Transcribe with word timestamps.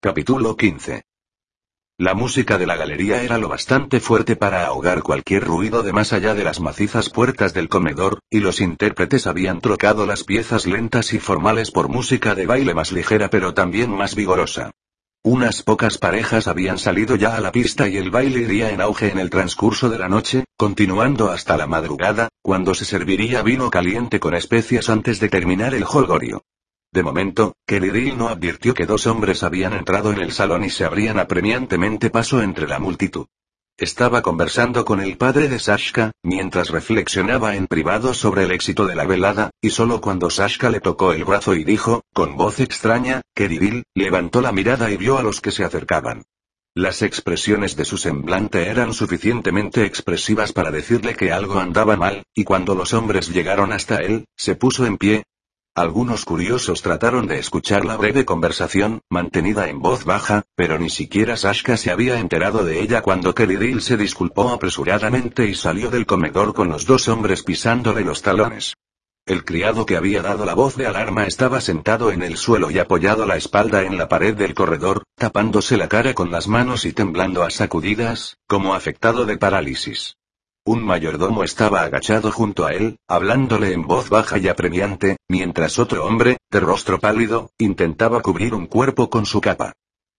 Capítulo 0.00 0.56
15. 0.56 1.02
La 1.98 2.14
música 2.14 2.56
de 2.56 2.68
la 2.68 2.76
galería 2.76 3.20
era 3.24 3.36
lo 3.36 3.48
bastante 3.48 3.98
fuerte 3.98 4.36
para 4.36 4.64
ahogar 4.64 5.02
cualquier 5.02 5.42
ruido 5.42 5.82
de 5.82 5.92
más 5.92 6.12
allá 6.12 6.34
de 6.34 6.44
las 6.44 6.60
macizas 6.60 7.10
puertas 7.10 7.52
del 7.52 7.68
comedor, 7.68 8.20
y 8.30 8.38
los 8.38 8.60
intérpretes 8.60 9.26
habían 9.26 9.60
trocado 9.60 10.06
las 10.06 10.22
piezas 10.22 10.68
lentas 10.68 11.12
y 11.14 11.18
formales 11.18 11.72
por 11.72 11.88
música 11.88 12.36
de 12.36 12.46
baile 12.46 12.74
más 12.74 12.92
ligera 12.92 13.28
pero 13.28 13.54
también 13.54 13.90
más 13.90 14.14
vigorosa. 14.14 14.70
Unas 15.24 15.64
pocas 15.64 15.98
parejas 15.98 16.46
habían 16.46 16.78
salido 16.78 17.16
ya 17.16 17.34
a 17.34 17.40
la 17.40 17.50
pista 17.50 17.88
y 17.88 17.96
el 17.96 18.12
baile 18.12 18.42
iría 18.42 18.70
en 18.70 18.80
auge 18.80 19.10
en 19.10 19.18
el 19.18 19.30
transcurso 19.30 19.88
de 19.88 19.98
la 19.98 20.08
noche, 20.08 20.44
continuando 20.56 21.32
hasta 21.32 21.56
la 21.56 21.66
madrugada, 21.66 22.28
cuando 22.40 22.72
se 22.74 22.84
serviría 22.84 23.42
vino 23.42 23.68
caliente 23.68 24.20
con 24.20 24.36
especias 24.36 24.90
antes 24.90 25.18
de 25.18 25.28
terminar 25.28 25.74
el 25.74 25.82
holgorio. 25.82 26.44
De 26.90 27.02
momento, 27.02 27.54
Kelly 27.66 28.12
no 28.12 28.28
advirtió 28.28 28.72
que 28.72 28.86
dos 28.86 29.06
hombres 29.06 29.42
habían 29.42 29.74
entrado 29.74 30.10
en 30.10 30.20
el 30.20 30.32
salón 30.32 30.64
y 30.64 30.70
se 30.70 30.84
abrían 30.84 31.18
apremiantemente 31.18 32.08
paso 32.08 32.42
entre 32.42 32.66
la 32.66 32.78
multitud. 32.78 33.26
Estaba 33.76 34.22
conversando 34.22 34.84
con 34.84 35.00
el 35.00 35.16
padre 35.16 35.48
de 35.48 35.60
Sashka, 35.60 36.10
mientras 36.24 36.70
reflexionaba 36.70 37.54
en 37.54 37.68
privado 37.68 38.12
sobre 38.12 38.42
el 38.44 38.50
éxito 38.50 38.86
de 38.86 38.96
la 38.96 39.04
velada, 39.04 39.50
y 39.60 39.70
solo 39.70 40.00
cuando 40.00 40.30
Sashka 40.30 40.70
le 40.70 40.80
tocó 40.80 41.12
el 41.12 41.24
brazo 41.24 41.54
y 41.54 41.62
dijo, 41.62 42.02
con 42.12 42.36
voz 42.36 42.58
extraña, 42.58 43.20
que 43.34 43.84
levantó 43.94 44.40
la 44.40 44.50
mirada 44.50 44.90
y 44.90 44.96
vio 44.96 45.18
a 45.18 45.22
los 45.22 45.40
que 45.40 45.52
se 45.52 45.62
acercaban. 45.62 46.24
Las 46.74 47.02
expresiones 47.02 47.76
de 47.76 47.84
su 47.84 47.98
semblante 47.98 48.66
eran 48.66 48.94
suficientemente 48.94 49.84
expresivas 49.84 50.52
para 50.52 50.70
decirle 50.70 51.14
que 51.14 51.32
algo 51.32 51.60
andaba 51.60 51.96
mal, 51.96 52.24
y 52.34 52.44
cuando 52.44 52.74
los 52.74 52.94
hombres 52.94 53.28
llegaron 53.28 53.72
hasta 53.72 53.98
él, 53.98 54.24
se 54.36 54.56
puso 54.56 54.86
en 54.86 54.96
pie, 54.96 55.24
algunos 55.80 56.24
curiosos 56.24 56.82
trataron 56.82 57.26
de 57.26 57.38
escuchar 57.38 57.84
la 57.84 57.96
breve 57.96 58.24
conversación, 58.24 59.02
mantenida 59.08 59.68
en 59.68 59.80
voz 59.80 60.04
baja, 60.04 60.44
pero 60.54 60.78
ni 60.78 60.90
siquiera 60.90 61.36
Sashka 61.36 61.76
se 61.76 61.90
había 61.90 62.18
enterado 62.18 62.64
de 62.64 62.80
ella 62.80 63.02
cuando 63.02 63.34
Kelly 63.34 63.80
se 63.80 63.96
disculpó 63.96 64.50
apresuradamente 64.50 65.46
y 65.46 65.54
salió 65.54 65.90
del 65.90 66.06
comedor 66.06 66.54
con 66.54 66.68
los 66.68 66.86
dos 66.86 67.08
hombres 67.08 67.42
pisándole 67.42 68.02
los 68.02 68.22
talones. 68.22 68.74
El 69.26 69.44
criado 69.44 69.84
que 69.84 69.96
había 69.96 70.22
dado 70.22 70.44
la 70.46 70.54
voz 70.54 70.74
de 70.76 70.86
alarma 70.86 71.26
estaba 71.26 71.60
sentado 71.60 72.10
en 72.12 72.22
el 72.22 72.36
suelo 72.36 72.70
y 72.70 72.78
apoyado 72.78 73.26
la 73.26 73.36
espalda 73.36 73.82
en 73.82 73.98
la 73.98 74.08
pared 74.08 74.34
del 74.34 74.54
corredor, 74.54 75.04
tapándose 75.16 75.76
la 75.76 75.88
cara 75.88 76.14
con 76.14 76.30
las 76.30 76.48
manos 76.48 76.86
y 76.86 76.92
temblando 76.92 77.42
a 77.42 77.50
sacudidas, 77.50 78.38
como 78.46 78.74
afectado 78.74 79.26
de 79.26 79.36
parálisis. 79.36 80.16
Un 80.68 80.84
mayordomo 80.84 81.44
estaba 81.44 81.80
agachado 81.80 82.30
junto 82.30 82.66
a 82.66 82.74
él, 82.74 82.98
hablándole 83.08 83.72
en 83.72 83.86
voz 83.86 84.10
baja 84.10 84.36
y 84.36 84.48
apremiante, 84.48 85.16
mientras 85.26 85.78
otro 85.78 86.04
hombre, 86.04 86.36
de 86.50 86.60
rostro 86.60 86.98
pálido, 86.98 87.52
intentaba 87.56 88.20
cubrir 88.20 88.52
un 88.52 88.66
cuerpo 88.66 89.08
con 89.08 89.24
su 89.24 89.40
capa. 89.40 89.72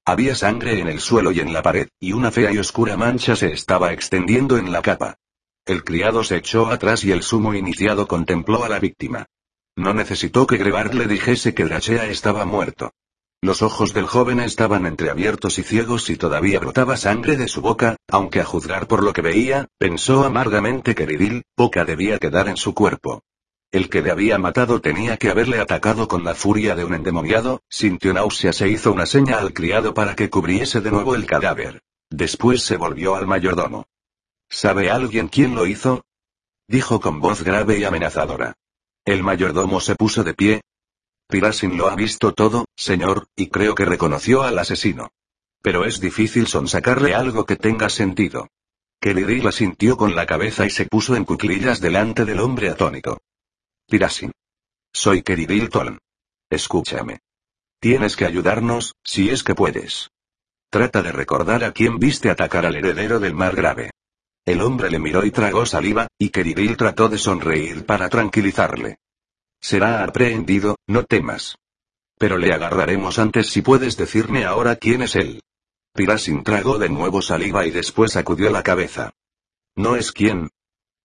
Había 0.05 0.33
sangre 0.33 0.79
en 0.79 0.87
el 0.87 1.01
suelo 1.01 1.31
y 1.31 1.39
en 1.39 1.53
la 1.53 1.61
pared, 1.61 1.89
y 1.99 2.13
una 2.13 2.31
fea 2.31 2.51
y 2.51 2.57
oscura 2.57 2.97
mancha 2.97 3.35
se 3.35 3.53
estaba 3.53 3.93
extendiendo 3.93 4.57
en 4.57 4.71
la 4.71 4.81
capa. 4.81 5.17
El 5.67 5.83
criado 5.83 6.23
se 6.23 6.37
echó 6.37 6.65
atrás 6.65 7.03
y 7.03 7.11
el 7.11 7.21
sumo 7.21 7.53
iniciado 7.53 8.07
contempló 8.07 8.63
a 8.63 8.69
la 8.69 8.79
víctima. 8.79 9.27
No 9.75 9.93
necesitó 9.93 10.47
que 10.47 10.57
Grevard 10.57 10.95
le 10.95 11.05
dijese 11.05 11.53
que 11.53 11.65
Drachea 11.65 12.07
estaba 12.07 12.45
muerto. 12.45 12.91
Los 13.41 13.61
ojos 13.61 13.93
del 13.93 14.05
joven 14.05 14.41
estaban 14.41 14.85
entreabiertos 14.85 15.59
y 15.59 15.63
ciegos 15.63 16.09
y 16.09 16.17
todavía 16.17 16.59
brotaba 16.59 16.97
sangre 16.97 17.37
de 17.37 17.47
su 17.47 17.61
boca, 17.61 17.95
aunque 18.09 18.41
a 18.41 18.45
juzgar 18.45 18.85
por 18.87 19.01
lo 19.01 19.13
que 19.13 19.21
veía, 19.21 19.67
pensó 19.77 20.25
amargamente 20.25 20.93
que 20.93 21.05
Viril, 21.05 21.43
poca 21.55 21.85
debía 21.85 22.19
quedar 22.19 22.49
en 22.49 22.57
su 22.57 22.73
cuerpo. 22.73 23.23
El 23.71 23.89
que 23.89 24.01
le 24.01 24.11
había 24.11 24.37
matado 24.37 24.81
tenía 24.81 25.15
que 25.15 25.29
haberle 25.29 25.59
atacado 25.59 26.09
con 26.09 26.25
la 26.25 26.35
furia 26.35 26.75
de 26.75 26.83
un 26.83 26.95
endemoniado, 26.95 27.61
sintió 27.69 28.13
náuseas 28.13 28.59
e 28.59 28.69
hizo 28.69 28.91
una 28.91 29.05
seña 29.05 29.37
al 29.37 29.53
criado 29.53 29.93
para 29.93 30.15
que 30.15 30.29
cubriese 30.29 30.81
de 30.81 30.91
nuevo 30.91 31.15
el 31.15 31.25
cadáver. 31.25 31.81
Después 32.09 32.63
se 32.63 32.75
volvió 32.75 33.15
al 33.15 33.27
mayordomo. 33.27 33.85
¿Sabe 34.49 34.89
alguien 34.89 35.29
quién 35.29 35.55
lo 35.55 35.65
hizo? 35.65 36.03
Dijo 36.67 36.99
con 36.99 37.21
voz 37.21 37.43
grave 37.43 37.77
y 37.77 37.85
amenazadora. 37.85 38.55
El 39.05 39.23
mayordomo 39.23 39.79
se 39.79 39.95
puso 39.95 40.23
de 40.23 40.33
pie, 40.33 40.61
Pirasin 41.29 41.77
lo 41.77 41.87
ha 41.87 41.95
visto 41.95 42.33
todo, 42.33 42.65
señor, 42.75 43.27
y 43.35 43.49
creo 43.49 43.75
que 43.75 43.85
reconoció 43.85 44.41
al 44.41 44.57
asesino. 44.57 45.11
Pero 45.61 45.85
es 45.85 45.99
difícil 45.99 46.47
sonsacarle 46.47 47.13
algo 47.13 47.45
que 47.45 47.55
tenga 47.55 47.87
sentido. 47.89 48.47
Kelly 48.99 49.39
la 49.39 49.51
sintió 49.51 49.95
con 49.95 50.15
la 50.15 50.25
cabeza 50.25 50.65
y 50.65 50.71
se 50.71 50.87
puso 50.87 51.15
en 51.15 51.25
cuclillas 51.25 51.81
delante 51.81 52.25
del 52.25 52.39
hombre 52.39 52.69
atónito. 52.69 53.19
Pirasin. 53.87 54.31
Soy 54.91 55.21
Kelly 55.21 55.67
Toln. 55.69 55.99
Escúchame. 56.49 57.19
Tienes 57.79 58.15
que 58.15 58.25
ayudarnos, 58.25 58.95
si 59.03 59.29
es 59.29 59.43
que 59.43 59.53
puedes. 59.53 60.09
Trata 60.71 61.03
de 61.03 61.11
recordar 61.11 61.63
a 61.63 61.73
quién 61.73 61.99
viste 61.99 62.31
atacar 62.31 62.65
al 62.65 62.75
heredero 62.75 63.19
del 63.19 63.35
mar 63.35 63.55
grave. 63.55 63.91
El 64.45 64.61
hombre 64.61 64.89
le 64.89 64.97
miró 64.97 65.23
y 65.23 65.29
tragó 65.29 65.67
saliva, 65.67 66.07
y 66.17 66.29
Keridil 66.29 66.75
trató 66.75 67.07
de 67.07 67.19
sonreír 67.19 67.85
para 67.85 68.09
tranquilizarle. 68.09 68.97
Será 69.61 70.03
aprehendido, 70.03 70.77
no 70.87 71.03
temas. 71.03 71.57
Pero 72.17 72.37
le 72.37 72.53
agarraremos 72.53 73.19
antes 73.19 73.49
si 73.49 73.61
puedes 73.61 73.97
decirme 73.97 74.45
ahora 74.45 74.75
quién 74.75 75.01
es 75.01 75.15
él. 75.15 75.41
Pirasin 75.93 76.43
tragó 76.43 76.77
de 76.77 76.89
nuevo 76.89 77.21
saliva 77.21 77.65
y 77.65 77.71
después 77.71 78.13
sacudió 78.13 78.51
la 78.51 78.63
cabeza. 78.63 79.11
¿No 79.75 79.95
es 79.95 80.11
quién? 80.11 80.49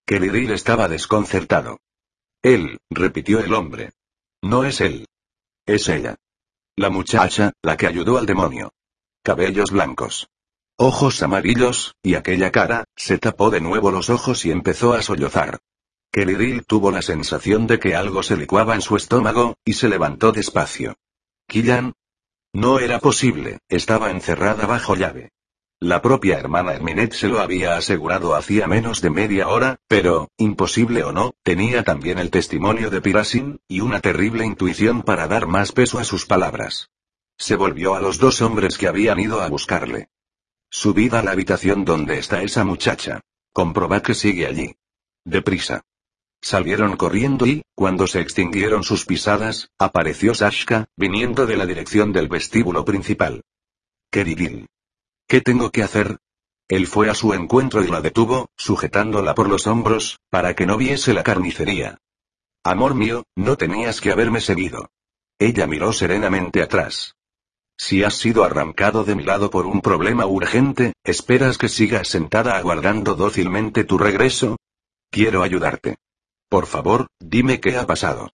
Keliril 0.06 0.50
estaba 0.50 0.88
desconcertado. 0.88 1.78
Él, 2.43 2.78
repitió 2.91 3.41
el 3.41 3.54
hombre. 3.54 3.93
No 4.43 4.64
es 4.64 4.81
él. 4.81 5.06
Es 5.66 5.88
ella. 5.88 6.16
La 6.76 6.91
muchacha, 6.91 7.53
la 7.62 7.76
que 7.76 7.87
ayudó 7.87 8.19
al 8.19 8.26
demonio. 8.26 8.72
Cabellos 9.22 9.70
blancos. 9.70 10.28
Ojos 10.76 11.22
amarillos, 11.22 11.94
y 12.03 12.16
aquella 12.16 12.50
cara, 12.50 12.84
se 12.97 13.19
tapó 13.19 13.50
de 13.50 13.60
nuevo 13.60 13.91
los 13.93 14.10
ojos 14.10 14.44
y 14.44 14.50
empezó 14.50 14.93
a 14.93 15.03
sollozar. 15.03 15.60
Kelly 16.14 16.60
tuvo 16.60 16.92
la 16.92 17.02
sensación 17.02 17.66
de 17.66 17.80
que 17.80 17.97
algo 17.97 18.22
se 18.22 18.36
licuaba 18.36 18.76
en 18.76 18.82
su 18.82 18.94
estómago, 18.94 19.56
y 19.64 19.72
se 19.72 19.88
levantó 19.88 20.30
despacio. 20.30 20.94
¿Killan? 21.48 21.94
No 22.52 22.78
era 22.78 23.00
posible, 23.00 23.58
estaba 23.69 24.12
encerrada 24.12 24.64
bajo 24.64 24.94
llave. 24.94 25.32
La 25.80 26.02
propia 26.02 26.38
hermana 26.38 26.72
Herminet 26.72 27.14
se 27.14 27.26
lo 27.26 27.41
había 27.41 27.76
asegurado 27.76 28.36
hacía 28.36 28.69
menos 28.69 29.00
de 29.00 29.10
media 29.10 29.48
hora, 29.48 29.80
pero, 29.88 30.28
imposible 30.36 31.02
o 31.02 31.10
no, 31.10 31.32
tenía 31.42 31.82
también 31.82 32.20
el 32.20 32.31
testimonio 32.31 32.91
de 32.91 33.00
Pirasin, 33.00 33.58
y 33.66 33.81
una 33.81 33.98
terrible 33.98 34.46
intuición 34.46 35.02
para 35.02 35.26
dar 35.26 35.48
más 35.48 35.72
peso 35.72 35.98
a 35.98 36.04
sus 36.04 36.26
palabras. 36.26 36.91
Se 37.38 37.56
volvió 37.56 37.96
a 37.96 38.00
los 38.00 38.19
dos 38.19 38.41
hombres 38.41 38.78
que 38.78 38.86
habían 38.86 39.19
ido 39.19 39.41
a 39.41 39.48
buscarle. 39.48 40.10
Subid 40.70 41.12
a 41.14 41.25
la 41.25 41.32
habitación 41.32 41.84
donde 41.84 42.20
está 42.20 42.41
esa 42.41 42.62
muchacha. 42.62 43.20
Comprobad 43.52 44.02
que 44.02 44.14
sigue 44.14 44.46
allí. 44.46 44.76
Deprisa. 45.25 45.82
Salieron 46.44 46.99
corriendo 46.99 47.47
y, 47.47 47.62
cuando 47.75 48.06
se 48.06 48.21
extinguieron 48.21 48.82
sus 48.82 49.06
pisadas, 49.06 49.71
apareció 49.78 50.34
Sashka, 50.34 50.84
viniendo 50.94 51.47
de 51.47 51.56
la 51.56 51.65
dirección 51.65 52.12
del 52.12 52.28
vestíbulo 52.28 52.84
principal. 52.84 53.41
Keridil. 54.10 54.67
¿Qué 55.26 55.41
tengo 55.41 55.70
que 55.70 55.82
hacer? 55.82 56.19
Él 56.69 56.87
fue 56.87 57.08
a 57.08 57.14
su 57.14 57.32
encuentro 57.32 57.82
y 57.82 57.87
la 57.87 58.02
detuvo, 58.02 58.50
sujetándola 58.58 59.35
por 59.35 59.49
los 59.49 59.67
hombros, 59.67 60.19
para 60.29 60.52
que 60.52 60.67
no 60.67 60.76
viese 60.76 61.14
la 61.14 61.23
carnicería. 61.23 61.96
Amor 62.62 62.94
mío, 62.94 63.25
no 63.35 63.56
tenías 63.56 64.02
que 64.02 64.12
haberme 64.12 64.43
seguido. 64.43 64.90
Ella 65.38 65.67
miró 65.67 65.94
serenamente 65.94 66.61
atrás. 66.61 67.14
Si 67.79 68.05
has 68.05 68.17
sido 68.17 68.44
arrancado 68.44 69.05
de 69.05 69.14
mi 69.14 69.25
lado 69.25 69.49
por 69.49 69.64
un 69.64 69.81
problema 69.81 70.26
urgente, 70.26 70.93
¿esperas 71.05 71.56
que 71.56 71.70
sigas 71.70 72.08
sentada 72.08 72.58
aguardando 72.58 73.14
dócilmente 73.14 73.85
tu 73.85 73.97
regreso? 73.97 74.58
Quiero 75.11 75.43
ayudarte. 75.43 75.97
Por 76.54 76.66
favor, 76.66 77.08
dime 77.18 77.58
qué 77.58 77.76
ha 77.78 77.84
pasado. 77.84 78.30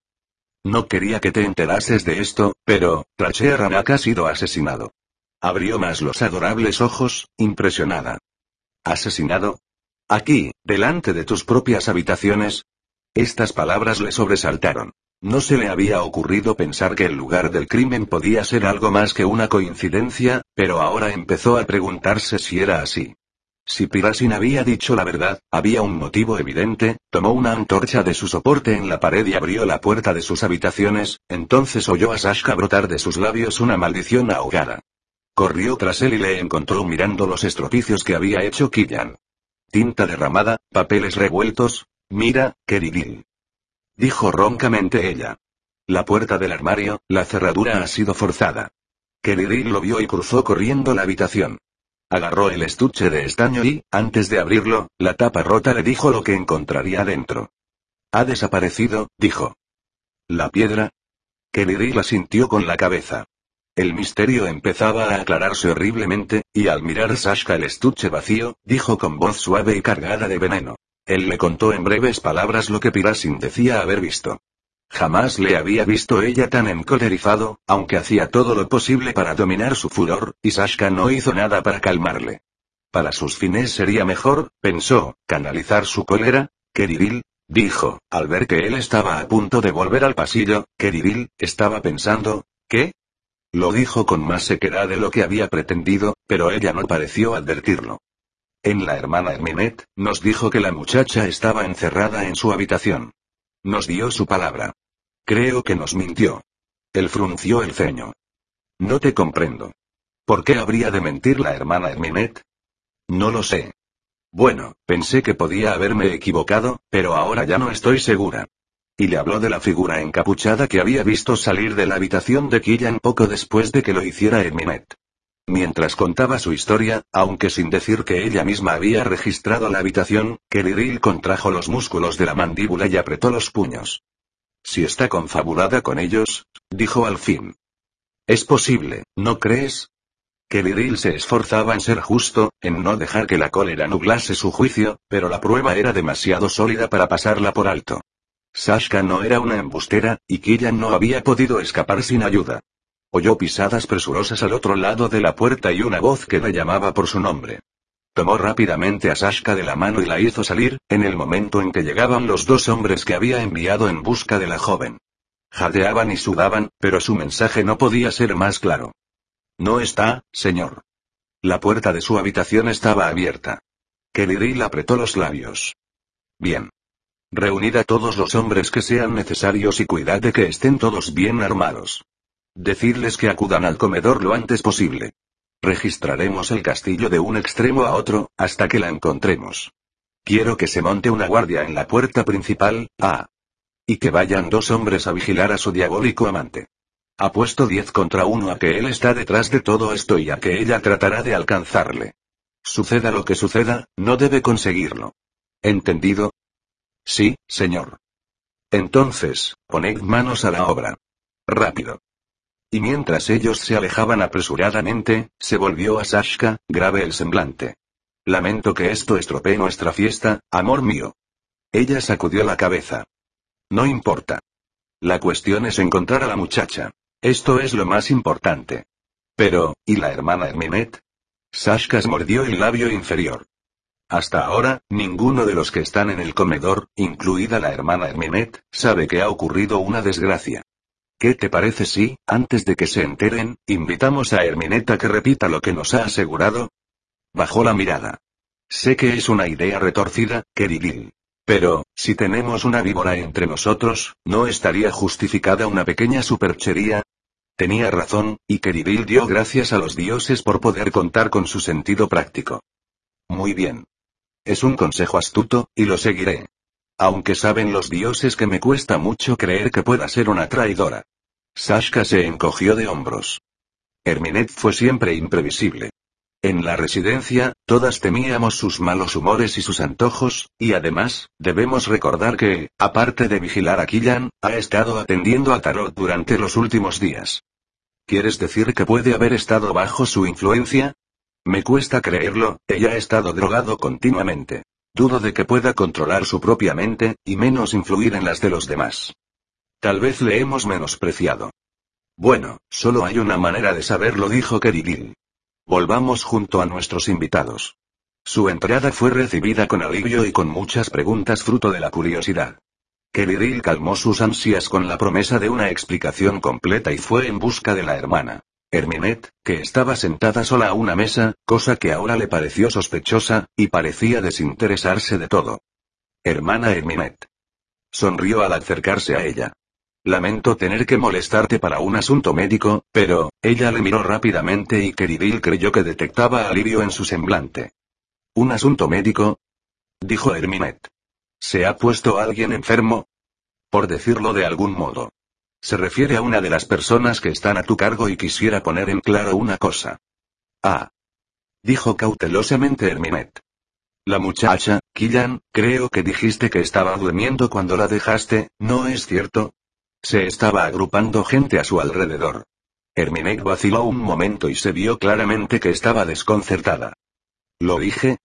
No 0.63 0.89
quería 0.89 1.21
que 1.21 1.33
te 1.33 1.43
enterases 1.43 2.05
de 2.05 2.21
esto, 2.21 2.53
pero, 2.67 3.07
Trachea 3.17 3.57
Ramak 3.57 3.89
ha 3.89 3.97
sido 3.97 4.27
asesinado. 4.27 4.93
Abrió 5.41 5.79
más 5.79 6.03
los 6.03 6.21
adorables 6.21 6.83
ojos, 6.83 7.29
impresionada. 7.39 8.19
¿Asesinado? 8.85 9.61
Aquí, 10.07 10.53
delante 10.65 11.15
de 11.15 11.25
tus 11.25 11.47
propias 11.47 11.89
habitaciones. 11.89 12.67
Estas 13.15 13.55
palabras 13.55 14.01
le 14.03 14.13
sobresaltaron. 14.13 14.93
No 15.23 15.41
se 15.41 15.57
le 15.57 15.71
había 15.71 16.03
ocurrido 16.03 16.57
pensar 16.57 16.97
que 16.97 17.07
el 17.07 17.15
lugar 17.15 17.51
del 17.51 17.69
crimen 17.69 18.05
podía 18.05 18.45
ser 18.45 18.67
algo 18.67 18.91
más 18.91 19.15
que 19.15 19.25
una 19.25 19.49
coincidencia, 19.49 20.43
pero 20.55 20.83
ahora 20.83 21.15
empezó 21.15 21.57
a 21.57 21.65
preguntarse 21.65 22.39
si 22.39 22.61
era 22.61 22.83
así. 22.83 23.15
Si 23.71 23.87
Pirasin 23.87 24.33
había 24.33 24.65
dicho 24.65 24.97
la 24.97 25.05
verdad, 25.05 25.39
había 25.49 25.81
un 25.81 25.97
motivo 25.97 26.41
evidente, 26.41 26.99
tomó 27.09 27.31
una 27.31 27.53
antorcha 27.53 28.03
de 28.03 28.15
su 28.15 28.27
soporte 28.27 28.77
en 28.77 28.89
la 28.89 28.99
pared 28.99 29.25
y 29.25 29.35
abrió 29.35 29.65
la 29.65 29.81
puerta 29.81 30.13
de 30.13 30.23
sus 30.23 30.43
habitaciones, 30.43 31.21
entonces 31.29 31.89
oyó 31.89 32.11
a 32.11 32.19
Sashka 32.19 32.57
brotar 32.57 32.89
de 32.89 32.99
sus 32.99 33.17
labios 33.17 33.61
una 33.61 33.77
maldición 33.77 34.33
ahogada. 34.33 34.81
Corrió 35.35 35.77
tras 35.77 36.03
él 36.03 36.15
y 36.15 36.19
le 36.19 36.41
encontró 36.41 36.83
mirando 36.83 37.29
los 37.29 37.45
estropicios 37.45 38.03
que 38.03 38.17
había 38.17 38.43
hecho 38.43 38.73
Killian. 38.73 39.19
Tinta 39.71 40.05
derramada, 40.05 40.59
papeles 40.73 41.15
revueltos, 41.15 41.87
mira, 42.09 42.57
queridil. 42.67 43.25
Dijo 43.95 44.33
roncamente 44.33 45.09
ella. 45.09 45.39
La 45.87 46.05
puerta 46.05 46.39
del 46.39 46.51
armario, 46.51 47.03
la 47.07 47.25
cerradura 47.25 47.81
ha 47.81 47.87
sido 47.87 48.15
forzada. 48.15 48.73
Keridil 49.23 49.69
lo 49.69 49.81
vio 49.81 50.01
y 50.01 50.09
cruzó 50.09 50.43
corriendo 50.43 50.93
la 50.93 51.03
habitación. 51.03 51.59
Agarró 52.11 52.51
el 52.51 52.63
estuche 52.63 53.09
de 53.09 53.25
estaño 53.25 53.65
y, 53.65 53.85
antes 53.93 54.29
de 54.29 54.41
abrirlo, 54.41 54.89
la 54.99 55.15
tapa 55.15 55.45
rota 55.45 55.73
le 55.73 55.85
dijo 55.85 56.11
lo 56.11 56.25
que 56.25 56.35
encontraría 56.35 57.05
dentro. 57.05 57.53
Ha 58.11 58.25
desaparecido, 58.25 59.09
dijo. 59.17 59.55
¿La 60.27 60.51
piedra? 60.51 60.91
Kelly 61.53 61.93
la 61.93 62.03
sintió 62.03 62.49
con 62.49 62.67
la 62.67 62.77
cabeza. 62.77 63.27
El 63.77 63.95
misterio 63.95 64.49
empezaba 64.49 65.05
a 65.05 65.21
aclararse 65.21 65.71
horriblemente, 65.71 66.43
y 66.53 66.67
al 66.67 66.83
mirar 66.83 67.17
Sashka 67.17 67.55
el 67.55 67.63
estuche 67.63 68.09
vacío, 68.09 68.57
dijo 68.65 68.99
con 68.99 69.19
voz 69.19 69.37
suave 69.37 69.77
y 69.77 69.83
cargada 69.83 70.27
de 70.27 70.39
veneno. 70.39 70.77
Él 71.07 71.29
le 71.29 71.39
contó 71.39 71.73
en 71.73 71.85
breves 71.85 72.19
palabras 72.19 72.71
lo 72.71 72.81
que 72.81 72.91
Pirasin 72.91 73.39
decía 73.39 73.81
haber 73.81 74.01
visto. 74.01 74.41
Jamás 74.91 75.39
le 75.39 75.57
había 75.57 75.85
visto 75.85 76.21
ella 76.21 76.51
tan 76.51 76.67
encolerizado, 76.67 77.61
aunque 77.67 77.97
hacía 77.97 78.29
todo 78.29 78.55
lo 78.55 78.69
posible 78.69 79.13
para 79.13 79.35
dominar 79.35 79.77
su 79.77 79.89
furor, 79.89 80.35
y 80.43 80.51
Sashka 80.51 80.91
no 80.91 81.11
hizo 81.11 81.33
nada 81.33 81.63
para 81.63 81.81
calmarle. 81.81 82.43
Para 82.91 83.13
sus 83.13 83.37
fines 83.37 83.71
sería 83.71 84.05
mejor, 84.05 84.51
pensó, 84.61 85.17
canalizar 85.27 85.87
su 85.87 86.05
cólera, 86.05 86.51
Keriril, 86.75 87.23
dijo, 87.47 88.01
al 88.11 88.27
ver 88.27 88.49
que 88.49 88.67
él 88.67 88.75
estaba 88.75 89.21
a 89.21 89.29
punto 89.29 89.61
de 89.61 89.71
volver 89.71 90.05
al 90.05 90.17
pasillo, 90.17 90.67
Keriril, 90.77 91.31
estaba 91.39 91.83
pensando, 91.83 92.45
¿qué? 92.69 92.93
Lo 93.53 93.73
dijo 93.73 94.07
con 94.07 94.21
más 94.25 94.43
sequedad 94.43 94.89
de 94.89 94.97
lo 94.97 95.11
que 95.11 95.23
había 95.23 95.49
pretendido, 95.49 96.15
pero 96.27 96.51
ella 96.51 96.73
no 96.73 96.83
pareció 96.83 97.35
advertirlo. 97.37 98.01
En 98.63 98.85
la 98.85 98.97
hermana 98.97 99.33
Herminet, 99.33 99.87
nos 99.97 100.21
dijo 100.21 100.51
que 100.51 100.61
la 100.61 100.73
muchacha 100.73 101.27
estaba 101.27 101.65
encerrada 101.65 102.27
en 102.27 102.35
su 102.35 102.53
habitación. 102.53 103.13
Nos 103.63 103.87
dio 103.87 104.11
su 104.11 104.27
palabra. 104.27 104.75
Creo 105.31 105.63
que 105.63 105.77
nos 105.77 105.95
mintió. 105.95 106.43
Él 106.93 107.09
frunció 107.09 107.63
el 107.63 107.73
ceño. 107.73 108.15
No 108.81 108.99
te 108.99 109.15
comprendo. 109.15 109.71
¿Por 110.25 110.43
qué 110.43 110.57
habría 110.57 110.91
de 110.91 111.01
mentir 111.01 111.39
la 111.39 111.55
hermana 111.55 111.89
Herminet? 111.89 112.43
No 113.07 113.31
lo 113.31 113.45
sé. 113.45 113.75
Bueno, 114.33 114.75
pensé 114.87 115.23
que 115.23 115.37
podía 115.37 115.73
haberme 115.73 116.13
equivocado, 116.15 116.81
pero 116.91 117.15
ahora 117.15 117.45
ya 117.45 117.59
no 117.59 117.71
estoy 117.71 118.01
segura. 118.01 118.49
Y 118.97 119.07
le 119.07 119.19
habló 119.19 119.39
de 119.39 119.51
la 119.51 119.61
figura 119.61 120.01
encapuchada 120.01 120.67
que 120.67 120.81
había 120.81 121.05
visto 121.05 121.37
salir 121.37 121.77
de 121.77 121.87
la 121.87 121.95
habitación 121.95 122.49
de 122.51 122.61
Killian 122.61 122.99
poco 122.99 123.29
después 123.29 123.71
de 123.71 123.85
que 123.85 123.93
lo 123.93 124.03
hiciera 124.03 124.41
Herminet. 124.41 124.97
Mientras 125.47 125.95
contaba 125.95 126.41
su 126.41 126.53
historia, 126.53 127.05
aunque 127.13 127.51
sin 127.51 127.71
decir 127.71 128.03
que 128.03 128.25
ella 128.25 128.43
misma 128.43 128.73
había 128.73 129.05
registrado 129.05 129.69
la 129.69 129.79
habitación, 129.79 130.41
Keriril 130.49 130.99
contrajo 130.99 131.53
los 131.53 131.69
músculos 131.69 132.19
de 132.19 132.27
la 132.27 132.35
mandíbula 132.35 132.89
y 132.89 132.97
apretó 132.97 133.31
los 133.31 133.53
puños. 133.53 134.03
Si 134.63 134.85
está 134.85 135.09
confabulada 135.09 135.83
con 135.83 135.99
ellos, 135.99 136.47
dijo 136.71 137.07
al 137.07 137.19
fin. 137.19 137.55
Es 138.27 138.45
posible, 138.45 139.05
¿no 139.17 139.39
crees? 139.39 139.91
Keriril 140.49 140.99
se 140.99 141.15
esforzaba 141.15 141.75
en 141.75 141.81
ser 141.81 142.01
justo, 142.01 142.51
en 142.61 142.83
no 142.83 142.97
dejar 142.97 143.27
que 143.27 143.39
la 143.39 143.51
cólera 143.51 143.87
nublase 143.87 144.35
su 144.35 144.51
juicio, 144.51 144.99
pero 145.09 145.29
la 145.29 145.41
prueba 145.41 145.77
era 145.77 145.93
demasiado 145.93 146.49
sólida 146.49 146.89
para 146.89 147.09
pasarla 147.09 147.53
por 147.53 147.69
alto. 147.69 148.01
Sashka 148.53 149.03
no 149.03 149.23
era 149.23 149.39
una 149.39 149.57
embustera, 149.57 150.19
y 150.27 150.39
Killian 150.39 150.81
no 150.81 150.91
había 150.91 151.23
podido 151.23 151.61
escapar 151.61 152.03
sin 152.03 152.23
ayuda. 152.23 152.61
Oyó 153.13 153.39
pisadas 153.39 153.87
presurosas 153.87 154.43
al 154.43 154.53
otro 154.53 154.77
lado 154.77 155.09
de 155.09 155.21
la 155.21 155.35
puerta 155.35 155.73
y 155.73 155.83
una 155.83 156.01
voz 156.01 156.27
que 156.27 156.41
le 156.41 156.53
llamaba 156.53 156.95
por 156.95 157.07
su 157.07 157.21
nombre. 157.21 157.61
Tomó 158.13 158.37
rápidamente 158.37 159.11
a 159.11 159.17
Sashka 159.17 159.55
de 159.55 159.63
la 159.63 159.77
mano 159.77 160.03
y 160.03 160.07
la 160.07 160.19
hizo 160.19 160.43
salir, 160.43 160.79
en 160.89 161.05
el 161.05 161.17
momento 161.17 161.61
en 161.63 161.73
que 161.73 161.83
llegaban 161.83 162.27
los 162.27 162.45
dos 162.47 162.69
hombres 162.69 163.05
que 163.05 163.15
había 163.15 163.43
enviado 163.43 163.89
en 163.89 164.03
busca 164.03 164.39
de 164.39 164.47
la 164.47 164.59
joven. 164.59 164.99
Jadeaban 165.53 166.11
y 166.11 166.17
sudaban, 166.17 166.71
pero 166.79 167.01
su 167.01 167.15
mensaje 167.15 167.65
no 167.65 167.79
podía 167.79 168.11
ser 168.11 168.35
más 168.35 168.59
claro. 168.59 168.93
No 169.59 169.81
está, 169.81 170.25
señor. 170.33 170.83
La 171.43 171.61
puerta 171.61 171.93
de 171.93 172.01
su 172.01 172.19
habitación 172.19 172.69
estaba 172.69 173.09
abierta. 173.09 173.61
Kelly 174.13 174.61
apretó 174.61 174.97
los 174.97 175.17
labios. 175.17 175.77
Bien. 176.39 176.71
Reunid 177.31 177.77
a 177.77 177.85
todos 177.85 178.17
los 178.17 178.35
hombres 178.35 178.71
que 178.71 178.83
sean 178.83 179.15
necesarios 179.15 179.79
y 179.81 179.87
cuidad 179.87 180.21
de 180.21 180.33
que 180.33 180.47
estén 180.47 180.79
todos 180.79 181.15
bien 181.15 181.43
armados. 181.43 182.05
Decidles 182.55 183.17
que 183.17 183.29
acudan 183.29 183.65
al 183.65 183.79
comedor 183.79 184.25
lo 184.25 184.35
antes 184.35 184.63
posible. 184.63 185.13
Registraremos 185.63 186.51
el 186.53 186.63
castillo 186.63 187.11
de 187.11 187.19
un 187.19 187.37
extremo 187.37 187.85
a 187.85 187.95
otro, 187.95 188.31
hasta 188.37 188.67
que 188.67 188.79
la 188.79 188.89
encontremos. 188.89 189.73
Quiero 190.25 190.57
que 190.57 190.67
se 190.67 190.81
monte 190.81 191.11
una 191.11 191.27
guardia 191.27 191.65
en 191.65 191.75
la 191.75 191.87
puerta 191.87 192.25
principal, 192.25 192.89
ah. 192.99 193.29
Y 193.87 193.99
que 193.99 194.11
vayan 194.11 194.49
dos 194.49 194.71
hombres 194.71 195.07
a 195.07 195.13
vigilar 195.13 195.53
a 195.53 195.59
su 195.59 195.73
diabólico 195.73 196.27
amante. 196.27 196.69
Apuesto 197.19 197.67
diez 197.67 197.93
contra 197.93 198.25
uno 198.25 198.51
a 198.51 198.59
que 198.59 198.79
él 198.79 198.87
está 198.87 199.13
detrás 199.13 199.51
de 199.51 199.61
todo 199.61 199.93
esto 199.93 200.19
y 200.19 200.31
a 200.31 200.41
que 200.41 200.61
ella 200.61 200.81
tratará 200.81 201.23
de 201.23 201.35
alcanzarle. 201.35 202.15
Suceda 202.63 203.11
lo 203.11 203.25
que 203.25 203.35
suceda, 203.35 203.87
no 203.97 204.17
debe 204.17 204.41
conseguirlo. 204.41 205.15
¿Entendido? 205.61 206.33
Sí, 207.05 207.37
señor. 207.47 207.99
Entonces, 208.71 209.57
poned 209.67 210.01
manos 210.01 210.45
a 210.45 210.51
la 210.51 210.67
obra. 210.67 210.97
Rápido. 211.47 212.01
Y 212.71 212.81
mientras 212.81 213.31
ellos 213.31 213.59
se 213.59 213.77
alejaban 213.77 214.23
apresuradamente, 214.23 215.31
se 215.39 215.57
volvió 215.57 215.99
a 215.99 216.05
Sashka, 216.05 216.59
grave 216.69 217.03
el 217.03 217.13
semblante. 217.13 217.75
Lamento 218.25 218.75
que 218.75 218.93
esto 218.93 219.17
estropee 219.17 219.59
nuestra 219.59 219.93
fiesta, 219.93 220.41
amor 220.53 220.83
mío. 220.83 221.17
Ella 221.73 222.01
sacudió 222.01 222.45
la 222.45 222.57
cabeza. 222.57 223.05
No 223.71 223.87
importa. 223.87 224.39
La 225.01 225.19
cuestión 225.19 225.67
es 225.67 225.79
encontrar 225.79 226.23
a 226.23 226.27
la 226.29 226.37
muchacha. 226.37 226.93
Esto 227.23 227.59
es 227.59 227.75
lo 227.75 227.87
más 227.87 228.11
importante. 228.11 228.85
Pero, 229.35 229.75
¿y 229.85 229.97
la 229.97 230.13
hermana 230.13 230.49
Herminet? 230.49 231.01
Sashka 231.53 232.01
mordió 232.07 232.45
el 232.45 232.61
labio 232.61 232.91
inferior. 232.91 233.47
Hasta 234.09 234.45
ahora, 234.45 234.83
ninguno 234.89 235.45
de 235.47 235.55
los 235.55 235.71
que 235.71 235.81
están 235.81 236.11
en 236.11 236.21
el 236.21 236.35
comedor, 236.35 236.89
incluida 236.95 237.59
la 237.59 237.73
hermana 237.73 238.09
Herminet, 238.09 238.63
sabe 238.71 239.09
que 239.09 239.23
ha 239.23 239.29
ocurrido 239.29 239.79
una 239.79 240.03
desgracia. 240.03 240.63
¿Qué 241.21 241.35
te 241.35 241.51
parece 241.51 241.85
si, 241.85 242.17
antes 242.27 242.65
de 242.65 242.77
que 242.77 242.87
se 242.87 243.03
enteren, 243.03 243.59
invitamos 243.67 244.33
a 244.33 244.43
Hermineta 244.43 244.97
que 244.97 245.07
repita 245.07 245.51
lo 245.51 245.61
que 245.61 245.75
nos 245.75 245.93
ha 245.93 246.05
asegurado? 246.05 246.71
Bajó 247.35 247.63
la 247.63 247.75
mirada. 247.75 248.17
Sé 248.71 248.97
que 248.97 249.13
es 249.13 249.29
una 249.29 249.47
idea 249.47 249.79
retorcida, 249.79 250.45
queridil. 250.55 251.13
Pero, 251.45 251.85
si 251.95 252.15
tenemos 252.15 252.65
una 252.65 252.81
víbora 252.81 253.17
entre 253.17 253.47
nosotros, 253.47 254.15
¿no 254.25 254.47
estaría 254.47 254.91
justificada 254.91 255.67
una 255.67 255.85
pequeña 255.85 256.23
superchería? 256.23 257.03
Tenía 257.55 257.91
razón, 257.91 258.39
y 258.49 258.61
Keridil 258.61 259.05
dio 259.05 259.27
gracias 259.27 259.75
a 259.75 259.79
los 259.79 259.97
dioses 259.97 260.43
por 260.43 260.59
poder 260.59 260.91
contar 260.91 261.29
con 261.29 261.47
su 261.47 261.61
sentido 261.61 262.09
práctico. 262.09 262.63
Muy 263.29 263.53
bien. 263.53 263.85
Es 264.47 264.65
un 264.65 264.75
consejo 264.75 265.19
astuto, 265.19 265.69
y 265.75 265.85
lo 265.85 265.99
seguiré. 265.99 266.47
Aunque 267.01 267.35
saben 267.35 267.73
los 267.73 267.89
dioses 267.89 268.37
que 268.37 268.47
me 268.47 268.61
cuesta 268.61 268.99
mucho 268.99 269.39
creer 269.39 269.71
que 269.71 269.83
pueda 269.83 270.07
ser 270.07 270.29
una 270.29 270.51
traidora. 270.51 271.05
Sashka 271.55 272.05
se 272.05 272.27
encogió 272.27 272.77
de 272.77 272.89
hombros. 272.89 273.41
Herminet 274.05 274.51
fue 274.51 274.75
siempre 274.75 275.15
imprevisible. 275.15 275.93
En 276.43 276.63
la 276.63 276.77
residencia, 276.77 277.55
todas 277.65 278.01
temíamos 278.01 278.57
sus 278.57 278.81
malos 278.81 279.17
humores 279.17 279.57
y 279.57 279.63
sus 279.63 279.81
antojos, 279.81 280.51
y 280.59 280.75
además, 280.75 281.31
debemos 281.39 281.87
recordar 281.87 282.37
que, 282.37 282.69
aparte 282.79 283.29
de 283.29 283.41
vigilar 283.41 283.81
a 283.81 283.87
Killan, 283.87 284.29
ha 284.43 284.53
estado 284.53 284.99
atendiendo 284.99 285.55
a 285.55 285.63
Tarot 285.63 285.95
durante 285.95 286.37
los 286.37 286.59
últimos 286.59 287.01
días. 287.01 287.45
¿Quieres 288.07 288.39
decir 288.39 288.75
que 288.75 288.85
puede 288.85 289.15
haber 289.15 289.33
estado 289.33 289.73
bajo 289.73 290.05
su 290.05 290.27
influencia? 290.27 290.93
Me 291.47 291.63
cuesta 291.63 292.03
creerlo, 292.03 292.59
ella 292.69 292.91
ha 292.91 292.97
estado 292.97 293.33
drogado 293.33 293.79
continuamente. 293.79 294.65
Dudo 294.95 295.21
de 295.21 295.33
que 295.33 295.45
pueda 295.45 295.75
controlar 295.75 296.25
su 296.25 296.41
propia 296.41 296.75
mente, 296.75 297.17
y 297.25 297.37
menos 297.37 297.75
influir 297.75 298.15
en 298.15 298.25
las 298.25 298.41
de 298.41 298.51
los 298.51 298.67
demás. 298.67 299.15
Tal 299.81 300.01
vez 300.01 300.21
le 300.21 300.39
hemos 300.41 300.67
menospreciado. 300.67 301.51
Bueno, 302.17 302.59
solo 302.69 303.05
hay 303.05 303.19
una 303.19 303.39
manera 303.39 303.73
de 303.73 303.83
saberlo, 303.83 304.29
dijo 304.29 304.61
Keridil. 304.61 305.15
Volvamos 305.65 306.25
junto 306.25 306.61
a 306.61 306.67
nuestros 306.67 307.09
invitados. 307.09 307.77
Su 308.25 308.49
entrada 308.49 308.93
fue 308.93 309.11
recibida 309.11 309.69
con 309.69 309.83
alivio 309.83 310.27
y 310.27 310.33
con 310.33 310.49
muchas 310.49 310.91
preguntas 310.91 311.43
fruto 311.43 311.71
de 311.71 311.81
la 311.81 311.91
curiosidad. 311.91 312.59
Keriril 313.13 313.63
calmó 313.63 313.97
sus 313.97 314.21
ansias 314.21 314.69
con 314.69 314.87
la 314.87 314.99
promesa 314.99 315.39
de 315.39 315.49
una 315.49 315.71
explicación 315.71 316.41
completa 316.41 316.93
y 316.93 316.99
fue 316.99 317.27
en 317.27 317.39
busca 317.39 317.75
de 317.75 317.83
la 317.83 317.97
hermana. 317.97 318.45
Herminet, 318.73 319.33
que 319.43 319.55
estaba 319.55 319.97
sentada 319.97 320.45
sola 320.45 320.69
a 320.69 320.75
una 320.75 320.95
mesa, 320.95 321.35
cosa 321.45 321.77
que 321.77 321.93
ahora 321.93 322.17
le 322.17 322.29
pareció 322.29 322.71
sospechosa, 322.71 323.47
y 323.57 323.67
parecía 323.67 324.21
desinteresarse 324.21 325.19
de 325.19 325.27
todo. 325.27 325.63
Hermana 326.23 326.71
Herminet. 326.71 327.27
Sonrió 327.91 328.43
al 328.43 328.53
acercarse 328.53 329.17
a 329.17 329.25
ella. 329.25 329.53
Lamento 330.05 330.57
tener 330.57 330.87
que 330.87 330.99
molestarte 330.99 331.59
para 331.59 331.81
un 331.81 331.97
asunto 331.97 332.33
médico, 332.33 332.85
pero, 332.93 333.31
ella 333.43 333.73
le 333.73 333.83
miró 333.83 334.03
rápidamente 334.05 334.85
y 334.85 334.93
Keridil 334.93 335.41
creyó 335.41 335.73
que 335.73 335.83
detectaba 335.83 336.49
alivio 336.49 336.83
en 336.83 336.93
su 336.93 337.05
semblante. 337.05 337.73
¿Un 338.35 338.53
asunto 338.53 338.89
médico? 338.89 339.41
Dijo 340.01 340.35
Herminet. 340.35 340.87
¿Se 341.41 341.67
ha 341.67 341.77
puesto 341.77 342.19
alguien 342.19 342.53
enfermo? 342.53 343.09
Por 343.69 343.89
decirlo 343.89 344.33
de 344.33 344.47
algún 344.47 344.73
modo. 344.73 345.11
Se 345.63 345.77
refiere 345.77 346.17
a 346.17 346.23
una 346.23 346.41
de 346.41 346.51
las 346.51 346.65
personas 346.65 347.21
que 347.21 347.29
están 347.29 347.59
a 347.59 347.63
tu 347.63 347.77
cargo 347.77 348.09
y 348.09 348.17
quisiera 348.17 348.63
poner 348.63 348.89
en 348.91 349.01
claro 349.01 349.37
una 349.37 349.59
cosa. 349.59 349.99
Ah. 350.63 350.91
Dijo 351.63 351.97
cautelosamente 351.97 352.91
Herminet. 352.91 353.41
La 354.07 354.19
muchacha, 354.19 354.81
Killan, 354.95 355.41
creo 355.53 355.91
que 355.91 356.03
dijiste 356.03 356.49
que 356.49 356.61
estaba 356.61 356.97
durmiendo 356.97 357.51
cuando 357.51 357.77
la 357.77 357.87
dejaste, 357.87 358.49
¿no 358.59 358.87
es 358.87 359.07
cierto? 359.07 359.53
Se 360.03 360.27
estaba 360.27 360.65
agrupando 360.65 361.23
gente 361.25 361.59
a 361.59 361.65
su 361.65 361.81
alrededor. 361.81 362.45
Herminet 362.95 363.43
vaciló 363.43 363.85
un 363.85 363.99
momento 363.99 364.49
y 364.49 364.55
se 364.55 364.73
vio 364.73 364.99
claramente 364.99 365.61
que 365.61 365.71
estaba 365.71 366.07
desconcertada. 366.07 366.95
¿Lo 367.59 367.79
dije? 367.79 368.17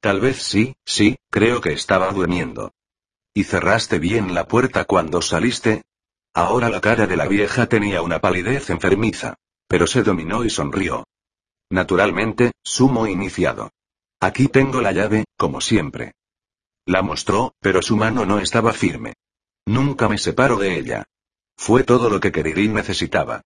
Tal 0.00 0.20
vez 0.20 0.42
sí, 0.42 0.74
sí, 0.84 1.16
creo 1.30 1.60
que 1.60 1.72
estaba 1.72 2.10
durmiendo. 2.10 2.72
¿Y 3.32 3.44
cerraste 3.44 4.00
bien 4.00 4.34
la 4.34 4.48
puerta 4.48 4.84
cuando 4.84 5.22
saliste? 5.22 5.82
Ahora 6.34 6.70
la 6.70 6.80
cara 6.80 7.06
de 7.06 7.16
la 7.16 7.26
vieja 7.26 7.66
tenía 7.66 8.02
una 8.02 8.20
palidez 8.20 8.70
enfermiza. 8.70 9.36
Pero 9.68 9.86
se 9.86 10.02
dominó 10.02 10.44
y 10.44 10.50
sonrió. 10.50 11.04
Naturalmente, 11.70 12.52
sumo 12.62 13.06
iniciado. 13.06 13.70
Aquí 14.20 14.48
tengo 14.48 14.82
la 14.82 14.92
llave, 14.92 15.24
como 15.38 15.60
siempre. 15.62 16.12
La 16.84 17.00
mostró, 17.00 17.54
pero 17.60 17.80
su 17.80 17.96
mano 17.96 18.26
no 18.26 18.38
estaba 18.38 18.72
firme. 18.72 19.14
Nunca 19.64 20.08
me 20.08 20.18
separo 20.18 20.58
de 20.58 20.78
ella. 20.78 21.04
Fue 21.56 21.84
todo 21.84 22.10
lo 22.10 22.20
que 22.20 22.32
Keririn 22.32 22.74
necesitaba. 22.74 23.42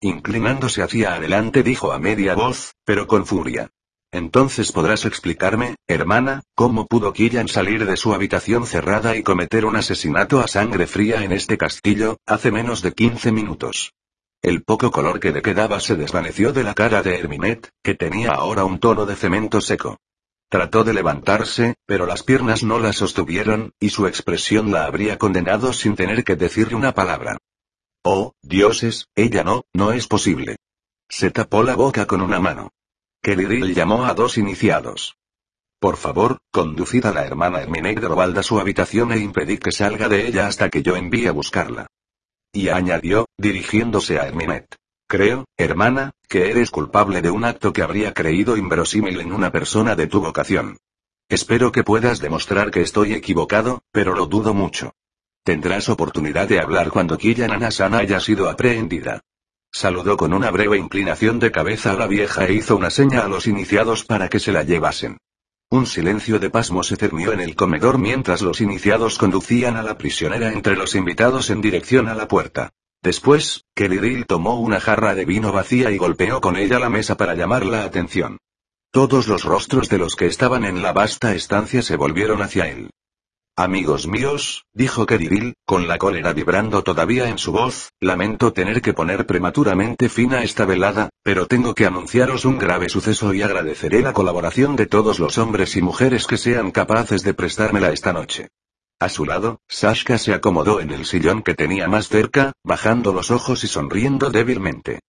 Inclinándose 0.00 0.82
hacia 0.82 1.14
adelante 1.14 1.62
dijo 1.62 1.92
a 1.92 1.98
media 1.98 2.34
voz, 2.34 2.74
pero 2.84 3.06
con 3.06 3.26
furia. 3.26 3.70
Entonces 4.12 4.72
podrás 4.72 5.04
explicarme, 5.04 5.76
hermana, 5.86 6.42
cómo 6.56 6.86
pudo 6.86 7.12
Killian 7.12 7.46
salir 7.46 7.86
de 7.86 7.96
su 7.96 8.12
habitación 8.12 8.66
cerrada 8.66 9.16
y 9.16 9.22
cometer 9.22 9.64
un 9.64 9.76
asesinato 9.76 10.40
a 10.40 10.48
sangre 10.48 10.88
fría 10.88 11.22
en 11.22 11.30
este 11.30 11.56
castillo, 11.56 12.18
hace 12.26 12.50
menos 12.50 12.82
de 12.82 12.92
15 12.92 13.30
minutos. 13.30 13.92
El 14.42 14.62
poco 14.62 14.90
color 14.90 15.20
que 15.20 15.30
le 15.30 15.42
quedaba 15.42 15.78
se 15.78 15.94
desvaneció 15.94 16.52
de 16.52 16.64
la 16.64 16.74
cara 16.74 17.02
de 17.02 17.18
Herminet, 17.18 17.70
que 17.84 17.94
tenía 17.94 18.30
ahora 18.30 18.64
un 18.64 18.80
tono 18.80 19.06
de 19.06 19.14
cemento 19.14 19.60
seco. 19.60 19.98
Trató 20.48 20.82
de 20.82 20.94
levantarse, 20.94 21.76
pero 21.86 22.06
las 22.06 22.24
piernas 22.24 22.64
no 22.64 22.80
la 22.80 22.92
sostuvieron, 22.92 23.72
y 23.78 23.90
su 23.90 24.08
expresión 24.08 24.72
la 24.72 24.86
habría 24.86 25.18
condenado 25.18 25.72
sin 25.72 25.94
tener 25.94 26.24
que 26.24 26.34
decirle 26.34 26.74
una 26.74 26.92
palabra. 26.94 27.36
Oh, 28.02 28.32
dioses, 28.42 29.06
ella 29.14 29.44
no, 29.44 29.62
no 29.72 29.92
es 29.92 30.08
posible. 30.08 30.56
Se 31.08 31.30
tapó 31.30 31.62
la 31.62 31.76
boca 31.76 32.06
con 32.06 32.22
una 32.22 32.40
mano. 32.40 32.72
Kelly 33.22 33.74
llamó 33.74 34.06
a 34.06 34.14
dos 34.14 34.38
iniciados. 34.38 35.16
Por 35.78 35.96
favor, 35.96 36.38
conducid 36.50 37.04
a 37.04 37.12
la 37.12 37.26
hermana 37.26 37.60
Hermine 37.60 37.94
de 37.94 38.40
a 38.40 38.42
su 38.42 38.58
habitación 38.58 39.12
e 39.12 39.18
impedid 39.18 39.58
que 39.58 39.72
salga 39.72 40.08
de 40.08 40.26
ella 40.26 40.46
hasta 40.46 40.70
que 40.70 40.82
yo 40.82 40.96
envíe 40.96 41.26
a 41.26 41.32
buscarla. 41.32 41.86
Y 42.52 42.68
añadió, 42.68 43.26
dirigiéndose 43.36 44.18
a 44.18 44.26
Herminet. 44.26 44.76
Creo, 45.06 45.44
hermana, 45.56 46.12
que 46.28 46.50
eres 46.50 46.70
culpable 46.70 47.20
de 47.20 47.30
un 47.30 47.44
acto 47.44 47.72
que 47.72 47.82
habría 47.82 48.14
creído 48.14 48.56
inverosímil 48.56 49.20
en 49.20 49.32
una 49.32 49.50
persona 49.50 49.96
de 49.96 50.06
tu 50.06 50.20
vocación. 50.20 50.78
Espero 51.28 51.72
que 51.72 51.84
puedas 51.84 52.20
demostrar 52.20 52.70
que 52.70 52.80
estoy 52.80 53.12
equivocado, 53.12 53.82
pero 53.92 54.14
lo 54.14 54.26
dudo 54.26 54.54
mucho. 54.54 54.94
Tendrás 55.44 55.88
oportunidad 55.88 56.48
de 56.48 56.60
hablar 56.60 56.90
cuando 56.90 57.18
Killian 57.18 57.52
Anasan 57.52 57.94
haya 57.94 58.20
sido 58.20 58.48
aprehendida. 58.48 59.20
Saludó 59.72 60.16
con 60.16 60.32
una 60.32 60.50
breve 60.50 60.78
inclinación 60.78 61.38
de 61.38 61.52
cabeza 61.52 61.92
a 61.92 61.96
la 61.96 62.06
vieja 62.06 62.46
e 62.46 62.54
hizo 62.54 62.76
una 62.76 62.90
seña 62.90 63.24
a 63.24 63.28
los 63.28 63.46
iniciados 63.46 64.04
para 64.04 64.28
que 64.28 64.40
se 64.40 64.52
la 64.52 64.64
llevasen. 64.64 65.18
Un 65.70 65.86
silencio 65.86 66.40
de 66.40 66.50
pasmo 66.50 66.82
se 66.82 66.96
cernió 66.96 67.32
en 67.32 67.40
el 67.40 67.54
comedor 67.54 67.98
mientras 67.98 68.42
los 68.42 68.60
iniciados 68.60 69.18
conducían 69.18 69.76
a 69.76 69.82
la 69.82 69.96
prisionera 69.96 70.52
entre 70.52 70.74
los 70.74 70.96
invitados 70.96 71.48
en 71.50 71.60
dirección 71.60 72.08
a 72.08 72.14
la 72.14 72.26
puerta. 72.26 72.70
Después, 73.02 73.64
Kelly 73.74 74.24
tomó 74.24 74.60
una 74.60 74.80
jarra 74.80 75.14
de 75.14 75.24
vino 75.24 75.52
vacía 75.52 75.92
y 75.92 75.96
golpeó 75.96 76.40
con 76.40 76.56
ella 76.56 76.80
la 76.80 76.90
mesa 76.90 77.16
para 77.16 77.34
llamar 77.34 77.64
la 77.64 77.84
atención. 77.84 78.38
Todos 78.90 79.28
los 79.28 79.44
rostros 79.44 79.88
de 79.88 79.98
los 79.98 80.16
que 80.16 80.26
estaban 80.26 80.64
en 80.64 80.82
la 80.82 80.92
vasta 80.92 81.32
estancia 81.32 81.80
se 81.82 81.94
volvieron 81.94 82.42
hacia 82.42 82.68
él. 82.68 82.90
Amigos 83.62 84.06
míos, 84.06 84.64
dijo 84.72 85.04
Kediril, 85.04 85.52
con 85.66 85.86
la 85.86 85.98
cólera 85.98 86.32
vibrando 86.32 86.82
todavía 86.82 87.28
en 87.28 87.36
su 87.36 87.52
voz, 87.52 87.90
lamento 88.00 88.54
tener 88.54 88.80
que 88.80 88.94
poner 88.94 89.26
prematuramente 89.26 90.08
fin 90.08 90.32
a 90.32 90.42
esta 90.42 90.64
velada, 90.64 91.10
pero 91.22 91.46
tengo 91.46 91.74
que 91.74 91.84
anunciaros 91.84 92.46
un 92.46 92.56
grave 92.56 92.88
suceso 92.88 93.34
y 93.34 93.42
agradeceré 93.42 94.00
la 94.00 94.14
colaboración 94.14 94.76
de 94.76 94.86
todos 94.86 95.18
los 95.18 95.36
hombres 95.36 95.76
y 95.76 95.82
mujeres 95.82 96.26
que 96.26 96.38
sean 96.38 96.70
capaces 96.70 97.22
de 97.22 97.34
prestármela 97.34 97.92
esta 97.92 98.14
noche. 98.14 98.48
A 98.98 99.10
su 99.10 99.26
lado, 99.26 99.60
Sashka 99.68 100.16
se 100.16 100.32
acomodó 100.32 100.80
en 100.80 100.90
el 100.90 101.04
sillón 101.04 101.42
que 101.42 101.54
tenía 101.54 101.86
más 101.86 102.08
cerca, 102.08 102.54
bajando 102.64 103.12
los 103.12 103.30
ojos 103.30 103.62
y 103.62 103.68
sonriendo 103.68 104.30
débilmente. 104.30 105.00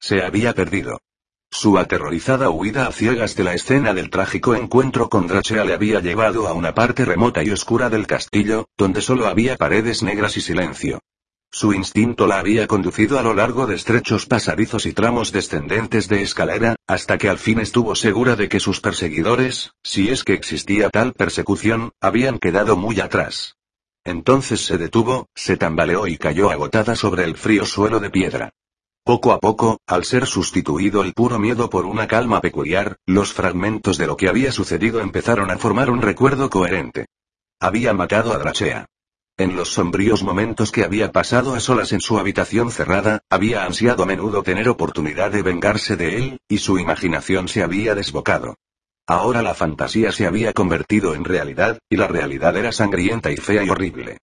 Se 0.00 0.22
había 0.22 0.54
perdido. 0.54 0.98
Su 1.50 1.78
aterrorizada 1.78 2.50
huida 2.50 2.86
a 2.86 2.92
ciegas 2.92 3.34
de 3.34 3.44
la 3.44 3.54
escena 3.54 3.94
del 3.94 4.10
trágico 4.10 4.54
encuentro 4.54 5.08
con 5.08 5.26
Drachea 5.26 5.64
le 5.64 5.74
había 5.74 6.00
llevado 6.00 6.46
a 6.46 6.52
una 6.52 6.74
parte 6.74 7.04
remota 7.04 7.42
y 7.42 7.50
oscura 7.50 7.90
del 7.90 8.06
castillo, 8.06 8.68
donde 8.76 9.00
solo 9.00 9.26
había 9.26 9.56
paredes 9.56 10.02
negras 10.02 10.36
y 10.36 10.40
silencio. 10.40 11.00
Su 11.50 11.72
instinto 11.72 12.26
la 12.26 12.38
había 12.38 12.66
conducido 12.66 13.18
a 13.18 13.22
lo 13.22 13.32
largo 13.32 13.66
de 13.66 13.74
estrechos 13.74 14.26
pasadizos 14.26 14.84
y 14.84 14.92
tramos 14.92 15.32
descendentes 15.32 16.06
de 16.06 16.22
escalera, 16.22 16.76
hasta 16.86 17.16
que 17.16 17.30
al 17.30 17.38
fin 17.38 17.58
estuvo 17.58 17.94
segura 17.94 18.36
de 18.36 18.48
que 18.48 18.60
sus 18.60 18.80
perseguidores, 18.80 19.72
si 19.82 20.10
es 20.10 20.24
que 20.24 20.34
existía 20.34 20.90
tal 20.90 21.14
persecución, 21.14 21.92
habían 22.00 22.38
quedado 22.38 22.76
muy 22.76 23.00
atrás. 23.00 23.56
Entonces 24.04 24.60
se 24.60 24.76
detuvo, 24.76 25.28
se 25.34 25.56
tambaleó 25.56 26.06
y 26.06 26.18
cayó 26.18 26.50
agotada 26.50 26.94
sobre 26.94 27.24
el 27.24 27.34
frío 27.34 27.64
suelo 27.64 27.98
de 27.98 28.10
piedra. 28.10 28.52
Poco 29.08 29.32
a 29.32 29.38
poco, 29.40 29.80
al 29.86 30.04
ser 30.04 30.26
sustituido 30.26 31.02
el 31.02 31.14
puro 31.14 31.38
miedo 31.38 31.70
por 31.70 31.86
una 31.86 32.06
calma 32.06 32.42
peculiar, 32.42 32.98
los 33.06 33.32
fragmentos 33.32 33.96
de 33.96 34.06
lo 34.06 34.18
que 34.18 34.28
había 34.28 34.52
sucedido 34.52 35.00
empezaron 35.00 35.50
a 35.50 35.56
formar 35.56 35.88
un 35.88 36.02
recuerdo 36.02 36.50
coherente. 36.50 37.06
Había 37.58 37.94
matado 37.94 38.34
a 38.34 38.36
Drachea. 38.36 38.84
En 39.38 39.56
los 39.56 39.70
sombríos 39.72 40.22
momentos 40.22 40.70
que 40.70 40.84
había 40.84 41.10
pasado 41.10 41.54
a 41.54 41.60
solas 41.60 41.92
en 41.92 42.02
su 42.02 42.18
habitación 42.18 42.70
cerrada, 42.70 43.22
había 43.30 43.64
ansiado 43.64 44.02
a 44.02 44.06
menudo 44.06 44.42
tener 44.42 44.68
oportunidad 44.68 45.30
de 45.30 45.40
vengarse 45.40 45.96
de 45.96 46.18
él, 46.18 46.40
y 46.46 46.58
su 46.58 46.78
imaginación 46.78 47.48
se 47.48 47.62
había 47.62 47.94
desbocado. 47.94 48.56
Ahora 49.06 49.40
la 49.40 49.54
fantasía 49.54 50.12
se 50.12 50.26
había 50.26 50.52
convertido 50.52 51.14
en 51.14 51.24
realidad, 51.24 51.78
y 51.88 51.96
la 51.96 52.08
realidad 52.08 52.58
era 52.58 52.72
sangrienta 52.72 53.32
y 53.32 53.38
fea 53.38 53.64
y 53.64 53.70
horrible. 53.70 54.18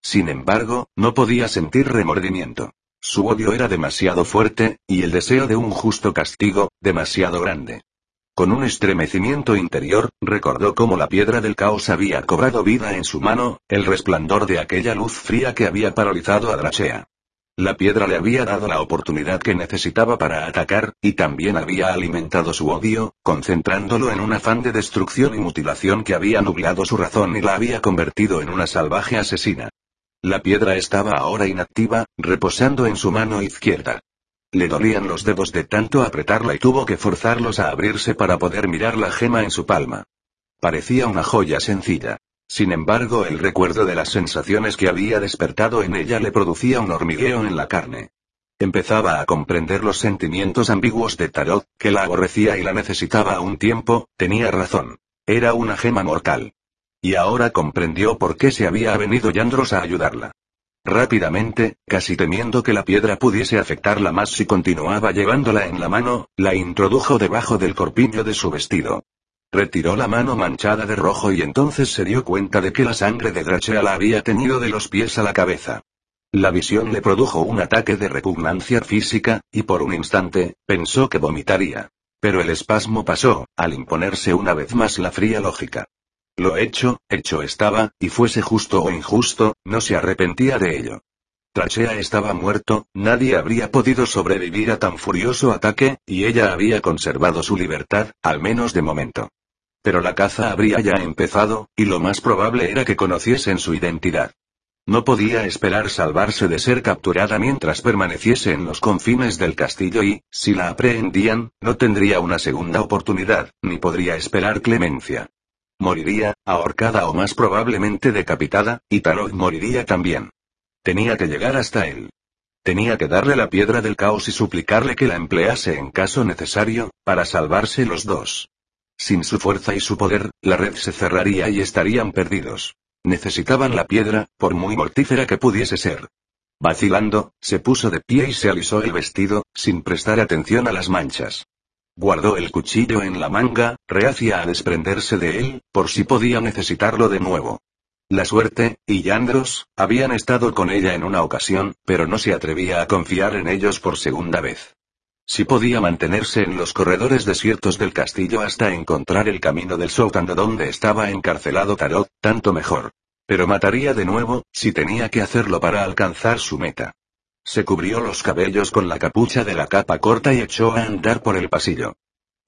Sin 0.00 0.30
embargo, 0.30 0.88
no 0.96 1.12
podía 1.12 1.46
sentir 1.46 1.92
remordimiento. 1.92 2.72
Su 3.02 3.26
odio 3.26 3.54
era 3.54 3.66
demasiado 3.66 4.26
fuerte, 4.26 4.76
y 4.86 5.02
el 5.02 5.10
deseo 5.10 5.46
de 5.46 5.56
un 5.56 5.70
justo 5.70 6.12
castigo, 6.12 6.68
demasiado 6.80 7.40
grande. 7.40 7.80
Con 8.34 8.52
un 8.52 8.62
estremecimiento 8.62 9.56
interior, 9.56 10.10
recordó 10.20 10.74
cómo 10.74 10.98
la 10.98 11.08
piedra 11.08 11.40
del 11.40 11.56
caos 11.56 11.88
había 11.88 12.22
cobrado 12.22 12.62
vida 12.62 12.96
en 12.96 13.04
su 13.04 13.20
mano, 13.20 13.58
el 13.68 13.86
resplandor 13.86 14.46
de 14.46 14.58
aquella 14.58 14.94
luz 14.94 15.12
fría 15.12 15.54
que 15.54 15.66
había 15.66 15.94
paralizado 15.94 16.52
a 16.52 16.56
Drachea. 16.56 17.08
La 17.56 17.76
piedra 17.76 18.06
le 18.06 18.16
había 18.16 18.44
dado 18.44 18.68
la 18.68 18.80
oportunidad 18.82 19.40
que 19.40 19.54
necesitaba 19.54 20.18
para 20.18 20.46
atacar, 20.46 20.92
y 21.00 21.14
también 21.14 21.56
había 21.56 21.92
alimentado 21.94 22.52
su 22.52 22.68
odio, 22.68 23.14
concentrándolo 23.22 24.10
en 24.12 24.20
un 24.20 24.34
afán 24.34 24.62
de 24.62 24.72
destrucción 24.72 25.34
y 25.34 25.38
mutilación 25.38 26.04
que 26.04 26.14
había 26.14 26.42
nublado 26.42 26.84
su 26.84 26.98
razón 26.98 27.34
y 27.36 27.40
la 27.40 27.54
había 27.54 27.80
convertido 27.80 28.42
en 28.42 28.50
una 28.50 28.66
salvaje 28.66 29.16
asesina. 29.16 29.69
La 30.22 30.42
piedra 30.42 30.76
estaba 30.76 31.12
ahora 31.12 31.46
inactiva, 31.46 32.04
reposando 32.18 32.86
en 32.86 32.96
su 32.96 33.10
mano 33.10 33.40
izquierda. 33.40 34.00
Le 34.52 34.68
dolían 34.68 35.08
los 35.08 35.24
dedos 35.24 35.50
de 35.50 35.64
tanto 35.64 36.02
apretarla 36.02 36.54
y 36.54 36.58
tuvo 36.58 36.84
que 36.84 36.98
forzarlos 36.98 37.58
a 37.58 37.70
abrirse 37.70 38.14
para 38.14 38.38
poder 38.38 38.68
mirar 38.68 38.98
la 38.98 39.10
gema 39.10 39.42
en 39.44 39.50
su 39.50 39.64
palma. 39.64 40.04
Parecía 40.60 41.06
una 41.06 41.22
joya 41.22 41.58
sencilla. 41.58 42.18
Sin 42.46 42.70
embargo, 42.72 43.24
el 43.24 43.38
recuerdo 43.38 43.86
de 43.86 43.94
las 43.94 44.10
sensaciones 44.10 44.76
que 44.76 44.88
había 44.90 45.20
despertado 45.20 45.82
en 45.82 45.96
ella 45.96 46.20
le 46.20 46.32
producía 46.32 46.80
un 46.80 46.90
hormigueo 46.90 47.46
en 47.46 47.56
la 47.56 47.66
carne. 47.66 48.10
Empezaba 48.58 49.22
a 49.22 49.24
comprender 49.24 49.82
los 49.82 49.96
sentimientos 49.96 50.68
ambiguos 50.68 51.16
de 51.16 51.30
Tarot, 51.30 51.64
que 51.78 51.92
la 51.92 52.02
aborrecía 52.02 52.58
y 52.58 52.62
la 52.62 52.74
necesitaba 52.74 53.36
a 53.36 53.40
un 53.40 53.56
tiempo, 53.56 54.08
tenía 54.18 54.50
razón. 54.50 54.98
Era 55.24 55.54
una 55.54 55.78
gema 55.78 56.02
mortal. 56.02 56.52
Y 57.02 57.14
ahora 57.14 57.50
comprendió 57.50 58.18
por 58.18 58.36
qué 58.36 58.50
se 58.50 58.66
había 58.66 58.96
venido 58.96 59.30
Yandros 59.30 59.72
a 59.72 59.82
ayudarla. 59.82 60.32
Rápidamente, 60.84 61.76
casi 61.86 62.16
temiendo 62.16 62.62
que 62.62 62.72
la 62.72 62.84
piedra 62.84 63.16
pudiese 63.16 63.58
afectarla 63.58 64.12
más 64.12 64.30
si 64.30 64.46
continuaba 64.46 65.12
llevándola 65.12 65.66
en 65.66 65.78
la 65.78 65.88
mano, 65.88 66.28
la 66.36 66.54
introdujo 66.54 67.18
debajo 67.18 67.58
del 67.58 67.74
corpiño 67.74 68.24
de 68.24 68.34
su 68.34 68.50
vestido. 68.50 69.04
Retiró 69.52 69.96
la 69.96 70.08
mano 70.08 70.36
manchada 70.36 70.86
de 70.86 70.96
rojo 70.96 71.32
y 71.32 71.42
entonces 71.42 71.92
se 71.92 72.04
dio 72.04 72.24
cuenta 72.24 72.60
de 72.60 72.72
que 72.72 72.84
la 72.84 72.94
sangre 72.94 73.32
de 73.32 73.44
Drachea 73.44 73.82
la 73.82 73.94
había 73.94 74.22
tenido 74.22 74.60
de 74.60 74.68
los 74.68 74.88
pies 74.88 75.18
a 75.18 75.22
la 75.22 75.32
cabeza. 75.32 75.82
La 76.32 76.50
visión 76.50 76.92
le 76.92 77.02
produjo 77.02 77.40
un 77.40 77.60
ataque 77.60 77.96
de 77.96 78.08
repugnancia 78.08 78.80
física, 78.80 79.40
y 79.50 79.64
por 79.64 79.82
un 79.82 79.92
instante, 79.92 80.54
pensó 80.64 81.08
que 81.08 81.18
vomitaría. 81.18 81.88
Pero 82.20 82.40
el 82.40 82.50
espasmo 82.50 83.04
pasó, 83.04 83.46
al 83.56 83.74
imponerse 83.74 84.32
una 84.32 84.54
vez 84.54 84.74
más 84.74 84.98
la 84.98 85.10
fría 85.10 85.40
lógica. 85.40 85.86
Lo 86.36 86.56
hecho, 86.56 86.98
hecho 87.08 87.42
estaba, 87.42 87.92
y 87.98 88.08
fuese 88.08 88.42
justo 88.42 88.82
o 88.82 88.90
injusto, 88.90 89.54
no 89.64 89.80
se 89.80 89.96
arrepentía 89.96 90.58
de 90.58 90.78
ello. 90.78 91.02
Trachea 91.52 91.98
estaba 91.98 92.32
muerto, 92.32 92.86
nadie 92.94 93.36
habría 93.36 93.72
podido 93.72 94.06
sobrevivir 94.06 94.70
a 94.70 94.78
tan 94.78 94.98
furioso 94.98 95.50
ataque, 95.50 95.98
y 96.06 96.24
ella 96.24 96.52
había 96.52 96.80
conservado 96.80 97.42
su 97.42 97.56
libertad, 97.56 98.12
al 98.22 98.40
menos 98.40 98.72
de 98.72 98.82
momento. 98.82 99.30
Pero 99.82 100.00
la 100.00 100.14
caza 100.14 100.52
habría 100.52 100.80
ya 100.80 101.02
empezado, 101.02 101.68
y 101.74 101.86
lo 101.86 101.98
más 101.98 102.20
probable 102.20 102.70
era 102.70 102.84
que 102.84 102.96
conociesen 102.96 103.58
su 103.58 103.74
identidad. 103.74 104.32
No 104.86 105.04
podía 105.04 105.44
esperar 105.44 105.90
salvarse 105.90 106.48
de 106.48 106.58
ser 106.58 106.82
capturada 106.82 107.38
mientras 107.38 107.82
permaneciese 107.82 108.52
en 108.52 108.64
los 108.64 108.80
confines 108.80 109.38
del 109.38 109.54
castillo 109.54 110.02
y, 110.02 110.22
si 110.30 110.54
la 110.54 110.68
aprehendían, 110.68 111.50
no 111.60 111.76
tendría 111.76 112.20
una 112.20 112.38
segunda 112.38 112.80
oportunidad, 112.80 113.50
ni 113.62 113.78
podría 113.78 114.16
esperar 114.16 114.62
clemencia. 114.62 115.30
Moriría, 115.80 116.34
ahorcada 116.44 117.08
o 117.08 117.14
más 117.14 117.32
probablemente 117.34 118.12
decapitada, 118.12 118.82
y 118.90 119.00
Tarot 119.00 119.32
moriría 119.32 119.86
también. 119.86 120.28
Tenía 120.82 121.16
que 121.16 121.26
llegar 121.26 121.56
hasta 121.56 121.86
él. 121.86 122.10
Tenía 122.62 122.98
que 122.98 123.08
darle 123.08 123.34
la 123.34 123.48
piedra 123.48 123.80
del 123.80 123.96
caos 123.96 124.28
y 124.28 124.32
suplicarle 124.32 124.94
que 124.94 125.06
la 125.06 125.16
emplease 125.16 125.78
en 125.78 125.90
caso 125.90 126.22
necesario, 126.22 126.90
para 127.02 127.24
salvarse 127.24 127.86
los 127.86 128.04
dos. 128.04 128.50
Sin 128.98 129.24
su 129.24 129.38
fuerza 129.38 129.74
y 129.74 129.80
su 129.80 129.96
poder, 129.96 130.30
la 130.42 130.58
red 130.58 130.74
se 130.74 130.92
cerraría 130.92 131.48
y 131.48 131.60
estarían 131.60 132.12
perdidos. 132.12 132.74
Necesitaban 133.02 133.74
la 133.74 133.86
piedra, 133.86 134.26
por 134.36 134.52
muy 134.52 134.76
mortífera 134.76 135.26
que 135.26 135.38
pudiese 135.38 135.78
ser. 135.78 136.08
Vacilando, 136.60 137.32
se 137.40 137.58
puso 137.58 137.88
de 137.88 138.00
pie 138.00 138.28
y 138.28 138.34
se 138.34 138.50
alisó 138.50 138.82
el 138.82 138.92
vestido, 138.92 139.44
sin 139.54 139.80
prestar 139.80 140.20
atención 140.20 140.68
a 140.68 140.72
las 140.72 140.90
manchas. 140.90 141.46
Guardó 142.02 142.38
el 142.38 142.50
cuchillo 142.50 143.02
en 143.02 143.20
la 143.20 143.28
manga, 143.28 143.76
reacia 143.86 144.40
a 144.40 144.46
desprenderse 144.46 145.18
de 145.18 145.38
él, 145.38 145.62
por 145.70 145.90
si 145.90 146.04
podía 146.04 146.40
necesitarlo 146.40 147.10
de 147.10 147.20
nuevo. 147.20 147.60
La 148.08 148.24
suerte, 148.24 148.78
y 148.86 149.02
Yandros, 149.02 149.66
habían 149.76 150.10
estado 150.12 150.54
con 150.54 150.70
ella 150.70 150.94
en 150.94 151.04
una 151.04 151.22
ocasión, 151.22 151.74
pero 151.84 152.06
no 152.06 152.16
se 152.16 152.32
atrevía 152.32 152.80
a 152.80 152.86
confiar 152.86 153.36
en 153.36 153.48
ellos 153.48 153.80
por 153.80 153.98
segunda 153.98 154.40
vez. 154.40 154.76
Si 155.26 155.44
podía 155.44 155.82
mantenerse 155.82 156.40
en 156.40 156.56
los 156.56 156.72
corredores 156.72 157.26
desiertos 157.26 157.76
del 157.76 157.92
castillo 157.92 158.40
hasta 158.40 158.72
encontrar 158.72 159.28
el 159.28 159.38
camino 159.38 159.76
del 159.76 159.90
sótano 159.90 160.34
donde 160.34 160.70
estaba 160.70 161.10
encarcelado 161.10 161.76
Tarot, 161.76 162.08
tanto 162.22 162.54
mejor. 162.54 162.92
Pero 163.26 163.46
mataría 163.46 163.92
de 163.92 164.06
nuevo, 164.06 164.44
si 164.52 164.72
tenía 164.72 165.10
que 165.10 165.20
hacerlo 165.20 165.60
para 165.60 165.84
alcanzar 165.84 166.38
su 166.38 166.58
meta. 166.58 166.94
Se 167.44 167.64
cubrió 167.64 168.00
los 168.00 168.22
cabellos 168.22 168.70
con 168.70 168.88
la 168.88 168.98
capucha 168.98 169.44
de 169.44 169.54
la 169.54 169.66
capa 169.66 169.98
corta 169.98 170.32
y 170.32 170.40
echó 170.40 170.72
a 170.72 170.84
andar 170.84 171.22
por 171.22 171.36
el 171.36 171.48
pasillo. 171.48 171.94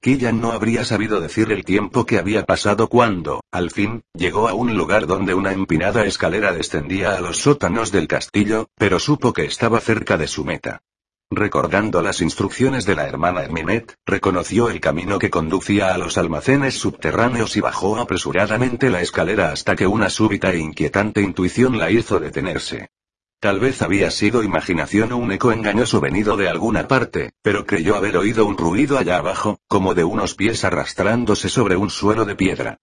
Killian 0.03 0.41
no 0.41 0.51
habría 0.51 0.85
sabido 0.85 1.21
decir 1.21 1.53
el 1.53 1.65
tiempo 1.65 2.05
que 2.05 2.19
había 2.19 2.45
pasado 2.45 2.89
cuando, 2.89 3.41
al 3.53 3.71
fin, 3.71 4.03
llegó 4.15 4.49
a 4.49 4.55
un 4.55 4.77
lugar 4.77 5.07
donde 5.07 5.33
una 5.33 5.53
empinada 5.53 6.05
escalera 6.05 6.53
descendía 6.53 7.15
a 7.15 7.21
los 7.21 7.39
sótanos 7.39 7.93
del 7.93 8.09
castillo, 8.09 8.69
pero 8.77 8.99
supo 8.99 9.33
que 9.33 9.45
estaba 9.45 9.79
cerca 9.79 10.19
de 10.19 10.27
su 10.27 10.45
meta. 10.45 10.83
Recordando 11.31 12.03
las 12.03 12.21
instrucciones 12.21 12.85
de 12.85 12.97
la 12.97 13.07
hermana 13.07 13.43
Herminet, 13.43 13.95
reconoció 14.05 14.69
el 14.69 14.81
camino 14.81 15.21
que 15.21 15.31
conducía 15.31 15.95
a 15.95 15.99
los 15.99 16.19
almacenes 16.19 16.75
subterráneos 16.75 17.57
y 17.57 17.61
bajó 17.61 17.97
apresuradamente 17.99 18.91
la 18.91 19.01
escalera 19.01 19.53
hasta 19.53 19.77
que 19.77 19.87
una 19.87 20.11
súbita 20.11 20.53
e 20.53 20.59
inquietante 20.59 21.23
intuición 21.23 21.79
la 21.79 21.91
hizo 21.93 22.19
detenerse. 22.19 22.91
Tal 23.43 23.59
vez 23.59 23.83
había 23.83 24.13
sido 24.13 24.45
imaginación 24.45 25.11
o 25.11 25.17
un 25.17 25.33
eco 25.33 25.51
engañoso 25.51 26.01
venido 26.01 26.37
de 26.37 26.49
alguna 26.49 26.87
parte, 26.87 27.33
pero 27.43 27.67
creyó 27.67 27.97
haber 27.97 28.17
oído 28.17 28.47
un 28.47 28.57
ruido 28.57 28.99
allá 28.99 29.17
abajo, 29.17 29.59
como 29.67 29.95
de 29.95 30.05
unos 30.05 30.37
pies 30.37 30.63
arrastrándose 30.63 31.49
sobre 31.49 31.75
un 31.75 31.91
suelo 31.91 32.25
de 32.25 32.37
piedra. 32.37 32.79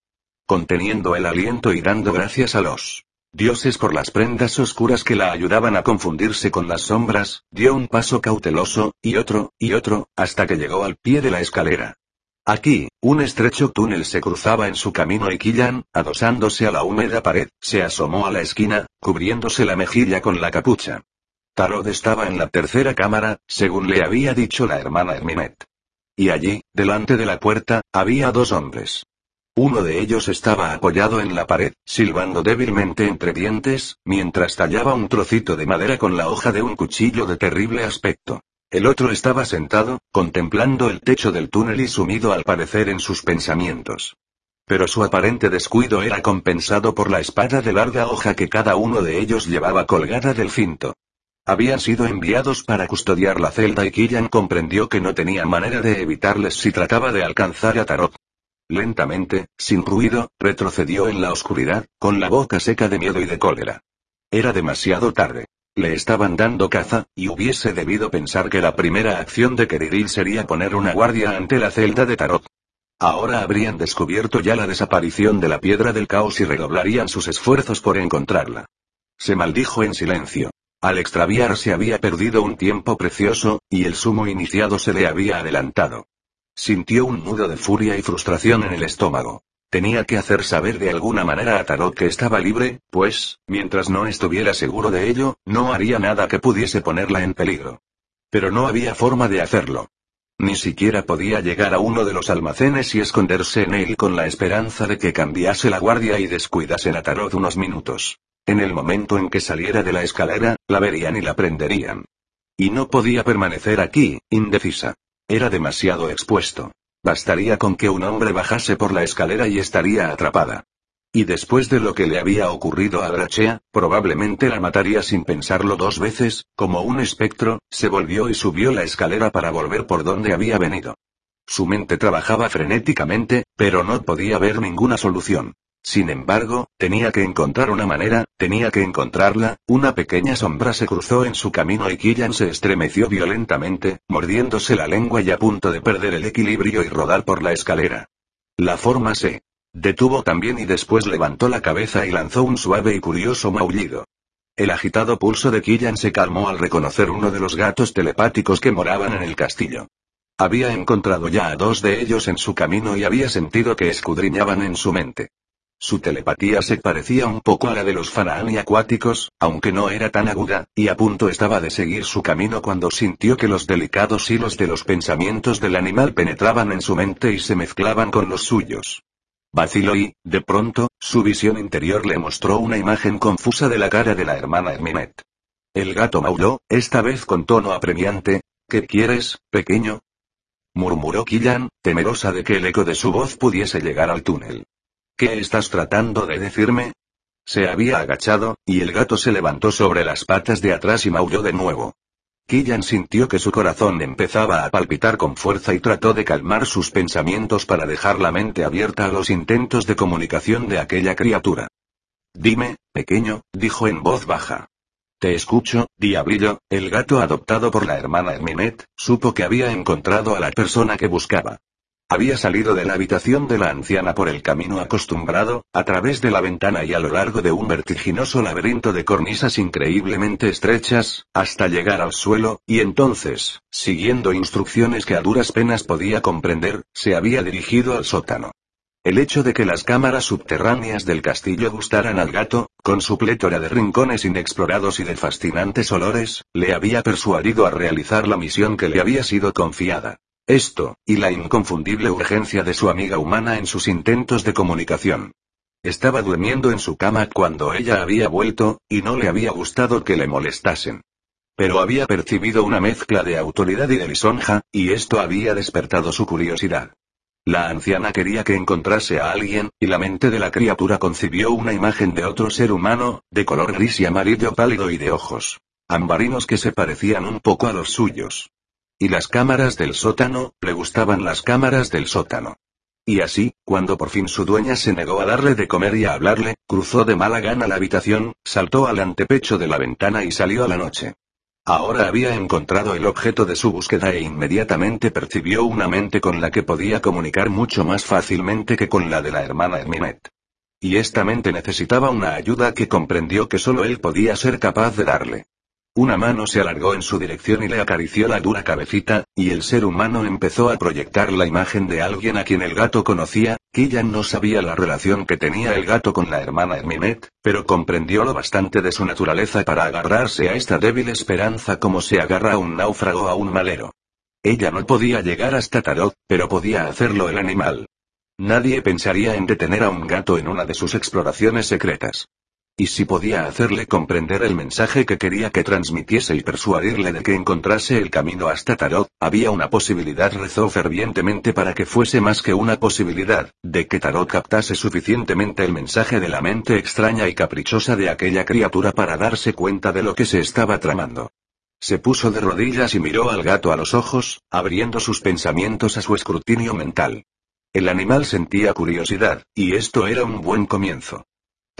Conteniendo 0.46 1.16
el 1.16 1.28
aliento 1.28 1.72
y 1.72 1.80
dando 1.80 2.12
gracias 2.12 2.56
a 2.56 2.62
los 2.62 3.06
dioses 3.32 3.78
por 3.78 3.94
las 3.94 4.12
prendas 4.12 4.60
oscuras 4.60 5.06
que 5.06 5.16
la 5.16 5.32
ayudaban 5.32 5.78
a 5.78 5.84
confundirse 5.84 6.52
con 6.52 6.68
las 6.68 6.82
sombras, 6.82 7.46
dio 7.52 7.74
un 7.74 7.88
paso 7.88 8.20
cauteloso, 8.20 8.92
y 9.02 9.16
otro, 9.16 9.54
y 9.58 9.72
otro, 9.72 10.10
hasta 10.18 10.46
que 10.46 10.58
llegó 10.58 10.84
al 10.84 10.98
pie 10.98 11.22
de 11.22 11.32
la 11.32 11.40
escalera. 11.40 11.96
Aquí, 12.50 12.88
un 13.02 13.22
estrecho 13.22 13.70
túnel 13.70 14.06
se 14.06 14.22
cruzaba 14.22 14.68
en 14.68 14.74
su 14.74 14.92
camino 14.92 15.32
y 15.32 15.38
Killan, 15.38 15.84
adosándose 15.94 16.66
a 16.66 16.72
la 16.72 16.84
húmeda 16.84 17.22
pared, 17.22 17.48
se 17.62 17.84
asomó 17.84 18.26
a 18.26 18.32
la 18.32 18.42
esquina, 18.42 18.88
cubriéndose 19.00 19.66
la 19.66 19.76
mejilla 19.76 20.20
con 20.20 20.42
la 20.42 20.50
capucha. 20.50 21.04
Tarot 21.54 21.86
estaba 21.86 22.26
en 22.26 22.40
la 22.40 22.48
tercera 22.48 22.96
cámara, 22.96 23.38
según 23.48 23.88
le 23.88 24.04
había 24.04 24.34
dicho 24.34 24.66
la 24.66 24.80
hermana 24.80 25.14
Herminet. 25.14 25.64
Y 26.16 26.32
allí, 26.32 26.64
delante 26.74 27.18
de 27.18 27.28
la 27.28 27.40
puerta, 27.40 27.82
había 27.94 28.32
dos 28.32 28.52
hombres. 28.52 29.06
Uno 29.56 29.84
de 29.84 30.00
ellos 30.00 30.28
estaba 30.28 30.74
apoyado 30.74 31.22
en 31.22 31.36
la 31.36 31.46
pared, 31.46 31.74
silbando 31.86 32.42
débilmente 32.42 33.08
entre 33.08 33.32
dientes, 33.32 33.98
mientras 34.04 34.56
tallaba 34.56 34.96
un 34.96 35.08
trocito 35.08 35.56
de 35.56 35.68
madera 35.68 36.00
con 36.00 36.18
la 36.18 36.30
hoja 36.30 36.52
de 36.52 36.64
un 36.64 36.76
cuchillo 36.76 37.28
de 37.28 37.38
terrible 37.38 37.84
aspecto. 37.84 38.42
El 38.72 38.86
otro 38.86 39.12
estaba 39.12 39.46
sentado, 39.46 39.98
contemplando 40.12 40.92
el 40.92 41.02
techo 41.02 41.32
del 41.32 41.50
túnel 41.50 41.82
y 41.82 41.88
sumido 41.88 42.34
al 42.34 42.44
parecer 42.44 42.88
en 42.90 43.00
sus 43.00 43.24
pensamientos. 43.24 44.16
Pero 44.68 44.88
su 44.88 45.04
aparente 45.04 45.50
descuido 45.50 46.04
era 46.04 46.22
compensado 46.22 46.94
por 46.94 47.10
la 47.10 47.20
espada 47.20 47.64
de 47.64 47.74
larga 47.74 48.06
hoja 48.06 48.36
que 48.36 48.48
cada 48.48 48.76
uno 48.76 49.02
de 49.02 49.18
ellos 49.18 49.48
llevaba 49.48 49.88
colgada 49.88 50.36
del 50.36 50.52
cinto. 50.52 50.94
Habían 51.48 51.80
sido 51.80 52.06
enviados 52.06 52.64
para 52.64 52.86
custodiar 52.86 53.42
la 53.42 53.50
celda 53.50 53.88
y 53.88 53.92
Killian 53.92 54.28
comprendió 54.28 54.88
que 54.88 55.02
no 55.02 55.16
tenía 55.16 55.48
manera 55.48 55.82
de 55.82 56.04
evitarles 56.04 56.54
si 56.54 56.72
trataba 56.72 57.12
de 57.12 57.24
alcanzar 57.24 57.80
a 57.80 57.86
Tarot. 57.86 58.14
Lentamente, 58.68 59.48
sin 59.58 59.84
ruido, 59.84 60.30
retrocedió 60.40 61.08
en 61.08 61.22
la 61.22 61.32
oscuridad, 61.32 61.88
con 61.98 62.20
la 62.20 62.30
boca 62.30 62.60
seca 62.60 62.88
de 62.88 63.00
miedo 63.00 63.20
y 63.20 63.26
de 63.26 63.40
cólera. 63.40 63.82
Era 64.30 64.54
demasiado 64.54 65.12
tarde. 65.12 65.48
Le 65.80 65.94
estaban 65.94 66.36
dando 66.36 66.70
caza, 66.70 67.06
y 67.16 67.30
hubiese 67.30 67.72
debido 67.72 68.12
pensar 68.12 68.50
que 68.50 68.60
la 68.60 68.76
primera 68.76 69.20
acción 69.20 69.56
de 69.56 69.66
Keriril 69.66 70.10
sería 70.10 70.46
poner 70.46 70.76
una 70.76 70.92
guardia 70.92 71.38
ante 71.38 71.58
la 71.58 71.72
celda 71.72 72.06
de 72.06 72.18
Tarot. 72.18 72.46
Ahora 73.00 73.40
habrían 73.44 73.78
descubierto 73.78 74.42
ya 74.42 74.58
la 74.58 74.68
desaparición 74.68 75.40
de 75.40 75.48
la 75.48 75.62
piedra 75.62 75.94
del 75.94 76.06
caos 76.06 76.42
y 76.42 76.44
redoblarían 76.44 77.08
sus 77.08 77.30
esfuerzos 77.30 77.80
por 77.80 77.98
encontrarla. 77.98 78.66
Se 79.18 79.38
maldijo 79.38 79.82
en 79.84 79.94
silencio. 79.94 80.50
Al 80.82 80.98
extraviarse 80.98 81.72
había 81.72 82.02
perdido 82.02 82.42
un 82.42 82.58
tiempo 82.58 82.98
precioso, 82.98 83.62
y 83.70 83.86
el 83.86 83.96
sumo 83.96 84.28
iniciado 84.28 84.80
se 84.80 84.92
le 84.92 85.08
había 85.08 85.38
adelantado. 85.38 86.08
Sintió 86.56 87.06
un 87.06 87.24
nudo 87.24 87.48
de 87.48 87.56
furia 87.56 87.96
y 87.98 88.02
frustración 88.02 88.66
en 88.66 88.74
el 88.74 88.84
estómago. 88.84 89.44
Tenía 89.70 90.04
que 90.04 90.18
hacer 90.18 90.44
saber 90.44 90.80
de 90.80 90.90
alguna 90.90 91.24
manera 91.24 91.60
a 91.60 91.64
Tarot 91.64 91.94
que 91.94 92.08
estaba 92.08 92.40
libre, 92.40 92.80
pues, 92.90 93.40
mientras 93.46 93.90
no 93.90 94.08
estuviera 94.08 94.56
seguro 94.56 94.90
de 94.90 95.10
ello, 95.10 95.38
no 95.46 95.74
haría 95.74 96.00
nada 96.00 96.28
que 96.28 96.40
pudiese 96.40 96.82
ponerla 96.82 97.24
en 97.24 97.36
peligro. 97.36 97.82
Pero 98.32 98.50
no 98.50 98.66
había 98.66 98.96
forma 98.96 99.28
de 99.28 99.42
hacerlo. 99.42 99.90
Ni 100.40 100.56
siquiera 100.56 101.04
podía 101.04 101.42
llegar 101.42 101.76
a 101.76 101.80
uno 101.80 102.04
de 102.04 102.14
los 102.14 102.32
almacenes 102.32 102.96
y 102.96 103.02
esconderse 103.02 103.64
en 103.64 103.76
él 103.76 103.96
con 103.96 104.16
la 104.16 104.26
esperanza 104.26 104.88
de 104.88 104.98
que 104.98 105.14
cambiase 105.14 105.70
la 105.70 105.80
guardia 105.80 106.18
y 106.18 106.26
descuidasen 106.26 106.96
a 106.96 107.04
Tarot 107.04 107.34
unos 107.36 107.56
minutos. 107.56 108.20
En 108.48 108.62
el 108.62 108.74
momento 108.74 109.20
en 109.20 109.30
que 109.30 109.42
saliera 109.42 109.84
de 109.84 109.94
la 109.94 110.02
escalera, 110.02 110.56
la 110.68 110.80
verían 110.80 111.16
y 111.16 111.22
la 111.22 111.36
prenderían. 111.36 112.06
Y 112.58 112.72
no 112.72 112.90
podía 112.90 113.24
permanecer 113.24 113.82
aquí, 113.82 114.20
indecisa. 114.32 114.96
Era 115.28 115.52
demasiado 115.52 116.10
expuesto. 116.10 116.72
Bastaría 117.02 117.58
con 117.58 117.78
que 117.78 117.90
un 117.90 118.04
hombre 118.04 118.34
bajase 118.34 118.76
por 118.76 118.92
la 118.92 119.04
escalera 119.04 119.48
y 119.48 119.58
estaría 119.58 120.10
atrapada. 120.10 120.66
Y 121.14 121.24
después 121.24 121.70
de 121.70 121.80
lo 121.80 121.96
que 121.96 122.08
le 122.08 122.20
había 122.20 122.52
ocurrido 122.52 123.02
a 123.02 123.10
Drachea, 123.10 123.62
probablemente 123.72 124.50
la 124.50 124.60
mataría 124.60 125.02
sin 125.02 125.24
pensarlo 125.24 125.78
dos 125.78 125.98
veces, 125.98 126.46
como 126.56 126.82
un 126.82 127.00
espectro, 127.00 127.60
se 127.72 127.88
volvió 127.88 128.30
y 128.30 128.34
subió 128.34 128.72
la 128.72 128.84
escalera 128.84 129.32
para 129.32 129.50
volver 129.50 129.88
por 129.88 130.04
donde 130.04 130.34
había 130.34 130.58
venido. 130.58 130.96
Su 131.48 131.66
mente 131.66 131.98
trabajaba 131.98 132.50
frenéticamente, 132.50 133.46
pero 133.56 133.84
no 133.84 134.02
podía 134.04 134.38
ver 134.38 134.62
ninguna 134.62 134.98
solución. 134.98 135.54
Sin 135.84 136.10
embargo, 136.10 136.68
tenía 136.78 137.12
que 137.12 137.24
encontrar 137.24 137.72
una 137.72 137.86
manera, 137.86 138.26
tenía 138.38 138.70
que 138.70 138.84
encontrarla, 138.84 139.58
una 139.66 139.96
pequeña 139.96 140.36
sombra 140.36 140.74
se 140.74 140.86
cruzó 140.86 141.26
en 141.26 141.36
su 141.36 141.52
camino 141.52 141.90
y 141.90 141.98
Killian 141.98 142.34
se 142.34 142.50
estremeció 142.50 143.08
violentamente, 143.08 144.00
mordiéndose 144.08 144.76
la 144.76 144.88
lengua 144.88 145.22
y 145.22 145.32
a 145.32 145.40
punto 145.40 145.72
de 145.72 145.82
perder 145.82 146.14
el 146.14 146.26
equilibrio 146.26 146.84
y 146.84 146.90
rodar 146.90 147.26
por 147.26 147.42
la 147.42 147.54
escalera. 147.54 148.10
La 148.58 148.78
forma 148.78 149.16
se 149.16 149.42
detuvo 149.74 150.24
también 150.24 150.60
y 150.60 150.66
después 150.66 151.06
levantó 151.06 151.48
la 151.48 151.62
cabeza 151.62 152.06
y 152.06 152.12
lanzó 152.12 152.44
un 152.44 152.58
suave 152.58 152.96
y 152.96 153.00
curioso 153.00 153.52
maullido. 153.52 154.06
El 154.58 154.72
agitado 154.72 155.18
pulso 155.18 155.52
de 155.52 155.62
Killan 155.62 155.96
se 155.96 156.12
calmó 156.12 156.50
al 156.50 156.60
reconocer 156.60 157.10
uno 157.10 157.32
de 157.32 157.40
los 157.40 157.56
gatos 157.56 157.94
telepáticos 157.94 158.60
que 158.60 158.74
moraban 158.74 159.14
en 159.14 159.24
el 159.24 159.36
castillo. 159.38 159.88
Había 160.38 160.74
encontrado 160.74 161.30
ya 161.30 161.48
a 161.48 161.56
dos 161.56 161.82
de 161.82 162.02
ellos 162.02 162.28
en 162.28 162.38
su 162.38 162.54
camino 162.56 162.98
y 162.98 163.06
había 163.06 163.30
sentido 163.30 163.76
que 163.76 163.90
escudriñaban 163.90 164.62
en 164.62 164.76
su 164.76 164.92
mente. 164.92 165.30
Su 165.82 166.00
telepatía 166.00 166.62
se 166.62 166.76
parecía 166.76 167.26
un 167.28 167.40
poco 167.40 167.70
a 167.70 167.74
la 167.74 167.86
de 167.86 167.94
los 167.94 168.12
faraón 168.12 168.58
acuáticos, 168.58 169.32
aunque 169.40 169.72
no 169.72 169.90
era 169.90 170.10
tan 170.10 170.28
aguda, 170.28 170.68
y 170.76 170.90
a 170.90 170.98
punto 170.98 171.30
estaba 171.30 171.62
de 171.62 171.70
seguir 171.70 172.04
su 172.04 172.22
camino 172.22 172.62
cuando 172.62 172.92
sintió 172.92 173.38
que 173.38 173.48
los 173.48 173.66
delicados 173.66 174.30
hilos 174.30 174.58
de 174.58 174.68
los 174.68 174.84
pensamientos 174.84 175.62
del 175.62 175.78
animal 175.78 176.14
penetraban 176.14 176.74
en 176.74 176.82
su 176.82 176.98
mente 176.98 177.32
y 177.32 177.40
se 177.40 177.56
mezclaban 177.56 178.12
con 178.12 178.28
los 178.28 178.44
suyos. 178.44 179.04
Vaciló 179.54 179.96
y, 179.96 180.14
de 180.26 180.42
pronto, 180.42 180.90
su 181.00 181.24
visión 181.24 181.58
interior 181.58 182.06
le 182.06 182.20
mostró 182.20 182.60
una 182.60 182.78
imagen 182.78 183.18
confusa 183.18 183.70
de 183.70 183.78
la 183.78 183.90
cara 183.90 184.16
de 184.16 184.26
la 184.26 184.38
hermana 184.38 184.74
Herminet. 184.74 185.24
El 185.74 185.94
gato 185.94 186.22
maulló, 186.22 186.60
esta 186.68 187.02
vez 187.02 187.26
con 187.26 187.46
tono 187.46 187.72
apremiante. 187.72 188.42
¿Qué 188.68 188.86
quieres, 188.86 189.40
pequeño? 189.50 190.02
murmuró 190.74 191.24
Killan, 191.24 191.70
temerosa 191.82 192.34
de 192.34 192.44
que 192.44 192.58
el 192.58 192.66
eco 192.66 192.84
de 192.84 192.96
su 192.96 193.14
voz 193.14 193.38
pudiese 193.38 193.80
llegar 193.80 194.10
al 194.10 194.24
túnel. 194.24 194.66
¿Qué 195.20 195.38
estás 195.38 195.70
tratando 195.70 196.26
de 196.26 196.40
decirme? 196.40 196.94
Se 197.46 197.68
había 197.68 198.00
agachado, 198.00 198.56
y 198.66 198.80
el 198.80 198.94
gato 198.94 199.18
se 199.18 199.34
levantó 199.34 199.70
sobre 199.70 200.06
las 200.06 200.24
patas 200.24 200.62
de 200.62 200.74
atrás 200.74 201.06
y 201.06 201.10
maulló 201.10 201.42
de 201.42 201.52
nuevo. 201.52 201.94
Killan 202.48 202.84
sintió 202.84 203.28
que 203.28 203.38
su 203.38 203.52
corazón 203.52 204.02
empezaba 204.02 204.64
a 204.64 204.70
palpitar 204.70 205.18
con 205.18 205.36
fuerza 205.36 205.74
y 205.74 205.82
trató 205.82 206.14
de 206.14 206.24
calmar 206.24 206.66
sus 206.66 206.90
pensamientos 206.92 207.66
para 207.66 207.86
dejar 207.86 208.22
la 208.22 208.32
mente 208.32 208.64
abierta 208.64 209.04
a 209.04 209.08
los 209.10 209.30
intentos 209.30 209.86
de 209.86 209.98
comunicación 209.98 210.70
de 210.70 210.80
aquella 210.80 211.18
criatura. 211.18 211.68
Dime, 212.34 212.78
pequeño, 212.94 213.42
dijo 213.52 213.90
en 213.90 214.02
voz 214.02 214.26
baja. 214.26 214.68
Te 215.20 215.36
escucho, 215.36 215.88
diablillo, 215.98 216.60
el 216.70 216.90
gato 216.90 217.20
adoptado 217.20 217.72
por 217.72 217.86
la 217.86 218.00
hermana 218.00 218.36
Herminet, 218.36 218.86
supo 218.96 219.34
que 219.34 219.44
había 219.44 219.70
encontrado 219.74 220.38
a 220.38 220.40
la 220.40 220.52
persona 220.52 220.96
que 220.96 221.08
buscaba. 221.08 221.60
Había 222.12 222.38
salido 222.38 222.74
de 222.74 222.86
la 222.86 222.94
habitación 222.94 223.48
de 223.48 223.60
la 223.60 223.70
anciana 223.70 224.16
por 224.16 224.30
el 224.30 224.42
camino 224.42 224.80
acostumbrado, 224.80 225.66
a 225.74 225.84
través 225.84 226.22
de 226.22 226.32
la 226.32 226.42
ventana 226.42 226.84
y 226.84 226.94
a 226.96 227.00
lo 227.00 227.10
largo 227.10 227.44
de 227.44 227.52
un 227.52 227.68
vertiginoso 227.68 228.42
laberinto 228.42 228.94
de 228.94 229.06
cornisas 229.06 229.60
increíblemente 229.60 230.50
estrechas, 230.50 231.28
hasta 231.36 231.68
llegar 231.68 232.02
al 232.02 232.12
suelo, 232.12 232.62
y 232.66 232.80
entonces, 232.80 233.62
siguiendo 233.70 234.34
instrucciones 234.34 235.06
que 235.06 235.16
a 235.16 235.22
duras 235.22 235.52
penas 235.52 235.84
podía 235.84 236.24
comprender, 236.24 236.82
se 236.96 237.14
había 237.14 237.44
dirigido 237.44 237.96
al 237.96 238.06
sótano. 238.06 238.54
El 239.04 239.20
hecho 239.20 239.44
de 239.44 239.54
que 239.54 239.66
las 239.66 239.84
cámaras 239.84 240.24
subterráneas 240.24 241.06
del 241.06 241.22
castillo 241.22 241.70
gustaran 241.70 242.18
al 242.18 242.32
gato, 242.32 242.72
con 242.82 243.02
su 243.02 243.20
plétora 243.20 243.60
de 243.60 243.70
rincones 243.70 244.26
inexplorados 244.26 245.00
y 245.00 245.04
de 245.04 245.16
fascinantes 245.16 245.92
olores, 245.92 246.44
le 246.54 246.74
había 246.74 247.04
persuadido 247.04 247.68
a 247.68 247.70
realizar 247.70 248.28
la 248.28 248.36
misión 248.36 248.78
que 248.78 248.90
le 248.90 249.00
había 249.00 249.24
sido 249.24 249.54
confiada. 249.54 250.18
Esto, 250.50 250.98
y 251.06 251.18
la 251.18 251.30
inconfundible 251.32 252.10
urgencia 252.10 252.64
de 252.64 252.74
su 252.74 252.90
amiga 252.90 253.20
humana 253.20 253.60
en 253.60 253.68
sus 253.68 253.88
intentos 253.88 254.44
de 254.44 254.52
comunicación. 254.52 255.34
Estaba 255.84 256.24
durmiendo 256.24 256.72
en 256.72 256.80
su 256.80 256.98
cama 256.98 257.30
cuando 257.32 257.72
ella 257.72 258.02
había 258.02 258.30
vuelto, 258.30 258.82
y 258.90 259.04
no 259.04 259.16
le 259.16 259.28
había 259.28 259.52
gustado 259.52 260.04
que 260.04 260.18
le 260.18 260.26
molestasen. 260.26 261.04
Pero 261.56 261.80
había 261.80 262.08
percibido 262.08 262.64
una 262.64 262.82
mezcla 262.82 263.22
de 263.22 263.38
autoridad 263.38 263.88
y 263.92 263.98
de 263.98 264.08
lisonja, 264.08 264.62
y 264.72 264.92
esto 264.92 265.20
había 265.20 265.54
despertado 265.54 266.12
su 266.12 266.26
curiosidad. 266.26 266.94
La 267.46 267.70
anciana 267.70 268.12
quería 268.12 268.44
que 268.44 268.56
encontrase 268.56 269.20
a 269.20 269.30
alguien, 269.30 269.70
y 269.80 269.86
la 269.86 270.00
mente 270.00 270.32
de 270.32 270.40
la 270.40 270.50
criatura 270.50 270.98
concibió 270.98 271.52
una 271.52 271.74
imagen 271.74 272.16
de 272.16 272.26
otro 272.26 272.50
ser 272.50 272.72
humano, 272.72 273.22
de 273.30 273.46
color 273.46 273.72
gris 273.74 274.00
y 274.00 274.08
amarillo 274.08 274.56
pálido 274.56 274.90
y 274.90 274.98
de 274.98 275.12
ojos 275.12 275.60
ambarinos 275.92 276.46
que 276.46 276.58
se 276.58 276.72
parecían 276.72 277.26
un 277.26 277.40
poco 277.40 277.68
a 277.68 277.74
los 277.74 277.90
suyos. 277.90 278.52
Y 279.02 279.08
las 279.08 279.30
cámaras 279.30 279.78
del 279.78 279.94
sótano, 279.94 280.56
le 280.60 280.74
gustaban 280.74 281.24
las 281.24 281.42
cámaras 281.42 281.90
del 281.90 282.06
sótano. 282.06 282.58
Y 283.06 283.22
así, 283.22 283.54
cuando 283.64 283.98
por 283.98 284.10
fin 284.10 284.28
su 284.28 284.44
dueña 284.44 284.76
se 284.76 284.92
negó 284.92 285.22
a 285.22 285.26
darle 285.26 285.56
de 285.56 285.70
comer 285.70 285.96
y 285.96 286.04
a 286.04 286.12
hablarle, 286.12 286.56
cruzó 286.68 287.06
de 287.06 287.16
mala 287.16 287.40
gana 287.40 287.66
la 287.66 287.76
habitación, 287.76 288.34
saltó 288.44 288.88
al 288.88 289.00
antepecho 289.00 289.58
de 289.58 289.68
la 289.68 289.78
ventana 289.78 290.26
y 290.26 290.34
salió 290.34 290.66
a 290.66 290.68
la 290.68 290.76
noche. 290.76 291.14
Ahora 291.64 292.10
había 292.10 292.36
encontrado 292.36 292.94
el 292.94 293.06
objeto 293.06 293.46
de 293.46 293.56
su 293.56 293.72
búsqueda 293.72 294.12
e 294.12 294.20
inmediatamente 294.20 295.12
percibió 295.12 295.64
una 295.64 295.88
mente 295.88 296.20
con 296.20 296.42
la 296.42 296.52
que 296.52 296.64
podía 296.64 297.02
comunicar 297.02 297.50
mucho 297.50 297.86
más 297.86 298.04
fácilmente 298.04 298.76
que 298.76 298.90
con 298.90 299.10
la 299.10 299.22
de 299.22 299.32
la 299.32 299.44
hermana 299.44 299.80
Herminet. 299.80 300.28
Y 300.82 300.98
esta 300.98 301.24
mente 301.24 301.54
necesitaba 301.54 302.10
una 302.10 302.34
ayuda 302.34 302.74
que 302.74 302.90
comprendió 302.90 303.48
que 303.48 303.60
solo 303.60 303.86
él 303.86 304.02
podía 304.02 304.36
ser 304.36 304.60
capaz 304.60 304.98
de 304.98 305.06
darle. 305.06 305.46
Una 305.96 306.18
mano 306.18 306.46
se 306.48 306.62
alargó 306.62 306.94
en 306.94 307.02
su 307.02 307.20
dirección 307.20 307.64
y 307.64 307.68
le 307.68 307.82
acarició 307.82 308.28
la 308.28 308.40
dura 308.40 308.64
cabecita, 308.64 309.26
y 309.36 309.50
el 309.50 309.64
ser 309.64 309.84
humano 309.84 310.24
empezó 310.24 310.70
a 310.70 310.78
proyectar 310.78 311.32
la 311.32 311.46
imagen 311.46 311.88
de 311.88 312.02
alguien 312.02 312.38
a 312.38 312.44
quien 312.44 312.62
el 312.62 312.76
gato 312.76 313.04
conocía, 313.04 313.58
Killan 313.74 314.12
no 314.12 314.24
sabía 314.24 314.62
la 314.62 314.76
relación 314.76 315.26
que 315.26 315.38
tenía 315.38 315.76
el 315.76 315.86
gato 315.86 316.14
con 316.14 316.30
la 316.30 316.42
hermana 316.42 316.78
Herminet, 316.78 317.30
pero 317.42 317.66
comprendió 317.66 318.24
lo 318.24 318.34
bastante 318.34 318.82
de 318.82 318.92
su 318.92 319.04
naturaleza 319.04 319.64
para 319.64 319.84
agarrarse 319.84 320.48
a 320.50 320.54
esta 320.54 320.78
débil 320.78 321.10
esperanza 321.10 321.80
como 321.80 322.02
se 322.02 322.20
agarra 322.20 322.54
a 322.54 322.58
un 322.58 322.78
náufrago 322.78 323.28
a 323.28 323.36
un 323.36 323.52
malero. 323.52 323.92
Ella 324.42 324.72
no 324.72 324.86
podía 324.86 325.22
llegar 325.22 325.54
hasta 325.54 325.82
Tarot, 325.82 326.14
pero 326.28 326.48
podía 326.48 326.88
hacerlo 326.88 327.30
el 327.30 327.38
animal. 327.38 327.88
Nadie 328.38 328.82
pensaría 328.82 329.36
en 329.36 329.46
detener 329.46 329.84
a 329.84 329.90
un 329.90 330.08
gato 330.08 330.38
en 330.38 330.48
una 330.48 330.66
de 330.66 330.74
sus 330.74 330.96
exploraciones 330.96 331.68
secretas. 331.68 332.28
Y 332.80 332.88
si 332.88 333.04
podía 333.04 333.46
hacerle 333.46 333.88
comprender 333.88 334.42
el 334.42 334.56
mensaje 334.56 335.06
que 335.06 335.18
quería 335.18 335.50
que 335.50 335.66
transmitiese 335.66 336.34
y 336.38 336.44
persuadirle 336.44 337.12
de 337.12 337.22
que 337.24 337.36
encontrase 337.36 337.98
el 337.98 338.10
camino 338.10 338.48
hasta 338.48 338.78
Tarot, 338.78 339.10
había 339.20 339.52
una 339.52 339.70
posibilidad, 339.70 340.32
rezó 340.32 340.70
fervientemente 340.70 341.52
para 341.52 341.74
que 341.74 341.86
fuese 341.86 342.22
más 342.22 342.42
que 342.42 342.54
una 342.54 342.80
posibilidad, 342.80 343.52
de 343.64 343.86
que 343.86 344.00
Tarot 344.00 344.30
captase 344.30 344.76
suficientemente 344.76 345.66
el 345.66 345.74
mensaje 345.74 346.22
de 346.22 346.30
la 346.30 346.40
mente 346.40 346.78
extraña 346.78 347.28
y 347.28 347.36
caprichosa 347.36 347.98
de 347.98 348.10
aquella 348.10 348.46
criatura 348.46 348.94
para 348.94 349.18
darse 349.18 349.52
cuenta 349.52 349.92
de 349.92 350.04
lo 350.04 350.16
que 350.16 350.24
se 350.24 350.40
estaba 350.40 350.80
tramando. 350.80 351.34
Se 351.82 352.00
puso 352.00 352.32
de 352.32 352.40
rodillas 352.40 352.96
y 352.96 353.02
miró 353.02 353.30
al 353.30 353.44
gato 353.44 353.74
a 353.74 353.76
los 353.76 353.94
ojos, 353.94 354.42
abriendo 354.50 355.02
sus 355.02 355.20
pensamientos 355.20 355.98
a 355.98 356.02
su 356.02 356.16
escrutinio 356.16 356.74
mental. 356.74 357.26
El 357.74 357.90
animal 357.90 358.24
sentía 358.24 358.74
curiosidad, 358.74 359.44
y 359.54 359.76
esto 359.76 360.08
era 360.08 360.24
un 360.24 360.40
buen 360.40 360.66
comienzo. 360.66 361.26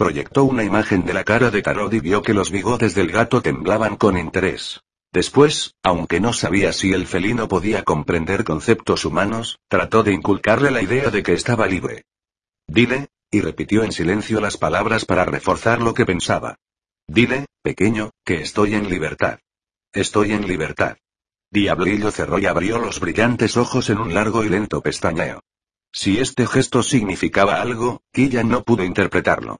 Proyectó 0.00 0.44
una 0.44 0.64
imagen 0.64 1.04
de 1.04 1.12
la 1.12 1.24
cara 1.24 1.50
de 1.50 1.60
Tarot 1.60 1.92
y 1.92 2.00
vio 2.00 2.22
que 2.22 2.32
los 2.32 2.50
bigotes 2.50 2.94
del 2.94 3.12
gato 3.12 3.42
temblaban 3.42 3.96
con 3.96 4.16
interés. 4.16 4.80
Después, 5.12 5.74
aunque 5.82 6.20
no 6.20 6.32
sabía 6.32 6.72
si 6.72 6.94
el 6.94 7.06
felino 7.06 7.48
podía 7.48 7.82
comprender 7.82 8.42
conceptos 8.42 9.04
humanos, 9.04 9.58
trató 9.68 10.02
de 10.02 10.14
inculcarle 10.14 10.70
la 10.70 10.80
idea 10.80 11.10
de 11.10 11.22
que 11.22 11.34
estaba 11.34 11.66
libre. 11.66 12.06
Dile, 12.66 13.08
y 13.30 13.42
repitió 13.42 13.84
en 13.84 13.92
silencio 13.92 14.40
las 14.40 14.56
palabras 14.56 15.04
para 15.04 15.26
reforzar 15.26 15.82
lo 15.82 15.92
que 15.92 16.06
pensaba. 16.06 16.56
Dile, 17.06 17.44
pequeño, 17.62 18.12
que 18.24 18.40
estoy 18.40 18.76
en 18.76 18.88
libertad. 18.88 19.40
Estoy 19.92 20.32
en 20.32 20.48
libertad. 20.48 20.96
Diablillo 21.50 22.10
cerró 22.10 22.38
y 22.38 22.46
abrió 22.46 22.78
los 22.78 23.00
brillantes 23.00 23.58
ojos 23.58 23.90
en 23.90 23.98
un 23.98 24.14
largo 24.14 24.44
y 24.44 24.48
lento 24.48 24.80
pestañeo. 24.80 25.42
Si 25.92 26.18
este 26.18 26.46
gesto 26.46 26.82
significaba 26.82 27.60
algo, 27.60 28.00
Killa 28.14 28.42
no 28.44 28.62
pudo 28.62 28.82
interpretarlo. 28.82 29.58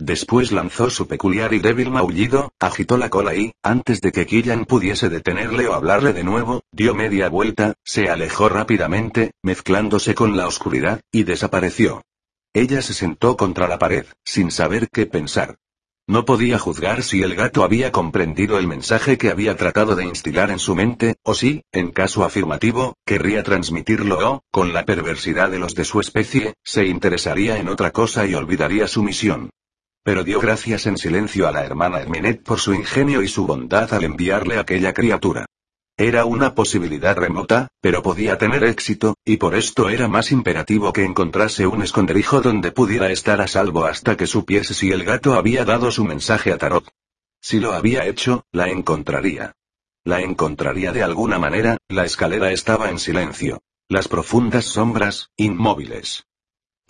Después 0.00 0.50
lanzó 0.50 0.88
su 0.88 1.06
peculiar 1.06 1.52
y 1.52 1.58
débil 1.58 1.90
maullido, 1.90 2.54
agitó 2.58 2.96
la 2.96 3.10
cola 3.10 3.34
y, 3.34 3.52
antes 3.62 4.00
de 4.00 4.12
que 4.12 4.24
Killan 4.24 4.64
pudiese 4.64 5.10
detenerle 5.10 5.68
o 5.68 5.74
hablarle 5.74 6.14
de 6.14 6.24
nuevo, 6.24 6.62
dio 6.72 6.94
media 6.94 7.28
vuelta, 7.28 7.74
se 7.84 8.08
alejó 8.08 8.48
rápidamente, 8.48 9.32
mezclándose 9.42 10.14
con 10.14 10.38
la 10.38 10.46
oscuridad, 10.46 11.02
y 11.12 11.24
desapareció. 11.24 12.00
Ella 12.54 12.80
se 12.80 12.94
sentó 12.94 13.36
contra 13.36 13.68
la 13.68 13.78
pared, 13.78 14.06
sin 14.24 14.50
saber 14.50 14.88
qué 14.88 15.04
pensar. 15.04 15.58
No 16.06 16.24
podía 16.24 16.58
juzgar 16.58 17.02
si 17.02 17.22
el 17.22 17.34
gato 17.34 17.62
había 17.62 17.92
comprendido 17.92 18.58
el 18.58 18.66
mensaje 18.66 19.18
que 19.18 19.28
había 19.28 19.54
tratado 19.58 19.96
de 19.96 20.06
instilar 20.06 20.50
en 20.50 20.60
su 20.60 20.74
mente, 20.74 21.16
o 21.24 21.34
si, 21.34 21.62
en 21.72 21.92
caso 21.92 22.24
afirmativo, 22.24 22.96
querría 23.04 23.42
transmitirlo 23.42 24.30
o, 24.30 24.42
con 24.50 24.72
la 24.72 24.86
perversidad 24.86 25.50
de 25.50 25.58
los 25.58 25.74
de 25.74 25.84
su 25.84 26.00
especie, 26.00 26.54
se 26.64 26.86
interesaría 26.86 27.58
en 27.58 27.68
otra 27.68 27.90
cosa 27.90 28.26
y 28.26 28.32
olvidaría 28.32 28.88
su 28.88 29.02
misión. 29.02 29.50
Pero 30.02 30.24
dio 30.24 30.40
gracias 30.40 30.86
en 30.86 30.96
silencio 30.96 31.46
a 31.46 31.52
la 31.52 31.64
hermana 31.64 32.00
Herminet 32.00 32.42
por 32.42 32.58
su 32.58 32.72
ingenio 32.72 33.22
y 33.22 33.28
su 33.28 33.46
bondad 33.46 33.92
al 33.92 34.04
enviarle 34.04 34.58
aquella 34.58 34.94
criatura. 34.94 35.46
Era 35.98 36.24
una 36.24 36.54
posibilidad 36.54 37.14
remota, 37.14 37.68
pero 37.82 38.02
podía 38.02 38.38
tener 38.38 38.64
éxito, 38.64 39.16
y 39.22 39.36
por 39.36 39.54
esto 39.54 39.90
era 39.90 40.08
más 40.08 40.32
imperativo 40.32 40.94
que 40.94 41.04
encontrase 41.04 41.66
un 41.66 41.82
esconderijo 41.82 42.40
donde 42.40 42.72
pudiera 42.72 43.10
estar 43.10 43.42
a 43.42 43.46
salvo 43.46 43.84
hasta 43.84 44.16
que 44.16 44.26
supiese 44.26 44.72
si 44.72 44.90
el 44.92 45.04
gato 45.04 45.34
había 45.34 45.66
dado 45.66 45.90
su 45.90 46.04
mensaje 46.04 46.52
a 46.52 46.56
Tarot. 46.56 46.88
Si 47.42 47.60
lo 47.60 47.74
había 47.74 48.06
hecho, 48.06 48.44
la 48.52 48.70
encontraría. 48.70 49.52
La 50.02 50.22
encontraría 50.22 50.92
de 50.92 51.02
alguna 51.02 51.38
manera, 51.38 51.76
la 51.88 52.06
escalera 52.06 52.50
estaba 52.50 52.88
en 52.88 52.98
silencio. 52.98 53.60
Las 53.86 54.08
profundas 54.08 54.64
sombras, 54.64 55.28
inmóviles. 55.36 56.24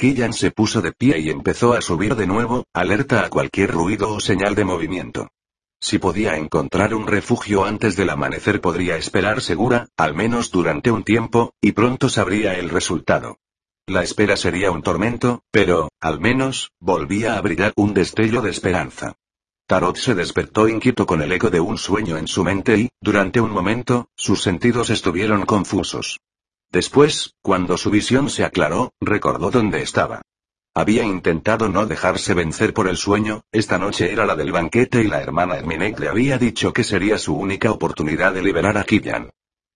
Killian 0.01 0.33
se 0.33 0.51
puso 0.51 0.81
de 0.81 0.93
pie 0.93 1.19
y 1.21 1.29
empezó 1.29 1.75
a 1.75 1.83
subir 1.83 2.17
de 2.17 2.27
nuevo, 2.27 2.65
alerta 2.73 3.23
a 3.23 3.29
cualquier 3.29 3.71
ruido 3.71 4.15
o 4.15 4.19
señal 4.19 4.55
de 4.55 4.65
movimiento. 4.65 5.29
Si 5.79 5.99
podía 5.99 6.37
encontrar 6.37 6.95
un 6.95 7.07
refugio 7.07 7.67
antes 7.67 7.97
del 7.97 8.09
amanecer 8.09 8.63
podría 8.63 8.97
esperar 8.97 9.43
segura, 9.43 9.89
al 9.99 10.15
menos 10.15 10.51
durante 10.51 10.91
un 10.91 11.05
tiempo, 11.05 11.53
y 11.61 11.73
pronto 11.73 12.09
sabría 12.09 12.55
el 12.55 12.71
resultado. 12.71 13.37
La 13.87 14.03
espera 14.03 14.39
sería 14.39 14.71
un 14.71 14.83
tormento, 14.83 15.43
pero, 15.51 15.91
al 16.01 16.19
menos, 16.19 16.71
volvía 16.81 17.37
a 17.37 17.41
brillar 17.43 17.75
un 17.77 17.93
destello 17.93 18.41
de 18.41 18.53
esperanza. 18.53 19.17
Tarot 19.67 19.97
se 19.99 20.15
despertó 20.15 20.67
inquieto 20.67 21.05
con 21.05 21.21
el 21.21 21.31
eco 21.31 21.51
de 21.51 21.61
un 21.61 21.77
sueño 21.77 22.17
en 22.17 22.27
su 22.27 22.43
mente 22.43 22.79
y, 22.79 22.89
durante 23.03 23.39
un 23.43 23.51
momento, 23.51 24.09
sus 24.17 24.41
sentidos 24.41 24.89
estuvieron 24.89 25.45
confusos. 25.45 26.21
Después, 26.73 27.35
cuando 27.43 27.77
su 27.77 27.91
visión 27.91 28.31
se 28.31 28.45
aclaró, 28.45 28.93
recordó 29.01 29.51
dónde 29.51 29.83
estaba. 29.83 30.23
Había 30.73 31.03
intentado 31.03 31.69
no 31.69 31.87
dejarse 31.87 32.33
vencer 32.33 32.73
por 32.73 32.89
el 32.89 32.97
sueño, 32.97 33.43
esta 33.51 33.77
noche 33.77 34.13
era 34.13 34.25
la 34.25 34.37
del 34.37 34.53
banquete 34.53 35.03
y 35.03 35.09
la 35.09 35.21
hermana 35.21 35.57
Herminek 35.57 35.99
le 35.99 36.09
había 36.09 36.39
dicho 36.39 36.73
que 36.73 36.85
sería 36.85 37.19
su 37.19 37.35
única 37.35 37.73
oportunidad 37.73 38.33
de 38.35 38.43
liberar 38.43 38.79
a 38.79 38.85
Killian. 38.85 39.31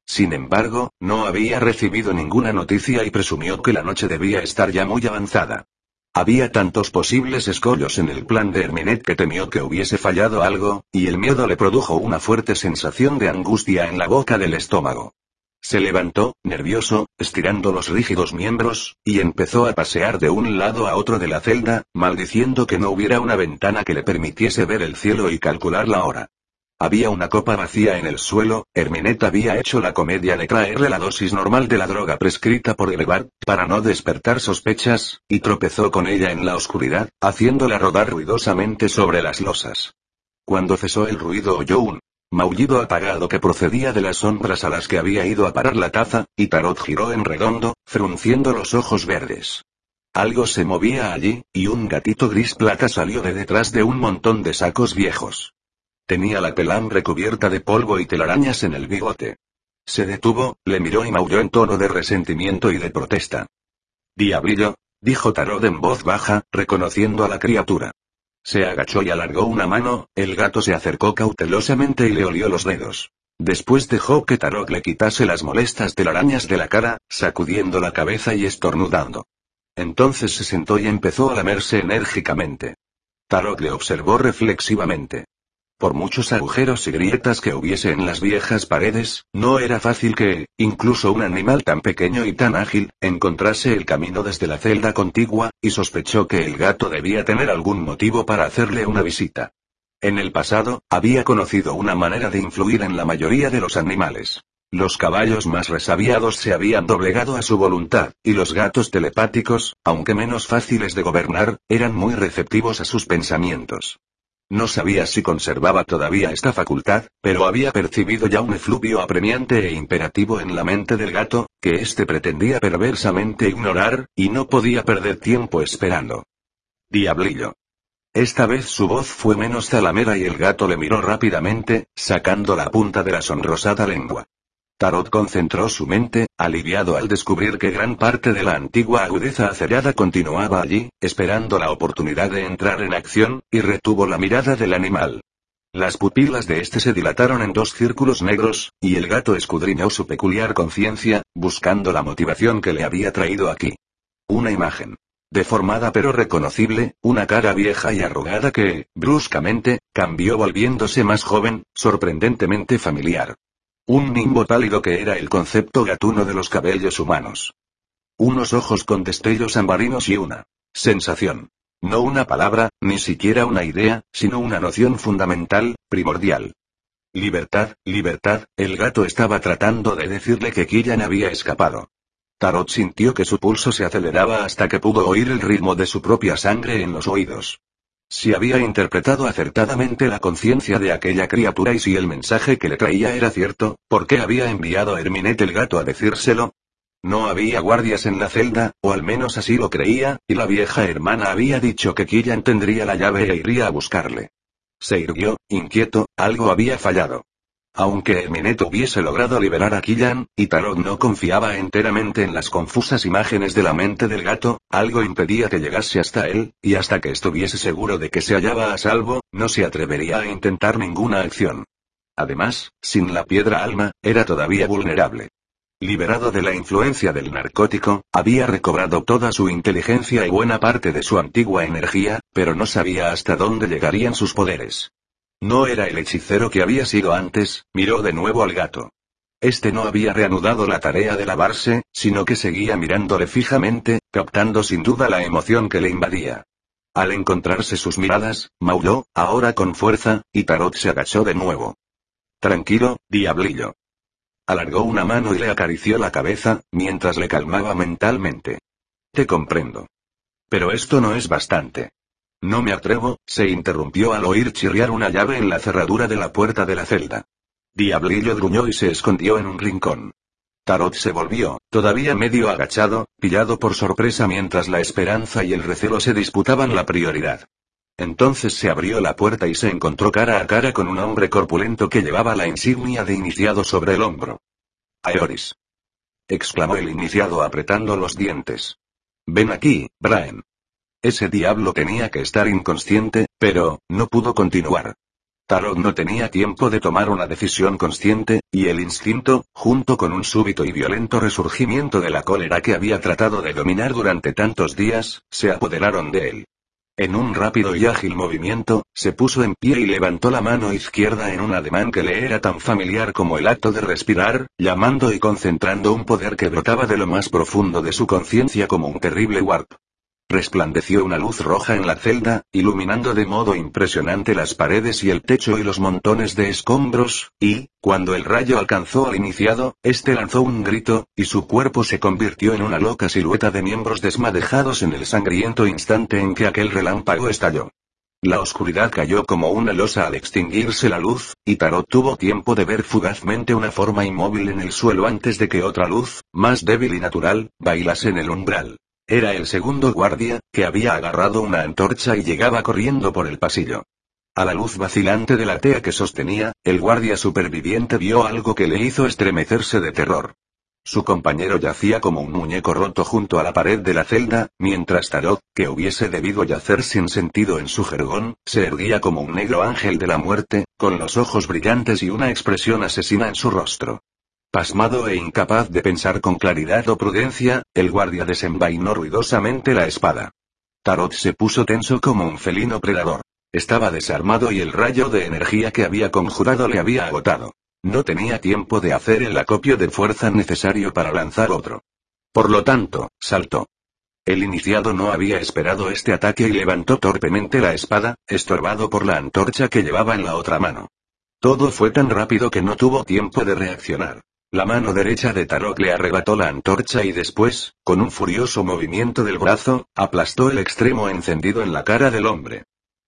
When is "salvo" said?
218.79-219.23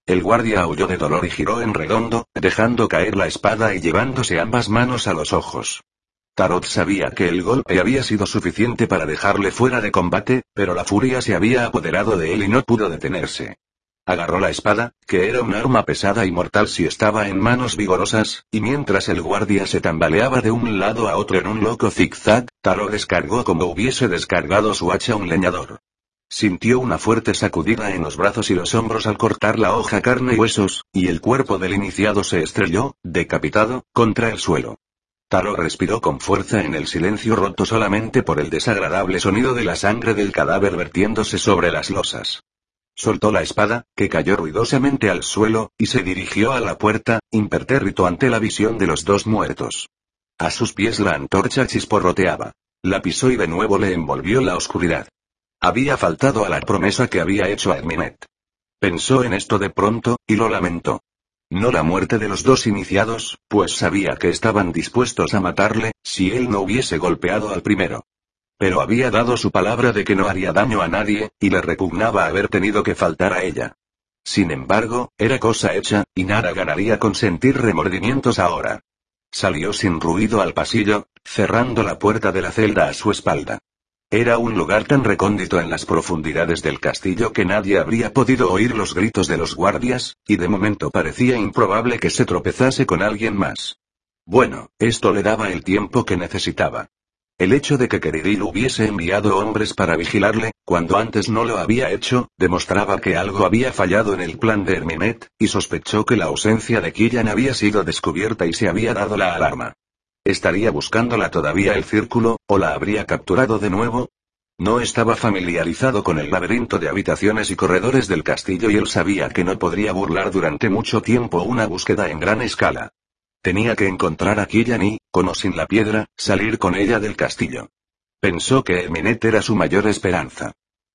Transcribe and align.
El 0.06 0.22
guardia 0.22 0.62
aulló 0.62 0.86
de 0.86 0.96
dolor 0.96 1.24
y 1.24 1.30
giró 1.30 1.62
en 1.62 1.74
redondo, 1.74 2.26
dejando 2.34 2.88
caer 2.88 3.16
la 3.16 3.26
espada 3.26 3.74
y 3.74 3.80
llevándose 3.80 4.40
ambas 4.40 4.68
manos 4.68 5.06
a 5.06 5.14
los 5.14 5.32
ojos. 5.32 5.82
Tarot 6.34 6.64
sabía 6.64 7.10
que 7.10 7.28
el 7.28 7.42
golpe 7.42 7.80
había 7.80 8.02
sido 8.02 8.26
suficiente 8.26 8.86
para 8.86 9.06
dejarle 9.06 9.50
fuera 9.50 9.80
de 9.80 9.90
combate, 9.90 10.42
pero 10.52 10.74
la 10.74 10.84
furia 10.84 11.22
se 11.22 11.34
había 11.34 11.66
apoderado 11.66 12.18
de 12.18 12.34
él 12.34 12.42
y 12.42 12.48
no 12.48 12.62
pudo 12.62 12.88
detenerse. 12.88 13.56
Agarró 14.08 14.38
la 14.38 14.50
espada, 14.50 14.92
que 15.04 15.28
era 15.28 15.42
un 15.42 15.52
arma 15.52 15.84
pesada 15.84 16.26
y 16.26 16.30
mortal 16.30 16.68
si 16.68 16.86
estaba 16.86 17.28
en 17.28 17.40
manos 17.40 17.76
vigorosas, 17.76 18.46
y 18.52 18.60
mientras 18.60 19.08
el 19.08 19.20
guardia 19.20 19.66
se 19.66 19.80
tambaleaba 19.80 20.40
de 20.40 20.52
un 20.52 20.78
lado 20.78 21.08
a 21.08 21.16
otro 21.16 21.40
en 21.40 21.48
un 21.48 21.64
loco 21.64 21.90
zigzag, 21.90 22.46
Taro 22.62 22.86
descargó 22.86 23.42
como 23.42 23.64
hubiese 23.64 24.06
descargado 24.06 24.74
su 24.74 24.92
hacha 24.92 25.16
un 25.16 25.28
leñador. 25.28 25.80
Sintió 26.28 26.78
una 26.78 26.98
fuerte 26.98 27.34
sacudida 27.34 27.96
en 27.96 28.02
los 28.02 28.16
brazos 28.16 28.48
y 28.50 28.54
los 28.54 28.76
hombros 28.76 29.08
al 29.08 29.18
cortar 29.18 29.58
la 29.58 29.76
hoja 29.76 30.00
carne 30.02 30.34
y 30.34 30.38
huesos, 30.38 30.84
y 30.92 31.08
el 31.08 31.20
cuerpo 31.20 31.58
del 31.58 31.74
iniciado 31.74 32.22
se 32.22 32.44
estrelló, 32.44 32.94
decapitado, 33.02 33.82
contra 33.92 34.30
el 34.30 34.38
suelo. 34.38 34.76
Taro 35.28 35.56
respiró 35.56 36.00
con 36.00 36.20
fuerza 36.20 36.62
en 36.62 36.74
el 36.74 36.86
silencio 36.86 37.34
roto 37.34 37.66
solamente 37.66 38.22
por 38.22 38.38
el 38.38 38.50
desagradable 38.50 39.18
sonido 39.18 39.52
de 39.52 39.64
la 39.64 39.74
sangre 39.74 40.14
del 40.14 40.30
cadáver 40.30 40.76
vertiéndose 40.76 41.38
sobre 41.38 41.72
las 41.72 41.90
losas. 41.90 42.44
Soltó 42.96 43.30
la 43.30 43.42
espada, 43.42 43.84
que 43.94 44.08
cayó 44.08 44.36
ruidosamente 44.36 45.10
al 45.10 45.22
suelo, 45.22 45.70
y 45.76 45.86
se 45.86 46.02
dirigió 46.02 46.52
a 46.52 46.60
la 46.60 46.78
puerta, 46.78 47.20
impertérrito 47.30 48.06
ante 48.06 48.30
la 48.30 48.38
visión 48.38 48.78
de 48.78 48.86
los 48.86 49.04
dos 49.04 49.26
muertos. 49.26 49.90
A 50.38 50.50
sus 50.50 50.72
pies 50.72 50.98
la 50.98 51.12
antorcha 51.12 51.66
chisporroteaba. 51.66 52.52
La 52.82 53.02
pisó 53.02 53.30
y 53.30 53.36
de 53.36 53.48
nuevo 53.48 53.78
le 53.78 53.92
envolvió 53.92 54.40
la 54.40 54.56
oscuridad. 54.56 55.08
Había 55.60 55.98
faltado 55.98 56.46
a 56.46 56.48
la 56.48 56.60
promesa 56.60 57.08
que 57.08 57.20
había 57.20 57.48
hecho 57.48 57.70
a 57.70 57.76
Herminet. 57.76 58.24
Pensó 58.80 59.24
en 59.24 59.34
esto 59.34 59.58
de 59.58 59.70
pronto, 59.70 60.16
y 60.26 60.36
lo 60.36 60.48
lamentó. 60.48 61.02
No 61.50 61.70
la 61.70 61.82
muerte 61.82 62.18
de 62.18 62.28
los 62.28 62.42
dos 62.42 62.66
iniciados, 62.66 63.38
pues 63.48 63.72
sabía 63.72 64.16
que 64.16 64.30
estaban 64.30 64.72
dispuestos 64.72 65.34
a 65.34 65.40
matarle, 65.40 65.92
si 66.02 66.30
él 66.30 66.50
no 66.50 66.60
hubiese 66.60 66.96
golpeado 66.98 67.50
al 67.50 67.62
primero. 67.62 68.04
Pero 68.58 68.80
había 68.80 69.10
dado 69.10 69.36
su 69.36 69.50
palabra 69.50 69.92
de 69.92 70.04
que 70.04 70.16
no 70.16 70.28
haría 70.28 70.52
daño 70.52 70.80
a 70.80 70.88
nadie, 70.88 71.30
y 71.38 71.50
le 71.50 71.60
repugnaba 71.60 72.26
haber 72.26 72.48
tenido 72.48 72.82
que 72.82 72.94
faltar 72.94 73.32
a 73.32 73.42
ella. 73.42 73.76
Sin 74.24 74.50
embargo, 74.50 75.12
era 75.18 75.38
cosa 75.38 75.74
hecha, 75.74 76.04
y 76.14 76.24
nada 76.24 76.52
ganaría 76.52 76.98
con 76.98 77.14
sentir 77.14 77.56
remordimientos 77.58 78.38
ahora. 78.38 78.80
Salió 79.30 79.72
sin 79.72 80.00
ruido 80.00 80.40
al 80.40 80.54
pasillo, 80.54 81.08
cerrando 81.24 81.82
la 81.82 81.98
puerta 81.98 82.32
de 82.32 82.42
la 82.42 82.50
celda 82.50 82.88
a 82.88 82.94
su 82.94 83.10
espalda. 83.10 83.58
Era 84.10 84.38
un 84.38 84.56
lugar 84.56 84.84
tan 84.84 85.04
recóndito 85.04 85.60
en 85.60 85.68
las 85.68 85.84
profundidades 85.84 86.62
del 86.62 86.80
castillo 86.80 87.32
que 87.32 87.44
nadie 87.44 87.78
habría 87.78 88.12
podido 88.12 88.50
oír 88.52 88.74
los 88.74 88.94
gritos 88.94 89.26
de 89.26 89.36
los 89.36 89.54
guardias, 89.54 90.16
y 90.26 90.36
de 90.36 90.48
momento 90.48 90.90
parecía 90.90 91.36
improbable 91.36 91.98
que 91.98 92.10
se 92.10 92.24
tropezase 92.24 92.86
con 92.86 93.02
alguien 93.02 93.36
más. 93.36 93.78
Bueno, 94.24 94.70
esto 94.78 95.12
le 95.12 95.22
daba 95.22 95.50
el 95.50 95.62
tiempo 95.64 96.04
que 96.04 96.16
necesitaba. 96.16 96.88
El 97.38 97.52
hecho 97.52 97.76
de 97.76 97.86
que 97.86 98.00
Keridil 98.00 98.40
hubiese 98.40 98.86
enviado 98.86 99.36
hombres 99.36 99.74
para 99.74 99.94
vigilarle, 99.98 100.52
cuando 100.64 100.96
antes 100.96 101.28
no 101.28 101.44
lo 101.44 101.58
había 101.58 101.90
hecho, 101.90 102.30
demostraba 102.38 102.98
que 102.98 103.14
algo 103.14 103.44
había 103.44 103.74
fallado 103.74 104.14
en 104.14 104.22
el 104.22 104.38
plan 104.38 104.64
de 104.64 104.76
Herminet, 104.76 105.28
y 105.38 105.48
sospechó 105.48 106.06
que 106.06 106.16
la 106.16 106.24
ausencia 106.24 106.80
de 106.80 106.94
Killian 106.94 107.28
había 107.28 107.52
sido 107.52 107.84
descubierta 107.84 108.46
y 108.46 108.54
se 108.54 108.70
había 108.70 108.94
dado 108.94 109.18
la 109.18 109.34
alarma. 109.34 109.74
¿Estaría 110.24 110.70
buscándola 110.70 111.30
todavía 111.30 111.74
el 111.74 111.84
círculo, 111.84 112.38
o 112.46 112.56
la 112.56 112.72
habría 112.72 113.04
capturado 113.04 113.58
de 113.58 113.68
nuevo? 113.68 114.08
No 114.58 114.80
estaba 114.80 115.14
familiarizado 115.14 116.02
con 116.02 116.18
el 116.18 116.30
laberinto 116.30 116.78
de 116.78 116.88
habitaciones 116.88 117.50
y 117.50 117.56
corredores 117.56 118.08
del 118.08 118.24
castillo 118.24 118.70
y 118.70 118.76
él 118.76 118.86
sabía 118.86 119.28
que 119.28 119.44
no 119.44 119.58
podría 119.58 119.92
burlar 119.92 120.30
durante 120.30 120.70
mucho 120.70 121.02
tiempo 121.02 121.42
una 121.42 121.66
búsqueda 121.66 122.08
en 122.08 122.18
gran 122.18 122.40
escala. 122.40 122.92
Tenía 123.46 123.76
que 123.76 123.86
encontrar 123.86 124.40
a 124.40 124.46
Killian 124.46 124.82
y, 124.82 124.98
con 125.12 125.28
o 125.28 125.34
sin 125.36 125.56
la 125.56 125.68
piedra, 125.68 126.06
salir 126.16 126.58
con 126.58 126.74
ella 126.74 126.98
del 126.98 127.14
castillo. 127.14 127.68
Pensó 128.20 128.64
que 128.64 128.86
Eminet 128.86 129.24
era 129.24 129.40
su 129.40 129.54
mayor 129.54 129.86
esperanza. 129.86 130.50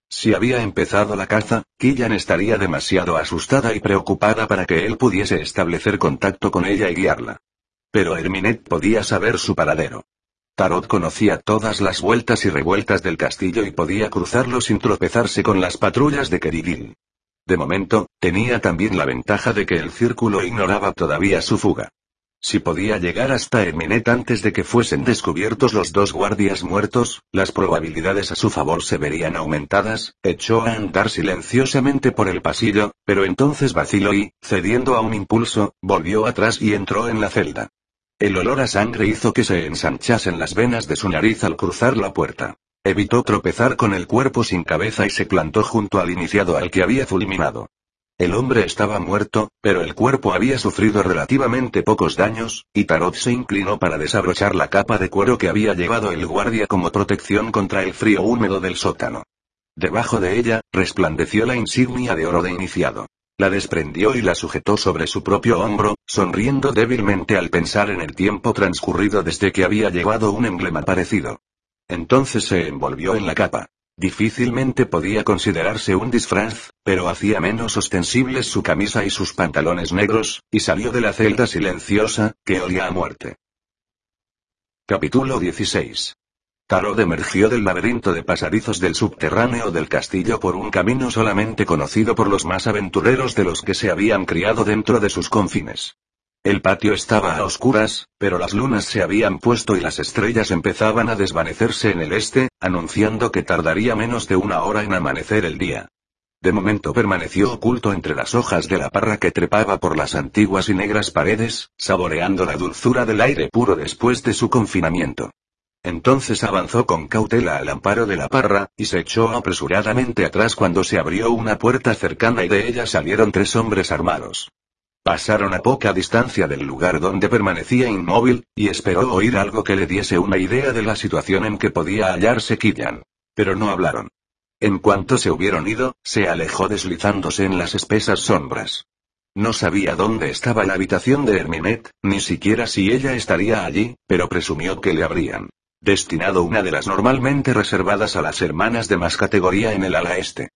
Si 0.10 0.34
había 0.34 0.62
empezado 0.62 1.16
la 1.16 1.28
caza, 1.28 1.64
Killian 1.78 2.12
estaría 2.12 2.58
demasiado 2.58 3.16
asustada 3.16 3.74
y 3.74 3.80
preocupada 3.80 4.50
para 4.50 4.66
que 4.66 4.86
él 4.86 4.98
pudiese 4.98 5.40
establecer 5.42 5.98
contacto 5.98 6.52
con 6.52 6.66
ella 6.66 6.90
y 6.90 6.96
guiarla. 6.96 7.38
Pero 7.90 8.18
Herminet 8.18 8.68
podía 8.68 9.06
saber 9.06 9.40
su 9.40 9.56
paradero. 9.56 10.04
Tarot 10.56 10.88
conocía 10.88 11.38
todas 11.38 11.80
las 11.80 12.02
vueltas 12.02 12.44
y 12.44 12.50
revueltas 12.50 13.02
del 13.02 13.16
castillo 13.16 13.66
y 13.66 13.72
podía 13.72 14.10
cruzarlo 14.10 14.60
sin 14.60 14.78
tropezarse 14.78 15.42
con 15.42 15.62
las 15.62 15.78
patrullas 15.78 16.30
de 16.30 16.42
Kerigil. 16.42 16.96
De 17.46 17.56
momento, 17.56 18.10
tenía 18.20 18.60
también 18.60 18.98
la 18.98 19.06
ventaja 19.06 19.54
de 19.54 19.66
que 19.66 19.76
el 19.76 19.90
círculo 19.90 20.44
ignoraba 20.44 20.92
todavía 20.92 21.42
su 21.42 21.58
fuga. 21.58 21.94
Si 22.44 22.58
podía 22.58 22.98
llegar 22.98 23.32
hasta 23.32 23.62
Herminet 23.62 24.10
antes 24.10 24.42
de 24.42 24.52
que 24.52 24.64
fuesen 24.64 25.04
descubiertos 25.04 25.74
los 25.74 25.92
dos 25.92 26.12
guardias 26.12 26.64
muertos, 26.64 27.22
las 27.32 27.52
probabilidades 27.52 28.32
a 28.32 28.36
su 28.36 28.50
favor 28.50 28.84
se 28.84 28.98
verían 28.98 29.36
aumentadas, 29.36 30.16
echó 30.24 30.64
a 30.64 30.74
andar 30.74 31.12
silenciosamente 31.12 32.12
por 32.12 32.28
el 32.28 32.42
pasillo, 32.42 32.94
pero 33.06 33.26
entonces 33.26 33.74
vaciló 33.74 34.16
y, 34.16 34.34
cediendo 34.42 34.96
a 34.96 35.02
un 35.02 35.14
impulso, 35.14 35.76
volvió 35.82 36.26
atrás 36.26 36.60
y 36.60 36.74
entró 36.74 37.10
en 37.10 37.22
la 37.22 37.30
celda. 37.30 37.70
El 38.18 38.36
olor 38.36 38.60
a 38.60 38.68
sangre 38.68 39.06
hizo 39.06 39.34
que 39.34 39.44
se 39.44 39.68
ensanchasen 39.68 40.40
las 40.40 40.56
venas 40.56 40.88
de 40.88 40.96
su 40.96 41.10
nariz 41.10 41.44
al 41.44 41.56
cruzar 41.56 41.96
la 41.96 42.12
puerta. 42.12 42.58
Evitó 42.84 43.22
tropezar 43.22 43.76
con 43.76 43.94
el 43.94 44.08
cuerpo 44.08 44.44
sin 44.44 44.64
cabeza 44.64 45.06
y 45.06 45.12
se 45.12 45.28
plantó 45.28 45.62
junto 45.62 46.00
al 46.00 46.10
iniciado 46.10 46.58
al 46.58 46.72
que 46.72 46.82
había 46.82 47.06
fulminado. 47.06 47.70
El 48.22 48.36
hombre 48.36 48.64
estaba 48.68 49.00
muerto, 49.00 49.50
pero 49.62 49.82
el 49.82 49.96
cuerpo 49.96 50.36
había 50.36 50.60
sufrido 50.60 51.02
relativamente 51.02 51.82
pocos 51.82 52.16
daños, 52.16 52.68
y 52.72 52.84
Tarot 52.84 53.16
se 53.16 53.32
inclinó 53.32 53.80
para 53.80 53.98
desabrochar 53.98 54.54
la 54.54 54.70
capa 54.70 55.00
de 55.00 55.10
cuero 55.10 55.40
que 55.40 55.50
había 55.50 55.74
llevado 55.74 56.12
el 56.12 56.28
guardia 56.28 56.68
como 56.68 56.92
protección 56.92 57.52
contra 57.52 57.82
el 57.82 57.96
frío 57.96 58.22
húmedo 58.22 58.60
del 58.60 58.76
sótano. 58.76 59.24
Debajo 59.76 60.20
de 60.20 60.38
ella, 60.38 60.62
resplandeció 60.72 61.48
la 61.48 61.56
insignia 61.56 62.14
de 62.14 62.28
oro 62.28 62.44
de 62.44 62.52
iniciado. 62.52 63.08
La 63.40 63.50
desprendió 63.50 64.14
y 64.14 64.22
la 64.22 64.36
sujetó 64.36 64.78
sobre 64.78 65.08
su 65.08 65.24
propio 65.24 65.60
hombro, 65.60 65.96
sonriendo 66.06 66.74
débilmente 66.74 67.38
al 67.38 67.50
pensar 67.50 67.90
en 67.90 68.02
el 68.02 68.14
tiempo 68.14 68.54
transcurrido 68.54 69.24
desde 69.24 69.52
que 69.52 69.64
había 69.64 69.90
llevado 69.90 70.32
un 70.32 70.46
emblema 70.46 70.84
parecido. 70.84 71.40
Entonces 71.88 72.44
se 72.44 72.68
envolvió 72.68 73.16
en 73.16 73.26
la 73.26 73.34
capa. 73.34 73.66
Difícilmente 73.98 74.86
podía 74.86 75.24
considerarse 75.24 75.96
un 75.96 76.12
disfraz, 76.12 76.72
pero 76.84 77.10
hacía 77.10 77.40
menos 77.40 77.78
ostensibles 77.78 78.48
su 78.48 78.64
camisa 78.64 79.06
y 79.06 79.10
sus 79.10 79.34
pantalones 79.34 79.94
negros, 79.94 80.42
y 80.50 80.62
salió 80.62 80.92
de 80.92 81.02
la 81.02 81.14
celda 81.14 81.46
silenciosa, 81.46 82.34
que 82.46 82.62
olía 82.62 82.88
a 82.88 82.92
muerte. 82.92 83.36
Capítulo 84.88 85.40
16. 85.40 86.16
Tarot 86.68 86.98
emergió 87.00 87.50
del 87.50 87.66
laberinto 87.66 88.14
de 88.14 88.24
pasadizos 88.24 88.80
del 88.80 88.96
subterráneo 88.96 89.72
del 89.72 89.90
castillo 89.90 90.40
por 90.40 90.56
un 90.56 90.72
camino 90.72 91.12
solamente 91.12 91.66
conocido 91.66 92.16
por 92.16 92.30
los 92.30 92.46
más 92.46 92.66
aventureros 92.66 93.36
de 93.36 93.44
los 93.44 93.62
que 93.62 93.74
se 93.74 93.92
habían 93.92 94.26
criado 94.26 94.64
dentro 94.64 95.02
de 95.02 95.10
sus 95.10 95.30
confines. 95.30 95.98
El 96.44 96.64
patio 96.64 96.96
estaba 96.96 97.38
a 97.38 97.46
oscuras, 97.46 98.08
pero 98.18 98.40
las 98.40 98.56
lunas 98.56 98.86
se 98.86 99.04
habían 99.04 99.38
puesto 99.38 99.76
y 99.76 99.80
las 99.80 100.00
estrellas 100.00 100.50
empezaban 100.50 101.08
a 101.08 101.16
desvanecerse 101.16 101.92
en 101.92 102.02
el 102.02 102.14
este, 102.14 102.50
anunciando 102.60 103.32
que 103.32 103.44
tardaría 103.44 103.96
menos 103.96 104.28
de 104.28 104.38
una 104.38 104.64
hora 104.64 104.82
en 104.82 104.92
amanecer 104.92 105.46
el 105.46 105.60
día. 105.60 105.90
De 106.42 106.52
momento 106.52 106.94
permaneció 106.94 107.54
oculto 107.54 107.94
entre 107.94 108.16
las 108.16 108.34
hojas 108.34 108.68
de 108.68 108.80
la 108.80 108.90
parra 108.90 109.18
que 109.18 109.30
trepaba 109.30 109.78
por 109.78 109.96
las 109.96 110.16
antiguas 110.16 110.68
y 110.70 110.74
negras 110.74 111.12
paredes, 111.12 111.70
saboreando 111.78 112.44
la 112.46 112.58
dulzura 112.58 113.06
del 113.06 113.22
aire 113.22 113.50
puro 113.50 113.76
después 113.76 114.24
de 114.24 114.34
su 114.34 114.50
confinamiento. 114.50 115.30
Entonces 115.84 116.44
avanzó 116.44 116.88
con 116.88 117.08
cautela 117.08 117.58
al 117.58 117.70
amparo 117.70 118.08
de 118.08 118.18
la 118.18 118.30
parra, 118.30 118.72
y 118.76 118.86
se 118.86 118.98
echó 118.98 119.30
apresuradamente 119.30 120.26
atrás 120.26 120.56
cuando 120.56 120.84
se 120.84 120.98
abrió 120.98 121.30
una 121.30 121.60
puerta 121.60 121.94
cercana 121.94 122.44
y 122.44 122.50
de 122.50 122.68
ella 122.68 122.88
salieron 122.88 123.32
tres 123.32 123.56
hombres 123.56 123.92
armados. 123.92 124.50
Pasaron 125.04 125.54
a 125.56 125.60
poca 125.60 125.94
distancia 125.94 126.48
del 126.48 126.62
lugar 126.62 127.00
donde 127.00 127.28
permanecía 127.28 127.90
inmóvil, 127.90 128.46
y 128.56 128.70
esperó 128.70 129.12
oír 129.12 129.36
algo 129.36 129.64
que 129.64 129.76
le 129.76 129.88
diese 129.88 130.20
una 130.20 130.38
idea 130.38 130.74
de 130.74 130.84
la 130.84 130.96
situación 130.96 131.46
en 131.46 131.58
que 131.58 131.72
podía 131.72 132.14
hallarse 132.14 132.60
Killian. 132.60 133.02
Pero 133.34 133.56
no 133.56 133.72
hablaron. 133.72 134.10
En 134.60 134.78
cuanto 134.78 135.18
se 135.18 135.32
hubieron 135.32 135.68
ido, 135.68 135.96
se 136.04 136.30
alejó 136.30 136.68
deslizándose 136.68 137.46
en 137.46 137.58
las 137.58 137.74
espesas 137.74 138.20
sombras. 138.20 138.86
No 139.34 139.54
sabía 139.54 139.96
dónde 139.96 140.30
estaba 140.30 140.66
la 140.66 140.74
habitación 140.74 141.26
de 141.26 141.38
Herminet, 141.38 141.90
ni 142.04 142.20
siquiera 142.20 142.68
si 142.68 142.92
ella 142.92 143.14
estaría 143.14 143.66
allí, 143.66 143.96
pero 144.06 144.30
presumió 144.30 144.82
que 144.82 144.94
le 144.94 145.04
habrían 145.04 145.50
destinado 145.80 146.44
una 146.44 146.62
de 146.62 146.70
las 146.70 146.86
normalmente 146.86 147.56
reservadas 147.56 148.16
a 148.16 148.22
las 148.22 148.40
hermanas 148.44 148.88
de 148.88 148.98
más 148.98 149.18
categoría 149.18 149.74
en 149.74 149.84
el 149.84 149.96
ala 149.96 150.18
este. 150.18 150.50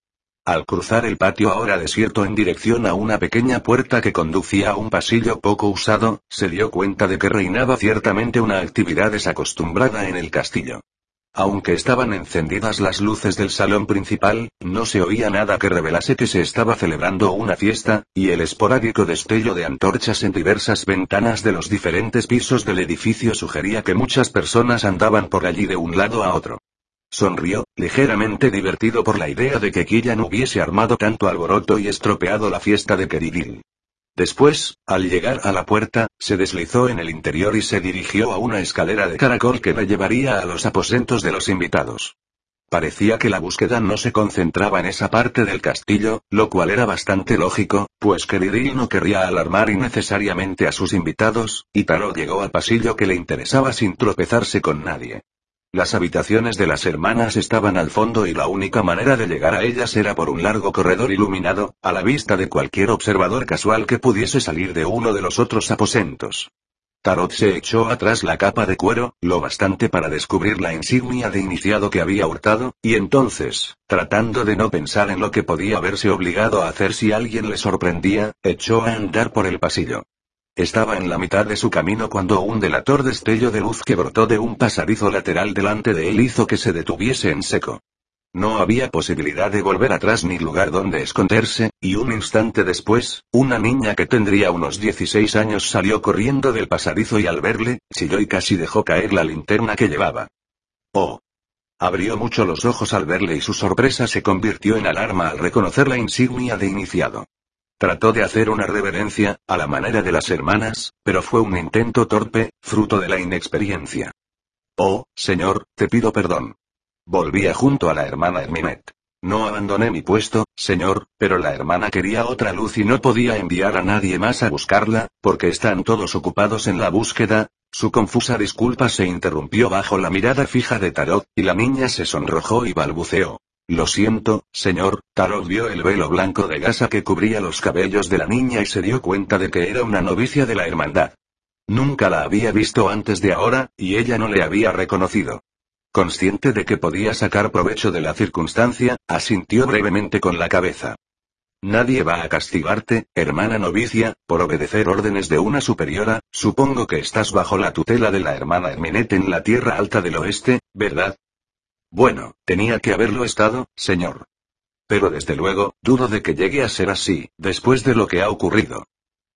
Al 0.46 0.64
cruzar 0.64 1.04
el 1.06 1.16
patio 1.16 1.50
ahora 1.50 1.76
desierto 1.76 2.24
en 2.24 2.36
dirección 2.36 2.86
a 2.86 2.94
una 2.94 3.18
pequeña 3.18 3.64
puerta 3.64 4.00
que 4.00 4.12
conducía 4.12 4.70
a 4.70 4.76
un 4.76 4.90
pasillo 4.90 5.40
poco 5.40 5.66
usado, 5.66 6.22
se 6.28 6.48
dio 6.48 6.70
cuenta 6.70 7.08
de 7.08 7.18
que 7.18 7.28
reinaba 7.28 7.76
ciertamente 7.76 8.40
una 8.40 8.60
actividad 8.60 9.10
desacostumbrada 9.10 10.08
en 10.08 10.16
el 10.16 10.30
castillo. 10.30 10.82
Aunque 11.34 11.72
estaban 11.72 12.12
encendidas 12.12 12.78
las 12.78 13.00
luces 13.00 13.36
del 13.36 13.50
salón 13.50 13.86
principal, 13.86 14.48
no 14.60 14.86
se 14.86 15.02
oía 15.02 15.30
nada 15.30 15.58
que 15.58 15.68
revelase 15.68 16.14
que 16.14 16.28
se 16.28 16.42
estaba 16.42 16.76
celebrando 16.76 17.32
una 17.32 17.56
fiesta, 17.56 18.04
y 18.14 18.30
el 18.30 18.40
esporádico 18.40 19.04
destello 19.04 19.52
de 19.52 19.64
antorchas 19.64 20.22
en 20.22 20.30
diversas 20.30 20.86
ventanas 20.86 21.42
de 21.42 21.50
los 21.50 21.68
diferentes 21.68 22.28
pisos 22.28 22.64
del 22.64 22.78
edificio 22.78 23.34
sugería 23.34 23.82
que 23.82 23.94
muchas 23.94 24.30
personas 24.30 24.84
andaban 24.84 25.26
por 25.26 25.44
allí 25.44 25.66
de 25.66 25.74
un 25.74 25.96
lado 25.96 26.22
a 26.22 26.34
otro. 26.34 26.60
Sonrió, 27.10 27.64
ligeramente 27.76 28.50
divertido 28.50 29.04
por 29.04 29.18
la 29.18 29.28
idea 29.28 29.58
de 29.58 29.70
que 29.70 29.86
Killian 29.86 30.20
hubiese 30.20 30.60
armado 30.60 30.96
tanto 30.96 31.28
alboroto 31.28 31.78
y 31.78 31.88
estropeado 31.88 32.50
la 32.50 32.60
fiesta 32.60 32.96
de 32.96 33.08
Kerigil. 33.08 33.62
Después, 34.16 34.78
al 34.86 35.08
llegar 35.08 35.40
a 35.44 35.52
la 35.52 35.66
puerta, 35.66 36.08
se 36.18 36.36
deslizó 36.36 36.88
en 36.88 36.98
el 36.98 37.10
interior 37.10 37.54
y 37.54 37.62
se 37.62 37.80
dirigió 37.80 38.32
a 38.32 38.38
una 38.38 38.60
escalera 38.60 39.08
de 39.08 39.18
caracol 39.18 39.60
que 39.60 39.74
le 39.74 39.86
llevaría 39.86 40.38
a 40.40 40.46
los 40.46 40.64
aposentos 40.64 41.22
de 41.22 41.32
los 41.32 41.48
invitados. 41.48 42.16
Parecía 42.68 43.18
que 43.18 43.30
la 43.30 43.38
búsqueda 43.38 43.78
no 43.78 43.96
se 43.96 44.12
concentraba 44.12 44.80
en 44.80 44.86
esa 44.86 45.10
parte 45.10 45.44
del 45.44 45.60
castillo, 45.60 46.22
lo 46.30 46.50
cual 46.50 46.70
era 46.70 46.84
bastante 46.84 47.38
lógico, 47.38 47.86
pues 48.00 48.26
Kerigil 48.26 48.74
no 48.74 48.88
querría 48.88 49.28
alarmar 49.28 49.70
innecesariamente 49.70 50.66
a 50.66 50.72
sus 50.72 50.92
invitados, 50.92 51.66
y 51.72 51.84
Tarot 51.84 52.16
llegó 52.16 52.42
al 52.42 52.50
pasillo 52.50 52.96
que 52.96 53.06
le 53.06 53.14
interesaba 53.14 53.72
sin 53.72 53.96
tropezarse 53.96 54.60
con 54.60 54.82
nadie. 54.82 55.22
Las 55.76 55.94
habitaciones 55.94 56.56
de 56.56 56.66
las 56.66 56.86
hermanas 56.86 57.36
estaban 57.36 57.76
al 57.76 57.90
fondo 57.90 58.26
y 58.26 58.32
la 58.32 58.46
única 58.46 58.82
manera 58.82 59.14
de 59.18 59.26
llegar 59.26 59.54
a 59.54 59.62
ellas 59.62 59.94
era 59.94 60.14
por 60.14 60.30
un 60.30 60.42
largo 60.42 60.72
corredor 60.72 61.12
iluminado, 61.12 61.74
a 61.82 61.92
la 61.92 62.00
vista 62.00 62.38
de 62.38 62.48
cualquier 62.48 62.90
observador 62.90 63.44
casual 63.44 63.84
que 63.84 63.98
pudiese 63.98 64.40
salir 64.40 64.72
de 64.72 64.86
uno 64.86 65.12
de 65.12 65.20
los 65.20 65.38
otros 65.38 65.70
aposentos. 65.70 66.50
Tarot 67.02 67.30
se 67.30 67.58
echó 67.58 67.90
atrás 67.90 68.24
la 68.24 68.38
capa 68.38 68.64
de 68.64 68.78
cuero, 68.78 69.16
lo 69.20 69.42
bastante 69.42 69.90
para 69.90 70.08
descubrir 70.08 70.62
la 70.62 70.72
insignia 70.72 71.28
de 71.28 71.40
iniciado 71.40 71.90
que 71.90 72.00
había 72.00 72.26
hurtado, 72.26 72.72
y 72.80 72.94
entonces, 72.94 73.76
tratando 73.86 74.46
de 74.46 74.56
no 74.56 74.70
pensar 74.70 75.10
en 75.10 75.20
lo 75.20 75.30
que 75.30 75.42
podía 75.42 75.78
verse 75.78 76.08
obligado 76.08 76.62
a 76.62 76.70
hacer 76.70 76.94
si 76.94 77.12
alguien 77.12 77.50
le 77.50 77.58
sorprendía, 77.58 78.32
echó 78.42 78.80
a 78.80 78.94
andar 78.94 79.34
por 79.34 79.46
el 79.46 79.60
pasillo. 79.60 80.04
Estaba 80.56 80.96
en 80.96 81.10
la 81.10 81.18
mitad 81.18 81.44
de 81.44 81.54
su 81.54 81.68
camino 81.68 82.08
cuando 82.08 82.40
un 82.40 82.60
delator 82.60 83.02
destello 83.02 83.50
de 83.50 83.60
luz 83.60 83.82
que 83.84 83.94
brotó 83.94 84.26
de 84.26 84.38
un 84.38 84.56
pasadizo 84.56 85.10
lateral 85.10 85.52
delante 85.52 85.92
de 85.92 86.08
él 86.08 86.18
hizo 86.18 86.46
que 86.46 86.56
se 86.56 86.72
detuviese 86.72 87.30
en 87.30 87.42
seco. 87.42 87.82
No 88.32 88.56
había 88.56 88.88
posibilidad 88.88 89.50
de 89.50 89.60
volver 89.60 89.92
atrás 89.92 90.24
ni 90.24 90.38
lugar 90.38 90.70
donde 90.70 91.02
esconderse, 91.02 91.72
y 91.78 91.96
un 91.96 92.10
instante 92.10 92.64
después, 92.64 93.22
una 93.32 93.58
niña 93.58 93.94
que 93.94 94.06
tendría 94.06 94.50
unos 94.50 94.80
16 94.80 95.36
años 95.36 95.68
salió 95.68 96.00
corriendo 96.00 96.54
del 96.54 96.68
pasadizo 96.68 97.20
y 97.20 97.26
al 97.26 97.42
verle, 97.42 97.80
chilló 97.94 98.18
y 98.18 98.26
casi 98.26 98.56
dejó 98.56 98.82
caer 98.82 99.12
la 99.12 99.24
linterna 99.24 99.76
que 99.76 99.88
llevaba. 99.88 100.28
Oh. 100.94 101.20
Abrió 101.78 102.16
mucho 102.16 102.46
los 102.46 102.64
ojos 102.64 102.94
al 102.94 103.04
verle 103.04 103.36
y 103.36 103.42
su 103.42 103.52
sorpresa 103.52 104.06
se 104.06 104.22
convirtió 104.22 104.78
en 104.78 104.86
alarma 104.86 105.28
al 105.28 105.38
reconocer 105.38 105.86
la 105.86 105.98
insignia 105.98 106.56
de 106.56 106.66
iniciado. 106.66 107.26
Trató 107.78 108.14
de 108.14 108.22
hacer 108.22 108.48
una 108.48 108.66
reverencia, 108.66 109.38
a 109.46 109.58
la 109.58 109.66
manera 109.66 110.00
de 110.00 110.10
las 110.10 110.30
hermanas, 110.30 110.94
pero 111.02 111.20
fue 111.20 111.42
un 111.42 111.58
intento 111.58 112.08
torpe, 112.08 112.50
fruto 112.62 112.98
de 112.98 113.08
la 113.08 113.20
inexperiencia. 113.20 114.12
Oh, 114.78 115.04
señor, 115.14 115.66
te 115.74 115.86
pido 115.86 116.10
perdón. 116.10 116.56
Volvía 117.04 117.52
junto 117.52 117.90
a 117.90 117.94
la 117.94 118.06
hermana 118.06 118.42
Herminet. 118.42 118.92
No 119.22 119.46
abandoné 119.46 119.90
mi 119.90 120.00
puesto, 120.00 120.46
señor, 120.56 121.08
pero 121.18 121.36
la 121.36 121.54
hermana 121.54 121.90
quería 121.90 122.24
otra 122.26 122.52
luz 122.52 122.78
y 122.78 122.84
no 122.84 123.00
podía 123.02 123.36
enviar 123.36 123.76
a 123.76 123.82
nadie 123.82 124.18
más 124.18 124.42
a 124.42 124.48
buscarla, 124.48 125.08
porque 125.20 125.48
están 125.48 125.84
todos 125.84 126.14
ocupados 126.14 126.68
en 126.68 126.78
la 126.78 126.88
búsqueda. 126.88 127.48
Su 127.70 127.90
confusa 127.92 128.38
disculpa 128.38 128.88
se 128.88 129.04
interrumpió 129.04 129.68
bajo 129.68 129.98
la 129.98 130.08
mirada 130.08 130.46
fija 130.46 130.78
de 130.78 130.92
Tarot, 130.92 131.26
y 131.34 131.42
la 131.42 131.54
niña 131.54 131.90
se 131.90 132.06
sonrojó 132.06 132.64
y 132.64 132.72
balbuceó. 132.72 133.40
Lo 133.68 133.88
siento, 133.88 134.44
señor, 134.52 135.00
Tarot 135.12 135.44
vio 135.44 135.68
el 135.68 135.82
velo 135.82 136.08
blanco 136.08 136.46
de 136.46 136.60
gasa 136.60 136.88
que 136.88 137.02
cubría 137.02 137.40
los 137.40 137.60
cabellos 137.60 138.08
de 138.08 138.18
la 138.18 138.26
niña 138.26 138.62
y 138.62 138.66
se 138.66 138.80
dio 138.80 139.02
cuenta 139.02 139.38
de 139.38 139.50
que 139.50 139.68
era 139.68 139.82
una 139.82 140.00
novicia 140.00 140.46
de 140.46 140.54
la 140.54 140.68
hermandad. 140.68 141.14
Nunca 141.66 142.08
la 142.08 142.22
había 142.22 142.52
visto 142.52 142.88
antes 142.88 143.20
de 143.20 143.32
ahora, 143.32 143.70
y 143.76 143.96
ella 143.96 144.18
no 144.18 144.28
le 144.28 144.44
había 144.44 144.70
reconocido. 144.70 145.42
Consciente 145.90 146.52
de 146.52 146.64
que 146.64 146.76
podía 146.76 147.12
sacar 147.12 147.50
provecho 147.50 147.90
de 147.90 148.02
la 148.02 148.14
circunstancia, 148.14 148.98
asintió 149.08 149.66
brevemente 149.66 150.20
con 150.20 150.38
la 150.38 150.48
cabeza. 150.48 150.94
Nadie 151.60 152.04
va 152.04 152.22
a 152.22 152.28
castigarte, 152.28 153.06
hermana 153.16 153.58
novicia, 153.58 154.14
por 154.26 154.42
obedecer 154.42 154.88
órdenes 154.88 155.28
de 155.28 155.40
una 155.40 155.60
superiora, 155.60 156.20
supongo 156.30 156.86
que 156.86 157.00
estás 157.00 157.32
bajo 157.32 157.58
la 157.58 157.72
tutela 157.72 158.12
de 158.12 158.20
la 158.20 158.36
hermana 158.36 158.70
Herminette 158.70 159.14
en 159.14 159.28
la 159.28 159.42
Tierra 159.42 159.76
Alta 159.76 160.00
del 160.02 160.16
Oeste, 160.18 160.60
¿verdad? 160.72 161.16
Bueno, 161.90 162.36
tenía 162.44 162.78
que 162.78 162.92
haberlo 162.92 163.24
estado, 163.24 163.68
señor. 163.76 164.26
Pero 164.86 165.10
desde 165.10 165.36
luego, 165.36 165.74
dudo 165.82 166.08
de 166.08 166.22
que 166.22 166.34
llegue 166.34 166.62
a 166.62 166.68
ser 166.68 166.90
así, 166.90 167.30
después 167.36 167.84
de 167.84 167.94
lo 167.94 168.06
que 168.06 168.22
ha 168.22 168.30
ocurrido. 168.30 168.86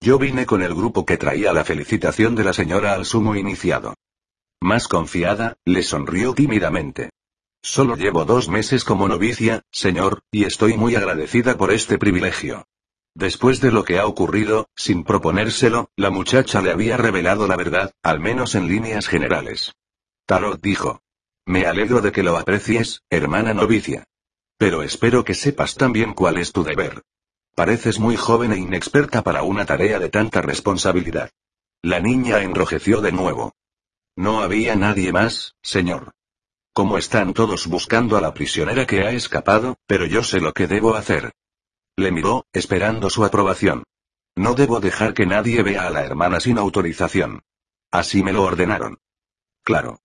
Yo 0.01 0.19
vine 0.19 0.47
con 0.47 0.63
el 0.63 0.75
grupo 0.75 1.05
que 1.05 1.17
traía 1.17 1.53
la 1.53 1.65
felicitación 1.65 2.35
de 2.35 2.45
la 2.45 2.53
señora 2.53 2.95
al 2.95 3.05
sumo 3.05 3.37
iniciado. 3.37 3.95
Más 4.61 4.89
confiada, 4.89 5.57
le 5.65 5.83
sonrió 5.83 6.35
tímidamente. 6.35 7.11
Solo 7.63 7.97
llevo 7.97 8.25
dos 8.25 8.49
meses 8.49 8.85
como 8.85 9.09
novicia, 9.09 9.63
señor, 9.71 10.23
y 10.31 10.45
estoy 10.45 10.77
muy 10.77 10.95
agradecida 10.95 11.57
por 11.59 11.73
este 11.73 11.99
privilegio. 11.99 12.67
Después 13.15 13.61
de 13.61 13.73
lo 13.73 13.85
que 13.85 13.99
ha 13.99 14.07
ocurrido, 14.07 14.69
sin 14.77 15.05
proponérselo, 15.05 15.91
la 15.97 16.11
muchacha 16.11 16.63
le 16.63 16.71
había 16.71 16.97
revelado 16.97 17.47
la 17.47 17.57
verdad, 17.57 17.93
al 18.03 18.21
menos 18.21 18.55
en 18.55 18.69
líneas 18.69 19.09
generales. 19.09 19.75
Tarot 20.27 20.61
dijo. 20.63 21.03
Me 21.47 21.67
alegro 21.67 22.01
de 22.01 22.13
que 22.13 22.23
lo 22.23 22.37
aprecies, 22.37 23.03
hermana 23.11 23.55
novicia. 23.55 24.05
Pero 24.59 24.83
espero 24.83 25.25
que 25.25 25.35
sepas 25.35 25.75
también 25.75 26.13
cuál 26.13 26.39
es 26.39 26.53
tu 26.53 26.63
deber. 26.63 27.03
Pareces 27.55 27.99
muy 27.99 28.17
joven 28.17 28.53
e 28.53 28.59
inexperta 28.59 29.23
para 29.23 29.43
una 29.43 29.67
tarea 29.67 29.99
de 29.99 30.09
tanta 30.09 30.43
responsabilidad. 30.43 31.31
La 31.83 32.01
niña 32.01 32.43
enrojeció 32.43 33.01
de 33.01 33.13
nuevo. 33.13 33.55
No 34.17 34.43
había 34.43 34.77
nadie 34.77 35.13
más, 35.13 35.57
señor. 35.63 36.13
Como 36.73 36.99
están 36.99 37.33
todos 37.33 37.67
buscando 37.67 38.17
a 38.17 38.21
la 38.21 38.35
prisionera 38.35 38.87
que 38.87 39.01
ha 39.03 39.11
escapado, 39.13 39.77
pero 39.87 40.07
yo 40.07 40.23
sé 40.23 40.41
lo 40.41 40.53
que 40.53 40.67
debo 40.67 40.95
hacer. 40.95 41.33
Le 41.97 42.13
miró, 42.13 42.47
esperando 42.53 43.11
su 43.11 43.25
aprobación. 43.25 43.85
No 44.37 44.55
debo 44.55 44.81
dejar 44.81 45.15
que 45.15 45.27
nadie 45.27 45.63
vea 45.63 45.87
a 45.87 45.91
la 45.91 46.05
hermana 46.05 46.39
sin 46.41 46.59
autorización. 46.59 47.43
Así 47.91 48.23
me 48.23 48.33
lo 48.33 48.43
ordenaron. 48.45 48.99
Claro. 49.65 50.01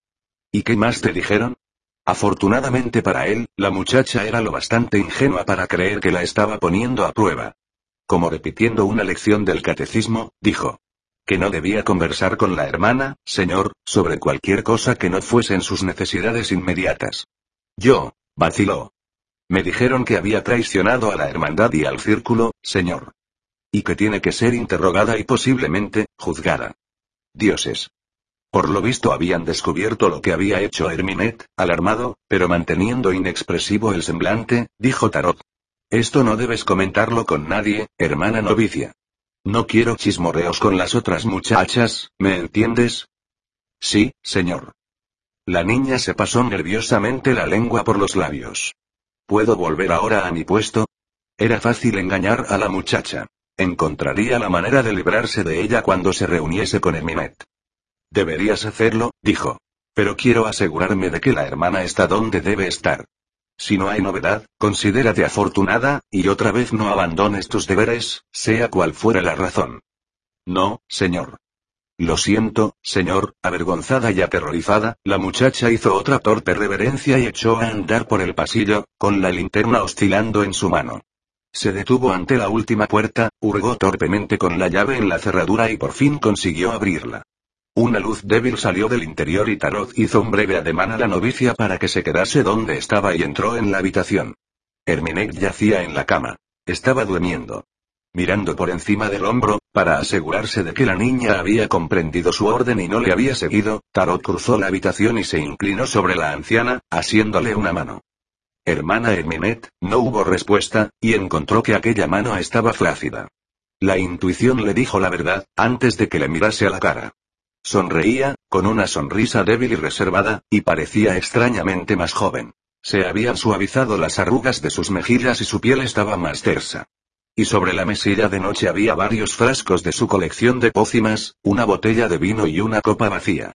¿Y 0.55 0.63
qué 0.63 0.77
más 0.77 1.01
te 1.01 1.11
dijeron? 1.11 1.57
Afortunadamente 2.05 3.01
para 3.01 3.27
él, 3.27 3.47
la 3.57 3.71
muchacha 3.71 4.25
era 4.25 4.39
lo 4.39 4.53
bastante 4.53 4.97
ingenua 4.97 5.43
para 5.43 5.67
creer 5.67 5.99
que 5.99 6.11
la 6.11 6.23
estaba 6.23 6.59
poniendo 6.59 7.05
a 7.05 7.11
prueba. 7.11 7.57
Como 8.07 8.29
repitiendo 8.29 8.85
una 8.85 9.03
lección 9.03 9.43
del 9.43 9.61
catecismo, 9.61 10.31
dijo. 10.39 10.79
Que 11.25 11.37
no 11.37 11.49
debía 11.49 11.83
conversar 11.83 12.37
con 12.37 12.55
la 12.55 12.69
hermana, 12.69 13.17
señor, 13.25 13.73
sobre 13.83 14.17
cualquier 14.17 14.63
cosa 14.63 14.95
que 14.95 15.09
no 15.09 15.21
fuesen 15.21 15.59
sus 15.59 15.83
necesidades 15.83 16.53
inmediatas. 16.53 17.27
Yo, 17.75 18.13
vaciló. 18.37 18.93
Me 19.49 19.61
dijeron 19.61 20.05
que 20.05 20.15
había 20.15 20.41
traicionado 20.41 21.11
a 21.11 21.17
la 21.17 21.29
hermandad 21.29 21.73
y 21.73 21.83
al 21.83 21.99
círculo, 21.99 22.53
señor. 22.63 23.11
Y 23.73 23.81
que 23.81 23.97
tiene 23.97 24.21
que 24.21 24.31
ser 24.31 24.53
interrogada 24.53 25.17
y 25.17 25.25
posiblemente, 25.25 26.05
juzgada. 26.17 26.75
Dioses. 27.33 27.89
Por 28.55 28.69
lo 28.69 28.81
visto 28.81 29.11
habían 29.11 29.43
descubierto 29.43 30.07
lo 30.07 30.21
que 30.21 30.31
había 30.31 30.61
hecho 30.61 30.89
Herminet, 30.89 31.45
alarmado, 31.57 32.17
pero 32.29 32.47
manteniendo 32.47 33.11
inexpresivo 33.11 33.91
el 33.91 34.01
semblante, 34.01 34.67
dijo 34.79 35.11
Tarot. 35.11 35.41
Esto 35.89 36.23
no 36.23 36.37
debes 36.37 36.63
comentarlo 36.63 37.25
con 37.25 37.49
nadie, 37.49 37.87
hermana 37.97 38.41
novicia. 38.41 38.93
No 39.43 39.67
quiero 39.67 39.97
chismorreos 39.97 40.61
con 40.61 40.77
las 40.77 40.95
otras 40.95 41.25
muchachas, 41.25 42.11
¿me 42.17 42.37
entiendes? 42.37 43.09
Sí, 43.81 44.13
señor. 44.23 44.71
La 45.45 45.65
niña 45.65 45.99
se 45.99 46.13
pasó 46.13 46.41
nerviosamente 46.41 47.33
la 47.33 47.47
lengua 47.47 47.83
por 47.83 47.99
los 47.99 48.15
labios. 48.15 48.73
¿Puedo 49.25 49.57
volver 49.57 49.91
ahora 49.91 50.27
a 50.27 50.31
mi 50.31 50.45
puesto? 50.45 50.85
Era 51.37 51.59
fácil 51.59 51.97
engañar 51.97 52.45
a 52.47 52.57
la 52.57 52.69
muchacha. 52.69 53.27
Encontraría 53.57 54.39
la 54.39 54.47
manera 54.47 54.81
de 54.81 54.93
librarse 54.93 55.43
de 55.43 55.59
ella 55.59 55.81
cuando 55.81 56.13
se 56.13 56.25
reuniese 56.25 56.79
con 56.79 56.95
Herminet. 56.95 57.35
Deberías 58.15 58.63
hacerlo, 58.63 59.11
dijo. 59.21 59.57
Pero 59.93 60.15
quiero 60.15 60.45
asegurarme 60.45 61.09
de 61.09 61.19
que 61.19 61.33
la 61.33 61.45
hermana 61.45 61.83
está 61.83 62.07
donde 62.07 62.39
debe 62.39 62.65
estar. 62.65 63.03
Si 63.57 63.77
no 63.77 63.89
hay 63.89 64.01
novedad, 64.01 64.45
considérate 64.57 65.25
afortunada, 65.25 65.99
y 66.09 66.29
otra 66.29 66.53
vez 66.53 66.71
no 66.71 66.87
abandones 66.87 67.49
tus 67.49 67.67
deberes, 67.67 68.23
sea 68.31 68.69
cual 68.69 68.93
fuera 68.93 69.21
la 69.21 69.35
razón. 69.35 69.81
No, 70.45 70.79
señor. 70.87 71.35
Lo 71.97 72.15
siento, 72.15 72.77
señor, 72.81 73.33
avergonzada 73.41 74.11
y 74.11 74.21
aterrorizada, 74.21 74.95
la 75.03 75.17
muchacha 75.17 75.69
hizo 75.69 75.93
otra 75.93 76.19
torpe 76.19 76.53
reverencia 76.53 77.19
y 77.19 77.25
echó 77.25 77.57
a 77.57 77.67
andar 77.67 78.07
por 78.07 78.21
el 78.21 78.33
pasillo, 78.33 78.85
con 78.97 79.21
la 79.21 79.29
linterna 79.29 79.83
oscilando 79.83 80.43
en 80.45 80.53
su 80.53 80.69
mano. 80.69 81.01
Se 81.51 81.73
detuvo 81.73 82.13
ante 82.13 82.37
la 82.37 82.47
última 82.47 82.87
puerta, 82.87 83.27
hurgó 83.41 83.75
torpemente 83.75 84.37
con 84.37 84.57
la 84.57 84.69
llave 84.69 84.97
en 84.97 85.09
la 85.09 85.19
cerradura 85.19 85.69
y 85.69 85.75
por 85.75 85.91
fin 85.91 86.17
consiguió 86.17 86.71
abrirla. 86.71 87.23
Una 87.77 87.99
luz 87.99 88.21
débil 88.23 88.57
salió 88.57 88.87
del 88.87 89.03
interior 89.03 89.49
y 89.49 89.57
Tarot 89.57 89.91
hizo 89.99 90.21
un 90.21 90.31
breve 90.31 90.55
ademán 90.55 90.93
a 90.93 90.97
la 90.97 91.09
novicia 91.09 91.53
para 91.53 91.77
que 91.77 91.89
se 91.89 92.03
quedase 92.03 92.41
donde 92.41 92.77
estaba 92.77 93.13
y 93.13 93.21
entró 93.21 93.57
en 93.57 93.69
la 93.69 93.79
habitación. 93.79 94.35
Herminek 94.85 95.33
yacía 95.33 95.83
en 95.83 95.93
la 95.93 96.05
cama. 96.05 96.37
Estaba 96.65 97.03
durmiendo. 97.03 97.65
Mirando 98.13 98.55
por 98.55 98.69
encima 98.69 99.09
del 99.09 99.25
hombro, 99.25 99.59
para 99.73 99.97
asegurarse 99.97 100.63
de 100.63 100.73
que 100.73 100.85
la 100.85 100.95
niña 100.95 101.37
había 101.37 101.67
comprendido 101.67 102.31
su 102.31 102.47
orden 102.47 102.79
y 102.79 102.87
no 102.87 103.01
le 103.01 103.11
había 103.11 103.35
seguido, 103.35 103.81
Tarot 103.91 104.21
cruzó 104.21 104.57
la 104.57 104.67
habitación 104.67 105.17
y 105.17 105.25
se 105.25 105.39
inclinó 105.39 105.85
sobre 105.85 106.15
la 106.15 106.31
anciana, 106.31 106.79
asiéndole 106.89 107.55
una 107.55 107.73
mano. 107.73 108.03
Hermana 108.63 109.11
Herminet, 109.11 109.67
no 109.81 109.99
hubo 109.99 110.23
respuesta, 110.23 110.91
y 111.01 111.13
encontró 111.13 111.61
que 111.61 111.75
aquella 111.75 112.07
mano 112.07 112.37
estaba 112.37 112.71
flácida. 112.71 113.27
La 113.81 113.97
intuición 113.97 114.63
le 114.63 114.73
dijo 114.73 115.01
la 115.01 115.09
verdad, 115.09 115.45
antes 115.57 115.97
de 115.97 116.07
que 116.07 116.19
le 116.19 116.29
mirase 116.29 116.65
a 116.67 116.69
la 116.69 116.79
cara. 116.79 117.13
Sonreía, 117.65 118.35
con 118.47 118.67
una 118.67 118.85
sonrisa 118.85 119.43
débil 119.43 119.71
y 119.71 119.75
reservada, 119.75 120.43
y 120.51 120.61
parecía 120.61 121.17
extrañamente 121.17 121.95
más 121.95 122.13
joven. 122.13 122.53
Se 122.83 123.07
habían 123.07 123.37
suavizado 123.37 123.97
las 123.97 124.19
arrugas 124.19 124.61
de 124.61 124.69
sus 124.69 124.91
mejillas 124.91 125.41
y 125.41 125.45
su 125.45 125.59
piel 125.59 125.81
estaba 125.81 126.15
más 126.15 126.43
tersa. 126.43 126.85
Y 127.35 127.45
sobre 127.45 127.73
la 127.73 127.83
mesilla 127.83 128.29
de 128.29 128.39
noche 128.39 128.69
había 128.69 128.93
varios 128.93 129.33
frascos 129.33 129.81
de 129.81 129.93
su 129.93 130.07
colección 130.07 130.59
de 130.59 130.71
pócimas, 130.71 131.37
una 131.41 131.65
botella 131.65 132.07
de 132.07 132.19
vino 132.19 132.45
y 132.45 132.59
una 132.59 132.81
copa 132.81 133.09
vacía. 133.09 133.53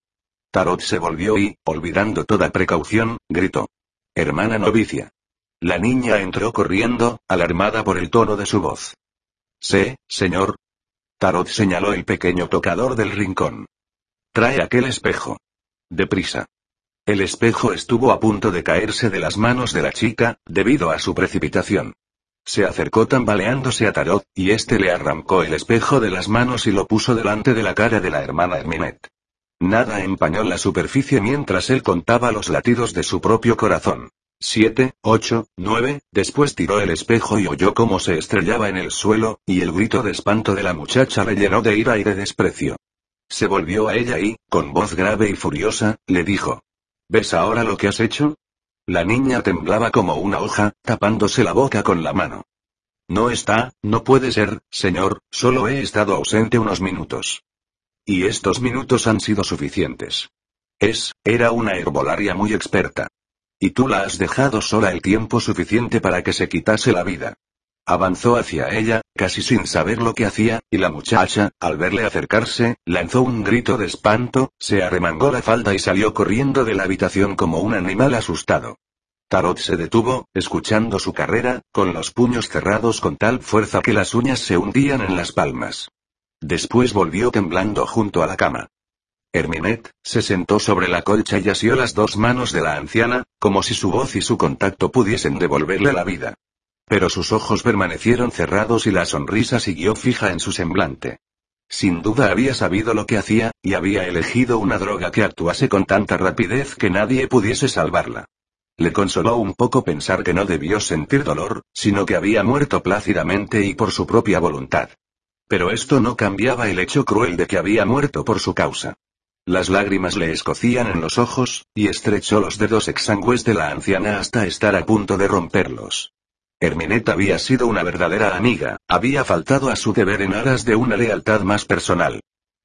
Tarot 0.51 0.81
se 0.81 0.99
volvió 0.99 1.39
y, 1.39 1.57
olvidando 1.65 2.25
toda 2.25 2.51
precaución, 2.51 3.17
gritó. 3.29 3.69
Hermana 4.17 4.59
novicia. 4.59 5.11
La 5.61 5.79
niña 5.79 6.19
entró 6.19 6.53
corriendo, 6.53 7.21
alarmada 7.29 7.85
por 7.85 7.97
el 7.97 8.11
tono 8.11 8.37
de 8.37 8.47
su 8.47 8.61
voz. 8.61 8.97
Sé, 9.61 9.99
señor. 10.09 10.57
Tarot 11.19 11.47
señaló 11.47 11.93
el 11.93 12.05
pequeño 12.05 12.49
tocador 12.49 12.97
del 12.97 13.13
rincón. 13.13 13.67
Trae 14.33 14.63
aquel 14.63 14.85
espejo. 14.85 15.39
Deprisa. 15.91 16.47
El 17.05 17.21
espejo 17.21 17.73
estuvo 17.73 18.13
a 18.13 18.21
punto 18.21 18.53
de 18.53 18.63
caerse 18.63 19.11
de 19.11 19.19
las 19.19 19.37
manos 19.37 19.73
de 19.73 19.83
la 19.83 19.91
chica, 19.91 20.39
debido 20.47 20.91
a 20.91 21.01
su 21.01 21.17
precipitación. 21.17 21.95
Se 22.45 22.65
acercó 22.65 23.09
tambaleándose 23.09 23.89
a 23.89 23.93
Tarot, 23.93 24.23
y 24.33 24.53
éste 24.53 24.79
le 24.79 24.93
arrancó 24.93 25.43
el 25.43 25.53
espejo 25.53 25.99
de 25.99 26.11
las 26.11 26.29
manos 26.29 26.69
y 26.69 26.71
lo 26.71 26.87
puso 26.87 27.17
delante 27.17 27.55
de 27.55 27.65
la 27.65 27.75
cara 27.75 27.99
de 27.99 28.09
la 28.09 28.23
hermana 28.23 28.59
Herminet. 28.59 29.09
Nada 29.59 30.05
empañó 30.05 30.45
la 30.45 30.59
superficie 30.59 31.21
mientras 31.21 31.69
él 31.69 31.83
contaba 31.83 32.31
los 32.31 32.51
latidos 32.51 32.95
de 32.95 33.03
su 33.03 33.21
propio 33.21 33.57
corazón. 33.57 34.11
Siete, 34.39 34.93
ocho, 35.03 35.49
nueve, 35.57 36.03
después 36.13 36.55
tiró 36.55 36.81
el 36.81 36.91
espejo 36.91 37.41
y 37.41 37.49
oyó 37.49 37.75
cómo 37.75 37.99
se 37.99 38.17
estrellaba 38.17 38.69
en 38.69 38.77
el 38.77 38.93
suelo, 38.93 39.41
y 39.45 39.61
el 39.61 39.73
grito 39.73 40.05
de 40.05 40.13
espanto 40.13 40.55
de 40.55 40.63
la 40.63 40.73
muchacha 40.73 41.25
le 41.25 41.35
llenó 41.35 41.63
de 41.63 41.77
ira 41.77 41.99
y 41.99 42.05
de 42.05 42.15
desprecio. 42.15 42.77
Se 43.31 43.47
volvió 43.47 43.89
a 43.89 43.95
ella 43.95 44.19
y, 44.19 44.37
con 44.49 44.73
voz 44.75 44.95
grave 44.95 45.31
y 45.31 45.35
furiosa, 45.35 45.97
le 46.07 46.25
dijo. 46.25 46.65
¿Ves 47.09 47.33
ahora 47.33 47.63
lo 47.63 47.77
que 47.77 47.89
has 47.89 48.01
hecho? 48.01 48.35
La 48.87 49.05
niña 49.05 49.43
temblaba 49.43 49.93
como 49.93 50.17
una 50.17 50.41
hoja, 50.41 50.73
tapándose 50.83 51.45
la 51.45 51.53
boca 51.53 51.85
con 51.85 52.03
la 52.03 52.13
mano. 52.13 52.45
No 53.09 53.31
está, 53.31 53.73
no 53.83 54.03
puede 54.03 54.33
ser, 54.33 54.61
señor, 54.71 55.21
solo 55.31 55.69
he 55.69 55.81
estado 55.81 56.15
ausente 56.15 56.59
unos 56.59 56.81
minutos. 56.81 57.45
Y 58.05 58.27
estos 58.27 58.61
minutos 58.61 59.07
han 59.07 59.21
sido 59.21 59.45
suficientes. 59.45 60.31
Es, 60.81 61.15
era 61.23 61.53
una 61.53 61.75
herbolaria 61.77 62.35
muy 62.35 62.53
experta. 62.53 63.09
Y 63.61 63.71
tú 63.71 63.87
la 63.87 64.03
has 64.03 64.19
dejado 64.19 64.61
sola 64.61 64.91
el 64.91 65.03
tiempo 65.03 65.41
suficiente 65.41 66.01
para 66.01 66.25
que 66.25 66.33
se 66.33 66.49
quitase 66.49 66.93
la 66.93 67.05
vida. 67.05 67.35
Avanzó 67.91 68.37
hacia 68.37 68.69
ella, 68.69 69.03
casi 69.17 69.43
sin 69.43 69.67
saber 69.67 70.01
lo 70.01 70.15
que 70.15 70.25
hacía, 70.25 70.61
y 70.71 70.79
la 70.79 70.91
muchacha, 70.91 71.51
al 71.59 71.77
verle 71.77 72.05
acercarse, 72.05 72.77
lanzó 72.85 73.23
un 73.23 73.43
grito 73.43 73.79
de 73.79 73.87
espanto, 73.87 74.53
se 74.61 74.85
arremangó 74.85 75.33
la 75.33 75.43
falda 75.43 75.75
y 75.75 75.81
salió 75.81 76.15
corriendo 76.15 76.65
de 76.65 76.75
la 76.75 76.85
habitación 76.85 77.35
como 77.35 77.59
un 77.59 77.75
animal 77.75 78.15
asustado. 78.15 78.77
Tarot 79.29 79.59
se 79.59 79.77
detuvo, 79.77 80.29
escuchando 80.35 81.01
su 81.01 81.13
carrera, 81.13 81.63
con 81.73 81.93
los 81.93 82.13
puños 82.13 82.49
cerrados 82.49 83.01
con 83.01 83.17
tal 83.17 83.41
fuerza 83.41 83.81
que 83.81 83.93
las 83.93 84.15
uñas 84.15 84.39
se 84.39 84.57
hundían 84.57 85.01
en 85.01 85.17
las 85.17 85.33
palmas. 85.33 85.89
Después 86.41 86.93
volvió 86.93 87.33
temblando 87.33 87.89
junto 87.89 88.23
a 88.23 88.29
la 88.29 88.37
cama. 88.37 88.69
Herminet, 89.33 89.91
se 90.05 90.23
sentó 90.23 90.61
sobre 90.61 90.87
la 90.87 91.03
colcha 91.03 91.41
y 91.41 91.49
asió 91.49 91.75
las 91.75 91.95
dos 91.95 92.17
manos 92.17 92.53
de 92.53 92.61
la 92.61 92.77
anciana, 92.77 93.25
como 93.41 93.65
si 93.65 93.75
su 93.75 93.91
voz 93.91 94.15
y 94.15 94.21
su 94.21 94.39
contacto 94.39 94.93
pudiesen 94.93 95.41
devolverle 95.41 95.93
la 95.93 96.05
vida. 96.05 96.37
Pero 96.91 97.09
sus 97.09 97.31
ojos 97.31 97.63
permanecieron 97.63 98.33
cerrados 98.33 98.89
y 98.89 98.91
la 98.91 99.07
sonrisa 99.07 99.61
siguió 99.61 99.95
fija 99.95 100.33
en 100.33 100.41
su 100.41 100.51
semblante. 100.51 101.21
Sin 101.69 102.03
duda 102.03 102.33
había 102.33 102.53
sabido 102.53 102.95
lo 102.95 103.07
que 103.07 103.17
hacía, 103.17 103.53
y 103.63 103.75
había 103.75 104.09
elegido 104.09 104.59
una 104.59 104.77
droga 104.77 105.13
que 105.13 105.23
actuase 105.23 105.69
con 105.69 105.85
tanta 105.85 106.17
rapidez 106.17 106.75
que 106.75 106.91
nadie 106.91 107.29
pudiese 107.29 107.69
salvarla. 107.69 108.25
Le 108.77 108.93
consoló 108.93 109.37
un 109.37 109.55
poco 109.55 109.85
pensar 109.85 110.25
que 110.25 110.35
no 110.35 110.47
debió 110.47 110.81
sentir 110.81 111.23
dolor, 111.23 111.63
sino 111.73 112.05
que 112.07 112.17
había 112.17 112.43
muerto 112.43 112.83
plácidamente 112.83 113.65
y 113.65 113.75
por 113.75 113.93
su 113.93 114.05
propia 114.05 114.41
voluntad. 114.41 114.91
Pero 115.47 115.71
esto 115.71 116.01
no 116.01 116.17
cambiaba 116.17 116.71
el 116.71 116.81
hecho 116.81 117.05
cruel 117.05 117.37
de 117.37 117.47
que 117.47 117.59
había 117.59 117.87
muerto 117.87 118.25
por 118.25 118.41
su 118.41 118.53
causa. 118.53 118.95
Las 119.47 119.69
lágrimas 119.69 120.17
le 120.17 120.33
escocían 120.33 120.89
en 120.89 121.01
los 121.01 121.19
ojos, 121.19 121.67
y 121.73 121.87
estrechó 121.87 122.41
los 122.41 122.59
dedos 122.59 122.89
exangües 122.89 123.45
de 123.45 123.55
la 123.55 123.71
anciana 123.71 124.19
hasta 124.19 124.45
estar 124.45 124.75
a 124.75 124.85
punto 124.85 125.17
de 125.17 125.29
romperlos. 125.29 126.15
Herminet 126.63 127.09
había 127.09 127.39
sido 127.39 127.67
una 127.67 127.83
verdadera 127.83 128.37
amiga, 128.37 128.77
había 128.87 129.25
faltado 129.25 129.71
a 129.71 129.77
su 129.77 129.95
deber 129.95 130.21
en 130.21 130.35
aras 130.35 130.67
de 130.67 130.77
una 130.77 130.95
lealtad 130.95 131.41
más 131.41 131.65
personal. 131.65 132.21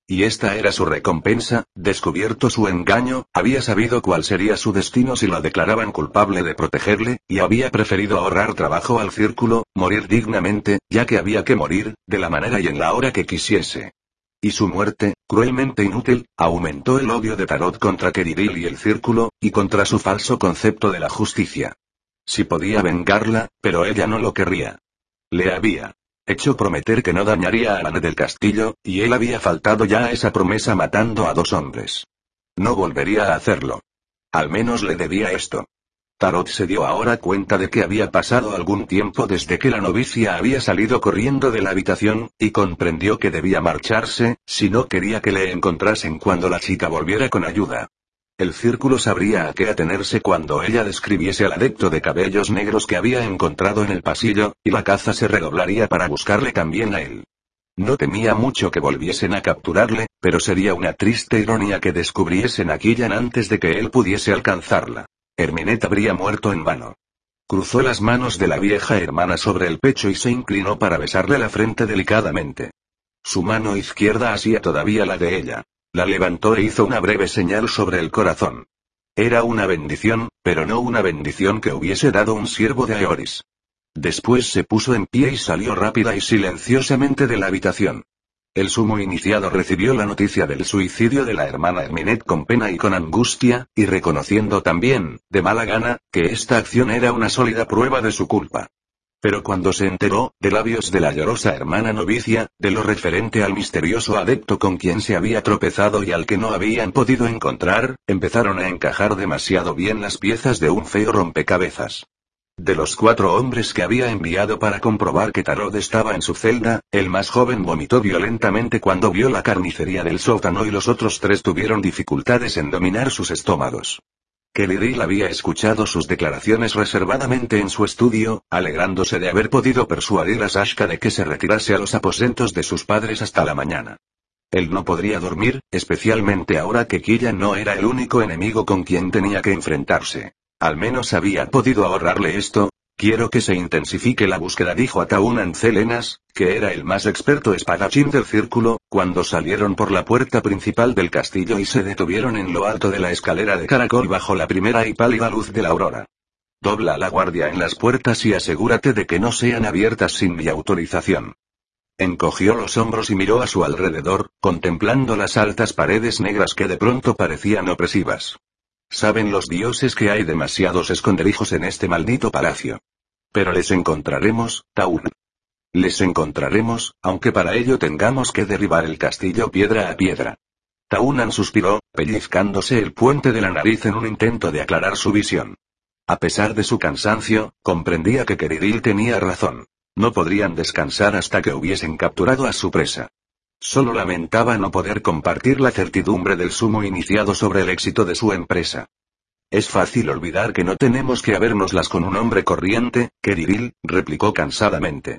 Y 0.05 0.23
esta 0.23 0.57
era 0.57 0.73
su 0.73 0.85
recompensa, 0.85 1.63
descubierto 1.75 2.49
su 2.49 2.67
engaño, 2.67 3.25
había 3.33 3.61
sabido 3.61 4.01
cuál 4.01 4.25
sería 4.25 4.57
su 4.57 4.73
destino 4.73 5.15
si 5.15 5.27
la 5.27 5.39
declaraban 5.39 5.93
culpable 5.93 6.43
de 6.43 6.55
protegerle, 6.55 7.19
y 7.29 7.39
había 7.39 7.71
preferido 7.71 8.19
ahorrar 8.19 8.53
trabajo 8.53 8.99
al 8.99 9.11
círculo, 9.11 9.63
morir 9.73 10.09
dignamente, 10.09 10.79
ya 10.89 11.05
que 11.05 11.17
había 11.17 11.45
que 11.45 11.55
morir, 11.55 11.95
de 12.05 12.19
la 12.19 12.29
manera 12.29 12.59
y 12.59 12.67
en 12.67 12.77
la 12.77 12.93
hora 12.93 13.13
que 13.13 13.25
quisiese. 13.25 13.93
Y 14.41 14.51
su 14.51 14.67
muerte, 14.67 15.13
cruelmente 15.25 15.83
inútil, 15.83 16.25
aumentó 16.37 16.99
el 16.99 17.09
odio 17.09 17.37
de 17.37 17.45
Tarot 17.45 17.79
contra 17.79 18.11
Keridil 18.11 18.57
y 18.57 18.65
el 18.65 18.77
círculo, 18.77 19.31
y 19.39 19.51
contra 19.51 19.85
su 19.85 19.99
falso 19.99 20.37
concepto 20.37 20.91
de 20.91 20.99
la 20.99 21.09
justicia. 21.09 21.73
Si 22.25 22.43
podía 22.43 22.81
vengarla, 22.81 23.47
pero 23.61 23.85
ella 23.85 24.07
no 24.07 24.19
lo 24.19 24.33
querría. 24.33 24.79
Le 25.29 25.53
había 25.53 25.95
hecho 26.25 26.57
prometer 26.57 27.03
que 27.03 27.13
no 27.13 27.23
dañaría 27.23 27.77
a 27.77 27.87
Anne 27.87 27.99
del 27.99 28.15
castillo, 28.15 28.75
y 28.83 29.01
él 29.01 29.13
había 29.13 29.39
faltado 29.39 29.85
ya 29.85 30.05
a 30.05 30.11
esa 30.11 30.33
promesa 30.33 30.75
matando 30.75 31.27
a 31.27 31.33
dos 31.33 31.53
hombres. 31.53 32.05
No 32.55 32.75
volvería 32.75 33.33
a 33.33 33.35
hacerlo. 33.35 33.81
Al 34.31 34.49
menos 34.49 34.81
le 34.81 34.95
debía 34.95 35.31
esto. 35.31 35.65
Tarot 36.17 36.47
se 36.47 36.65
dio 36.65 36.85
ahora 36.85 37.17
cuenta 37.17 37.57
de 37.57 37.69
que 37.69 37.83
había 37.83 38.09
pasado 38.09 38.55
algún 38.55 38.87
tiempo 38.87 39.27
desde 39.27 39.59
que 39.59 39.69
la 39.69 39.81
novicia 39.81 40.37
había 40.37 40.61
salido 40.61 41.01
corriendo 41.01 41.51
de 41.51 41.61
la 41.61 41.71
habitación, 41.71 42.31
y 42.39 42.51
comprendió 42.51 43.19
que 43.19 43.31
debía 43.31 43.59
marcharse, 43.59 44.37
si 44.45 44.69
no 44.69 44.87
quería 44.87 45.21
que 45.21 45.33
le 45.33 45.51
encontrasen 45.51 46.17
cuando 46.17 46.49
la 46.49 46.59
chica 46.61 46.87
volviera 46.87 47.29
con 47.29 47.43
ayuda. 47.43 47.89
El 48.37 48.53
círculo 48.53 48.99
sabría 48.99 49.47
a 49.47 49.53
qué 49.53 49.69
atenerse 49.69 50.19
cuando 50.19 50.61
ella 50.61 50.83
describiese 50.83 51.45
al 51.45 51.53
adepto 51.53 51.89
de 51.89 52.01
cabellos 52.01 52.49
negros 52.49 52.85
que 52.85 52.97
había 52.97 53.23
encontrado 53.23 53.81
en 53.85 53.91
el 53.91 54.01
pasillo, 54.01 54.51
y 54.61 54.71
la 54.71 54.83
caza 54.83 55.13
se 55.13 55.29
redoblaría 55.29 55.87
para 55.87 56.09
buscarle 56.09 56.51
también 56.51 56.93
a 56.95 57.01
él. 57.01 57.23
No 57.77 57.95
temía 57.95 58.35
mucho 58.35 58.71
que 58.71 58.81
volviesen 58.81 59.33
a 59.33 59.41
capturarle, 59.41 60.07
pero 60.19 60.41
sería 60.41 60.73
una 60.73 60.91
triste 60.91 61.39
ironía 61.39 61.79
que 61.79 61.93
descubriesen 61.93 62.71
a 62.71 62.77
Killian 62.77 63.13
antes 63.13 63.47
de 63.47 63.57
que 63.57 63.79
él 63.79 63.89
pudiese 63.89 64.33
alcanzarla. 64.33 65.05
Herminet 65.37 65.85
habría 65.85 66.13
muerto 66.13 66.51
en 66.51 66.65
vano. 66.65 66.95
Cruzó 67.47 67.81
las 67.81 68.01
manos 68.01 68.37
de 68.37 68.47
la 68.47 68.59
vieja 68.59 68.97
hermana 68.97 69.37
sobre 69.37 69.67
el 69.67 69.79
pecho 69.79 70.09
y 70.09 70.15
se 70.15 70.29
inclinó 70.29 70.77
para 70.77 70.97
besarle 70.97 71.37
la 71.37 71.47
frente 71.47 71.85
delicadamente. 71.85 72.71
Su 73.23 73.43
mano 73.43 73.77
izquierda 73.77 74.33
hacía 74.33 74.61
todavía 74.61 75.05
la 75.05 75.17
de 75.17 75.37
ella. 75.37 75.63
La 75.95 76.05
levantó 76.05 76.57
e 76.57 76.61
hizo 76.61 76.83
una 76.83 76.99
breve 76.99 77.29
señal 77.29 77.69
sobre 77.69 78.01
el 78.01 78.11
corazón. 78.11 78.65
Era 79.15 79.43
una 79.43 79.65
bendición, 79.65 80.27
pero 80.43 80.65
no 80.65 80.81
una 80.81 81.01
bendición 81.01 81.61
que 81.61 81.71
hubiese 81.71 82.11
dado 82.11 82.33
un 82.33 82.47
siervo 82.47 82.85
de 82.85 82.95
Aeoris. 82.95 83.45
Después 83.93 84.51
se 84.51 84.65
puso 84.65 84.93
en 84.93 85.05
pie 85.05 85.31
y 85.31 85.37
salió 85.37 85.73
rápida 85.73 86.13
y 86.13 86.19
silenciosamente 86.19 87.27
de 87.27 87.37
la 87.37 87.47
habitación. 87.47 88.03
El 88.53 88.69
sumo 88.69 88.99
iniciado 88.99 89.49
recibió 89.49 89.93
la 89.93 90.05
noticia 90.05 90.45
del 90.45 90.65
suicidio 90.65 91.23
de 91.23 91.33
la 91.33 91.47
hermana 91.47 91.85
Herminet 91.85 92.25
con 92.25 92.45
pena 92.45 92.71
y 92.71 92.77
con 92.77 92.93
angustia, 92.93 93.69
y 93.73 93.85
reconociendo 93.85 94.63
también, 94.63 95.21
de 95.29 95.41
mala 95.43 95.63
gana, 95.63 95.99
que 96.11 96.25
esta 96.25 96.57
acción 96.57 96.91
era 96.91 97.13
una 97.13 97.29
sólida 97.29 97.69
prueba 97.69 98.01
de 98.01 98.11
su 98.11 98.27
culpa. 98.27 98.67
Pero 99.25 99.41
cuando 99.41 99.73
se 99.73 99.87
enteró, 99.87 100.35
de 100.39 100.51
labios 100.51 100.91
de 100.91 100.99
la 100.99 101.11
llorosa 101.11 101.55
hermana 101.55 101.91
novicia, 101.91 102.45
de 102.59 102.69
lo 102.69 102.83
referente 102.83 103.43
al 103.43 103.55
misterioso 103.55 104.19
adepto 104.19 104.59
con 104.59 104.77
quien 104.77 105.01
se 105.01 105.15
había 105.15 105.41
tropezado 105.41 106.03
y 106.03 106.11
al 106.11 106.27
que 106.27 106.37
no 106.37 106.49
habían 106.49 106.91
podido 106.91 107.25
encontrar, 107.25 107.95
empezaron 108.05 108.59
a 108.59 108.69
encajar 108.69 109.15
demasiado 109.15 109.73
bien 109.73 109.99
las 109.99 110.19
piezas 110.19 110.59
de 110.59 110.69
un 110.69 110.85
feo 110.85 111.11
rompecabezas. 111.11 112.05
De 112.55 112.75
los 112.75 112.95
cuatro 112.95 113.33
hombres 113.33 113.73
que 113.73 113.81
había 113.81 114.11
enviado 114.11 114.59
para 114.59 114.79
comprobar 114.79 115.31
que 115.31 115.41
Tarot 115.41 115.73
estaba 115.73 116.13
en 116.13 116.21
su 116.21 116.35
celda, 116.35 116.81
el 116.91 117.09
más 117.09 117.31
joven 117.31 117.63
vomitó 117.63 118.01
violentamente 118.01 118.79
cuando 118.79 119.09
vio 119.09 119.31
la 119.31 119.41
carnicería 119.41 120.03
del 120.03 120.19
sótano 120.19 120.67
y 120.67 120.69
los 120.69 120.87
otros 120.87 121.19
tres 121.19 121.41
tuvieron 121.41 121.81
dificultades 121.81 122.57
en 122.57 122.69
dominar 122.69 123.09
sus 123.09 123.31
estómagos. 123.31 124.03
Kelly 124.55 125.01
había 125.01 125.27
escuchado 125.27 125.85
sus 125.85 126.07
declaraciones 126.07 126.75
reservadamente 126.75 127.59
en 127.59 127.69
su 127.69 127.83
estudio, 127.83 128.45
alegrándose 128.49 129.19
de 129.19 129.27
haber 129.29 129.49
podido 129.49 129.85
persuadir 129.89 130.41
a 130.43 130.47
Sashka 130.47 130.87
de 130.87 130.97
que 130.97 131.11
se 131.11 131.25
retirase 131.25 131.75
a 131.75 131.77
los 131.77 131.93
aposentos 131.93 132.53
de 132.53 132.63
sus 132.63 132.85
padres 132.85 133.21
hasta 133.21 133.43
la 133.43 133.53
mañana. 133.53 133.97
Él 134.51 134.69
no 134.69 134.85
podría 134.85 135.19
dormir, 135.19 135.59
especialmente 135.71 136.57
ahora 136.57 136.87
que 136.87 137.01
Killa 137.01 137.33
no 137.33 137.57
era 137.57 137.73
el 137.73 137.83
único 137.83 138.21
enemigo 138.21 138.65
con 138.65 138.85
quien 138.85 139.11
tenía 139.11 139.41
que 139.41 139.51
enfrentarse. 139.51 140.35
Al 140.61 140.77
menos 140.77 141.11
había 141.11 141.47
podido 141.47 141.83
ahorrarle 141.83 142.37
esto, 142.37 142.69
Quiero 142.97 143.29
que 143.29 143.41
se 143.41 143.55
intensifique 143.55 144.25
la 144.25 144.37
búsqueda, 144.37 144.73
dijo 144.73 145.01
a 145.01 145.07
Taunan 145.07 145.53
Celenas, 145.53 146.21
que 146.33 146.55
era 146.55 146.71
el 146.71 146.85
más 146.85 147.05
experto 147.05 147.53
espadachín 147.53 148.09
del 148.09 148.23
círculo, 148.23 148.77
cuando 148.87 149.25
salieron 149.25 149.75
por 149.75 149.91
la 149.91 150.05
puerta 150.05 150.41
principal 150.41 150.95
del 150.95 151.11
castillo 151.11 151.59
y 151.59 151.65
se 151.65 151.83
detuvieron 151.83 152.37
en 152.37 152.53
lo 152.53 152.65
alto 152.65 152.91
de 152.91 152.99
la 152.99 153.11
escalera 153.11 153.57
de 153.57 153.67
caracol 153.67 154.07
bajo 154.07 154.33
la 154.33 154.47
primera 154.47 154.87
y 154.87 154.93
pálida 154.93 155.29
luz 155.29 155.51
de 155.51 155.61
la 155.61 155.69
aurora. 155.69 156.05
Dobla 156.61 156.97
la 156.97 157.09
guardia 157.09 157.49
en 157.49 157.59
las 157.59 157.75
puertas 157.75 158.25
y 158.25 158.33
asegúrate 158.33 158.93
de 158.93 159.05
que 159.05 159.19
no 159.19 159.33
sean 159.33 159.65
abiertas 159.65 160.13
sin 160.13 160.37
mi 160.37 160.47
autorización. 160.47 161.35
Encogió 161.97 162.55
los 162.55 162.77
hombros 162.77 163.09
y 163.09 163.15
miró 163.15 163.41
a 163.41 163.47
su 163.47 163.65
alrededor, 163.65 164.29
contemplando 164.39 165.17
las 165.17 165.35
altas 165.35 165.73
paredes 165.73 166.21
negras 166.21 166.53
que 166.53 166.69
de 166.69 166.77
pronto 166.77 167.13
parecían 167.15 167.67
opresivas. 167.67 168.37
Saben 168.95 169.29
los 169.29 169.47
dioses 169.47 169.93
que 169.93 170.09
hay 170.09 170.23
demasiados 170.23 170.89
esconderijos 170.89 171.51
en 171.51 171.65
este 171.65 171.89
maldito 171.89 172.31
palacio. 172.31 172.79
Pero 173.33 173.51
les 173.51 173.69
encontraremos, 173.71 174.63
Taun. 174.73 175.11
Les 175.73 175.99
encontraremos, 175.99 176.93
aunque 177.01 177.33
para 177.33 177.55
ello 177.55 177.77
tengamos 177.77 178.31
que 178.31 178.45
derribar 178.45 178.85
el 178.85 178.97
castillo 178.97 179.51
piedra 179.51 179.91
a 179.91 179.97
piedra. 179.97 180.37
Taunan 180.87 181.33
suspiró, 181.33 181.81
pellizcándose 181.91 182.79
el 182.79 182.93
puente 182.93 183.33
de 183.33 183.41
la 183.41 183.51
nariz 183.51 183.85
en 183.85 183.95
un 183.95 184.07
intento 184.07 184.49
de 184.53 184.61
aclarar 184.61 184.95
su 184.95 185.11
visión. 185.11 185.57
A 186.07 186.15
pesar 186.15 186.53
de 186.53 186.63
su 186.63 186.79
cansancio, 186.79 187.53
comprendía 187.63 188.25
que 188.25 188.37
Keridil 188.37 188.81
tenía 188.81 189.19
razón. 189.19 189.65
No 189.97 190.13
podrían 190.13 190.55
descansar 190.55 191.17
hasta 191.17 191.41
que 191.41 191.53
hubiesen 191.53 191.97
capturado 191.97 192.45
a 192.45 192.53
su 192.53 192.71
presa. 192.71 193.09
Solo 193.67 193.93
lamentaba 193.93 194.59
no 194.59 194.69
poder 194.69 195.01
compartir 195.01 195.59
la 195.59 195.71
certidumbre 195.71 196.35
del 196.35 196.51
sumo 196.51 196.83
iniciado 196.83 197.33
sobre 197.33 197.61
el 197.61 197.69
éxito 197.69 198.05
de 198.05 198.13
su 198.13 198.31
empresa. 198.31 198.85
Es 199.49 199.69
fácil 199.69 200.11
olvidar 200.11 200.53
que 200.53 200.63
no 200.63 200.75
tenemos 200.75 201.23
que 201.23 201.35
habérnoslas 201.35 201.89
con 201.89 202.03
un 202.03 202.15
hombre 202.15 202.43
corriente, 202.43 203.09
que 203.23 203.73
replicó 203.81 204.35
cansadamente. 204.35 205.17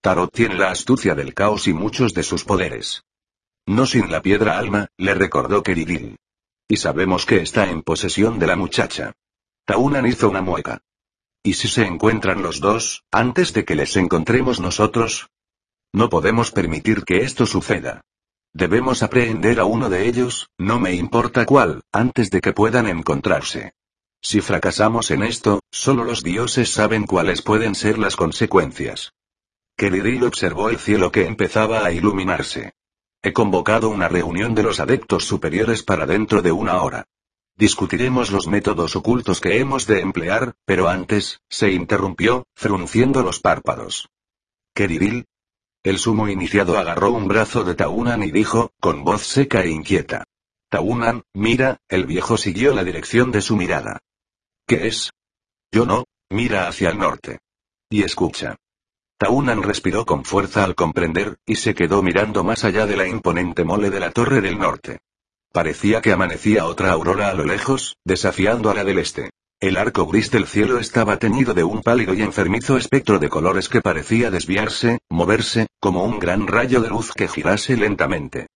Tarot 0.00 0.32
tiene 0.32 0.56
la 0.56 0.72
astucia 0.72 1.14
del 1.14 1.34
caos 1.34 1.68
y 1.68 1.72
muchos 1.72 2.14
de 2.14 2.24
sus 2.24 2.44
poderes. 2.44 3.04
No 3.64 3.86
sin 3.86 4.10
la 4.10 4.20
piedra 4.22 4.58
alma, 4.58 4.88
le 4.96 5.14
recordó 5.14 5.62
Keridil. 5.62 6.16
Y 6.66 6.78
sabemos 6.78 7.24
que 7.26 7.42
está 7.42 7.70
en 7.70 7.82
posesión 7.82 8.40
de 8.40 8.48
la 8.48 8.56
muchacha. 8.56 9.12
Taunan 9.66 10.04
hizo 10.06 10.28
una 10.28 10.42
mueca. 10.42 10.80
¿Y 11.44 11.54
si 11.54 11.68
se 11.68 11.86
encuentran 11.86 12.42
los 12.42 12.58
dos, 12.58 13.04
antes 13.12 13.52
de 13.52 13.64
que 13.64 13.76
les 13.76 13.96
encontremos 13.96 14.58
nosotros? 14.58 15.30
No 15.94 16.08
podemos 16.08 16.50
permitir 16.50 17.04
que 17.04 17.18
esto 17.18 17.46
suceda. 17.46 18.00
Debemos 18.52 19.04
aprehender 19.04 19.60
a 19.60 19.64
uno 19.64 19.88
de 19.88 20.08
ellos, 20.08 20.48
no 20.58 20.80
me 20.80 20.92
importa 20.96 21.46
cuál, 21.46 21.82
antes 21.92 22.30
de 22.30 22.40
que 22.40 22.52
puedan 22.52 22.88
encontrarse. 22.88 23.74
Si 24.20 24.40
fracasamos 24.40 25.12
en 25.12 25.22
esto, 25.22 25.60
solo 25.70 26.02
los 26.02 26.24
dioses 26.24 26.72
saben 26.72 27.06
cuáles 27.06 27.42
pueden 27.42 27.76
ser 27.76 27.96
las 27.96 28.16
consecuencias. 28.16 29.12
Keliril 29.76 30.24
observó 30.24 30.68
el 30.68 30.78
cielo 30.78 31.12
que 31.12 31.28
empezaba 31.28 31.84
a 31.84 31.92
iluminarse. 31.92 32.72
He 33.22 33.32
convocado 33.32 33.88
una 33.88 34.08
reunión 34.08 34.56
de 34.56 34.64
los 34.64 34.80
adeptos 34.80 35.24
superiores 35.26 35.84
para 35.84 36.06
dentro 36.06 36.42
de 36.42 36.50
una 36.50 36.82
hora. 36.82 37.06
Discutiremos 37.54 38.32
los 38.32 38.48
métodos 38.48 38.96
ocultos 38.96 39.40
que 39.40 39.60
hemos 39.60 39.86
de 39.86 40.00
emplear, 40.00 40.54
pero 40.64 40.88
antes, 40.88 41.40
se 41.48 41.70
interrumpió, 41.70 42.48
frunciendo 42.56 43.22
los 43.22 43.38
párpados. 43.38 44.08
Keridil, 44.74 45.26
el 45.84 45.98
sumo 45.98 46.28
iniciado 46.28 46.78
agarró 46.78 47.12
un 47.12 47.28
brazo 47.28 47.62
de 47.62 47.74
Taunan 47.74 48.22
y 48.22 48.30
dijo, 48.30 48.72
con 48.80 49.04
voz 49.04 49.22
seca 49.22 49.62
e 49.62 49.68
inquieta. 49.68 50.24
Taunan, 50.70 51.22
mira, 51.34 51.76
el 51.88 52.06
viejo 52.06 52.38
siguió 52.38 52.74
la 52.74 52.82
dirección 52.82 53.30
de 53.30 53.42
su 53.42 53.54
mirada. 53.54 54.00
¿Qué 54.66 54.86
es? 54.86 55.10
Yo 55.70 55.84
no, 55.84 56.04
mira 56.30 56.68
hacia 56.68 56.88
el 56.88 56.98
norte. 56.98 57.38
Y 57.90 58.02
escucha. 58.02 58.56
Taunan 59.18 59.62
respiró 59.62 60.06
con 60.06 60.24
fuerza 60.24 60.64
al 60.64 60.74
comprender, 60.74 61.36
y 61.46 61.56
se 61.56 61.74
quedó 61.74 62.02
mirando 62.02 62.42
más 62.44 62.64
allá 62.64 62.86
de 62.86 62.96
la 62.96 63.06
imponente 63.06 63.62
mole 63.62 63.90
de 63.90 64.00
la 64.00 64.10
Torre 64.10 64.40
del 64.40 64.58
Norte. 64.58 65.00
Parecía 65.52 66.00
que 66.00 66.12
amanecía 66.12 66.64
otra 66.64 66.92
aurora 66.92 67.28
a 67.28 67.34
lo 67.34 67.44
lejos, 67.44 67.96
desafiando 68.04 68.70
a 68.70 68.74
la 68.74 68.84
del 68.84 68.98
este. 68.98 69.30
El 69.64 69.78
arco 69.78 70.04
gris 70.06 70.30
del 70.30 70.46
cielo 70.46 70.78
estaba 70.78 71.16
teñido 71.16 71.54
de 71.54 71.64
un 71.64 71.80
pálido 71.80 72.12
y 72.12 72.20
enfermizo 72.20 72.76
espectro 72.76 73.18
de 73.18 73.30
colores 73.30 73.70
que 73.70 73.80
parecía 73.80 74.30
desviarse, 74.30 74.98
moverse, 75.08 75.68
como 75.80 76.04
un 76.04 76.18
gran 76.18 76.46
rayo 76.46 76.82
de 76.82 76.90
luz 76.90 77.12
que 77.14 77.28
girase 77.28 77.74
lentamente. 77.74 78.48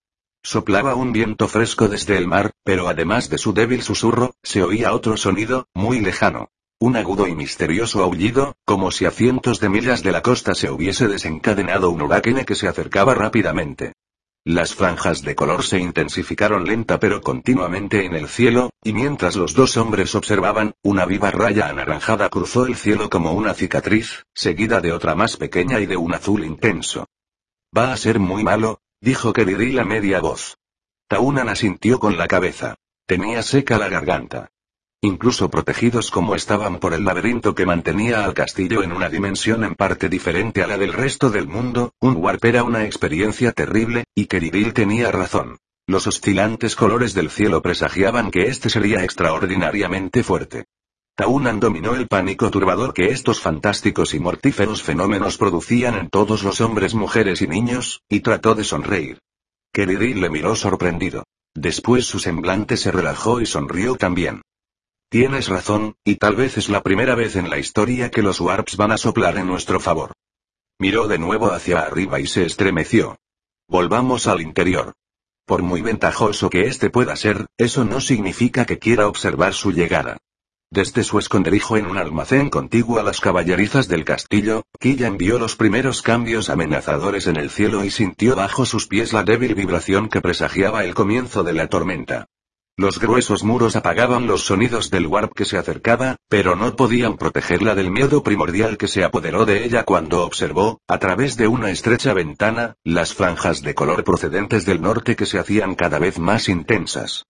Soplaba 0.43 0.97
un 0.97 1.15
viento 1.15 1.49
fresco 1.49 1.89
desde 1.89 2.19
el 2.19 2.27
mar, 2.27 2.51
pero 2.63 2.89
además 2.89 3.31
de 3.31 3.39
su 3.39 3.55
débil 3.55 3.81
susurro, 3.81 4.35
se 4.43 4.63
oía 4.63 4.93
otro 4.93 5.17
sonido, 5.17 5.67
muy 5.73 6.01
lejano. 6.01 6.51
Un 6.79 6.95
agudo 6.95 7.27
y 7.27 7.35
misterioso 7.35 8.05
aullido, 8.05 8.57
como 8.67 8.91
si 8.91 9.07
a 9.07 9.11
cientos 9.11 9.61
de 9.61 9.71
millas 9.71 10.03
de 10.03 10.13
la 10.13 10.21
costa 10.21 10.55
se 10.55 10.71
hubiese 10.71 11.09
desencadenado 11.09 11.89
un 11.89 12.03
huracán 12.03 12.45
que 12.45 12.55
se 12.55 12.69
acercaba 12.69 13.15
rápidamente. 13.15 13.95
Las 14.45 14.75
franjas 14.75 15.23
de 15.23 15.35
color 15.35 15.63
se 15.63 15.79
intensificaron 15.79 16.65
lenta 16.65 16.99
pero 16.99 17.21
continuamente 17.21 18.05
en 18.05 18.15
el 18.15 18.29
cielo, 18.29 18.71
y 18.83 18.93
mientras 18.93 19.37
los 19.37 19.55
dos 19.55 19.77
hombres 19.77 20.15
observaban, 20.15 20.75
una 20.83 21.05
viva 21.05 21.31
raya 21.31 21.69
anaranjada 21.69 22.29
cruzó 22.29 22.67
el 22.67 22.77
cielo 22.77 23.11
como 23.11 23.33
una 23.33 23.55
cicatriz, 23.55 24.25
seguida 24.35 24.81
de 24.81 24.93
otra 24.93 25.15
más 25.15 25.37
pequeña 25.37 25.81
y 25.81 25.87
de 25.87 25.97
un 25.97 26.15
azul 26.15 26.45
intenso. 26.45 27.07
Va 27.77 27.93
a 27.93 27.97
ser 27.97 28.19
muy 28.19 28.43
malo, 28.43 28.81
dijo 29.01 29.33
Keriril 29.33 29.79
a 29.79 29.85
media 29.85 30.21
voz. 30.21 30.57
Taunan 31.09 31.49
asintió 31.49 31.99
con 31.99 32.17
la 32.17 32.29
cabeza. 32.29 32.77
Tenía 33.07 33.43
seca 33.43 33.79
la 33.79 33.89
garganta. 33.89 34.51
Incluso 35.01 35.49
protegidos 35.49 36.11
como 36.11 36.35
estaban 36.35 36.81
por 36.81 36.93
el 36.93 37.05
laberinto 37.05 37.55
que 37.55 37.65
mantenía 37.65 38.25
al 38.25 38.35
castillo 38.35 38.83
en 38.83 38.91
una 38.91 39.09
dimensión 39.09 39.63
en 39.63 39.77
parte 39.77 40.09
diferente 40.09 40.61
a 40.65 40.67
la 40.67 40.77
del 40.77 40.93
resto 40.93 41.31
del 41.31 41.47
mundo, 41.47 41.93
un 42.01 42.17
warp 42.17 42.45
era 42.45 42.65
una 42.65 42.85
experiencia 42.85 43.53
terrible, 43.53 44.07
y 44.17 44.27
Keribil 44.27 44.75
tenía 44.75 45.13
razón. 45.13 45.59
Los 45.87 46.09
oscilantes 46.09 46.75
colores 46.75 47.15
del 47.15 47.31
cielo 47.31 47.63
presagiaban 47.63 48.33
que 48.33 48.49
este 48.49 48.71
sería 48.71 49.05
extraordinariamente 49.05 50.25
fuerte. 50.25 50.65
Taunan 51.15 51.61
dominó 51.61 51.95
el 51.95 52.09
pánico 52.09 52.51
turbador 52.51 52.93
que 52.93 53.11
estos 53.11 53.41
fantásticos 53.41 54.15
y 54.15 54.19
mortíferos 54.19 54.83
fenómenos 54.83 55.39
producían 55.39 55.95
en 55.95 56.11
todos 56.11 56.43
los 56.43 56.61
hombres, 56.61 56.95
mujeres 56.95 57.41
y 57.41 57.47
niños, 57.47 58.03
y 58.09 58.19
trató 58.19 58.57
de 58.57 58.65
sonreír. 58.65 59.21
Keridil 59.73 60.21
le 60.21 60.29
miró 60.29 60.57
sorprendido. 60.57 61.23
Después 61.55 62.05
su 62.05 62.19
semblante 62.19 62.77
se 62.77 62.91
relajó 62.91 63.41
y 63.41 63.47
sonrió 63.47 63.95
también. 63.95 64.43
Tienes 65.11 65.49
razón, 65.49 65.97
y 66.05 66.17
tal 66.17 66.37
vez 66.37 66.59
es 66.59 66.69
la 66.69 66.83
primera 66.83 67.15
vez 67.15 67.35
en 67.37 67.49
la 67.49 67.59
historia 67.59 68.11
que 68.11 68.21
los 68.21 68.43
warps 68.43 68.77
van 68.77 68.93
a 68.93 68.99
soplar 68.99 69.39
en 69.39 69.47
nuestro 69.47 69.81
favor. 69.81 70.13
Miró 70.79 71.09
de 71.09 71.19
nuevo 71.19 71.51
hacia 71.51 71.81
arriba 71.81 72.21
y 72.21 72.27
se 72.27 72.45
estremeció. 72.45 73.17
Volvamos 73.69 74.27
al 74.27 74.43
interior. 74.43 74.93
Por 75.47 75.63
muy 75.63 75.81
ventajoso 75.81 76.51
que 76.51 76.67
este 76.67 76.91
pueda 76.91 77.17
ser, 77.17 77.47
eso 77.57 77.87
no 77.87 78.03
significa 78.03 78.67
que 78.67 78.79
quiera 78.79 79.09
observar 79.09 79.55
su 79.55 79.73
llegada. 79.73 80.19
Desde 80.71 81.03
su 81.03 81.19
esconderijo 81.19 81.79
en 81.79 81.87
un 81.87 81.97
almacén 81.97 82.51
contiguo 82.51 82.99
a 82.99 83.03
las 83.03 83.23
caballerizas 83.23 83.89
del 83.89 84.05
castillo, 84.05 84.65
Quilla 84.79 85.07
envió 85.07 85.39
los 85.39 85.57
primeros 85.57 86.03
cambios 86.03 86.51
amenazadores 86.51 87.27
en 87.27 87.39
el 87.39 87.49
cielo 87.49 87.83
y 87.83 87.91
sintió 87.91 88.37
bajo 88.37 88.67
sus 88.67 88.87
pies 88.87 89.15
la 89.15 89.23
débil 89.23 89.55
vibración 89.55 90.11
que 90.11 90.21
presagiaba 90.21 90.85
el 90.85 90.95
comienzo 90.95 91.45
de 91.45 91.55
la 91.55 91.69
tormenta. 91.69 92.27
Los 92.81 93.01
gruesos 93.01 93.43
muros 93.43 93.75
apagaban 93.75 94.29
los 94.29 94.43
sonidos 94.43 94.89
del 94.89 95.09
warp 95.09 95.33
que 95.35 95.45
se 95.45 95.59
acercaba, 95.59 96.15
pero 96.29 96.55
no 96.55 96.77
podían 96.77 97.17
protegerla 97.17 97.75
del 97.75 97.91
miedo 97.91 98.23
primordial 98.23 98.79
que 98.79 98.87
se 98.87 99.03
apoderó 99.03 99.45
de 99.45 99.65
ella 99.65 99.83
cuando 99.83 100.23
observó, 100.23 100.81
a 100.87 101.01
través 101.01 101.37
de 101.37 101.49
una 101.49 101.73
estrecha 101.73 102.15
ventana, 102.15 102.77
las 102.85 103.15
franjas 103.15 103.63
de 103.63 103.75
color 103.75 104.05
procedentes 104.05 104.65
del 104.65 104.81
norte 104.81 105.17
que 105.17 105.27
se 105.27 105.41
hacían 105.41 105.75
cada 105.75 105.99
vez 105.99 106.21
más 106.21 106.49
intensas. 106.49 107.25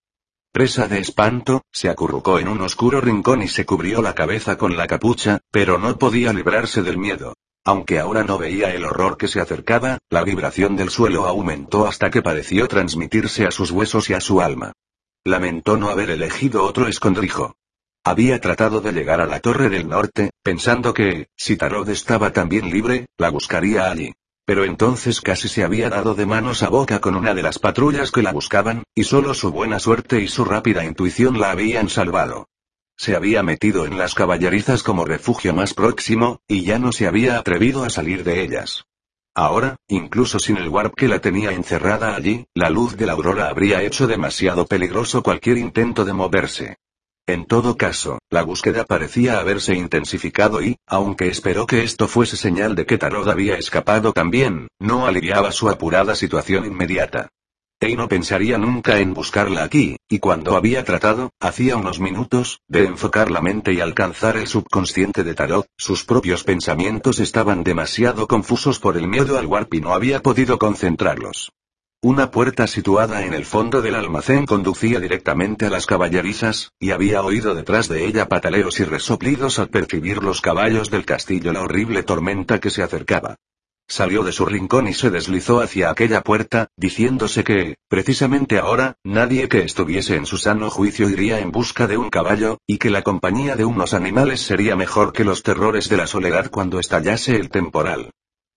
Presa 0.52 0.86
de 0.86 0.98
espanto, 0.98 1.62
se 1.72 1.88
acurrucó 1.88 2.38
en 2.38 2.48
un 2.48 2.60
oscuro 2.60 3.00
rincón 3.00 3.40
y 3.40 3.48
se 3.48 3.64
cubrió 3.64 4.02
la 4.02 4.14
cabeza 4.14 4.58
con 4.58 4.76
la 4.76 4.86
capucha, 4.86 5.38
pero 5.50 5.78
no 5.78 5.96
podía 5.96 6.34
librarse 6.34 6.82
del 6.82 6.98
miedo. 6.98 7.32
Aunque 7.64 7.98
ahora 7.98 8.22
no 8.22 8.36
veía 8.36 8.74
el 8.74 8.84
horror 8.84 9.16
que 9.16 9.28
se 9.28 9.40
acercaba, 9.40 9.96
la 10.10 10.24
vibración 10.24 10.76
del 10.76 10.90
suelo 10.90 11.24
aumentó 11.24 11.86
hasta 11.86 12.10
que 12.10 12.20
pareció 12.20 12.68
transmitirse 12.68 13.46
a 13.46 13.50
sus 13.50 13.70
huesos 13.70 14.10
y 14.10 14.12
a 14.12 14.20
su 14.20 14.42
alma. 14.42 14.74
Lamentó 15.24 15.76
no 15.76 15.90
haber 15.90 16.10
elegido 16.10 16.64
otro 16.64 16.86
escondrijo. 16.88 17.56
Había 18.04 18.40
tratado 18.40 18.80
de 18.80 18.92
llegar 18.92 19.20
a 19.20 19.26
la 19.26 19.40
Torre 19.40 19.68
del 19.68 19.88
Norte, 19.88 20.30
pensando 20.42 20.94
que, 20.94 21.28
si 21.36 21.56
Tarot 21.56 21.88
estaba 21.88 22.32
también 22.32 22.70
libre, 22.70 23.06
la 23.18 23.28
buscaría 23.28 23.90
allí. 23.90 24.14
Pero 24.46 24.64
entonces 24.64 25.20
casi 25.20 25.48
se 25.48 25.62
había 25.62 25.90
dado 25.90 26.14
de 26.14 26.24
manos 26.24 26.62
a 26.62 26.70
boca 26.70 27.00
con 27.00 27.16
una 27.16 27.34
de 27.34 27.42
las 27.42 27.58
patrullas 27.58 28.10
que 28.10 28.22
la 28.22 28.32
buscaban, 28.32 28.84
y 28.94 29.04
solo 29.04 29.34
su 29.34 29.52
buena 29.52 29.78
suerte 29.78 30.22
y 30.22 30.28
su 30.28 30.46
rápida 30.46 30.84
intuición 30.86 31.38
la 31.38 31.50
habían 31.50 31.90
salvado. 31.90 32.48
Se 32.96 33.14
había 33.14 33.42
metido 33.42 33.84
en 33.84 33.98
las 33.98 34.14
caballerizas 34.14 34.82
como 34.82 35.04
refugio 35.04 35.52
más 35.52 35.74
próximo, 35.74 36.40
y 36.48 36.64
ya 36.64 36.78
no 36.78 36.92
se 36.92 37.06
había 37.06 37.38
atrevido 37.38 37.84
a 37.84 37.90
salir 37.90 38.24
de 38.24 38.42
ellas. 38.42 38.86
Ahora, 39.40 39.76
incluso 39.86 40.40
sin 40.40 40.56
el 40.56 40.68
warp 40.68 40.96
que 40.96 41.06
la 41.06 41.20
tenía 41.20 41.52
encerrada 41.52 42.16
allí, 42.16 42.46
la 42.54 42.70
luz 42.70 42.96
de 42.96 43.06
la 43.06 43.12
aurora 43.12 43.48
habría 43.48 43.84
hecho 43.84 44.08
demasiado 44.08 44.66
peligroso 44.66 45.22
cualquier 45.22 45.58
intento 45.58 46.04
de 46.04 46.12
moverse. 46.12 46.78
En 47.24 47.44
todo 47.46 47.76
caso, 47.76 48.18
la 48.30 48.42
búsqueda 48.42 48.84
parecía 48.84 49.38
haberse 49.38 49.76
intensificado 49.76 50.60
y, 50.60 50.78
aunque 50.88 51.28
esperó 51.28 51.68
que 51.68 51.84
esto 51.84 52.08
fuese 52.08 52.36
señal 52.36 52.74
de 52.74 52.84
que 52.84 52.98
Tarot 52.98 53.28
había 53.28 53.54
escapado 53.54 54.12
también, 54.12 54.66
no 54.80 55.06
aliviaba 55.06 55.52
su 55.52 55.68
apurada 55.68 56.16
situación 56.16 56.66
inmediata. 56.66 57.28
Ey 57.80 57.94
no 57.94 58.08
pensaría 58.08 58.58
nunca 58.58 58.98
en 58.98 59.14
buscarla 59.14 59.62
aquí, 59.62 59.98
y 60.08 60.18
cuando 60.18 60.56
había 60.56 60.84
tratado, 60.84 61.30
hacía 61.38 61.76
unos 61.76 62.00
minutos, 62.00 62.60
de 62.66 62.84
enfocar 62.84 63.30
la 63.30 63.40
mente 63.40 63.72
y 63.72 63.80
alcanzar 63.80 64.36
el 64.36 64.48
subconsciente 64.48 65.22
de 65.22 65.34
Tarot, 65.34 65.68
sus 65.76 66.04
propios 66.04 66.42
pensamientos 66.42 67.20
estaban 67.20 67.62
demasiado 67.62 68.26
confusos 68.26 68.80
por 68.80 68.96
el 68.96 69.06
miedo 69.06 69.38
al 69.38 69.46
warp 69.46 69.72
y 69.74 69.80
no 69.80 69.94
había 69.94 70.20
podido 70.22 70.58
concentrarlos. 70.58 71.52
Una 72.02 72.32
puerta 72.32 72.66
situada 72.66 73.24
en 73.24 73.32
el 73.32 73.44
fondo 73.44 73.80
del 73.80 73.94
almacén 73.94 74.44
conducía 74.44 74.98
directamente 74.98 75.66
a 75.66 75.70
las 75.70 75.86
caballerizas, 75.86 76.72
y 76.80 76.90
había 76.90 77.22
oído 77.22 77.54
detrás 77.54 77.86
de 77.86 78.06
ella 78.06 78.28
pataleos 78.28 78.80
y 78.80 78.84
resoplidos 78.84 79.60
al 79.60 79.68
percibir 79.68 80.20
los 80.20 80.40
caballos 80.40 80.90
del 80.90 81.04
castillo 81.04 81.52
la 81.52 81.62
horrible 81.62 82.02
tormenta 82.02 82.58
que 82.58 82.70
se 82.70 82.82
acercaba. 82.82 83.36
Salió 83.90 84.22
de 84.22 84.32
su 84.32 84.44
rincón 84.44 84.86
y 84.86 84.92
se 84.92 85.08
deslizó 85.08 85.62
hacia 85.62 85.88
aquella 85.88 86.20
puerta, 86.20 86.68
diciéndose 86.76 87.42
que, 87.42 87.76
precisamente 87.88 88.58
ahora, 88.58 88.96
nadie 89.02 89.48
que 89.48 89.62
estuviese 89.62 90.16
en 90.16 90.26
su 90.26 90.36
sano 90.36 90.68
juicio 90.68 91.08
iría 91.08 91.40
en 91.40 91.50
busca 91.50 91.86
de 91.86 91.96
un 91.96 92.10
caballo, 92.10 92.58
y 92.66 92.76
que 92.76 92.90
la 92.90 93.00
compañía 93.00 93.56
de 93.56 93.64
unos 93.64 93.94
animales 93.94 94.42
sería 94.42 94.76
mejor 94.76 95.14
que 95.14 95.24
los 95.24 95.42
terrores 95.42 95.88
de 95.88 95.96
la 95.96 96.06
soledad 96.06 96.50
cuando 96.50 96.78
estallase 96.78 97.36
el 97.36 97.48
temporal. 97.48 98.10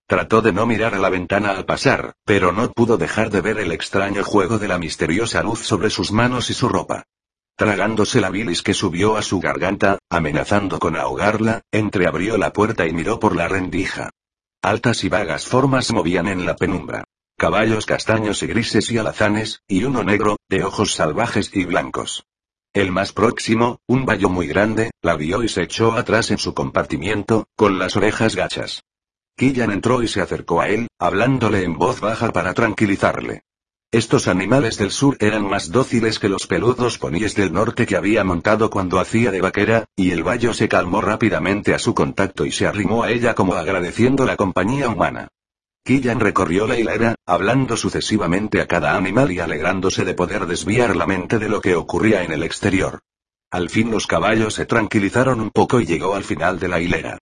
Trató 0.05 0.41
de 0.41 0.51
no 0.51 0.65
mirar 0.65 0.95
a 0.95 0.99
la 0.99 1.09
ventana 1.09 1.51
al 1.51 1.63
pasar, 1.63 2.13
pero 2.25 2.51
no 2.51 2.69
pudo 2.73 2.97
dejar 2.97 3.29
de 3.29 3.39
ver 3.39 3.57
el 3.59 3.71
extraño 3.71 4.25
juego 4.25 4.59
de 4.59 4.67
la 4.67 4.77
misteriosa 4.77 5.41
luz 5.43 5.59
sobre 5.59 5.89
sus 5.89 6.11
manos 6.11 6.49
y 6.49 6.53
su 6.53 6.67
ropa. 6.67 7.05
Tragándose 7.55 8.19
la 8.19 8.32
bilis 8.32 8.61
que 8.63 8.73
subió 8.73 9.15
a 9.15 9.21
su 9.21 9.39
garganta, 9.39 9.97
amenazando 10.09 10.77
con 10.79 10.97
ahogarla, 10.97 11.61
entreabrió 11.71 12.38
la 12.38 12.51
puerta 12.51 12.86
y 12.86 12.91
miró 12.91 13.17
por 13.21 13.34
la 13.34 13.47
rendija. 13.47 14.09
Altas 14.64 15.03
y 15.03 15.09
vagas 15.09 15.47
formas 15.47 15.91
movían 15.91 16.28
en 16.28 16.45
la 16.45 16.55
penumbra. 16.55 17.05
Caballos 17.36 17.88
castaños 17.88 18.43
y 18.43 18.47
grises 18.47 18.91
y 18.91 18.99
alazanes, 18.99 19.64
y 19.68 19.86
uno 19.86 20.03
negro, 20.03 20.38
de 20.49 20.64
ojos 20.64 20.93
salvajes 20.93 21.49
y 21.55 21.66
blancos. 21.66 22.28
El 22.72 22.91
más 22.91 23.12
próximo, 23.12 23.80
un 23.88 24.05
vallo 24.05 24.30
muy 24.30 24.45
grande, 24.45 24.91
la 25.01 25.16
vio 25.16 25.41
y 25.41 25.49
se 25.49 25.64
echó 25.64 25.93
atrás 25.93 26.30
en 26.30 26.38
su 26.38 26.53
compartimiento, 26.53 27.47
con 27.55 27.80
las 27.80 27.95
orejas 27.95 28.36
gachas. 28.36 28.84
Killan 29.36 29.72
entró 29.72 30.03
y 30.03 30.07
se 30.07 30.22
acercó 30.22 30.62
a 30.62 30.70
él, 30.70 30.89
hablándole 30.99 31.64
en 31.64 31.80
voz 31.80 31.99
baja 31.99 32.32
para 32.32 32.53
tranquilizarle. 32.53 33.41
Estos 33.93 34.29
animales 34.29 34.77
del 34.77 34.89
sur 34.89 35.17
eran 35.19 35.49
más 35.49 35.69
dóciles 35.69 36.17
que 36.17 36.29
los 36.29 36.47
peludos 36.47 36.97
poníes 36.97 37.35
del 37.35 37.51
norte 37.51 37.85
que 37.85 37.97
había 37.97 38.23
montado 38.23 38.69
cuando 38.69 39.01
hacía 39.01 39.31
de 39.31 39.41
vaquera, 39.41 39.83
y 39.97 40.11
el 40.11 40.23
vallo 40.23 40.53
se 40.53 40.69
calmó 40.69 41.01
rápidamente 41.01 41.73
a 41.73 41.79
su 41.79 41.93
contacto 41.93 42.45
y 42.45 42.53
se 42.53 42.65
arrimó 42.65 43.03
a 43.03 43.11
ella 43.11 43.35
como 43.35 43.53
agradeciendo 43.53 44.25
la 44.25 44.37
compañía 44.37 44.87
humana. 44.87 45.27
Killan 45.83 46.21
recorrió 46.21 46.67
la 46.67 46.79
hilera, 46.79 47.15
hablando 47.25 47.75
sucesivamente 47.75 48.61
a 48.61 48.67
cada 48.67 48.95
animal 48.95 49.29
y 49.29 49.39
alegrándose 49.39 50.05
de 50.05 50.13
poder 50.13 50.45
desviar 50.45 50.95
la 50.95 51.05
mente 51.05 51.37
de 51.37 51.49
lo 51.49 51.59
que 51.59 51.75
ocurría 51.75 52.23
en 52.23 52.31
el 52.31 52.43
exterior. 52.43 53.01
Al 53.51 53.69
fin 53.69 53.91
los 53.91 54.07
caballos 54.07 54.53
se 54.53 54.65
tranquilizaron 54.65 55.41
un 55.41 55.49
poco 55.49 55.81
y 55.81 55.85
llegó 55.85 56.15
al 56.15 56.23
final 56.23 56.59
de 56.59 56.69
la 56.69 56.79
hilera. 56.79 57.17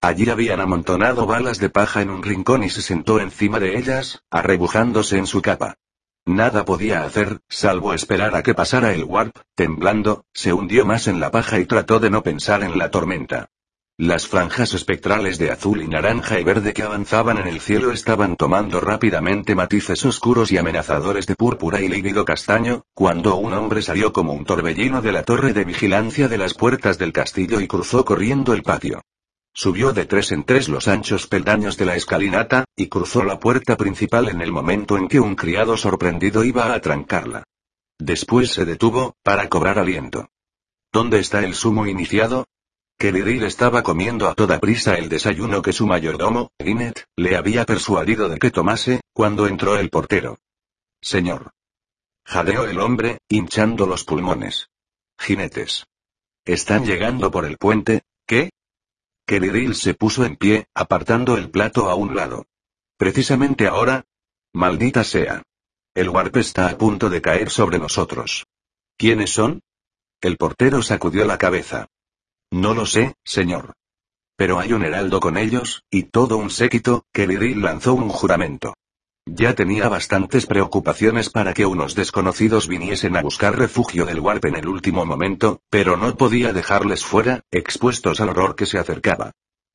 Allí 0.00 0.30
habían 0.30 0.60
amontonado 0.60 1.26
balas 1.26 1.58
de 1.58 1.68
paja 1.68 2.00
en 2.00 2.10
un 2.10 2.22
rincón 2.22 2.62
y 2.62 2.70
se 2.70 2.80
sentó 2.80 3.18
encima 3.18 3.58
de 3.58 3.76
ellas, 3.76 4.22
arrebujándose 4.30 5.18
en 5.18 5.26
su 5.26 5.42
capa. 5.42 5.78
Nada 6.24 6.64
podía 6.64 7.02
hacer, 7.02 7.40
salvo 7.48 7.94
esperar 7.94 8.36
a 8.36 8.44
que 8.44 8.54
pasara 8.54 8.92
el 8.92 9.02
warp, 9.02 9.36
temblando, 9.56 10.24
se 10.32 10.52
hundió 10.52 10.86
más 10.86 11.08
en 11.08 11.18
la 11.18 11.32
paja 11.32 11.58
y 11.58 11.66
trató 11.66 11.98
de 11.98 12.10
no 12.10 12.22
pensar 12.22 12.62
en 12.62 12.78
la 12.78 12.92
tormenta. 12.92 13.50
Las 13.98 14.28
franjas 14.28 14.72
espectrales 14.72 15.36
de 15.38 15.50
azul 15.50 15.82
y 15.82 15.88
naranja 15.88 16.38
y 16.38 16.44
verde 16.44 16.72
que 16.72 16.84
avanzaban 16.84 17.38
en 17.38 17.48
el 17.48 17.60
cielo 17.60 17.90
estaban 17.90 18.36
tomando 18.36 18.78
rápidamente 18.78 19.56
matices 19.56 20.04
oscuros 20.04 20.52
y 20.52 20.58
amenazadores 20.58 21.26
de 21.26 21.34
púrpura 21.34 21.80
y 21.80 21.88
lívido 21.88 22.24
castaño, 22.24 22.84
cuando 22.94 23.34
un 23.34 23.52
hombre 23.52 23.82
salió 23.82 24.12
como 24.12 24.32
un 24.32 24.44
torbellino 24.44 25.02
de 25.02 25.12
la 25.12 25.24
torre 25.24 25.52
de 25.52 25.64
vigilancia 25.64 26.28
de 26.28 26.38
las 26.38 26.54
puertas 26.54 26.98
del 26.98 27.12
castillo 27.12 27.60
y 27.60 27.66
cruzó 27.66 28.04
corriendo 28.04 28.54
el 28.54 28.62
patio. 28.62 29.02
Subió 29.54 29.92
de 29.92 30.06
tres 30.06 30.32
en 30.32 30.44
tres 30.44 30.68
los 30.68 30.88
anchos 30.88 31.26
peldaños 31.26 31.76
de 31.76 31.84
la 31.84 31.94
escalinata, 31.94 32.64
y 32.74 32.88
cruzó 32.88 33.22
la 33.22 33.38
puerta 33.38 33.76
principal 33.76 34.28
en 34.28 34.40
el 34.40 34.50
momento 34.50 34.96
en 34.96 35.08
que 35.08 35.20
un 35.20 35.34
criado 35.34 35.76
sorprendido 35.76 36.42
iba 36.42 36.66
a 36.66 36.74
atrancarla. 36.74 37.44
Después 37.98 38.50
se 38.50 38.64
detuvo, 38.64 39.14
para 39.22 39.48
cobrar 39.48 39.78
aliento. 39.78 40.30
¿Dónde 40.90 41.18
está 41.18 41.44
el 41.44 41.54
sumo 41.54 41.86
iniciado? 41.86 42.46
Keridil 42.98 43.44
estaba 43.44 43.82
comiendo 43.82 44.28
a 44.28 44.34
toda 44.34 44.58
prisa 44.58 44.94
el 44.94 45.08
desayuno 45.08 45.60
que 45.60 45.72
su 45.72 45.86
mayordomo, 45.86 46.50
Linet, 46.58 47.06
le 47.16 47.36
había 47.36 47.64
persuadido 47.64 48.28
de 48.28 48.38
que 48.38 48.50
tomase, 48.50 49.00
cuando 49.12 49.46
entró 49.46 49.76
el 49.76 49.90
portero. 49.90 50.38
Señor. 51.00 51.50
Jadeó 52.24 52.64
el 52.64 52.78
hombre, 52.80 53.18
hinchando 53.28 53.86
los 53.86 54.04
pulmones. 54.04 54.68
Jinetes. 55.18 55.84
Están 56.44 56.84
llegando 56.84 57.30
por 57.30 57.44
el 57.44 57.58
puente, 57.58 58.02
¿qué? 58.26 58.50
Keridil 59.32 59.74
se 59.74 59.94
puso 59.94 60.26
en 60.26 60.36
pie, 60.36 60.66
apartando 60.74 61.38
el 61.38 61.48
plato 61.48 61.88
a 61.88 61.94
un 61.94 62.14
lado. 62.14 62.44
Precisamente 62.98 63.66
ahora. 63.66 64.04
Maldita 64.52 65.04
sea. 65.04 65.42
El 65.94 66.10
warp 66.10 66.36
está 66.36 66.68
a 66.68 66.76
punto 66.76 67.08
de 67.08 67.22
caer 67.22 67.48
sobre 67.48 67.78
nosotros. 67.78 68.44
¿Quiénes 68.98 69.30
son? 69.30 69.62
El 70.20 70.36
portero 70.36 70.82
sacudió 70.82 71.24
la 71.24 71.38
cabeza. 71.38 71.86
No 72.50 72.74
lo 72.74 72.84
sé, 72.84 73.14
señor. 73.24 73.72
Pero 74.36 74.58
hay 74.58 74.74
un 74.74 74.84
heraldo 74.84 75.18
con 75.18 75.38
ellos, 75.38 75.82
y 75.90 76.02
todo 76.02 76.36
un 76.36 76.50
séquito, 76.50 77.06
que 77.10 77.26
lanzó 77.26 77.94
un 77.94 78.10
juramento. 78.10 78.74
Ya 79.26 79.54
tenía 79.54 79.88
bastantes 79.88 80.46
preocupaciones 80.46 81.30
para 81.30 81.54
que 81.54 81.64
unos 81.64 81.94
desconocidos 81.94 82.66
viniesen 82.66 83.16
a 83.16 83.22
buscar 83.22 83.56
refugio 83.56 84.04
del 84.04 84.18
Warp 84.18 84.44
en 84.46 84.56
el 84.56 84.66
último 84.66 85.06
momento, 85.06 85.60
pero 85.70 85.96
no 85.96 86.16
podía 86.16 86.52
dejarles 86.52 87.04
fuera, 87.04 87.44
expuestos 87.52 88.20
al 88.20 88.30
horror 88.30 88.56
que 88.56 88.66
se 88.66 88.78
acercaba. 88.78 89.30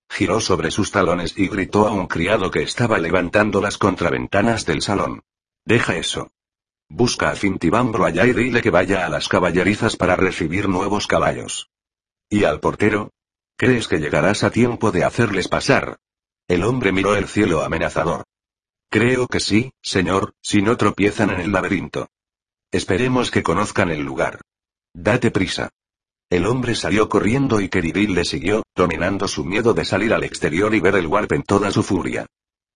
Giró 0.10 0.42
sobre 0.42 0.70
sus 0.70 0.92
talones 0.92 1.38
y 1.38 1.48
gritó 1.48 1.88
a 1.88 1.92
un 1.92 2.08
criado 2.08 2.52
que 2.52 2.62
estaba 2.62 2.98
levantando 2.98 3.62
las 3.62 3.78
contraventanas 3.78 4.66
del 4.66 4.82
salón. 4.82 5.24
Deja 5.66 5.96
eso. 5.96 6.30
Busca 6.90 7.30
a 7.30 7.36
Fintibambro 7.36 8.06
allá 8.06 8.26
y 8.26 8.34
dile 8.34 8.62
que 8.62 8.70
vaya 8.70 9.06
a 9.06 9.10
las 9.10 9.30
caballerizas 9.30 9.96
para 9.96 10.16
recibir 10.18 10.68
nuevos 10.68 11.08
caballos. 11.08 11.70
¿Y 12.30 12.44
al 12.44 12.60
portero? 12.60 13.12
¿Crees 13.58 13.88
que 13.88 14.00
llegarás 14.00 14.44
a 14.44 14.52
tiempo 14.52 14.92
de 14.92 15.06
hacerles 15.06 15.48
pasar? 15.48 16.00
El 16.50 16.64
hombre 16.64 16.92
miró 16.92 17.16
el 17.16 17.28
cielo 17.28 17.64
amenazador. 17.64 18.26
Creo 18.90 19.28
que 19.28 19.40
sí, 19.40 19.72
señor, 19.82 20.34
si 20.42 20.62
no 20.62 20.78
tropiezan 20.78 21.30
en 21.32 21.42
el 21.42 21.52
laberinto. 21.52 22.08
Esperemos 22.72 23.32
que 23.32 23.44
conozcan 23.44 23.90
el 23.90 24.02
lugar. 24.02 24.42
Date 24.94 25.30
prisa. 25.30 25.70
El 26.30 26.46
hombre 26.46 26.76
salió 26.76 27.10
corriendo 27.10 27.60
y 27.62 27.70
Keribil 27.70 28.14
le 28.14 28.26
siguió, 28.26 28.64
dominando 28.76 29.28
su 29.28 29.46
miedo 29.46 29.74
de 29.74 29.86
salir 29.86 30.14
al 30.14 30.24
exterior 30.24 30.74
y 30.74 30.80
ver 30.80 30.96
el 30.96 31.08
warp 31.08 31.32
en 31.34 31.44
toda 31.44 31.72
su 31.72 31.84
furia. 31.84 32.26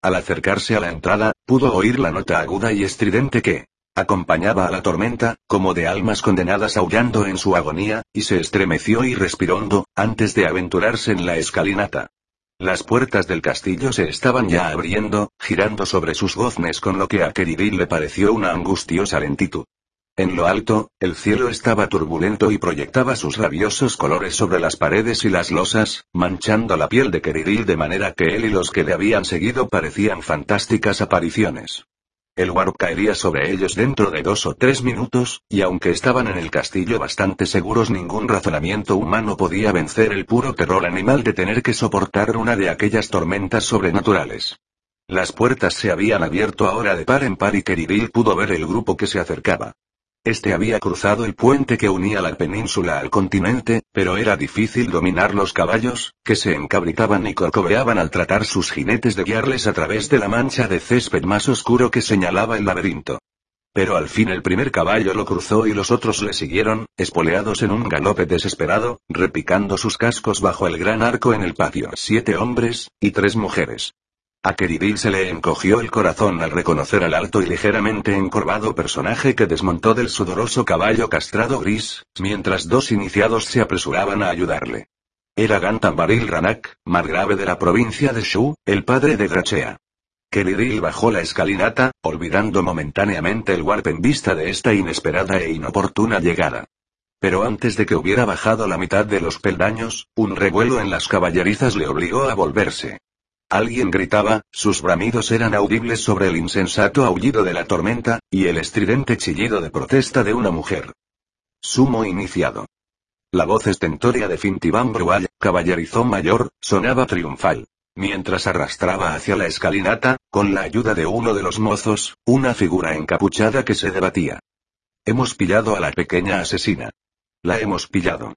Al 0.01 0.15
acercarse 0.15 0.75
a 0.75 0.79
la 0.79 0.89
entrada, 0.89 1.31
pudo 1.45 1.73
oír 1.73 1.99
la 1.99 2.11
nota 2.11 2.39
aguda 2.39 2.73
y 2.73 2.83
estridente 2.83 3.41
que 3.41 3.65
acompañaba 3.95 4.67
a 4.67 4.71
la 4.71 4.81
tormenta, 4.81 5.35
como 5.47 5.73
de 5.73 5.87
almas 5.87 6.21
condenadas 6.21 6.77
aullando 6.77 7.25
en 7.25 7.37
su 7.37 7.55
agonía, 7.55 8.03
y 8.13 8.21
se 8.21 8.39
estremeció 8.39 9.03
y 9.03 9.15
respiró 9.15 9.57
hondo, 9.57 9.85
antes 9.95 10.33
de 10.33 10.47
aventurarse 10.47 11.11
en 11.11 11.25
la 11.25 11.37
escalinata. 11.37 12.09
Las 12.61 12.83
puertas 12.83 13.25
del 13.25 13.41
castillo 13.41 13.91
se 13.91 14.07
estaban 14.07 14.47
ya 14.47 14.69
abriendo, 14.69 15.31
girando 15.39 15.87
sobre 15.87 16.13
sus 16.13 16.35
goznes 16.35 16.79
con 16.79 16.99
lo 16.99 17.07
que 17.07 17.23
a 17.23 17.31
Keribil 17.31 17.75
le 17.75 17.87
pareció 17.87 18.33
una 18.33 18.51
angustiosa 18.51 19.19
lentitud. 19.19 19.65
En 20.15 20.35
lo 20.35 20.45
alto, 20.45 20.91
el 20.99 21.15
cielo 21.15 21.49
estaba 21.49 21.89
turbulento 21.89 22.51
y 22.51 22.59
proyectaba 22.59 23.15
sus 23.15 23.37
rabiosos 23.37 23.97
colores 23.97 24.35
sobre 24.35 24.59
las 24.59 24.75
paredes 24.75 25.25
y 25.25 25.29
las 25.29 25.49
losas, 25.49 26.05
manchando 26.13 26.77
la 26.77 26.87
piel 26.87 27.09
de 27.09 27.23
Keridil 27.23 27.65
de 27.65 27.77
manera 27.77 28.13
que 28.13 28.35
él 28.35 28.45
y 28.45 28.49
los 28.49 28.69
que 28.69 28.83
le 28.83 28.93
habían 28.93 29.25
seguido 29.25 29.67
parecían 29.67 30.21
fantásticas 30.21 31.01
apariciones. 31.01 31.85
El 32.37 32.49
warp 32.51 32.77
caería 32.77 33.13
sobre 33.13 33.51
ellos 33.51 33.75
dentro 33.75 34.09
de 34.09 34.23
dos 34.23 34.45
o 34.45 34.55
tres 34.55 34.83
minutos, 34.83 35.41
y 35.49 35.61
aunque 35.61 35.91
estaban 35.91 36.27
en 36.27 36.37
el 36.37 36.49
castillo 36.49 36.97
bastante 36.97 37.45
seguros 37.45 37.89
ningún 37.89 38.29
razonamiento 38.29 38.95
humano 38.95 39.35
podía 39.35 39.73
vencer 39.73 40.13
el 40.13 40.25
puro 40.25 40.53
terror 40.53 40.85
animal 40.85 41.23
de 41.23 41.33
tener 41.33 41.61
que 41.61 41.73
soportar 41.73 42.37
una 42.37 42.55
de 42.55 42.69
aquellas 42.69 43.09
tormentas 43.09 43.65
sobrenaturales. 43.65 44.57
Las 45.07 45.33
puertas 45.33 45.73
se 45.73 45.91
habían 45.91 46.23
abierto 46.23 46.69
ahora 46.69 46.95
de 46.95 47.03
par 47.03 47.25
en 47.25 47.35
par 47.35 47.53
y 47.53 47.63
Keridil 47.63 48.11
pudo 48.11 48.33
ver 48.33 48.53
el 48.53 48.65
grupo 48.65 48.95
que 48.95 49.07
se 49.07 49.19
acercaba. 49.19 49.73
Este 50.23 50.53
había 50.53 50.79
cruzado 50.79 51.25
el 51.25 51.33
puente 51.33 51.79
que 51.79 51.89
unía 51.89 52.21
la 52.21 52.35
península 52.35 52.99
al 52.99 53.09
continente, 53.09 53.81
pero 53.91 54.17
era 54.17 54.37
difícil 54.37 54.91
dominar 54.91 55.33
los 55.33 55.51
caballos, 55.51 56.13
que 56.23 56.35
se 56.35 56.53
encabritaban 56.53 57.25
y 57.25 57.33
corcoveaban 57.33 57.97
al 57.97 58.11
tratar 58.11 58.45
sus 58.45 58.71
jinetes 58.71 59.15
de 59.15 59.23
guiarles 59.23 59.65
a 59.65 59.73
través 59.73 60.09
de 60.09 60.19
la 60.19 60.27
mancha 60.27 60.67
de 60.67 60.79
césped 60.79 61.23
más 61.23 61.49
oscuro 61.49 61.89
que 61.89 62.03
señalaba 62.03 62.55
el 62.59 62.65
laberinto. 62.65 63.17
Pero 63.73 63.97
al 63.97 64.09
fin 64.09 64.29
el 64.29 64.43
primer 64.43 64.69
caballo 64.69 65.15
lo 65.15 65.25
cruzó 65.25 65.65
y 65.65 65.73
los 65.73 65.89
otros 65.89 66.21
le 66.21 66.33
siguieron, 66.33 66.85
espoleados 66.97 67.63
en 67.63 67.71
un 67.71 67.89
galope 67.89 68.27
desesperado, 68.27 68.99
repicando 69.09 69.75
sus 69.75 69.97
cascos 69.97 70.39
bajo 70.39 70.67
el 70.67 70.77
gran 70.77 71.01
arco 71.01 71.33
en 71.33 71.41
el 71.41 71.55
patio. 71.55 71.89
Siete 71.95 72.37
hombres, 72.37 72.91
y 72.99 73.09
tres 73.09 73.35
mujeres. 73.35 73.95
A 74.43 74.55
Keridil 74.55 74.97
se 74.97 75.11
le 75.11 75.29
encogió 75.29 75.81
el 75.81 75.91
corazón 75.91 76.41
al 76.41 76.49
reconocer 76.49 77.03
al 77.03 77.13
alto 77.13 77.43
y 77.43 77.45
ligeramente 77.45 78.15
encorvado 78.15 78.73
personaje 78.73 79.35
que 79.35 79.45
desmontó 79.45 79.93
del 79.93 80.09
sudoroso 80.09 80.65
caballo 80.65 81.09
castrado 81.09 81.59
gris, 81.59 82.07
mientras 82.19 82.67
dos 82.67 82.91
iniciados 82.91 83.45
se 83.45 83.61
apresuraban 83.61 84.23
a 84.23 84.29
ayudarle. 84.29 84.87
Era 85.35 85.59
Gantambaril 85.59 86.27
Ranak, 86.27 86.75
margrave 86.85 87.35
de 87.35 87.45
la 87.45 87.59
provincia 87.59 88.13
de 88.13 88.21
Shu, 88.21 88.55
el 88.65 88.83
padre 88.83 89.15
de 89.15 89.27
Grachea. 89.27 89.77
Keridil 90.31 90.81
bajó 90.81 91.11
la 91.11 91.21
escalinata, 91.21 91.91
olvidando 92.01 92.63
momentáneamente 92.63 93.53
el 93.53 93.61
warp 93.61 93.85
en 93.87 94.01
vista 94.01 94.33
de 94.33 94.49
esta 94.49 94.73
inesperada 94.73 95.37
e 95.37 95.51
inoportuna 95.51 96.19
llegada. 96.19 96.65
Pero 97.19 97.43
antes 97.43 97.77
de 97.77 97.85
que 97.85 97.95
hubiera 97.95 98.25
bajado 98.25 98.65
la 98.65 98.79
mitad 98.79 99.05
de 99.05 99.21
los 99.21 99.37
peldaños, 99.37 100.07
un 100.15 100.35
revuelo 100.35 100.81
en 100.81 100.89
las 100.89 101.07
caballerizas 101.07 101.75
le 101.75 101.87
obligó 101.87 102.23
a 102.23 102.33
volverse. 102.33 102.97
Alguien 103.51 103.91
gritaba, 103.91 104.43
sus 104.49 104.81
bramidos 104.81 105.29
eran 105.29 105.53
audibles 105.53 105.99
sobre 105.99 106.29
el 106.29 106.37
insensato 106.37 107.03
aullido 107.03 107.43
de 107.43 107.51
la 107.51 107.65
tormenta, 107.65 108.21
y 108.29 108.47
el 108.47 108.57
estridente 108.57 109.17
chillido 109.17 109.59
de 109.59 109.69
protesta 109.69 110.23
de 110.23 110.33
una 110.33 110.51
mujer. 110.51 110.93
Sumo 111.61 112.05
iniciado. 112.05 112.65
La 113.29 113.43
voz 113.43 113.67
estentórea 113.67 114.29
de 114.29 114.37
Fintiban 114.37 114.93
Brual, 114.93 115.27
caballerizón 115.37 116.07
mayor, 116.07 116.51
sonaba 116.61 117.05
triunfal. 117.05 117.67
Mientras 117.93 118.47
arrastraba 118.47 119.15
hacia 119.15 119.35
la 119.35 119.47
escalinata, 119.47 120.15
con 120.29 120.53
la 120.53 120.61
ayuda 120.61 120.93
de 120.93 121.05
uno 121.05 121.33
de 121.33 121.43
los 121.43 121.59
mozos, 121.59 122.15
una 122.25 122.53
figura 122.53 122.95
encapuchada 122.95 123.65
que 123.65 123.75
se 123.75 123.91
debatía. 123.91 124.39
Hemos 125.03 125.35
pillado 125.35 125.75
a 125.75 125.81
la 125.81 125.91
pequeña 125.91 126.39
asesina. 126.39 126.91
La 127.43 127.59
hemos 127.59 127.87
pillado. 127.87 128.33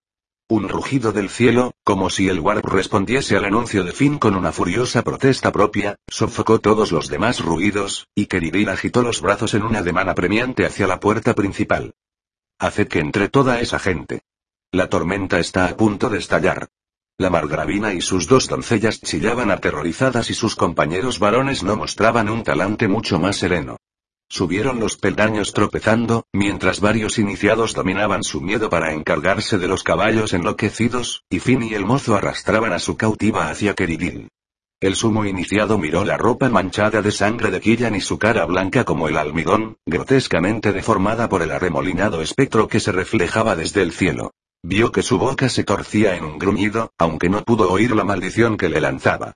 Un 0.47 0.69
rugido 0.69 1.13
del 1.13 1.31
cielo, 1.31 1.73
como 1.85 2.11
si 2.11 2.29
el 2.29 2.39
Warp 2.39 2.67
respondiese 2.67 3.35
al 3.35 3.47
anuncio 3.47 3.83
de 3.83 3.93
Finn 3.93 4.19
con 4.19 4.37
una 4.37 4.53
furiosa 4.53 5.03
protesta 5.03 5.51
propia, 5.53 5.97
sofocó 6.07 6.59
todos 6.59 6.93
los 6.93 7.09
demás 7.09 7.41
ruidos, 7.41 8.09
y 8.15 8.27
Keridil 8.27 8.69
agitó 8.69 9.03
los 9.03 9.23
brazos 9.23 9.55
en 9.55 9.63
una 9.63 9.79
ademán 9.79 10.11
apremiante 10.11 10.67
hacia 10.67 10.87
la 10.87 11.01
puerta 11.01 11.35
principal. 11.35 11.95
Haced 12.59 12.89
que 12.89 12.99
entre 12.99 13.31
toda 13.31 13.59
esa 13.61 13.79
gente. 13.79 14.21
La 14.71 14.91
tormenta 14.91 15.41
está 15.41 15.67
a 15.67 15.77
punto 15.79 16.11
de 16.11 16.19
estallar. 16.19 16.69
La 17.17 17.31
margravina 17.31 17.95
y 17.95 18.03
sus 18.03 18.27
dos 18.27 18.47
doncellas 18.47 19.01
chillaban 19.01 19.51
aterrorizadas 19.51 20.29
y 20.29 20.35
sus 20.35 20.57
compañeros 20.57 21.21
varones 21.21 21.63
no 21.63 21.77
mostraban 21.77 22.29
un 22.29 22.43
talante 22.43 22.87
mucho 22.87 23.19
más 23.19 23.37
sereno. 23.37 23.79
Subieron 24.35 24.81
los 24.81 24.97
peldaños 24.97 25.53
tropezando, 25.53 26.25
mientras 26.33 26.81
varios 26.81 27.21
iniciados 27.21 27.73
dominaban 27.73 28.25
su 28.25 28.41
miedo 28.41 28.69
para 28.69 28.93
encargarse 28.93 29.59
de 29.59 29.69
los 29.69 29.85
caballos 29.85 30.33
enloquecidos, 30.33 31.23
y 31.31 31.39
Finn 31.39 31.63
y 31.63 31.75
el 31.75 31.87
mozo 31.87 32.17
arrastraban 32.17 32.73
a 32.73 32.81
su 32.81 32.97
cautiva 32.97 33.49
hacia 33.49 33.75
Keridil. 33.75 34.31
El 34.81 34.97
sumo 34.97 35.25
iniciado 35.25 35.79
miró 35.79 36.05
la 36.05 36.17
ropa 36.17 36.49
manchada 36.49 37.01
de 37.01 37.13
sangre 37.13 37.53
de 37.53 37.61
Killian 37.61 37.95
y 37.95 38.01
su 38.01 38.19
cara 38.19 38.45
blanca 38.45 38.83
como 38.83 39.07
el 39.07 39.19
almidón, 39.19 39.77
grotescamente 39.87 40.73
deformada 40.73 41.29
por 41.29 41.43
el 41.43 41.53
arremolinado 41.53 42.21
espectro 42.21 42.67
que 42.67 42.81
se 42.81 42.91
reflejaba 42.91 43.55
desde 43.55 43.83
el 43.83 43.93
cielo. 43.93 44.33
Vio 44.65 44.91
que 44.91 45.03
su 45.03 45.17
boca 45.17 45.49
se 45.49 45.63
torcía 45.63 46.17
en 46.17 46.25
un 46.25 46.41
gruñido, 46.41 46.91
aunque 46.99 47.29
no 47.29 47.45
pudo 47.45 47.71
oír 47.71 47.95
la 47.95 48.03
maldición 48.03 48.57
que 48.57 48.69
le 48.69 48.81
lanzaba. 48.81 49.35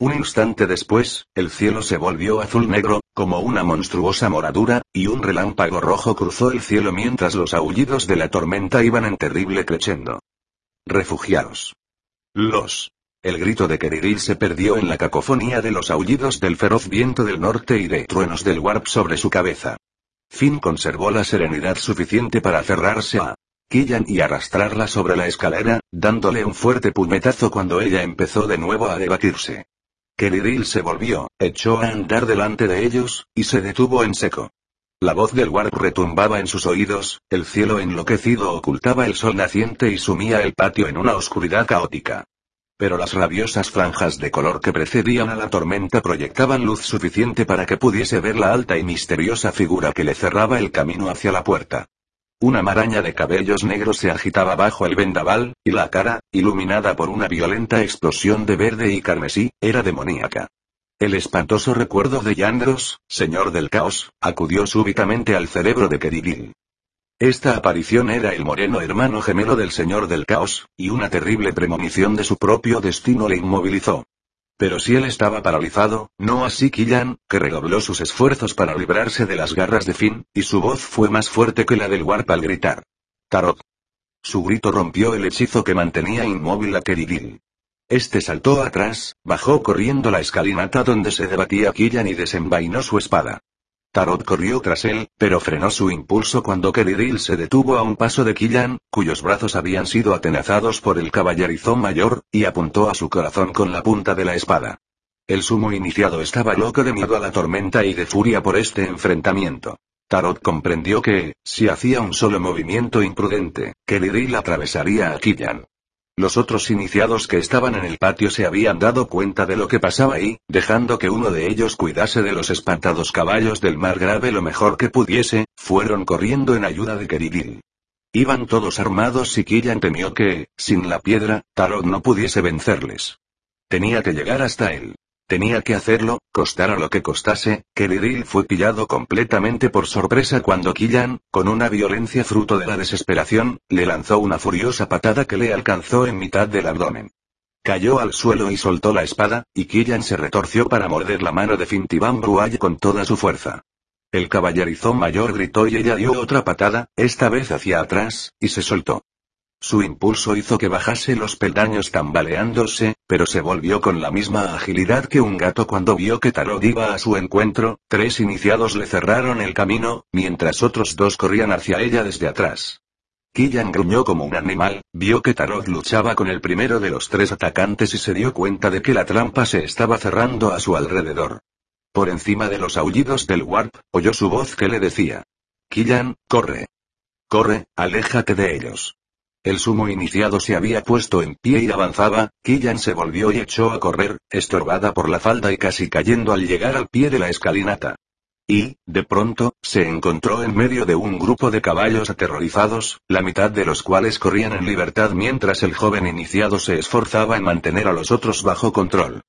Un 0.00 0.14
instante 0.14 0.68
después, 0.68 1.26
el 1.34 1.50
cielo 1.50 1.82
se 1.82 1.96
volvió 1.96 2.40
azul 2.40 2.68
negro, 2.68 3.00
como 3.14 3.40
una 3.40 3.64
monstruosa 3.64 4.28
moradura, 4.28 4.82
y 4.92 5.08
un 5.08 5.24
relámpago 5.24 5.80
rojo 5.80 6.14
cruzó 6.14 6.52
el 6.52 6.60
cielo 6.60 6.92
mientras 6.92 7.34
los 7.34 7.52
aullidos 7.52 8.06
de 8.06 8.14
la 8.14 8.28
tormenta 8.28 8.84
iban 8.84 9.04
en 9.04 9.16
terrible 9.16 9.64
crescendo. 9.64 10.20
Refugiados. 10.86 11.74
Los 12.32 12.92
El 13.24 13.38
grito 13.38 13.66
de 13.66 13.80
Keriril 13.80 14.20
se 14.20 14.36
perdió 14.36 14.76
en 14.76 14.88
la 14.88 14.98
cacofonía 14.98 15.60
de 15.62 15.72
los 15.72 15.90
aullidos 15.90 16.38
del 16.38 16.56
feroz 16.56 16.88
viento 16.88 17.24
del 17.24 17.40
norte 17.40 17.78
y 17.78 17.88
de 17.88 18.04
truenos 18.04 18.44
del 18.44 18.60
warp 18.60 18.86
sobre 18.86 19.16
su 19.16 19.30
cabeza. 19.30 19.78
Finn 20.30 20.60
conservó 20.60 21.10
la 21.10 21.24
serenidad 21.24 21.76
suficiente 21.76 22.40
para 22.40 22.60
aferrarse 22.60 23.18
a 23.18 23.34
Killan 23.68 24.04
y 24.06 24.20
arrastrarla 24.20 24.86
sobre 24.86 25.16
la 25.16 25.26
escalera, 25.26 25.80
dándole 25.90 26.44
un 26.44 26.54
fuerte 26.54 26.92
puñetazo 26.92 27.50
cuando 27.50 27.80
ella 27.80 28.02
empezó 28.02 28.46
de 28.46 28.58
nuevo 28.58 28.88
a 28.88 28.96
debatirse. 28.96 29.66
Keriril 30.18 30.66
se 30.66 30.82
volvió, 30.82 31.28
echó 31.38 31.78
a 31.78 31.90
andar 31.90 32.26
delante 32.26 32.66
de 32.66 32.84
ellos, 32.84 33.28
y 33.36 33.44
se 33.44 33.60
detuvo 33.60 34.02
en 34.02 34.14
seco. 34.14 34.50
La 35.00 35.14
voz 35.14 35.32
del 35.32 35.48
Warp 35.48 35.72
retumbaba 35.72 36.40
en 36.40 36.48
sus 36.48 36.66
oídos, 36.66 37.20
el 37.30 37.44
cielo 37.44 37.78
enloquecido 37.78 38.52
ocultaba 38.52 39.06
el 39.06 39.14
sol 39.14 39.36
naciente 39.36 39.92
y 39.92 39.98
sumía 39.98 40.42
el 40.42 40.54
patio 40.54 40.88
en 40.88 40.96
una 40.96 41.14
oscuridad 41.14 41.68
caótica. 41.68 42.24
Pero 42.76 42.98
las 42.98 43.12
rabiosas 43.12 43.70
franjas 43.70 44.18
de 44.18 44.32
color 44.32 44.60
que 44.60 44.72
precedían 44.72 45.28
a 45.28 45.36
la 45.36 45.50
tormenta 45.50 46.02
proyectaban 46.02 46.64
luz 46.64 46.80
suficiente 46.80 47.46
para 47.46 47.64
que 47.64 47.76
pudiese 47.76 48.18
ver 48.18 48.34
la 48.40 48.52
alta 48.52 48.76
y 48.76 48.82
misteriosa 48.82 49.52
figura 49.52 49.92
que 49.92 50.02
le 50.02 50.16
cerraba 50.16 50.58
el 50.58 50.72
camino 50.72 51.10
hacia 51.10 51.30
la 51.30 51.44
puerta. 51.44 51.86
Una 52.40 52.62
maraña 52.62 53.02
de 53.02 53.14
cabellos 53.14 53.64
negros 53.64 53.96
se 53.96 54.12
agitaba 54.12 54.54
bajo 54.54 54.86
el 54.86 54.94
vendaval, 54.94 55.54
y 55.64 55.72
la 55.72 55.90
cara, 55.90 56.20
iluminada 56.30 56.94
por 56.94 57.08
una 57.08 57.26
violenta 57.26 57.82
explosión 57.82 58.46
de 58.46 58.54
verde 58.54 58.92
y 58.92 59.02
carmesí, 59.02 59.50
era 59.60 59.82
demoníaca. 59.82 60.46
El 61.00 61.14
espantoso 61.14 61.74
recuerdo 61.74 62.20
de 62.20 62.36
Yandros, 62.36 63.00
señor 63.08 63.50
del 63.50 63.70
caos, 63.70 64.12
acudió 64.20 64.68
súbitamente 64.68 65.34
al 65.34 65.48
cerebro 65.48 65.88
de 65.88 65.98
Kerigil. 65.98 66.52
Esta 67.18 67.56
aparición 67.56 68.08
era 68.08 68.30
el 68.30 68.44
moreno 68.44 68.80
hermano 68.80 69.20
gemelo 69.20 69.56
del 69.56 69.72
señor 69.72 70.06
del 70.06 70.24
caos, 70.24 70.68
y 70.76 70.90
una 70.90 71.10
terrible 71.10 71.52
premonición 71.52 72.14
de 72.14 72.22
su 72.22 72.36
propio 72.36 72.80
destino 72.80 73.28
le 73.28 73.36
inmovilizó. 73.36 74.04
Pero 74.58 74.80
si 74.80 74.96
él 74.96 75.04
estaba 75.04 75.40
paralizado, 75.40 76.10
no 76.18 76.44
así 76.44 76.70
Killan, 76.70 77.18
que 77.28 77.38
redobló 77.38 77.80
sus 77.80 78.00
esfuerzos 78.00 78.54
para 78.54 78.74
librarse 78.74 79.24
de 79.24 79.36
las 79.36 79.54
garras 79.54 79.86
de 79.86 79.94
Finn, 79.94 80.26
y 80.34 80.42
su 80.42 80.60
voz 80.60 80.80
fue 80.80 81.08
más 81.08 81.30
fuerte 81.30 81.64
que 81.64 81.76
la 81.76 81.88
del 81.88 82.02
Warp 82.02 82.28
al 82.28 82.40
gritar. 82.40 82.82
Tarot. 83.28 83.60
Su 84.20 84.42
grito 84.42 84.72
rompió 84.72 85.14
el 85.14 85.24
hechizo 85.24 85.62
que 85.62 85.74
mantenía 85.74 86.24
inmóvil 86.24 86.74
a 86.74 86.82
Kerigil. 86.82 87.40
Este 87.88 88.20
saltó 88.20 88.60
atrás, 88.60 89.14
bajó 89.22 89.62
corriendo 89.62 90.10
la 90.10 90.18
escalinata 90.18 90.82
donde 90.82 91.12
se 91.12 91.28
debatía 91.28 91.72
Killan 91.72 92.08
y 92.08 92.14
desenvainó 92.14 92.82
su 92.82 92.98
espada. 92.98 93.40
Tarot 93.98 94.22
corrió 94.22 94.60
tras 94.60 94.84
él, 94.84 95.08
pero 95.18 95.40
frenó 95.40 95.72
su 95.72 95.90
impulso 95.90 96.44
cuando 96.44 96.70
Keriril 96.70 97.18
se 97.18 97.36
detuvo 97.36 97.76
a 97.76 97.82
un 97.82 97.96
paso 97.96 98.22
de 98.22 98.32
Killan, 98.32 98.78
cuyos 98.92 99.22
brazos 99.22 99.56
habían 99.56 99.88
sido 99.88 100.14
atenazados 100.14 100.80
por 100.80 101.00
el 101.00 101.10
caballerizón 101.10 101.80
mayor, 101.80 102.22
y 102.30 102.44
apuntó 102.44 102.88
a 102.88 102.94
su 102.94 103.10
corazón 103.10 103.52
con 103.52 103.72
la 103.72 103.82
punta 103.82 104.14
de 104.14 104.24
la 104.24 104.36
espada. 104.36 104.78
El 105.26 105.42
sumo 105.42 105.72
iniciado 105.72 106.20
estaba 106.20 106.54
loco 106.54 106.84
de 106.84 106.92
miedo 106.92 107.16
a 107.16 107.18
la 107.18 107.32
tormenta 107.32 107.84
y 107.84 107.92
de 107.92 108.06
furia 108.06 108.40
por 108.40 108.56
este 108.56 108.86
enfrentamiento. 108.86 109.80
Tarot 110.06 110.40
comprendió 110.40 111.02
que, 111.02 111.34
si 111.42 111.66
hacía 111.66 112.00
un 112.00 112.14
solo 112.14 112.38
movimiento 112.38 113.02
imprudente, 113.02 113.72
Keriril 113.84 114.32
atravesaría 114.36 115.10
a 115.10 115.18
Killan. 115.18 115.66
Los 116.18 116.36
otros 116.36 116.68
iniciados 116.72 117.28
que 117.28 117.38
estaban 117.38 117.76
en 117.76 117.84
el 117.84 117.96
patio 117.96 118.28
se 118.28 118.44
habían 118.44 118.80
dado 118.80 119.06
cuenta 119.06 119.46
de 119.46 119.54
lo 119.54 119.68
que 119.68 119.78
pasaba 119.78 120.16
ahí, 120.16 120.38
dejando 120.48 120.98
que 120.98 121.10
uno 121.10 121.30
de 121.30 121.46
ellos 121.46 121.76
cuidase 121.76 122.22
de 122.22 122.32
los 122.32 122.50
espantados 122.50 123.12
caballos 123.12 123.60
del 123.60 123.78
mar 123.78 124.00
grave 124.00 124.32
lo 124.32 124.42
mejor 124.42 124.76
que 124.76 124.88
pudiese, 124.88 125.44
fueron 125.54 126.04
corriendo 126.04 126.56
en 126.56 126.64
ayuda 126.64 126.96
de 126.96 127.06
Kerigil. 127.06 127.60
Iban 128.12 128.46
todos 128.46 128.80
armados 128.80 129.38
y 129.38 129.44
Killan 129.44 129.78
temió 129.78 130.12
que, 130.12 130.48
sin 130.56 130.88
la 130.88 130.98
piedra, 130.98 131.42
Tarot 131.54 131.84
no 131.84 132.02
pudiese 132.02 132.40
vencerles. 132.40 133.20
Tenía 133.68 134.02
que 134.02 134.12
llegar 134.12 134.42
hasta 134.42 134.72
él. 134.72 134.96
Tenía 135.28 135.60
que 135.60 135.74
hacerlo, 135.74 136.20
costara 136.32 136.78
lo 136.78 136.88
que 136.88 137.02
costase, 137.02 137.64
Keriril 137.74 138.24
fue 138.24 138.44
pillado 138.44 138.86
completamente 138.86 139.68
por 139.68 139.86
sorpresa 139.86 140.40
cuando 140.40 140.72
Killan, 140.72 141.20
con 141.30 141.48
una 141.48 141.68
violencia 141.68 142.24
fruto 142.24 142.58
de 142.58 142.66
la 142.66 142.78
desesperación, 142.78 143.58
le 143.68 143.84
lanzó 143.84 144.20
una 144.20 144.38
furiosa 144.38 144.88
patada 144.88 145.26
que 145.26 145.36
le 145.36 145.52
alcanzó 145.52 146.06
en 146.06 146.18
mitad 146.18 146.48
del 146.48 146.66
abdomen. 146.66 147.10
Cayó 147.62 148.00
al 148.00 148.14
suelo 148.14 148.50
y 148.50 148.56
soltó 148.56 148.94
la 148.94 149.02
espada, 149.02 149.44
y 149.52 149.66
Killan 149.66 150.02
se 150.02 150.16
retorció 150.16 150.66
para 150.66 150.88
morder 150.88 151.22
la 151.22 151.30
mano 151.30 151.58
de 151.58 151.66
Fintiban 151.66 152.22
Bruay 152.22 152.56
con 152.56 152.78
toda 152.78 153.04
su 153.04 153.18
fuerza. 153.18 153.66
El 154.10 154.30
caballerizón 154.30 154.96
mayor 154.96 155.34
gritó 155.34 155.66
y 155.66 155.76
ella 155.76 155.96
dio 155.96 156.18
otra 156.18 156.42
patada, 156.42 156.86
esta 156.96 157.28
vez 157.28 157.52
hacia 157.52 157.80
atrás, 157.80 158.32
y 158.40 158.48
se 158.48 158.62
soltó. 158.62 159.04
Su 159.60 159.82
impulso 159.82 160.36
hizo 160.36 160.56
que 160.56 160.68
bajase 160.68 161.16
los 161.16 161.36
peldaños 161.36 161.90
tambaleándose, 161.90 162.94
pero 163.08 163.24
se 163.24 163.40
volvió 163.40 163.80
con 163.80 164.02
la 164.02 164.10
misma 164.10 164.54
agilidad 164.54 165.06
que 165.06 165.22
un 165.22 165.38
gato 165.38 165.66
cuando 165.66 165.96
vio 165.96 166.20
que 166.20 166.30
Tarot 166.30 166.62
iba 166.62 166.92
a 166.92 166.98
su 166.98 167.16
encuentro, 167.16 167.80
tres 167.88 168.20
iniciados 168.20 168.76
le 168.76 168.86
cerraron 168.86 169.40
el 169.40 169.54
camino, 169.54 170.04
mientras 170.12 170.62
otros 170.62 170.94
dos 170.94 171.16
corrían 171.16 171.50
hacia 171.50 171.80
ella 171.80 172.04
desde 172.04 172.28
atrás. 172.28 172.82
Killan 173.32 173.72
gruñó 173.72 174.04
como 174.04 174.26
un 174.26 174.36
animal, 174.36 174.82
vio 174.92 175.22
que 175.22 175.32
Tarot 175.32 175.66
luchaba 175.68 176.14
con 176.14 176.28
el 176.28 176.42
primero 176.42 176.80
de 176.80 176.90
los 176.90 177.08
tres 177.08 177.32
atacantes 177.32 177.94
y 177.94 177.98
se 177.98 178.12
dio 178.12 178.34
cuenta 178.34 178.68
de 178.68 178.82
que 178.82 178.92
la 178.92 179.06
trampa 179.06 179.46
se 179.46 179.64
estaba 179.64 179.96
cerrando 179.96 180.52
a 180.52 180.60
su 180.60 180.76
alrededor. 180.76 181.40
Por 181.92 182.10
encima 182.10 182.50
de 182.50 182.58
los 182.58 182.76
aullidos 182.76 183.26
del 183.26 183.42
Warp, 183.42 183.74
oyó 183.90 184.12
su 184.12 184.28
voz 184.28 184.54
que 184.54 184.68
le 184.68 184.80
decía. 184.80 185.24
Killan, 185.70 186.16
corre. 186.28 186.66
Corre, 187.26 187.68
aléjate 187.74 188.34
de 188.34 188.54
ellos. 188.54 188.98
El 189.44 189.58
sumo 189.60 189.88
iniciado 189.88 190.40
se 190.40 190.56
había 190.56 190.82
puesto 190.82 191.22
en 191.22 191.36
pie 191.36 191.60
y 191.60 191.70
avanzaba, 191.70 192.30
Killan 192.42 192.78
se 192.78 192.92
volvió 192.92 193.30
y 193.30 193.38
echó 193.38 193.70
a 193.70 193.78
correr, 193.78 194.18
estorbada 194.30 194.92
por 194.92 195.08
la 195.08 195.20
falda 195.20 195.52
y 195.52 195.56
casi 195.56 195.88
cayendo 195.88 196.32
al 196.32 196.46
llegar 196.46 196.76
al 196.76 196.88
pie 196.88 197.08
de 197.08 197.20
la 197.20 197.28
escalinata. 197.28 197.96
Y, 198.48 198.78
de 198.86 199.04
pronto, 199.04 199.54
se 199.62 199.86
encontró 199.86 200.42
en 200.42 200.56
medio 200.56 200.86
de 200.86 200.94
un 200.94 201.18
grupo 201.18 201.50
de 201.50 201.60
caballos 201.60 202.10
aterrorizados, 202.10 203.00
la 203.06 203.20
mitad 203.20 203.50
de 203.50 203.64
los 203.64 203.82
cuales 203.82 204.18
corrían 204.18 204.54
en 204.54 204.64
libertad 204.64 205.10
mientras 205.10 205.62
el 205.62 205.74
joven 205.74 206.06
iniciado 206.06 206.58
se 206.58 206.78
esforzaba 206.78 207.36
en 207.36 207.44
mantener 207.44 207.86
a 207.86 207.92
los 207.92 208.10
otros 208.10 208.42
bajo 208.42 208.72
control. 208.72 209.20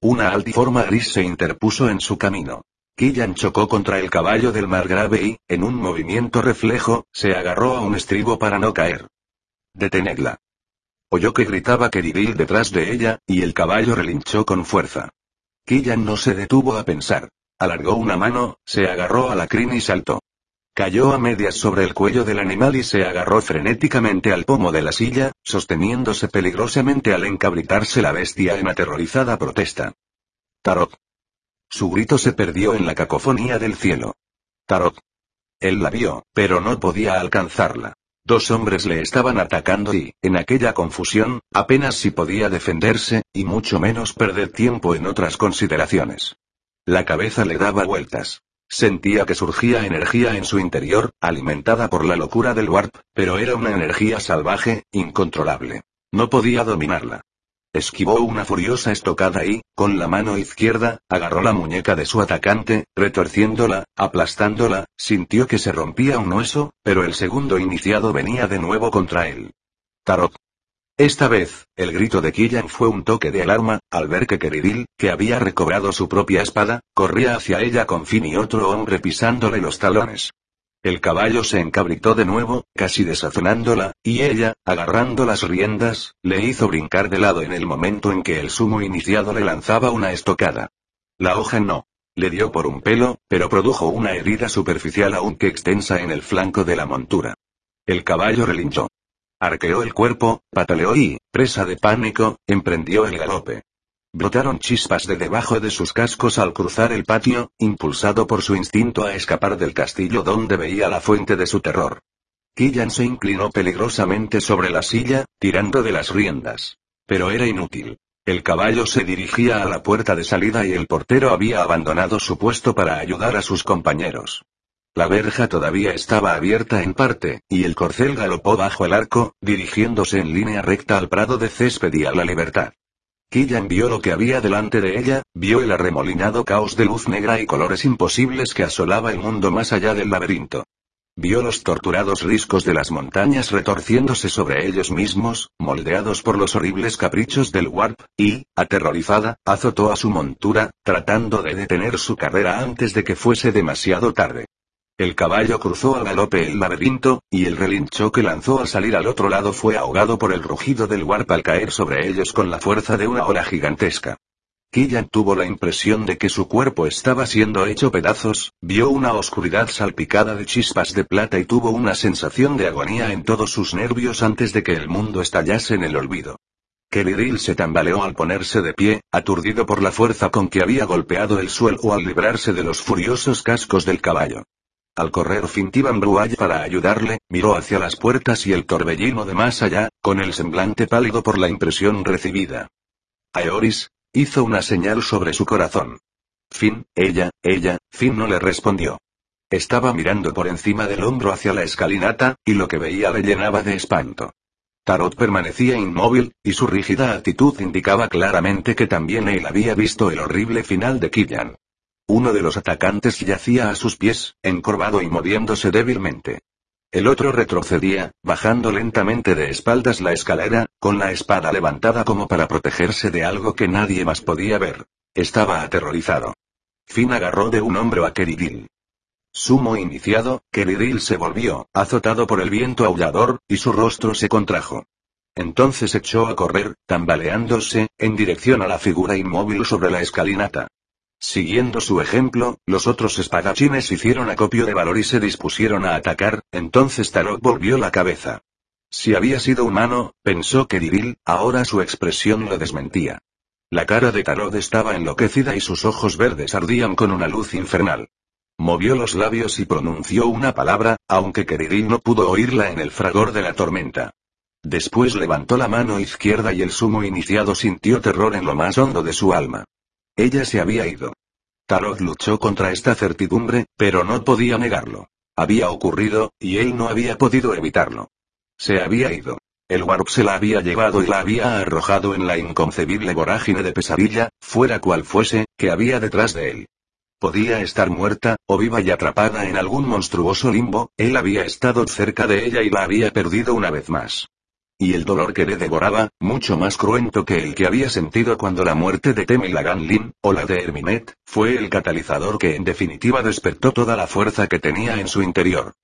Una 0.00 0.28
altiforma 0.30 0.82
gris 0.82 1.12
se 1.12 1.22
interpuso 1.22 1.88
en 1.88 2.00
su 2.00 2.18
camino. 2.18 2.62
Killan 2.96 3.34
chocó 3.34 3.66
contra 3.68 3.98
el 3.98 4.10
caballo 4.10 4.52
del 4.52 4.68
margrave 4.68 5.22
y, 5.22 5.38
en 5.48 5.64
un 5.64 5.76
movimiento 5.76 6.42
reflejo, 6.42 7.06
se 7.12 7.34
agarró 7.34 7.76
a 7.76 7.80
un 7.80 7.94
estribo 7.94 8.38
para 8.38 8.58
no 8.58 8.74
caer. 8.74 9.06
Detenedla. 9.74 10.38
Oyó 11.10 11.34
que 11.34 11.44
gritaba 11.44 11.90
Kerivil 11.90 12.36
detrás 12.36 12.70
de 12.70 12.92
ella, 12.92 13.18
y 13.26 13.42
el 13.42 13.54
caballo 13.54 13.94
relinchó 13.94 14.46
con 14.46 14.64
fuerza. 14.64 15.10
Killan 15.66 16.04
no 16.04 16.16
se 16.16 16.34
detuvo 16.34 16.76
a 16.76 16.84
pensar. 16.84 17.28
Alargó 17.58 17.94
una 17.94 18.16
mano, 18.16 18.58
se 18.64 18.86
agarró 18.86 19.30
a 19.30 19.34
la 19.34 19.46
crin 19.46 19.72
y 19.72 19.80
saltó. 19.80 20.20
Cayó 20.74 21.12
a 21.12 21.18
medias 21.18 21.54
sobre 21.54 21.84
el 21.84 21.94
cuello 21.94 22.24
del 22.24 22.40
animal 22.40 22.74
y 22.74 22.82
se 22.82 23.04
agarró 23.04 23.40
frenéticamente 23.40 24.32
al 24.32 24.44
pomo 24.44 24.72
de 24.72 24.82
la 24.82 24.92
silla, 24.92 25.32
sosteniéndose 25.42 26.28
peligrosamente 26.28 27.14
al 27.14 27.24
encabritarse 27.24 28.02
la 28.02 28.12
bestia 28.12 28.58
en 28.58 28.68
aterrorizada 28.68 29.38
protesta. 29.38 29.92
Tarot. 30.62 30.96
Su 31.68 31.90
grito 31.90 32.18
se 32.18 32.32
perdió 32.32 32.74
en 32.74 32.86
la 32.86 32.94
cacofonía 32.94 33.58
del 33.58 33.76
cielo. 33.76 34.14
Tarot. 34.66 34.98
Él 35.60 35.80
la 35.80 35.90
vio, 35.90 36.24
pero 36.32 36.60
no 36.60 36.78
podía 36.80 37.20
alcanzarla. 37.20 37.94
Dos 38.26 38.50
hombres 38.50 38.86
le 38.86 39.02
estaban 39.02 39.38
atacando 39.38 39.92
y, 39.92 40.14
en 40.22 40.36
aquella 40.36 40.72
confusión, 40.72 41.40
apenas 41.52 41.96
si 41.96 42.10
podía 42.10 42.48
defenderse, 42.48 43.22
y 43.34 43.44
mucho 43.44 43.78
menos 43.78 44.14
perder 44.14 44.48
tiempo 44.48 44.94
en 44.94 45.06
otras 45.06 45.36
consideraciones. 45.36 46.36
La 46.86 47.04
cabeza 47.04 47.44
le 47.44 47.58
daba 47.58 47.84
vueltas. 47.84 48.40
Sentía 48.66 49.26
que 49.26 49.34
surgía 49.34 49.84
energía 49.84 50.38
en 50.38 50.46
su 50.46 50.58
interior, 50.58 51.10
alimentada 51.20 51.90
por 51.90 52.06
la 52.06 52.16
locura 52.16 52.54
del 52.54 52.70
warp, 52.70 52.96
pero 53.12 53.36
era 53.36 53.56
una 53.56 53.72
energía 53.72 54.20
salvaje, 54.20 54.84
incontrolable. 54.90 55.82
No 56.10 56.30
podía 56.30 56.64
dominarla. 56.64 57.26
Esquivó 57.74 58.20
una 58.20 58.44
furiosa 58.44 58.92
estocada 58.92 59.44
y, 59.44 59.62
con 59.74 59.98
la 59.98 60.06
mano 60.06 60.38
izquierda, 60.38 61.00
agarró 61.08 61.42
la 61.42 61.52
muñeca 61.52 61.96
de 61.96 62.06
su 62.06 62.20
atacante, 62.20 62.84
retorciéndola, 62.94 63.82
aplastándola, 63.96 64.84
sintió 64.96 65.48
que 65.48 65.58
se 65.58 65.72
rompía 65.72 66.20
un 66.20 66.32
hueso, 66.32 66.70
pero 66.84 67.02
el 67.02 67.14
segundo 67.14 67.58
iniciado 67.58 68.12
venía 68.12 68.46
de 68.46 68.60
nuevo 68.60 68.92
contra 68.92 69.26
él. 69.26 69.50
Tarot. 70.04 70.36
Esta 70.96 71.26
vez, 71.26 71.66
el 71.74 71.90
grito 71.90 72.20
de 72.20 72.32
Killian 72.32 72.68
fue 72.68 72.86
un 72.86 73.02
toque 73.02 73.32
de 73.32 73.42
alarma, 73.42 73.80
al 73.90 74.06
ver 74.06 74.28
que 74.28 74.38
Keriril, 74.38 74.86
que 74.96 75.10
había 75.10 75.40
recobrado 75.40 75.90
su 75.90 76.08
propia 76.08 76.42
espada, 76.42 76.78
corría 76.94 77.34
hacia 77.34 77.60
ella 77.60 77.86
con 77.88 78.06
Fin 78.06 78.24
y 78.24 78.36
otro 78.36 78.70
hombre 78.70 79.00
pisándole 79.00 79.58
los 79.60 79.80
talones. 79.80 80.30
El 80.84 81.00
caballo 81.00 81.44
se 81.44 81.60
encabritó 81.60 82.14
de 82.14 82.26
nuevo, 82.26 82.66
casi 82.74 83.04
desazonándola, 83.04 83.94
y 84.02 84.20
ella, 84.20 84.52
agarrando 84.66 85.24
las 85.24 85.42
riendas, 85.42 86.14
le 86.22 86.44
hizo 86.44 86.68
brincar 86.68 87.08
de 87.08 87.18
lado 87.18 87.40
en 87.40 87.54
el 87.54 87.64
momento 87.64 88.12
en 88.12 88.22
que 88.22 88.38
el 88.38 88.50
sumo 88.50 88.82
iniciado 88.82 89.32
le 89.32 89.40
lanzaba 89.40 89.90
una 89.90 90.12
estocada. 90.12 90.68
La 91.18 91.38
hoja 91.38 91.58
no. 91.58 91.86
Le 92.14 92.28
dio 92.28 92.52
por 92.52 92.66
un 92.66 92.82
pelo, 92.82 93.16
pero 93.28 93.48
produjo 93.48 93.88
una 93.88 94.12
herida 94.12 94.50
superficial 94.50 95.14
aunque 95.14 95.46
extensa 95.46 96.02
en 96.02 96.10
el 96.10 96.20
flanco 96.20 96.64
de 96.64 96.76
la 96.76 96.84
montura. 96.84 97.34
El 97.86 98.04
caballo 98.04 98.44
relinchó. 98.44 98.88
Arqueó 99.40 99.82
el 99.82 99.94
cuerpo, 99.94 100.42
pataleó 100.50 100.94
y, 100.94 101.16
presa 101.32 101.64
de 101.64 101.78
pánico, 101.78 102.36
emprendió 102.46 103.06
el 103.06 103.16
galope. 103.16 103.62
Brotaron 104.16 104.60
chispas 104.60 105.08
de 105.08 105.16
debajo 105.16 105.58
de 105.58 105.72
sus 105.72 105.92
cascos 105.92 106.38
al 106.38 106.52
cruzar 106.52 106.92
el 106.92 107.04
patio, 107.04 107.50
impulsado 107.58 108.28
por 108.28 108.42
su 108.42 108.54
instinto 108.54 109.02
a 109.02 109.12
escapar 109.16 109.58
del 109.58 109.74
castillo 109.74 110.22
donde 110.22 110.56
veía 110.56 110.88
la 110.88 111.00
fuente 111.00 111.34
de 111.34 111.48
su 111.48 111.58
terror. 111.58 111.98
Killian 112.54 112.92
se 112.92 113.04
inclinó 113.04 113.50
peligrosamente 113.50 114.40
sobre 114.40 114.70
la 114.70 114.82
silla, 114.82 115.24
tirando 115.40 115.82
de 115.82 115.90
las 115.90 116.10
riendas. 116.10 116.78
Pero 117.06 117.32
era 117.32 117.44
inútil. 117.44 117.98
El 118.24 118.44
caballo 118.44 118.86
se 118.86 119.02
dirigía 119.02 119.60
a 119.60 119.68
la 119.68 119.82
puerta 119.82 120.14
de 120.14 120.22
salida 120.22 120.64
y 120.64 120.74
el 120.74 120.86
portero 120.86 121.30
había 121.30 121.62
abandonado 121.62 122.20
su 122.20 122.38
puesto 122.38 122.72
para 122.72 122.98
ayudar 122.98 123.36
a 123.36 123.42
sus 123.42 123.64
compañeros. 123.64 124.44
La 124.94 125.08
verja 125.08 125.48
todavía 125.48 125.92
estaba 125.92 126.34
abierta 126.34 126.84
en 126.84 126.94
parte, 126.94 127.40
y 127.48 127.64
el 127.64 127.74
corcel 127.74 128.14
galopó 128.14 128.56
bajo 128.56 128.84
el 128.84 128.92
arco, 128.92 129.34
dirigiéndose 129.40 130.20
en 130.20 130.32
línea 130.32 130.62
recta 130.62 130.98
al 130.98 131.08
prado 131.08 131.36
de 131.36 131.48
césped 131.48 131.92
y 131.92 132.04
a 132.04 132.12
la 132.12 132.24
libertad. 132.24 132.74
Killian 133.30 133.68
vio 133.68 133.88
lo 133.88 134.00
que 134.00 134.12
había 134.12 134.40
delante 134.40 134.80
de 134.80 134.98
ella, 134.98 135.22
vio 135.34 135.60
el 135.60 135.72
arremolinado 135.72 136.44
caos 136.44 136.76
de 136.76 136.84
luz 136.84 137.08
negra 137.08 137.40
y 137.40 137.46
colores 137.46 137.84
imposibles 137.84 138.54
que 138.54 138.62
asolaba 138.62 139.10
el 139.10 139.18
mundo 139.18 139.50
más 139.50 139.72
allá 139.72 139.94
del 139.94 140.10
laberinto. 140.10 140.64
Vio 141.16 141.42
los 141.42 141.62
torturados 141.62 142.22
riscos 142.22 142.64
de 142.64 142.74
las 142.74 142.90
montañas 142.90 143.52
retorciéndose 143.52 144.28
sobre 144.28 144.66
ellos 144.66 144.90
mismos, 144.90 145.50
moldeados 145.60 146.22
por 146.22 146.36
los 146.36 146.56
horribles 146.56 146.96
caprichos 146.96 147.52
del 147.52 147.68
warp, 147.68 148.00
y, 148.16 148.46
aterrorizada, 148.56 149.36
azotó 149.44 149.92
a 149.92 149.96
su 149.96 150.10
montura, 150.10 150.70
tratando 150.82 151.42
de 151.42 151.54
detener 151.54 151.98
su 151.98 152.16
carrera 152.16 152.58
antes 152.58 152.94
de 152.94 153.04
que 153.04 153.14
fuese 153.14 153.52
demasiado 153.52 154.12
tarde. 154.12 154.46
El 154.96 155.16
caballo 155.16 155.58
cruzó 155.58 155.96
al 155.96 156.04
galope 156.04 156.46
el 156.46 156.60
laberinto, 156.60 157.20
y 157.28 157.46
el 157.46 157.56
relincho 157.56 158.12
que 158.12 158.22
lanzó 158.22 158.60
al 158.60 158.68
salir 158.68 158.94
al 158.94 159.08
otro 159.08 159.28
lado 159.28 159.52
fue 159.52 159.76
ahogado 159.76 160.20
por 160.20 160.32
el 160.32 160.40
rugido 160.40 160.86
del 160.86 161.02
warp 161.02 161.28
al 161.32 161.42
caer 161.42 161.72
sobre 161.72 162.06
ellos 162.06 162.32
con 162.32 162.48
la 162.48 162.60
fuerza 162.60 162.96
de 162.96 163.08
una 163.08 163.26
ola 163.26 163.42
gigantesca. 163.42 164.18
Killian 164.70 165.08
tuvo 165.08 165.34
la 165.34 165.46
impresión 165.46 166.06
de 166.06 166.16
que 166.16 166.28
su 166.28 166.46
cuerpo 166.46 166.86
estaba 166.86 167.26
siendo 167.26 167.66
hecho 167.66 167.90
pedazos, 167.90 168.52
vio 168.60 168.88
una 168.88 169.14
oscuridad 169.14 169.68
salpicada 169.68 170.36
de 170.36 170.46
chispas 170.46 170.94
de 170.94 171.02
plata 171.02 171.40
y 171.40 171.44
tuvo 171.44 171.70
una 171.70 171.96
sensación 171.96 172.56
de 172.56 172.68
agonía 172.68 173.12
en 173.12 173.24
todos 173.24 173.50
sus 173.50 173.74
nervios 173.74 174.22
antes 174.22 174.52
de 174.52 174.62
que 174.62 174.74
el 174.74 174.88
mundo 174.88 175.22
estallase 175.22 175.74
en 175.74 175.82
el 175.82 175.96
olvido. 175.96 176.38
Kelly 176.88 177.36
se 177.40 177.56
tambaleó 177.56 178.04
al 178.04 178.14
ponerse 178.14 178.62
de 178.62 178.74
pie, 178.74 179.00
aturdido 179.10 179.66
por 179.66 179.82
la 179.82 179.90
fuerza 179.90 180.30
con 180.30 180.46
que 180.46 180.62
había 180.62 180.84
golpeado 180.84 181.40
el 181.40 181.50
suelo 181.50 181.92
al 181.92 182.04
librarse 182.04 182.52
de 182.52 182.62
los 182.62 182.80
furiosos 182.80 183.42
cascos 183.42 183.84
del 183.84 184.00
caballo. 184.00 184.44
Al 184.96 185.10
correr 185.10 185.48
Fintivan 185.48 185.98
Bruay 185.98 186.36
para 186.36 186.62
ayudarle, 186.62 187.18
miró 187.28 187.56
hacia 187.56 187.80
las 187.80 187.96
puertas 187.96 188.46
y 188.46 188.52
el 188.52 188.64
torbellino 188.64 189.24
de 189.24 189.34
más 189.34 189.60
allá, 189.62 189.88
con 190.00 190.20
el 190.20 190.32
semblante 190.32 190.86
pálido 190.86 191.22
por 191.24 191.36
la 191.36 191.48
impresión 191.48 192.04
recibida. 192.04 192.68
Aeoris, 193.32 193.90
hizo 194.12 194.44
una 194.44 194.62
señal 194.62 195.02
sobre 195.02 195.32
su 195.32 195.44
corazón. 195.44 195.98
Fin, 196.48 196.86
ella, 196.94 197.30
ella, 197.42 197.78
Fin 197.90 198.16
no 198.16 198.28
le 198.28 198.38
respondió. 198.38 198.98
Estaba 199.50 199.92
mirando 199.92 200.32
por 200.32 200.46
encima 200.46 200.86
del 200.86 201.02
hombro 201.02 201.32
hacia 201.32 201.52
la 201.52 201.64
escalinata, 201.64 202.36
y 202.44 202.54
lo 202.54 202.68
que 202.68 202.78
veía 202.78 203.10
le 203.10 203.22
llenaba 203.22 203.64
de 203.64 203.74
espanto. 203.74 204.32
Tarot 204.84 205.16
permanecía 205.16 205.76
inmóvil, 205.76 206.34
y 206.44 206.52
su 206.52 206.68
rígida 206.68 207.14
actitud 207.14 207.58
indicaba 207.60 208.08
claramente 208.08 208.76
que 208.76 208.86
también 208.86 209.28
él 209.28 209.44
había 209.46 209.74
visto 209.74 210.12
el 210.12 210.20
horrible 210.20 210.62
final 210.62 211.00
de 211.00 211.10
Killian. 211.10 211.56
Uno 212.06 212.34
de 212.34 212.42
los 212.42 212.58
atacantes 212.58 213.18
yacía 213.20 213.70
a 213.70 213.74
sus 213.74 213.96
pies, 213.96 214.36
encorvado 214.42 215.00
y 215.00 215.08
moviéndose 215.08 215.70
débilmente. 215.70 216.42
El 216.92 217.06
otro 217.06 217.32
retrocedía, 217.32 218.12
bajando 218.22 218.70
lentamente 218.70 219.34
de 219.34 219.50
espaldas 219.50 220.00
la 220.00 220.12
escalera, 220.12 220.66
con 220.78 220.98
la 220.98 221.12
espada 221.12 221.50
levantada 221.50 222.04
como 222.04 222.28
para 222.28 222.46
protegerse 222.46 223.10
de 223.10 223.24
algo 223.24 223.54
que 223.54 223.68
nadie 223.68 224.04
más 224.04 224.20
podía 224.20 224.58
ver. 224.58 224.84
Estaba 225.14 225.62
aterrorizado. 225.62 226.34
Finn 226.86 227.12
agarró 227.12 227.48
de 227.50 227.62
un 227.62 227.76
hombro 227.76 228.04
a 228.04 228.12
Keridil. 228.12 228.68
Sumo 229.32 229.76
iniciado, 229.76 230.42
Keridil 230.52 231.00
se 231.00 231.16
volvió, 231.16 231.68
azotado 231.72 232.26
por 232.26 232.40
el 232.40 232.50
viento 232.50 232.84
aullador, 232.84 233.40
y 233.48 233.56
su 233.56 233.72
rostro 233.72 234.14
se 234.14 234.28
contrajo. 234.28 234.84
Entonces 235.34 235.94
echó 235.94 236.26
a 236.26 236.36
correr, 236.36 236.74
tambaleándose, 236.86 237.88
en 237.98 238.14
dirección 238.14 238.62
a 238.62 238.68
la 238.68 238.78
figura 238.78 239.16
inmóvil 239.16 239.64
sobre 239.64 239.90
la 239.90 240.00
escalinata. 240.00 240.68
Siguiendo 241.18 241.80
su 241.80 242.00
ejemplo, 242.00 242.58
los 242.66 242.86
otros 242.86 243.18
espadachines 243.18 243.90
hicieron 243.90 244.30
acopio 244.30 244.66
de 244.66 244.74
valor 244.74 244.98
y 244.98 245.04
se 245.04 245.20
dispusieron 245.20 245.84
a 245.84 245.94
atacar, 245.94 246.42
entonces 246.52 247.10
Tarot 247.10 247.40
volvió 247.40 247.78
la 247.78 247.90
cabeza. 247.90 248.42
Si 248.90 249.14
había 249.14 249.40
sido 249.40 249.64
humano, 249.64 250.12
pensó 250.22 250.68
que 250.68 251.16
ahora 251.24 251.64
su 251.64 251.80
expresión 251.80 252.44
lo 252.44 252.58
desmentía. 252.58 253.18
La 253.70 253.86
cara 253.86 254.12
de 254.12 254.22
Tarot 254.22 254.54
estaba 254.54 254.94
enloquecida 254.94 255.56
y 255.56 255.60
sus 255.60 255.84
ojos 255.84 256.16
verdes 256.16 256.54
ardían 256.54 256.94
con 256.94 257.10
una 257.10 257.26
luz 257.26 257.54
infernal. 257.54 258.08
Movió 258.56 258.94
los 258.94 259.16
labios 259.16 259.58
y 259.58 259.64
pronunció 259.64 260.28
una 260.28 260.54
palabra, 260.54 260.96
aunque 261.08 261.44
Keridil 261.44 261.88
no 261.88 261.98
pudo 261.98 262.30
oírla 262.30 262.70
en 262.70 262.78
el 262.78 262.92
fragor 262.92 263.32
de 263.32 263.42
la 263.42 263.54
tormenta. 263.54 264.12
Después 264.62 265.16
levantó 265.16 265.56
la 265.56 265.66
mano 265.66 265.98
izquierda 265.98 266.52
y 266.52 266.62
el 266.62 266.70
sumo 266.70 267.02
iniciado 267.02 267.54
sintió 267.54 268.00
terror 268.00 268.36
en 268.36 268.44
lo 268.44 268.54
más 268.54 268.78
hondo 268.78 269.02
de 269.02 269.12
su 269.12 269.34
alma. 269.34 269.64
Ella 270.16 270.44
se 270.44 270.60
había 270.60 270.86
ido. 270.86 271.12
Tarot 271.66 272.00
luchó 272.00 272.38
contra 272.38 272.70
esta 272.70 272.94
certidumbre, 272.94 273.66
pero 273.76 274.04
no 274.04 274.22
podía 274.22 274.58
negarlo. 274.58 275.08
Había 275.36 275.70
ocurrido, 275.70 276.32
y 276.38 276.58
él 276.58 276.76
no 276.76 276.88
había 276.88 277.18
podido 277.18 277.54
evitarlo. 277.54 278.10
Se 278.56 278.80
había 278.80 279.12
ido. 279.12 279.38
El 279.66 279.82
Warp 279.82 280.08
se 280.08 280.22
la 280.22 280.34
había 280.34 280.60
llevado 280.60 281.02
y 281.02 281.06
la 281.06 281.20
había 281.20 281.58
arrojado 281.58 282.14
en 282.14 282.26
la 282.26 282.38
inconcebible 282.38 283.12
vorágine 283.14 283.62
de 283.62 283.72
pesadilla, 283.72 284.28
fuera 284.40 284.80
cual 284.80 285.04
fuese, 285.04 285.46
que 285.56 285.70
había 285.70 285.98
detrás 285.98 286.34
de 286.34 286.50
él. 286.50 286.66
Podía 287.18 287.60
estar 287.62 287.90
muerta, 287.90 288.36
o 288.46 288.58
viva 288.58 288.82
y 288.82 288.90
atrapada 288.90 289.46
en 289.46 289.56
algún 289.56 289.88
monstruoso 289.88 290.52
limbo, 290.52 290.90
él 290.96 291.16
había 291.16 291.44
estado 291.44 291.84
cerca 291.86 292.26
de 292.26 292.44
ella 292.44 292.62
y 292.62 292.70
la 292.70 292.84
había 292.84 293.10
perdido 293.12 293.54
una 293.54 293.70
vez 293.70 293.88
más. 293.88 294.28
Y 294.78 294.94
el 294.94 295.04
dolor 295.04 295.32
que 295.32 295.46
le 295.46 295.56
devoraba, 295.56 296.10
mucho 296.18 296.58
más 296.58 296.76
cruento 296.76 297.24
que 297.24 297.36
el 297.36 297.54
que 297.54 297.66
había 297.66 297.88
sentido 297.88 298.36
cuando 298.36 298.64
la 298.64 298.74
muerte 298.74 299.12
de 299.12 299.24
Temi 299.24 299.48
Lin, 299.48 300.12
o 300.20 300.32
la 300.32 300.46
de 300.46 300.62
Herminet, 300.62 301.14
fue 301.24 301.56
el 301.56 301.70
catalizador 301.70 302.38
que 302.38 302.56
en 302.56 302.64
definitiva 302.64 303.22
despertó 303.22 303.72
toda 303.72 303.96
la 303.96 304.08
fuerza 304.08 304.48
que 304.48 304.58
tenía 304.58 304.98
en 304.98 305.06
su 305.06 305.22
interior. 305.22 305.74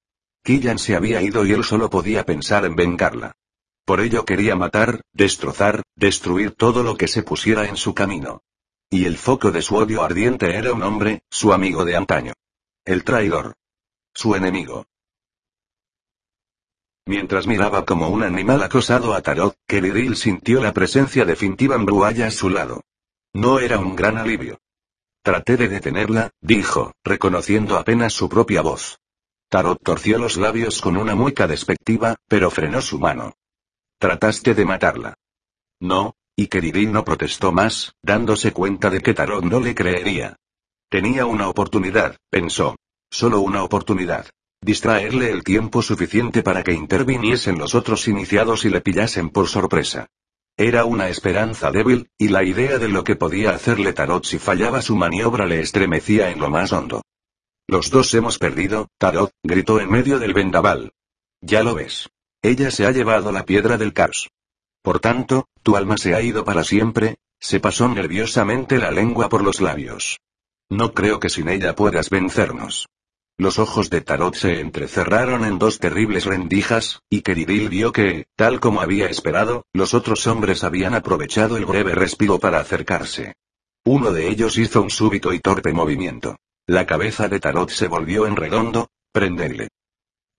Killian 0.43 0.79
se 0.79 0.97
había 0.97 1.23
ido 1.23 1.47
y 1.47 1.53
él 1.53 1.63
solo 1.63 1.89
podía 1.89 2.25
pensar 2.25 2.65
en 2.65 2.75
vengarla. 2.75 3.37
Por 3.85 4.01
ello 4.01 4.25
quería 4.25 4.57
matar, 4.57 5.03
destrozar, 5.13 5.83
destruir 5.95 6.53
todo 6.53 6.83
lo 6.83 6.97
que 6.97 7.09
se 7.09 7.23
pusiera 7.23 7.67
en 7.69 7.77
su 7.77 7.95
camino. 7.95 8.43
Y 8.91 9.05
el 9.05 9.17
foco 9.19 9.53
de 9.53 9.63
su 9.63 9.77
odio 9.77 10.03
ardiente 10.03 10.57
era 10.57 10.73
un 10.73 10.83
hombre, 10.83 11.23
su 11.31 11.53
amigo 11.53 11.85
de 11.85 11.97
antaño. 11.97 12.33
El 12.85 13.05
traidor. 13.05 13.55
Su 14.13 14.35
enemigo. 14.35 14.87
Mientras 17.07 17.47
miraba 17.47 17.85
como 17.85 18.09
un 18.09 18.23
animal 18.23 18.63
acosado 18.63 19.15
a 19.15 19.23
Tarot, 19.23 19.57
Keridil 19.67 20.17
sintió 20.17 20.61
la 20.63 20.73
presencia 20.73 21.25
definitiva 21.25 21.75
en 21.75 21.87
Bruaya 21.87 22.27
a 22.27 22.31
su 22.31 22.51
lado. 22.51 22.83
No 23.33 23.59
era 23.61 23.79
un 23.79 23.97
gran 23.97 24.19
alivio. 24.19 24.59
Traté 25.23 25.57
de 25.57 25.69
detenerla, 25.69 26.31
dijo, 26.41 26.93
reconociendo 27.05 27.77
apenas 27.77 28.13
su 28.13 28.29
propia 28.29 28.63
voz. 28.63 28.99
Tarot 29.49 29.83
torció 29.83 30.19
los 30.19 30.37
labios 30.37 30.81
con 30.81 30.97
una 30.97 31.15
mueca 31.15 31.47
despectiva, 31.47 32.17
pero 32.29 32.51
frenó 32.51 32.81
su 32.81 32.99
mano. 32.99 33.35
Trataste 33.99 34.55
de 34.55 34.65
matarla. 34.65 35.15
No, 35.81 36.15
y 36.37 36.47
Keridil 36.47 36.93
no 36.93 37.05
protestó 37.05 37.53
más, 37.53 37.95
dándose 38.03 38.53
cuenta 38.53 38.89
de 38.89 39.01
que 39.01 39.13
Tarot 39.13 39.45
no 39.45 39.61
le 39.61 39.75
creería. 39.75 40.37
Tenía 40.89 41.27
una 41.27 41.49
oportunidad, 41.49 42.17
pensó. 42.31 42.77
Solo 43.11 43.41
una 43.41 43.65
oportunidad. 43.65 44.27
Distraerle 44.63 45.31
el 45.31 45.43
tiempo 45.43 45.81
suficiente 45.81 46.43
para 46.43 46.63
que 46.63 46.75
interviniesen 46.75 47.59
los 47.59 47.75
otros 47.75 48.07
iniciados 48.09 48.67
y 48.67 48.69
le 48.69 48.83
pillasen 48.83 49.31
por 49.31 49.49
sorpresa. 49.49 50.09
Era 50.55 50.85
una 50.85 51.09
esperanza 51.09 51.71
débil, 51.71 52.11
y 52.19 52.29
la 52.29 52.45
idea 52.45 52.79
de 52.79 52.89
lo 52.89 53.03
que 53.03 53.17
podía 53.17 53.53
hacerle 53.53 53.95
Tarot 53.95 54.25
si 54.27 54.39
fallaba 54.39 54.83
su 54.83 54.97
maniobra 54.97 55.47
le 55.47 55.61
estremecía 55.61 56.31
en 56.31 56.41
lo 56.41 56.51
más 56.51 56.73
hondo. 56.73 57.01
Los 57.67 57.91
dos 57.91 58.13
hemos 58.13 58.39
perdido, 58.39 58.89
Tarot, 58.99 59.31
gritó 59.43 59.81
en 59.81 59.91
medio 59.91 60.19
del 60.19 60.35
vendaval. 60.35 60.93
Ya 61.41 61.63
lo 61.63 61.75
ves. 61.75 62.11
Ella 62.43 62.71
se 62.71 62.85
ha 62.85 62.91
llevado 62.91 63.33
la 63.33 63.47
piedra 63.47 63.79
del 63.79 63.95
caos. 63.95 64.29
Por 64.83 65.01
tanto, 65.01 65.49
tu 65.63 65.77
alma 65.77 65.97
se 65.97 66.15
ha 66.15 66.21
ido 66.21 66.45
para 66.45 66.65
siempre, 66.65 67.17
se 67.39 67.61
pasó 67.61 67.89
nerviosamente 67.89 68.77
la 68.77 68.91
lengua 68.91 69.31
por 69.31 69.43
los 69.43 69.63
labios. 69.63 70.21
No 70.69 70.93
creo 70.93 71.19
que 71.19 71.31
sin 71.31 71.49
ella 71.49 71.75
puedas 71.75 72.11
vencernos. 72.11 72.87
Los 73.41 73.59
ojos 73.59 73.89
de 73.89 74.03
Tarot 74.03 74.35
se 74.35 74.61
entrecerraron 74.61 75.47
en 75.47 75.59
dos 75.59 75.79
terribles 75.79 76.27
rendijas, 76.27 77.01
y 77.09 77.23
Keridil 77.23 77.71
vio 77.71 77.91
que, 77.91 78.27
tal 78.37 78.61
como 78.61 78.83
había 78.83 79.07
esperado, 79.07 79.65
los 79.73 79.95
otros 79.95 80.27
hombres 80.27 80.63
habían 80.63 80.93
aprovechado 80.93 81.57
el 81.57 81.65
breve 81.65 81.95
respiro 81.95 82.39
para 82.39 82.61
acercarse. 82.61 83.37
Uno 83.83 84.13
de 84.13 84.29
ellos 84.29 84.59
hizo 84.59 84.83
un 84.83 84.91
súbito 84.91 85.33
y 85.33 85.41
torpe 85.41 85.73
movimiento. 85.73 86.37
La 86.67 86.85
cabeza 86.85 87.29
de 87.29 87.41
Tarot 87.41 87.71
se 87.71 87.89
volvió 87.89 88.27
en 88.27 88.37
redondo, 88.37 88.89
prenderle. 89.11 89.69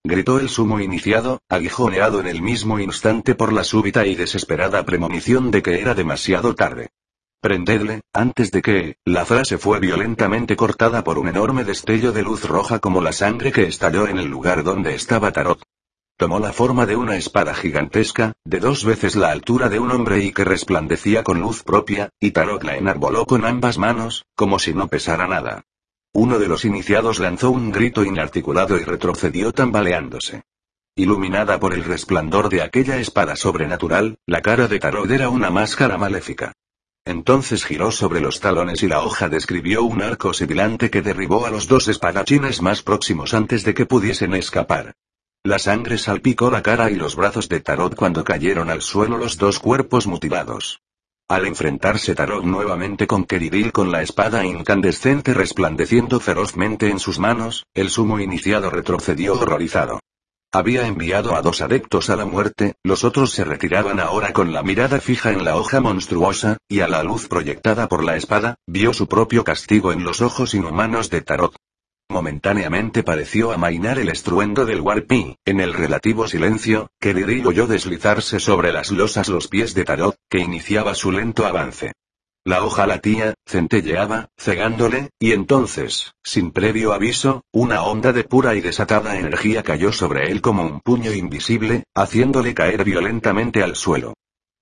Gritó 0.04 0.40
el 0.40 0.48
sumo 0.48 0.80
iniciado, 0.80 1.40
aguijoneado 1.50 2.20
en 2.20 2.28
el 2.28 2.44
mismo 2.44 2.80
instante 2.80 3.34
por 3.34 3.52
la 3.52 3.64
súbita 3.64 4.06
y 4.06 4.14
desesperada 4.14 4.86
premonición 4.86 5.50
de 5.50 5.64
que 5.64 5.82
era 5.82 5.96
demasiado 5.96 6.54
tarde. 6.54 6.92
Prendedle, 7.42 8.02
antes 8.14 8.52
de 8.52 8.62
que, 8.62 8.98
la 9.04 9.26
frase 9.26 9.58
fue 9.58 9.80
violentamente 9.80 10.56
cortada 10.56 11.04
por 11.04 11.18
un 11.18 11.28
enorme 11.28 11.64
destello 11.64 12.12
de 12.12 12.22
luz 12.22 12.48
roja 12.48 12.78
como 12.78 13.02
la 13.02 13.12
sangre 13.12 13.52
que 13.52 13.64
estalló 13.64 14.08
en 14.08 14.20
el 14.20 14.28
lugar 14.28 14.64
donde 14.64 14.94
estaba 14.94 15.32
Tarot. 15.32 15.60
Tomó 16.18 16.38
la 16.38 16.54
forma 16.54 16.86
de 16.86 16.96
una 16.96 17.18
espada 17.18 17.56
gigantesca, 17.56 18.34
de 18.46 18.60
dos 18.60 18.86
veces 18.86 19.16
la 19.16 19.32
altura 19.32 19.70
de 19.70 19.80
un 19.80 19.90
hombre 19.90 20.24
y 20.24 20.34
que 20.34 20.44
resplandecía 20.44 21.24
con 21.24 21.42
luz 21.42 21.64
propia, 21.64 22.10
y 22.20 22.30
Tarot 22.30 22.64
la 22.64 22.78
enarboló 22.78 23.26
con 23.26 23.44
ambas 23.44 23.80
manos, 23.80 24.24
como 24.36 24.60
si 24.60 24.76
no 24.76 24.88
pesara 24.88 25.26
nada. 25.26 25.64
Uno 26.14 26.38
de 26.38 26.48
los 26.48 26.64
iniciados 26.64 27.18
lanzó 27.18 27.50
un 27.50 27.72
grito 27.72 28.04
inarticulado 28.04 28.78
y 28.78 28.84
retrocedió 28.84 29.52
tambaleándose. 29.52 30.44
Iluminada 30.96 31.60
por 31.60 31.74
el 31.74 31.86
resplandor 31.86 32.50
de 32.50 32.62
aquella 32.62 32.98
espada 32.98 33.36
sobrenatural, 33.36 34.20
la 34.28 34.44
cara 34.44 34.68
de 34.68 34.78
Tarot 34.78 35.10
era 35.10 35.30
una 35.30 35.50
máscara 35.50 35.98
maléfica. 35.98 36.54
Entonces 37.06 37.66
giró 37.66 37.92
sobre 37.92 38.22
los 38.22 38.40
talones 38.40 38.84
y 38.84 38.88
la 38.88 39.02
hoja 39.02 39.28
describió 39.28 39.84
un 39.84 40.04
arco 40.04 40.34
sibilante 40.34 40.92
que 40.92 41.02
derribó 41.02 41.46
a 41.46 41.50
los 41.50 41.68
dos 41.68 41.88
espadachines 41.88 42.62
más 42.62 42.84
próximos 42.84 43.34
antes 43.34 43.64
de 43.64 43.74
que 43.74 43.88
pudiesen 43.88 44.36
escapar. 44.36 44.94
La 45.44 45.58
sangre 45.58 45.98
salpicó 45.98 46.52
la 46.52 46.62
cara 46.62 46.92
y 46.92 46.96
los 46.96 47.16
brazos 47.16 47.50
de 47.50 47.60
Tarot 47.60 47.96
cuando 47.96 48.24
cayeron 48.24 48.70
al 48.70 48.84
suelo 48.84 49.18
los 49.18 49.38
dos 49.40 49.58
cuerpos 49.58 50.06
mutilados. 50.06 50.82
Al 51.28 51.48
enfrentarse 51.48 52.14
Tarot 52.14 52.44
nuevamente 52.44 53.08
con 53.08 53.26
Keridil 53.26 53.72
con 53.72 53.92
la 53.92 54.04
espada 54.04 54.46
incandescente 54.46 55.34
resplandeciendo 55.34 56.20
ferozmente 56.20 56.90
en 56.90 57.00
sus 57.00 57.18
manos, 57.18 57.66
el 57.74 57.90
sumo 57.90 58.20
iniciado 58.20 58.70
retrocedió 58.70 59.34
horrorizado. 59.34 60.00
Había 60.54 60.86
enviado 60.86 61.38
a 61.38 61.42
dos 61.42 61.62
adeptos 61.62 62.10
a 62.10 62.18
la 62.18 62.26
muerte, 62.26 62.76
los 62.84 63.06
otros 63.06 63.32
se 63.32 63.46
retiraban 63.46 64.02
ahora 64.02 64.34
con 64.34 64.52
la 64.52 64.64
mirada 64.64 65.00
fija 65.00 65.32
en 65.32 65.46
la 65.46 65.56
hoja 65.56 65.80
monstruosa, 65.80 66.58
y 66.68 66.82
a 66.82 66.90
la 66.90 67.04
luz 67.04 67.30
proyectada 67.30 67.88
por 67.88 68.04
la 68.04 68.18
espada, 68.18 68.58
vio 68.68 68.92
su 68.94 69.08
propio 69.08 69.46
castigo 69.46 69.94
en 69.94 70.04
los 70.04 70.20
ojos 70.20 70.54
inhumanos 70.54 71.10
de 71.10 71.22
Tarot. 71.22 71.56
Momentáneamente 72.10 73.02
pareció 73.02 73.54
amainar 73.54 73.98
el 73.98 74.10
estruendo 74.10 74.66
del 74.66 74.82
Warpi, 74.82 75.38
en 75.46 75.62
el 75.62 75.74
relativo 75.74 76.28
silencio, 76.28 76.90
que 77.00 77.14
Diri 77.14 77.46
oyó 77.46 77.66
deslizarse 77.66 78.42
sobre 78.42 78.74
las 78.74 78.92
losas 78.92 79.30
los 79.30 79.48
pies 79.48 79.74
de 79.74 79.86
Tarot, 79.86 80.18
que 80.30 80.40
iniciaba 80.40 80.96
su 80.96 81.14
lento 81.14 81.46
avance. 81.46 81.94
La 82.44 82.64
hoja 82.66 82.88
latía, 82.88 83.36
centelleaba, 83.46 84.30
cegándole, 84.36 85.12
y 85.20 85.34
entonces, 85.34 86.16
sin 86.24 86.50
previo 86.50 86.92
aviso, 86.92 87.44
una 87.52 87.84
onda 87.84 88.14
de 88.14 88.24
pura 88.24 88.56
y 88.56 88.62
desatada 88.62 89.20
energía 89.20 89.62
cayó 89.62 89.92
sobre 89.92 90.32
él 90.32 90.42
como 90.42 90.64
un 90.66 90.82
puño 90.82 91.14
invisible, 91.14 91.84
haciéndole 91.94 92.56
caer 92.56 92.84
violentamente 92.84 93.62
al 93.62 93.76
suelo. 93.76 94.16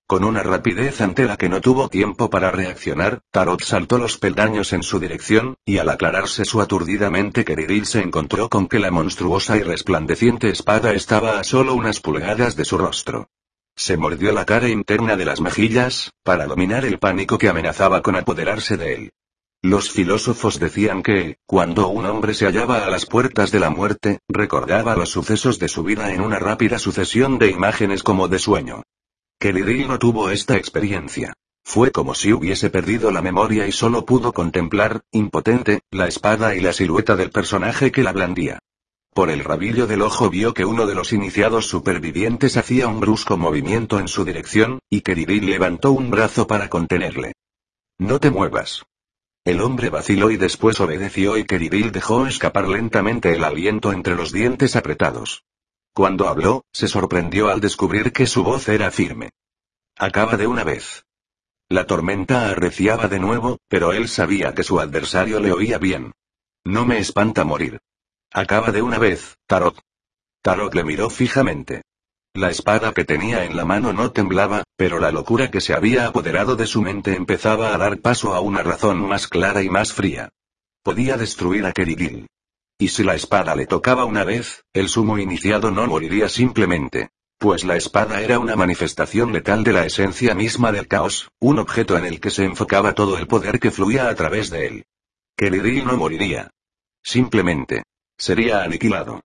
Con 0.06 0.24
una 0.24 0.42
rapidez 0.42 1.00
ante 1.00 1.24
la 1.24 1.38
que 1.38 1.48
no 1.48 1.62
tuvo 1.62 1.88
tiempo 1.88 2.28
para 2.28 2.50
reaccionar, 2.50 3.20
Tarot 3.30 3.62
saltó 3.62 3.96
los 3.96 4.18
peldaños 4.18 4.74
en 4.74 4.82
su 4.82 5.00
dirección, 5.00 5.54
y 5.64 5.78
al 5.78 5.88
aclararse 5.88 6.44
su 6.44 6.60
aturdida 6.60 7.08
mente 7.08 7.46
Keridil 7.46 7.86
se 7.86 8.02
encontró 8.02 8.50
con 8.50 8.68
que 8.68 8.78
la 8.78 8.90
monstruosa 8.90 9.56
y 9.56 9.62
resplandeciente 9.62 10.50
espada 10.50 10.92
estaba 10.92 11.38
a 11.38 11.44
solo 11.44 11.74
unas 11.74 12.00
pulgadas 12.00 12.56
de 12.56 12.66
su 12.66 12.76
rostro. 12.76 13.28
Se 13.80 13.96
mordió 13.96 14.32
la 14.32 14.44
cara 14.44 14.68
interna 14.68 15.16
de 15.16 15.24
las 15.24 15.40
mejillas, 15.40 16.12
para 16.22 16.44
dominar 16.44 16.84
el 16.84 16.98
pánico 16.98 17.38
que 17.38 17.48
amenazaba 17.48 18.02
con 18.02 18.14
apoderarse 18.14 18.76
de 18.76 18.92
él. 18.92 19.12
Los 19.62 19.90
filósofos 19.90 20.60
decían 20.60 21.02
que, 21.02 21.38
cuando 21.46 21.88
un 21.88 22.04
hombre 22.04 22.34
se 22.34 22.44
hallaba 22.44 22.84
a 22.84 22.90
las 22.90 23.06
puertas 23.06 23.50
de 23.52 23.58
la 23.58 23.70
muerte, 23.70 24.18
recordaba 24.28 24.96
los 24.96 25.08
sucesos 25.08 25.58
de 25.58 25.68
su 25.68 25.82
vida 25.82 26.12
en 26.12 26.20
una 26.20 26.38
rápida 26.38 26.78
sucesión 26.78 27.38
de 27.38 27.48
imágenes 27.48 28.02
como 28.02 28.28
de 28.28 28.38
sueño. 28.38 28.82
Keridil 29.38 29.88
no 29.88 29.98
tuvo 29.98 30.28
esta 30.28 30.58
experiencia. 30.58 31.32
Fue 31.64 31.90
como 31.90 32.14
si 32.14 32.34
hubiese 32.34 32.68
perdido 32.68 33.10
la 33.10 33.22
memoria 33.22 33.66
y 33.66 33.72
solo 33.72 34.04
pudo 34.04 34.34
contemplar, 34.34 35.00
impotente, 35.10 35.80
la 35.90 36.06
espada 36.06 36.54
y 36.54 36.60
la 36.60 36.74
silueta 36.74 37.16
del 37.16 37.30
personaje 37.30 37.90
que 37.90 38.02
la 38.02 38.12
blandía. 38.12 38.58
Por 39.12 39.28
el 39.28 39.42
rabillo 39.42 39.88
del 39.88 40.02
ojo 40.02 40.30
vio 40.30 40.54
que 40.54 40.64
uno 40.64 40.86
de 40.86 40.94
los 40.94 41.12
iniciados 41.12 41.66
supervivientes 41.66 42.56
hacía 42.56 42.86
un 42.86 43.00
brusco 43.00 43.36
movimiento 43.36 43.98
en 43.98 44.06
su 44.06 44.24
dirección, 44.24 44.78
y 44.88 45.00
Keridil 45.00 45.46
levantó 45.46 45.90
un 45.90 46.10
brazo 46.10 46.46
para 46.46 46.68
contenerle. 46.68 47.32
No 47.98 48.20
te 48.20 48.30
muevas. 48.30 48.84
El 49.44 49.60
hombre 49.62 49.90
vaciló 49.90 50.30
y 50.30 50.36
después 50.36 50.80
obedeció 50.80 51.36
y 51.36 51.44
Keridil 51.44 51.90
dejó 51.90 52.26
escapar 52.26 52.68
lentamente 52.68 53.34
el 53.34 53.42
aliento 53.42 53.92
entre 53.92 54.14
los 54.14 54.32
dientes 54.32 54.76
apretados. 54.76 55.44
Cuando 55.92 56.28
habló, 56.28 56.64
se 56.72 56.86
sorprendió 56.86 57.48
al 57.48 57.60
descubrir 57.60 58.12
que 58.12 58.26
su 58.26 58.44
voz 58.44 58.68
era 58.68 58.92
firme. 58.92 59.30
Acaba 59.96 60.36
de 60.36 60.46
una 60.46 60.62
vez. 60.62 61.04
La 61.68 61.86
tormenta 61.86 62.48
arreciaba 62.48 63.08
de 63.08 63.18
nuevo, 63.18 63.58
pero 63.68 63.92
él 63.92 64.08
sabía 64.08 64.54
que 64.54 64.62
su 64.62 64.78
adversario 64.78 65.40
le 65.40 65.52
oía 65.52 65.78
bien. 65.78 66.12
No 66.64 66.86
me 66.86 66.98
espanta 66.98 67.44
morir. 67.44 67.80
Acaba 68.32 68.70
de 68.70 68.80
una 68.80 68.98
vez, 68.98 69.36
Tarot. 69.46 69.76
Tarot 70.40 70.72
le 70.74 70.84
miró 70.84 71.10
fijamente. 71.10 71.82
La 72.32 72.48
espada 72.48 72.92
que 72.92 73.04
tenía 73.04 73.44
en 73.44 73.56
la 73.56 73.64
mano 73.64 73.92
no 73.92 74.12
temblaba, 74.12 74.62
pero 74.76 75.00
la 75.00 75.10
locura 75.10 75.50
que 75.50 75.60
se 75.60 75.74
había 75.74 76.06
apoderado 76.06 76.54
de 76.54 76.68
su 76.68 76.80
mente 76.80 77.16
empezaba 77.16 77.74
a 77.74 77.78
dar 77.78 77.98
paso 77.98 78.32
a 78.34 78.40
una 78.40 78.62
razón 78.62 79.00
más 79.08 79.26
clara 79.26 79.64
y 79.64 79.68
más 79.68 79.92
fría. 79.92 80.28
Podía 80.84 81.16
destruir 81.16 81.66
a 81.66 81.72
Kerigil. 81.72 82.28
Y 82.78 82.88
si 82.88 83.02
la 83.02 83.16
espada 83.16 83.56
le 83.56 83.66
tocaba 83.66 84.04
una 84.04 84.22
vez, 84.22 84.64
el 84.72 84.88
sumo 84.88 85.18
iniciado 85.18 85.72
no 85.72 85.88
moriría 85.88 86.28
simplemente. 86.28 87.10
Pues 87.36 87.64
la 87.64 87.76
espada 87.76 88.20
era 88.20 88.38
una 88.38 88.54
manifestación 88.54 89.32
letal 89.32 89.64
de 89.64 89.72
la 89.72 89.86
esencia 89.86 90.36
misma 90.36 90.70
del 90.70 90.86
caos, 90.86 91.30
un 91.40 91.58
objeto 91.58 91.98
en 91.98 92.06
el 92.06 92.20
que 92.20 92.30
se 92.30 92.44
enfocaba 92.44 92.94
todo 92.94 93.18
el 93.18 93.26
poder 93.26 93.58
que 93.58 93.72
fluía 93.72 94.08
a 94.08 94.14
través 94.14 94.50
de 94.50 94.66
él. 94.68 94.84
Kelly 95.36 95.82
no 95.82 95.96
moriría. 95.96 96.50
Simplemente. 97.02 97.82
Sería 98.20 98.62
aniquilado. 98.62 99.22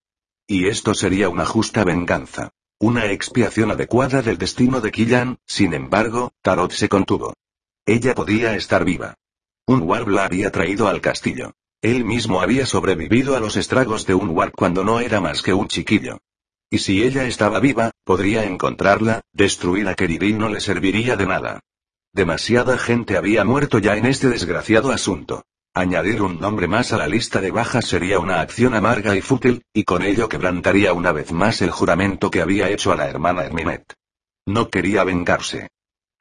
Y 0.47 0.67
esto 0.67 0.93
sería 0.93 1.27
una 1.27 1.45
justa 1.45 1.84
venganza. 1.84 2.51
Una 2.80 3.07
expiación 3.07 3.69
adecuada 3.72 4.22
del 4.22 4.38
destino 4.38 4.80
de 4.80 4.89
Killan, 4.89 5.38
sin 5.45 5.73
embargo, 5.73 6.31
Tarot 6.41 6.72
se 6.72 6.88
contuvo. 6.88 7.34
Ella 7.85 8.15
podía 8.15 8.55
estar 8.55 8.85
viva. 8.85 9.15
Un 9.67 9.81
warb 9.81 10.07
la 10.07 10.23
había 10.23 10.49
traído 10.49 10.88
al 10.88 11.01
castillo. 11.01 11.51
Él 11.81 12.05
mismo 12.05 12.39
había 12.39 12.65
sobrevivido 12.65 13.35
a 13.35 13.41
los 13.41 13.57
estragos 13.57 14.05
de 14.05 14.13
un 14.13 14.30
war 14.30 14.53
cuando 14.53 14.85
no 14.85 15.01
era 15.01 15.19
más 15.19 15.41
que 15.41 15.53
un 15.53 15.67
chiquillo. 15.67 16.19
Y 16.69 16.77
si 16.77 17.03
ella 17.03 17.26
estaba 17.26 17.59
viva, 17.59 17.91
podría 18.05 18.45
encontrarla, 18.45 19.23
destruir 19.34 19.89
a 19.89 19.95
Keridin 19.95 20.38
no 20.38 20.47
le 20.47 20.61
serviría 20.61 21.17
de 21.17 21.26
nada. 21.26 21.59
Demasiada 22.13 22.77
gente 22.77 23.17
había 23.17 23.43
muerto 23.43 23.80
ya 23.80 23.97
en 23.97 24.05
este 24.05 24.30
desgraciado 24.30 24.93
asunto. 24.93 25.43
Añadir 25.77 26.22
un 26.22 26.39
nombre 26.39 26.69
más 26.69 26.93
a 26.93 26.97
la 26.97 27.06
lista 27.06 27.41
de 27.41 27.52
bajas 27.52 27.85
sería 27.85 28.18
una 28.18 28.39
acción 28.39 28.76
amarga 28.76 29.14
y 29.14 29.19
fútil, 29.19 29.61
y 29.73 29.84
con 29.84 30.03
ello 30.03 30.30
quebrantaría 30.30 30.93
una 30.93 31.11
vez 31.11 31.34
más 31.34 31.61
el 31.61 31.69
juramento 31.69 32.31
que 32.31 32.41
había 32.41 32.69
hecho 32.69 32.93
a 32.93 32.95
la 32.95 33.10
hermana 33.10 33.43
Herminet. 33.43 33.93
No 34.45 34.69
quería 34.69 35.03
vengarse. 35.03 35.68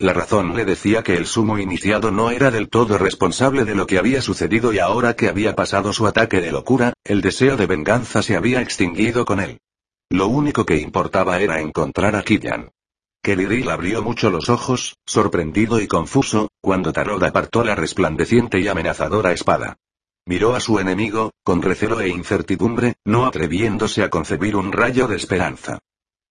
La 0.01 0.13
razón 0.13 0.57
le 0.57 0.65
decía 0.65 1.05
que 1.05 1.15
el 1.15 1.27
sumo 1.27 1.57
iniciado 1.57 2.11
no 2.11 2.33
era 2.33 2.51
del 2.51 2.69
todo 2.69 2.99
responsable 2.99 3.65
de 3.65 3.77
lo 3.77 3.87
que 3.87 3.99
había 3.99 4.21
sucedido 4.23 4.73
y 4.73 4.81
ahora 4.81 5.15
que 5.15 5.29
había 5.29 5.55
pasado 5.55 5.93
su 5.93 6.09
ataque 6.09 6.41
de 6.41 6.51
locura, 6.51 6.93
el 7.05 7.21
deseo 7.21 7.57
de 7.57 7.67
venganza 7.67 8.23
se 8.23 8.35
había 8.35 8.61
extinguido 8.61 9.25
con 9.25 9.39
él. 9.39 9.61
Lo 10.11 10.27
único 10.27 10.67
que 10.67 10.79
importaba 10.79 11.39
era 11.39 11.61
encontrar 11.61 12.17
a 12.17 12.25
Killian. 12.25 12.71
Kelly 13.25 13.67
abrió 13.71 14.03
mucho 14.03 14.29
los 14.29 14.51
ojos, 14.51 14.99
sorprendido 15.07 15.81
y 15.81 15.89
confuso, 15.89 16.51
cuando 16.61 16.93
Tarot 16.93 17.23
apartó 17.23 17.65
la 17.65 17.75
resplandeciente 17.75 18.61
y 18.61 18.69
amenazadora 18.69 19.33
espada. 19.33 19.79
Miró 20.27 20.55
a 20.55 20.61
su 20.61 20.79
enemigo, 20.79 21.33
con 21.43 21.63
recelo 21.63 22.03
e 22.03 22.11
incertidumbre, 22.11 22.97
no 23.07 23.25
atreviéndose 23.25 24.03
a 24.03 24.11
concebir 24.11 24.57
un 24.57 24.73
rayo 24.73 25.09
de 25.09 25.17
esperanza. 25.17 25.79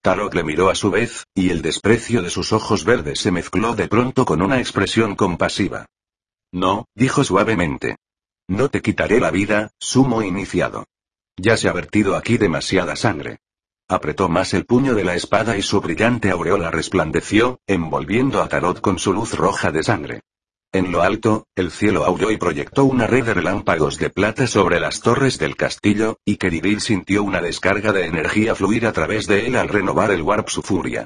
Tarok 0.04 0.36
le 0.36 0.44
miró 0.44 0.70
a 0.70 0.76
su 0.76 0.92
vez, 0.92 1.26
y 1.34 1.50
el 1.50 1.64
desprecio 1.64 2.22
de 2.22 2.30
sus 2.30 2.54
ojos 2.54 2.86
verdes 2.86 3.20
se 3.20 3.32
mezcló 3.32 3.74
de 3.74 3.88
pronto 3.88 4.24
con 4.24 4.44
una 4.44 4.60
expresión 4.60 5.16
compasiva. 5.16 5.88
No, 6.52 6.86
dijo 6.94 7.24
suavemente. 7.24 7.98
No 8.48 8.70
te 8.70 8.84
quitaré 8.84 9.20
la 9.20 9.32
vida, 9.32 9.72
sumo 9.80 10.22
iniciado. 10.22 10.86
Ya 11.38 11.58
se 11.58 11.70
ha 11.70 11.74
vertido 11.74 12.16
aquí 12.16 12.38
demasiada 12.38 12.96
sangre. 12.96 13.40
Apretó 13.94 14.28
más 14.28 14.56
el 14.56 14.66
puño 14.66 14.96
de 14.96 15.04
la 15.04 15.14
espada 15.14 15.56
y 15.56 15.62
su 15.62 15.80
brillante 15.80 16.32
aureola 16.32 16.72
resplandeció, 16.72 17.60
envolviendo 17.68 18.42
a 18.42 18.48
Tarot 18.48 18.82
con 18.82 18.98
su 18.98 19.14
luz 19.14 19.36
roja 19.36 19.72
de 19.72 19.84
sangre. 19.84 20.22
En 20.72 20.92
lo 20.92 21.04
alto, 21.04 21.46
el 21.56 21.70
cielo 21.70 22.04
aulló 22.04 22.32
y 22.32 22.38
proyectó 22.38 22.86
una 22.86 23.06
red 23.06 23.24
de 23.24 23.36
relámpagos 23.36 24.00
de 24.00 24.10
plata 24.10 24.48
sobre 24.48 24.80
las 24.80 25.02
torres 25.02 25.38
del 25.38 25.56
castillo, 25.56 26.18
y 26.26 26.38
Keridil 26.38 26.82
sintió 26.82 27.22
una 27.22 27.40
descarga 27.40 27.94
de 27.94 28.08
energía 28.08 28.56
fluir 28.56 28.88
a 28.88 28.94
través 28.94 29.28
de 29.28 29.46
él 29.46 29.56
al 29.56 29.70
renovar 29.70 30.10
el 30.10 30.24
warp 30.24 30.50
su 30.50 30.64
furia. 30.64 31.06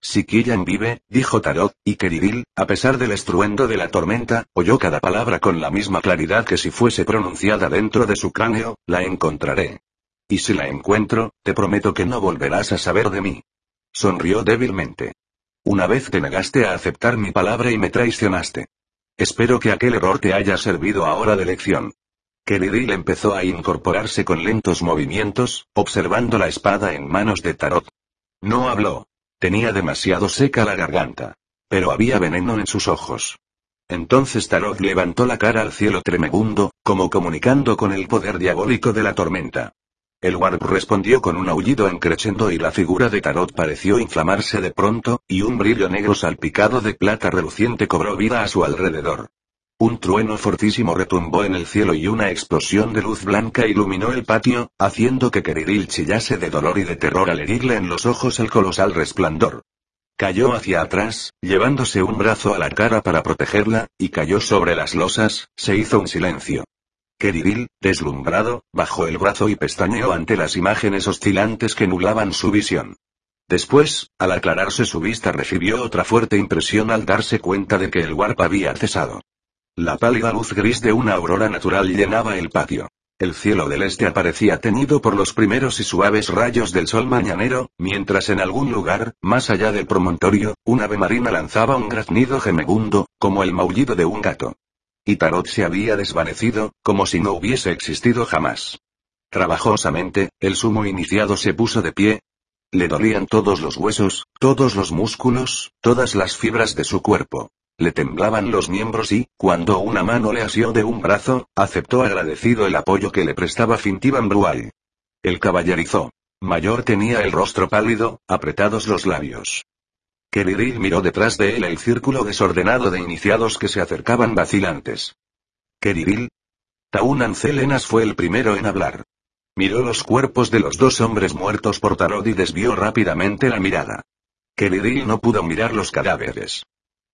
Si 0.00 0.22
Killian 0.22 0.64
vive, 0.64 1.00
dijo 1.08 1.40
Tarot, 1.40 1.74
y 1.84 1.96
Keridil, 1.96 2.44
a 2.54 2.68
pesar 2.68 2.98
del 2.98 3.10
estruendo 3.10 3.66
de 3.66 3.78
la 3.78 3.88
tormenta, 3.88 4.46
oyó 4.52 4.78
cada 4.78 5.00
palabra 5.00 5.40
con 5.40 5.60
la 5.60 5.72
misma 5.72 6.00
claridad 6.00 6.44
que 6.44 6.56
si 6.56 6.70
fuese 6.70 7.04
pronunciada 7.04 7.68
dentro 7.68 8.06
de 8.06 8.14
su 8.14 8.30
cráneo, 8.30 8.76
la 8.86 9.02
encontraré. 9.02 9.80
Y 10.32 10.38
si 10.38 10.54
la 10.54 10.66
encuentro, 10.66 11.34
te 11.42 11.52
prometo 11.52 11.92
que 11.92 12.06
no 12.06 12.18
volverás 12.18 12.72
a 12.72 12.78
saber 12.78 13.10
de 13.10 13.20
mí. 13.20 13.42
Sonrió 13.92 14.42
débilmente. 14.42 15.12
Una 15.62 15.86
vez 15.86 16.10
te 16.10 16.22
negaste 16.22 16.64
a 16.64 16.72
aceptar 16.72 17.18
mi 17.18 17.32
palabra 17.32 17.70
y 17.70 17.76
me 17.76 17.90
traicionaste. 17.90 18.68
Espero 19.18 19.60
que 19.60 19.72
aquel 19.72 19.92
error 19.92 20.20
te 20.20 20.32
haya 20.32 20.56
servido 20.56 21.04
ahora 21.04 21.36
de 21.36 21.44
lección. 21.44 21.92
Keridil 22.46 22.92
empezó 22.92 23.34
a 23.34 23.44
incorporarse 23.44 24.24
con 24.24 24.42
lentos 24.42 24.80
movimientos, 24.80 25.66
observando 25.74 26.38
la 26.38 26.48
espada 26.48 26.94
en 26.94 27.06
manos 27.06 27.42
de 27.42 27.52
Tarot. 27.52 27.86
No 28.40 28.70
habló. 28.70 29.08
Tenía 29.38 29.70
demasiado 29.74 30.30
seca 30.30 30.64
la 30.64 30.76
garganta. 30.76 31.34
Pero 31.68 31.90
había 31.90 32.18
veneno 32.18 32.58
en 32.58 32.66
sus 32.66 32.88
ojos. 32.88 33.38
Entonces 33.86 34.48
Tarot 34.48 34.80
levantó 34.80 35.26
la 35.26 35.36
cara 35.36 35.60
al 35.60 35.72
cielo 35.72 36.00
tremebundo, 36.00 36.72
como 36.82 37.10
comunicando 37.10 37.76
con 37.76 37.92
el 37.92 38.08
poder 38.08 38.38
diabólico 38.38 38.94
de 38.94 39.02
la 39.02 39.14
tormenta. 39.14 39.74
El 40.22 40.36
Warp 40.36 40.62
respondió 40.62 41.20
con 41.20 41.36
un 41.36 41.48
aullido 41.48 41.88
encrechendo 41.88 42.52
y 42.52 42.56
la 42.56 42.70
figura 42.70 43.08
de 43.08 43.20
Tarot 43.20 43.52
pareció 43.52 43.98
inflamarse 43.98 44.60
de 44.60 44.70
pronto, 44.70 45.20
y 45.26 45.42
un 45.42 45.58
brillo 45.58 45.88
negro 45.88 46.14
salpicado 46.14 46.80
de 46.80 46.94
plata 46.94 47.28
reluciente 47.28 47.88
cobró 47.88 48.16
vida 48.16 48.44
a 48.44 48.46
su 48.46 48.64
alrededor. 48.64 49.30
Un 49.80 49.98
trueno 49.98 50.36
fortísimo 50.38 50.94
retumbó 50.94 51.42
en 51.42 51.56
el 51.56 51.66
cielo 51.66 51.92
y 51.92 52.06
una 52.06 52.30
explosión 52.30 52.92
de 52.92 53.02
luz 53.02 53.24
blanca 53.24 53.66
iluminó 53.66 54.12
el 54.12 54.22
patio, 54.22 54.70
haciendo 54.78 55.32
que 55.32 55.42
Keridil 55.42 55.88
chillase 55.88 56.36
de 56.36 56.50
dolor 56.50 56.78
y 56.78 56.84
de 56.84 56.94
terror 56.94 57.28
al 57.28 57.40
herirle 57.40 57.74
en 57.74 57.88
los 57.88 58.06
ojos 58.06 58.38
el 58.38 58.48
colosal 58.48 58.94
resplandor. 58.94 59.62
Cayó 60.16 60.52
hacia 60.52 60.82
atrás, 60.82 61.32
llevándose 61.40 62.00
un 62.00 62.16
brazo 62.16 62.54
a 62.54 62.60
la 62.60 62.70
cara 62.70 63.02
para 63.02 63.24
protegerla, 63.24 63.88
y 63.98 64.10
cayó 64.10 64.40
sobre 64.40 64.76
las 64.76 64.94
losas, 64.94 65.48
se 65.56 65.76
hizo 65.76 65.98
un 65.98 66.06
silencio. 66.06 66.62
Keridil, 67.22 67.68
deslumbrado, 67.80 68.64
bajó 68.72 69.06
el 69.06 69.16
brazo 69.16 69.48
y 69.48 69.54
pestañeó 69.54 70.12
ante 70.12 70.36
las 70.36 70.56
imágenes 70.56 71.06
oscilantes 71.06 71.76
que 71.76 71.86
nublaban 71.86 72.32
su 72.32 72.50
visión. 72.50 72.96
Después, 73.48 74.10
al 74.18 74.32
aclararse 74.32 74.84
su 74.84 74.98
vista 74.98 75.30
recibió 75.30 75.84
otra 75.84 76.02
fuerte 76.02 76.36
impresión 76.36 76.90
al 76.90 77.06
darse 77.06 77.38
cuenta 77.38 77.78
de 77.78 77.90
que 77.90 78.00
el 78.00 78.12
warp 78.12 78.40
había 78.40 78.74
cesado. 78.74 79.20
La 79.76 79.98
pálida 79.98 80.32
luz 80.32 80.52
gris 80.52 80.80
de 80.80 80.92
una 80.92 81.12
aurora 81.12 81.48
natural 81.48 81.94
llenaba 81.94 82.36
el 82.38 82.50
patio. 82.50 82.88
El 83.20 83.34
cielo 83.34 83.68
del 83.68 83.84
este 83.84 84.08
aparecía 84.08 84.58
teñido 84.58 85.00
por 85.00 85.14
los 85.14 85.32
primeros 85.32 85.78
y 85.78 85.84
suaves 85.84 86.28
rayos 86.28 86.72
del 86.72 86.88
sol 86.88 87.06
mañanero, 87.06 87.70
mientras 87.78 88.30
en 88.30 88.40
algún 88.40 88.72
lugar, 88.72 89.14
más 89.20 89.48
allá 89.48 89.70
del 89.70 89.86
promontorio, 89.86 90.56
un 90.64 90.82
ave 90.82 90.98
marina 90.98 91.30
lanzaba 91.30 91.76
un 91.76 91.88
graznido 91.88 92.40
gemegundo, 92.40 93.06
como 93.20 93.44
el 93.44 93.52
maullido 93.52 93.94
de 93.94 94.06
un 94.06 94.22
gato. 94.22 94.56
Y 95.04 95.16
Tarot 95.16 95.46
se 95.48 95.64
había 95.64 95.96
desvanecido, 95.96 96.72
como 96.82 97.06
si 97.06 97.18
no 97.18 97.32
hubiese 97.32 97.72
existido 97.72 98.24
jamás. 98.24 98.78
Trabajosamente, 99.30 100.30
el 100.40 100.54
sumo 100.54 100.84
iniciado 100.86 101.36
se 101.36 101.54
puso 101.54 101.82
de 101.82 101.92
pie. 101.92 102.20
Le 102.70 102.86
dolían 102.86 103.26
todos 103.26 103.60
los 103.60 103.76
huesos, 103.76 104.26
todos 104.38 104.76
los 104.76 104.92
músculos, 104.92 105.72
todas 105.80 106.14
las 106.14 106.36
fibras 106.36 106.74
de 106.76 106.84
su 106.84 107.02
cuerpo. 107.02 107.50
Le 107.78 107.92
temblaban 107.92 108.50
los 108.50 108.68
miembros 108.68 109.10
y, 109.10 109.26
cuando 109.36 109.78
una 109.78 110.04
mano 110.04 110.32
le 110.32 110.42
asió 110.42 110.72
de 110.72 110.84
un 110.84 111.00
brazo, 111.00 111.48
aceptó 111.56 112.02
agradecido 112.02 112.66
el 112.66 112.76
apoyo 112.76 113.10
que 113.10 113.24
le 113.24 113.34
prestaba 113.34 113.78
Fintiban 113.78 114.28
Brual. 114.28 114.70
El 115.22 115.40
caballerizó. 115.40 116.10
Mayor 116.40 116.84
tenía 116.84 117.22
el 117.22 117.32
rostro 117.32 117.68
pálido, 117.68 118.20
apretados 118.28 118.86
los 118.86 119.06
labios. 119.06 119.64
Keridil 120.32 120.80
miró 120.80 121.02
detrás 121.02 121.36
de 121.36 121.56
él 121.56 121.64
el 121.64 121.76
círculo 121.76 122.24
desordenado 122.24 122.90
de 122.90 122.98
iniciados 122.98 123.58
que 123.58 123.68
se 123.68 123.82
acercaban 123.82 124.34
vacilantes. 124.34 125.14
Keridil. 125.78 126.30
Taunan 126.90 127.34
Celenas 127.34 127.84
fue 127.84 128.02
el 128.02 128.16
primero 128.16 128.56
en 128.56 128.64
hablar. 128.64 129.04
Miró 129.56 129.82
los 129.82 130.02
cuerpos 130.02 130.50
de 130.50 130.60
los 130.60 130.78
dos 130.78 131.02
hombres 131.02 131.34
muertos 131.34 131.80
por 131.80 131.96
Tarot 131.96 132.26
y 132.26 132.32
desvió 132.32 132.74
rápidamente 132.74 133.50
la 133.50 133.60
mirada. 133.60 134.00
Keridil 134.56 135.06
no 135.06 135.20
pudo 135.20 135.42
mirar 135.42 135.74
los 135.74 135.90
cadáveres. 135.90 136.64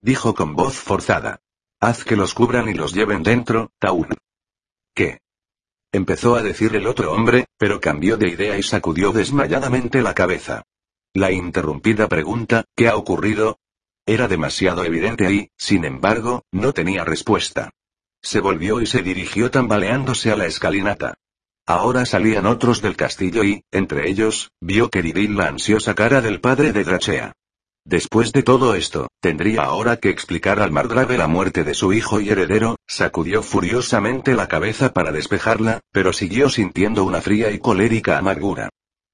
Dijo 0.00 0.32
con 0.32 0.54
voz 0.54 0.76
forzada. 0.76 1.40
Haz 1.80 2.04
que 2.04 2.14
los 2.14 2.34
cubran 2.34 2.68
y 2.68 2.74
los 2.74 2.94
lleven 2.94 3.24
dentro, 3.24 3.72
Taun. 3.80 4.14
¿Qué? 4.94 5.18
Empezó 5.90 6.36
a 6.36 6.42
decir 6.42 6.76
el 6.76 6.86
otro 6.86 7.10
hombre, 7.10 7.46
pero 7.58 7.80
cambió 7.80 8.16
de 8.16 8.28
idea 8.28 8.56
y 8.56 8.62
sacudió 8.62 9.10
desmayadamente 9.10 10.02
la 10.02 10.14
cabeza. 10.14 10.62
La 11.14 11.32
interrumpida 11.32 12.08
pregunta, 12.08 12.64
¿qué 12.76 12.88
ha 12.88 12.96
ocurrido? 12.96 13.58
Era 14.06 14.28
demasiado 14.28 14.84
evidente 14.84 15.32
y, 15.32 15.50
sin 15.56 15.84
embargo, 15.84 16.44
no 16.52 16.72
tenía 16.72 17.04
respuesta. 17.04 17.70
Se 18.22 18.40
volvió 18.40 18.80
y 18.80 18.86
se 18.86 19.02
dirigió 19.02 19.50
tambaleándose 19.50 20.30
a 20.30 20.36
la 20.36 20.46
escalinata. 20.46 21.14
Ahora 21.66 22.06
salían 22.06 22.46
otros 22.46 22.80
del 22.80 22.96
castillo 22.96 23.44
y, 23.44 23.62
entre 23.70 24.08
ellos, 24.08 24.50
vio 24.60 24.88
vivir 24.90 25.30
la 25.30 25.48
ansiosa 25.48 25.94
cara 25.94 26.20
del 26.20 26.40
padre 26.40 26.72
de 26.72 26.84
Drachea. 26.84 27.32
Después 27.84 28.32
de 28.32 28.42
todo 28.42 28.74
esto, 28.74 29.08
tendría 29.20 29.62
ahora 29.62 29.96
que 29.96 30.10
explicar 30.10 30.60
al 30.60 30.72
margrave 30.72 31.16
la 31.16 31.26
muerte 31.26 31.64
de 31.64 31.74
su 31.74 31.92
hijo 31.92 32.20
y 32.20 32.28
heredero, 32.28 32.76
sacudió 32.86 33.42
furiosamente 33.42 34.34
la 34.34 34.46
cabeza 34.46 34.92
para 34.92 35.10
despejarla, 35.10 35.80
pero 35.90 36.12
siguió 36.12 36.50
sintiendo 36.50 37.04
una 37.04 37.22
fría 37.22 37.50
y 37.50 37.58
colérica 37.58 38.18
amargura. 38.18 38.68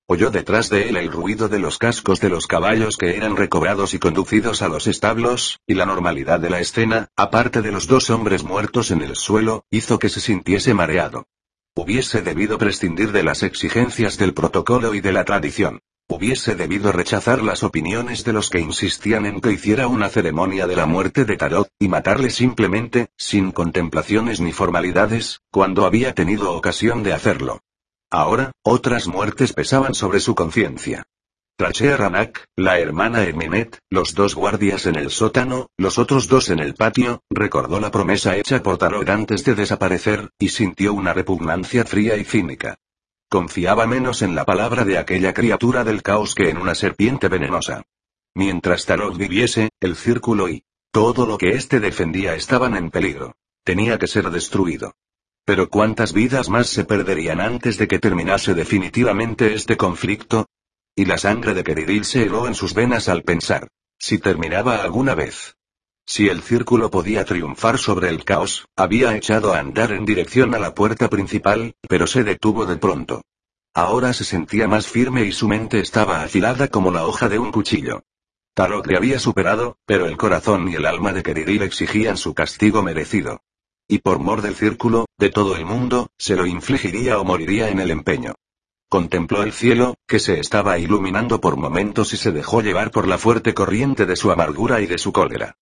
Oyó 0.07 0.31
detrás 0.31 0.69
de 0.69 0.91
él 0.91 0.99
el 0.99 1.11
ruido 1.11 1.49
de 1.49 1.59
los 1.59 1.79
cascos 1.79 2.21
de 2.21 2.29
los 2.29 2.47
caballos 2.47 2.99
que 2.99 3.17
eran 3.17 3.37
recobrados 3.37 3.95
y 3.95 3.99
conducidos 3.99 4.61
a 4.61 4.69
los 4.69 4.87
establos, 4.87 5.61
y 5.67 5.73
la 5.73 5.87
normalidad 5.87 6.41
de 6.41 6.51
la 6.51 6.61
escena, 6.61 7.09
aparte 7.17 7.63
de 7.63 7.73
los 7.73 7.87
dos 7.87 8.11
hombres 8.11 8.45
muertos 8.45 8.91
en 8.91 9.01
el 9.01 9.17
suelo, 9.17 9.65
hizo 9.71 9.99
que 9.99 10.11
se 10.11 10.21
sintiese 10.21 10.75
mareado. 10.75 11.27
Hubiese 11.75 12.21
debido 12.21 12.59
prescindir 12.59 13.13
de 13.13 13.23
las 13.23 13.43
exigencias 13.43 14.19
del 14.19 14.35
protocolo 14.35 14.95
y 14.95 15.01
de 15.01 15.13
la 15.13 15.25
tradición. 15.25 15.81
Hubiese 16.07 16.55
debido 16.55 16.93
rechazar 16.93 17.43
las 17.43 17.63
opiniones 17.63 18.25
de 18.25 18.35
los 18.35 18.51
que 18.51 18.61
insistían 18.61 19.25
en 19.25 19.41
que 19.41 19.53
hiciera 19.53 19.87
una 19.89 20.11
ceremonia 20.11 20.67
de 20.67 20.77
la 20.77 20.85
muerte 20.85 21.25
de 21.25 21.39
Tarot, 21.39 21.71
y 21.79 21.89
matarle 21.89 22.29
simplemente, 22.29 23.09
sin 23.17 23.53
contemplaciones 23.53 24.39
ni 24.39 24.53
formalidades, 24.53 25.41
cuando 25.51 25.87
había 25.87 26.13
tenido 26.13 26.53
ocasión 26.53 27.03
de 27.03 27.15
hacerlo. 27.15 27.63
Ahora, 28.17 28.53
otras 28.63 29.09
muertes 29.09 29.53
pesaban 29.53 29.93
sobre 29.93 30.21
su 30.21 30.37
conciencia. 30.37 31.03
Trachea 31.57 31.97
Ranak, 31.97 32.45
la 32.55 32.79
hermana 32.79 33.25
Eminet, 33.25 33.81
los 33.91 34.15
dos 34.15 34.37
guardias 34.37 34.87
en 34.87 34.95
el 34.95 35.11
sótano, 35.11 35.67
los 35.77 35.99
otros 35.99 36.29
dos 36.29 36.49
en 36.51 36.61
el 36.61 36.75
patio, 36.75 37.23
recordó 37.29 37.81
la 37.81 37.91
promesa 37.91 38.37
hecha 38.37 38.63
por 38.63 38.79
Tarot 38.79 39.09
antes 39.09 39.45
de 39.45 39.57
desaparecer, 39.57 40.31
y 40.39 40.51
sintió 40.51 40.95
una 40.95 41.13
repugnancia 41.13 41.85
fría 41.85 42.17
y 42.17 42.23
cínica. 42.23 42.77
Confiaba 43.29 43.85
menos 43.89 44.23
en 44.23 44.37
la 44.37 44.45
palabra 44.45 44.85
de 44.85 44.97
aquella 44.97 45.35
criatura 45.35 45.83
del 45.83 46.05
caos 46.05 46.37
que 46.37 46.51
en 46.51 46.59
una 46.59 46.77
serpiente 46.77 47.27
venenosa. 47.27 47.83
Mientras 48.33 48.87
Tarot 48.87 49.17
viviese, 49.17 49.71
el 49.81 49.97
círculo 49.97 50.49
y 50.49 50.63
todo 50.93 51.27
lo 51.27 51.37
que 51.37 51.49
éste 51.55 51.81
defendía 51.81 52.37
estaban 52.37 52.77
en 52.77 52.93
peligro. 52.93 53.35
Tenía 53.65 53.99
que 53.99 54.07
ser 54.07 54.31
destruido. 54.31 54.95
Pero 55.45 55.69
¿cuántas 55.69 56.15
vidas 56.15 56.49
más 56.49 56.69
se 56.69 56.85
perderían 56.85 57.41
antes 57.41 57.77
de 57.77 57.87
que 57.87 57.99
terminase 57.99 58.55
definitivamente 58.55 59.53
este 59.53 59.77
conflicto? 59.77 60.47
Y 60.97 61.05
la 61.05 61.19
sangre 61.19 61.53
de 61.53 61.63
Keridil 61.63 62.05
se 62.07 62.23
heló 62.23 62.47
en 62.47 62.55
sus 62.55 62.73
venas 62.73 63.09
al 63.09 63.25
pensar. 63.25 63.69
Si 63.99 64.19
terminaba 64.19 64.77
alguna 64.77 65.15
vez. 65.15 65.57
Si 66.07 66.29
el 66.29 66.43
círculo 66.43 66.91
podía 66.91 67.25
triunfar 67.25 67.79
sobre 67.79 68.09
el 68.09 68.25
caos, 68.25 68.67
había 68.77 69.17
echado 69.17 69.55
a 69.55 69.59
andar 69.59 69.93
en 69.93 70.05
dirección 70.05 70.55
a 70.55 70.59
la 70.59 70.75
puerta 70.75 71.09
principal, 71.09 71.75
pero 71.89 72.07
se 72.07 72.25
detuvo 72.25 72.65
de 72.65 72.77
pronto. 72.77 73.23
Ahora 73.75 74.13
se 74.13 74.25
sentía 74.25 74.69
más 74.69 74.87
firme 74.87 75.25
y 75.25 75.33
su 75.33 75.49
mente 75.49 75.81
estaba 75.81 76.23
afilada 76.23 76.69
como 76.69 76.91
la 76.91 77.07
hoja 77.07 77.29
de 77.29 77.39
un 77.39 77.53
cuchillo. 77.53 78.03
Tarok 78.55 78.87
le 78.87 78.97
había 78.97 79.19
superado, 79.19 79.79
pero 79.85 80.07
el 80.07 80.17
corazón 80.17 80.69
y 80.69 80.77
el 80.77 80.87
alma 80.87 81.13
de 81.13 81.23
Keridil 81.23 81.63
exigían 81.63 82.17
su 82.17 82.35
castigo 82.35 82.83
merecido. 82.83 83.43
Y 83.87 83.99
por 83.99 84.19
mor 84.19 84.41
del 84.41 84.55
círculo, 84.55 85.07
de 85.19 85.31
todo 85.31 85.57
el 85.57 85.67
mundo, 85.67 86.09
se 86.19 86.37
lo 86.37 86.47
infligiría 86.47 87.19
o 87.19 87.25
moriría 87.25 87.69
en 87.69 87.81
el 87.81 87.91
empeño. 87.91 88.35
Contempló 88.89 89.43
el 89.43 89.53
cielo, 89.53 89.97
que 90.07 90.19
se 90.19 90.41
estaba 90.41 90.79
iluminando 90.79 91.41
por 91.41 91.57
momentos 91.57 92.13
y 92.15 92.17
se 92.17 92.33
dejó 92.33 92.63
llevar 92.63 92.91
por 92.91 93.07
la 93.07 93.19
fuerte 93.19 93.53
corriente 93.53 94.07
de 94.07 94.17
su 94.17 94.31
amargura 94.31 94.81
y 94.81 94.87
de 94.87 94.99
su 94.99 95.13
cólera. 95.13 95.57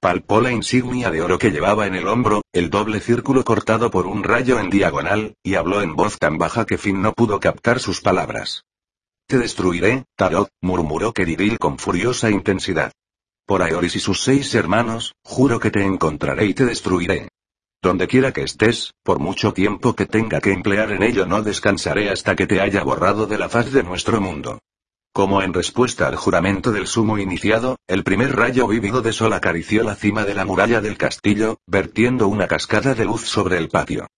Palpó 0.00 0.40
la 0.40 0.52
insignia 0.52 1.10
de 1.10 1.22
oro 1.22 1.38
que 1.38 1.50
llevaba 1.50 1.86
en 1.86 1.94
el 1.94 2.08
hombro, 2.08 2.42
el 2.52 2.70
doble 2.70 3.00
círculo 3.00 3.44
cortado 3.44 3.90
por 3.90 4.06
un 4.06 4.22
rayo 4.24 4.58
en 4.58 4.70
diagonal, 4.70 5.34
y 5.42 5.54
habló 5.54 5.82
en 5.82 5.96
voz 5.96 6.18
tan 6.18 6.38
baja 6.38 6.66
que 6.66 6.78
Finn 6.78 7.02
no 7.02 7.12
pudo 7.12 7.40
captar 7.40 7.80
sus 7.80 8.00
palabras. 8.00 8.64
Te 9.26 9.38
destruiré, 9.38 10.04
Tarot, 10.16 10.48
murmuró 10.62 11.12
Keridil 11.12 11.58
con 11.58 11.78
furiosa 11.78 12.30
intensidad. 12.30 12.92
Por 13.44 13.62
Aeoris 13.62 13.96
y 13.96 14.00
sus 14.00 14.22
seis 14.22 14.54
hermanos, 14.54 15.14
juro 15.24 15.60
que 15.60 15.70
te 15.70 15.84
encontraré 15.84 16.46
y 16.46 16.54
te 16.54 16.64
destruiré. 16.64 17.28
Donde 17.80 18.08
quiera 18.08 18.32
que 18.32 18.42
estés, 18.42 18.92
por 19.04 19.20
mucho 19.20 19.52
tiempo 19.52 19.94
que 19.94 20.06
tenga 20.06 20.40
que 20.40 20.52
emplear 20.52 20.90
en 20.90 21.04
ello 21.04 21.26
no 21.26 21.42
descansaré 21.42 22.10
hasta 22.10 22.34
que 22.34 22.48
te 22.48 22.60
haya 22.60 22.82
borrado 22.82 23.26
de 23.26 23.38
la 23.38 23.48
faz 23.48 23.72
de 23.72 23.84
nuestro 23.84 24.20
mundo. 24.20 24.58
Como 25.12 25.42
en 25.42 25.54
respuesta 25.54 26.08
al 26.08 26.16
juramento 26.16 26.72
del 26.72 26.88
sumo 26.88 27.18
iniciado, 27.18 27.76
el 27.86 28.02
primer 28.02 28.34
rayo 28.34 28.66
vívido 28.66 29.00
de 29.00 29.12
sol 29.12 29.32
acarició 29.32 29.84
la 29.84 29.94
cima 29.94 30.24
de 30.24 30.34
la 30.34 30.44
muralla 30.44 30.80
del 30.80 30.96
castillo, 30.96 31.58
vertiendo 31.66 32.26
una 32.26 32.48
cascada 32.48 32.94
de 32.94 33.04
luz 33.04 33.28
sobre 33.28 33.58
el 33.58 33.68
patio. 33.68 34.08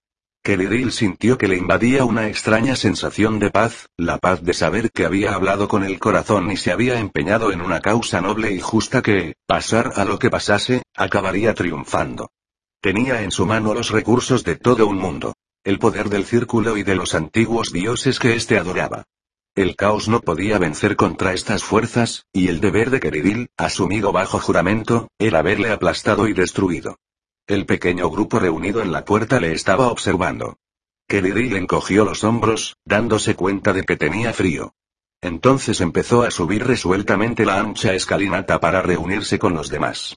Keridil 0.43 0.91
sintió 0.91 1.37
que 1.37 1.49
le 1.49 1.59
invadía 1.59 2.07
una 2.07 2.29
extraña 2.29 2.77
sensación 2.77 3.39
de 3.39 3.51
paz, 3.51 3.89
la 3.99 4.17
paz 4.17 4.43
de 4.43 4.55
saber 4.55 4.91
que 4.91 5.05
había 5.05 5.35
hablado 5.35 5.69
con 5.69 5.85
el 5.85 5.99
corazón 5.99 6.51
y 6.51 6.57
se 6.57 6.73
había 6.73 6.99
empeñado 6.99 7.53
en 7.53 7.61
una 7.61 7.81
causa 7.81 8.23
noble 8.23 8.53
y 8.53 8.61
justa 8.61 9.03
que, 9.03 9.35
pasar 9.47 9.93
a 9.97 10.07
lo 10.07 10.19
que 10.19 10.31
pasase, 10.31 10.83
acabaría 10.97 11.53
triunfando. 11.53 12.31
Tenía 12.81 13.23
en 13.23 13.31
su 13.31 13.45
mano 13.45 13.75
los 13.75 13.91
recursos 13.91 14.43
de 14.43 14.57
todo 14.57 14.87
un 14.87 14.97
mundo. 14.97 15.35
El 15.65 15.79
poder 15.79 16.09
del 16.09 16.25
círculo 16.25 16.79
y 16.79 16.83
de 16.83 16.95
los 16.95 17.15
antiguos 17.15 17.73
dioses 17.73 18.19
que 18.19 18.35
éste 18.35 18.57
adoraba. 18.57 19.05
El 19.55 19.77
caos 19.77 20.09
no 20.09 20.23
podía 20.23 20.59
vencer 20.59 20.97
contra 20.97 21.35
estas 21.35 21.63
fuerzas, 21.63 22.25
y 22.33 22.49
el 22.49 22.61
deber 22.63 22.89
de 22.89 23.01
Keridil, 23.01 23.51
asumido 23.59 24.13
bajo 24.13 24.39
juramento, 24.39 25.09
era 25.19 25.41
haberle 25.41 25.71
aplastado 25.71 26.27
y 26.27 26.33
destruido. 26.33 26.97
El 27.47 27.67
pequeño 27.67 28.09
grupo 28.09 28.39
reunido 28.39 28.81
en 28.81 28.93
la 28.93 29.05
puerta 29.05 29.41
le 29.41 29.53
estaba 29.53 29.89
observando. 29.89 30.57
Keridil 31.07 31.57
encogió 31.57 32.07
los 32.07 32.25
hombros, 32.25 32.79
dándose 32.87 33.35
cuenta 33.35 33.75
de 33.75 33.83
que 33.83 33.97
tenía 33.97 34.33
frío. 34.33 34.73
Entonces 35.21 35.83
empezó 35.83 36.23
a 36.23 36.31
subir 36.31 36.67
resueltamente 36.67 37.45
la 37.45 37.61
ancha 37.61 37.93
escalinata 37.93 38.59
para 38.59 38.81
reunirse 38.81 39.39
con 39.39 39.53
los 39.53 39.69
demás. 39.69 40.17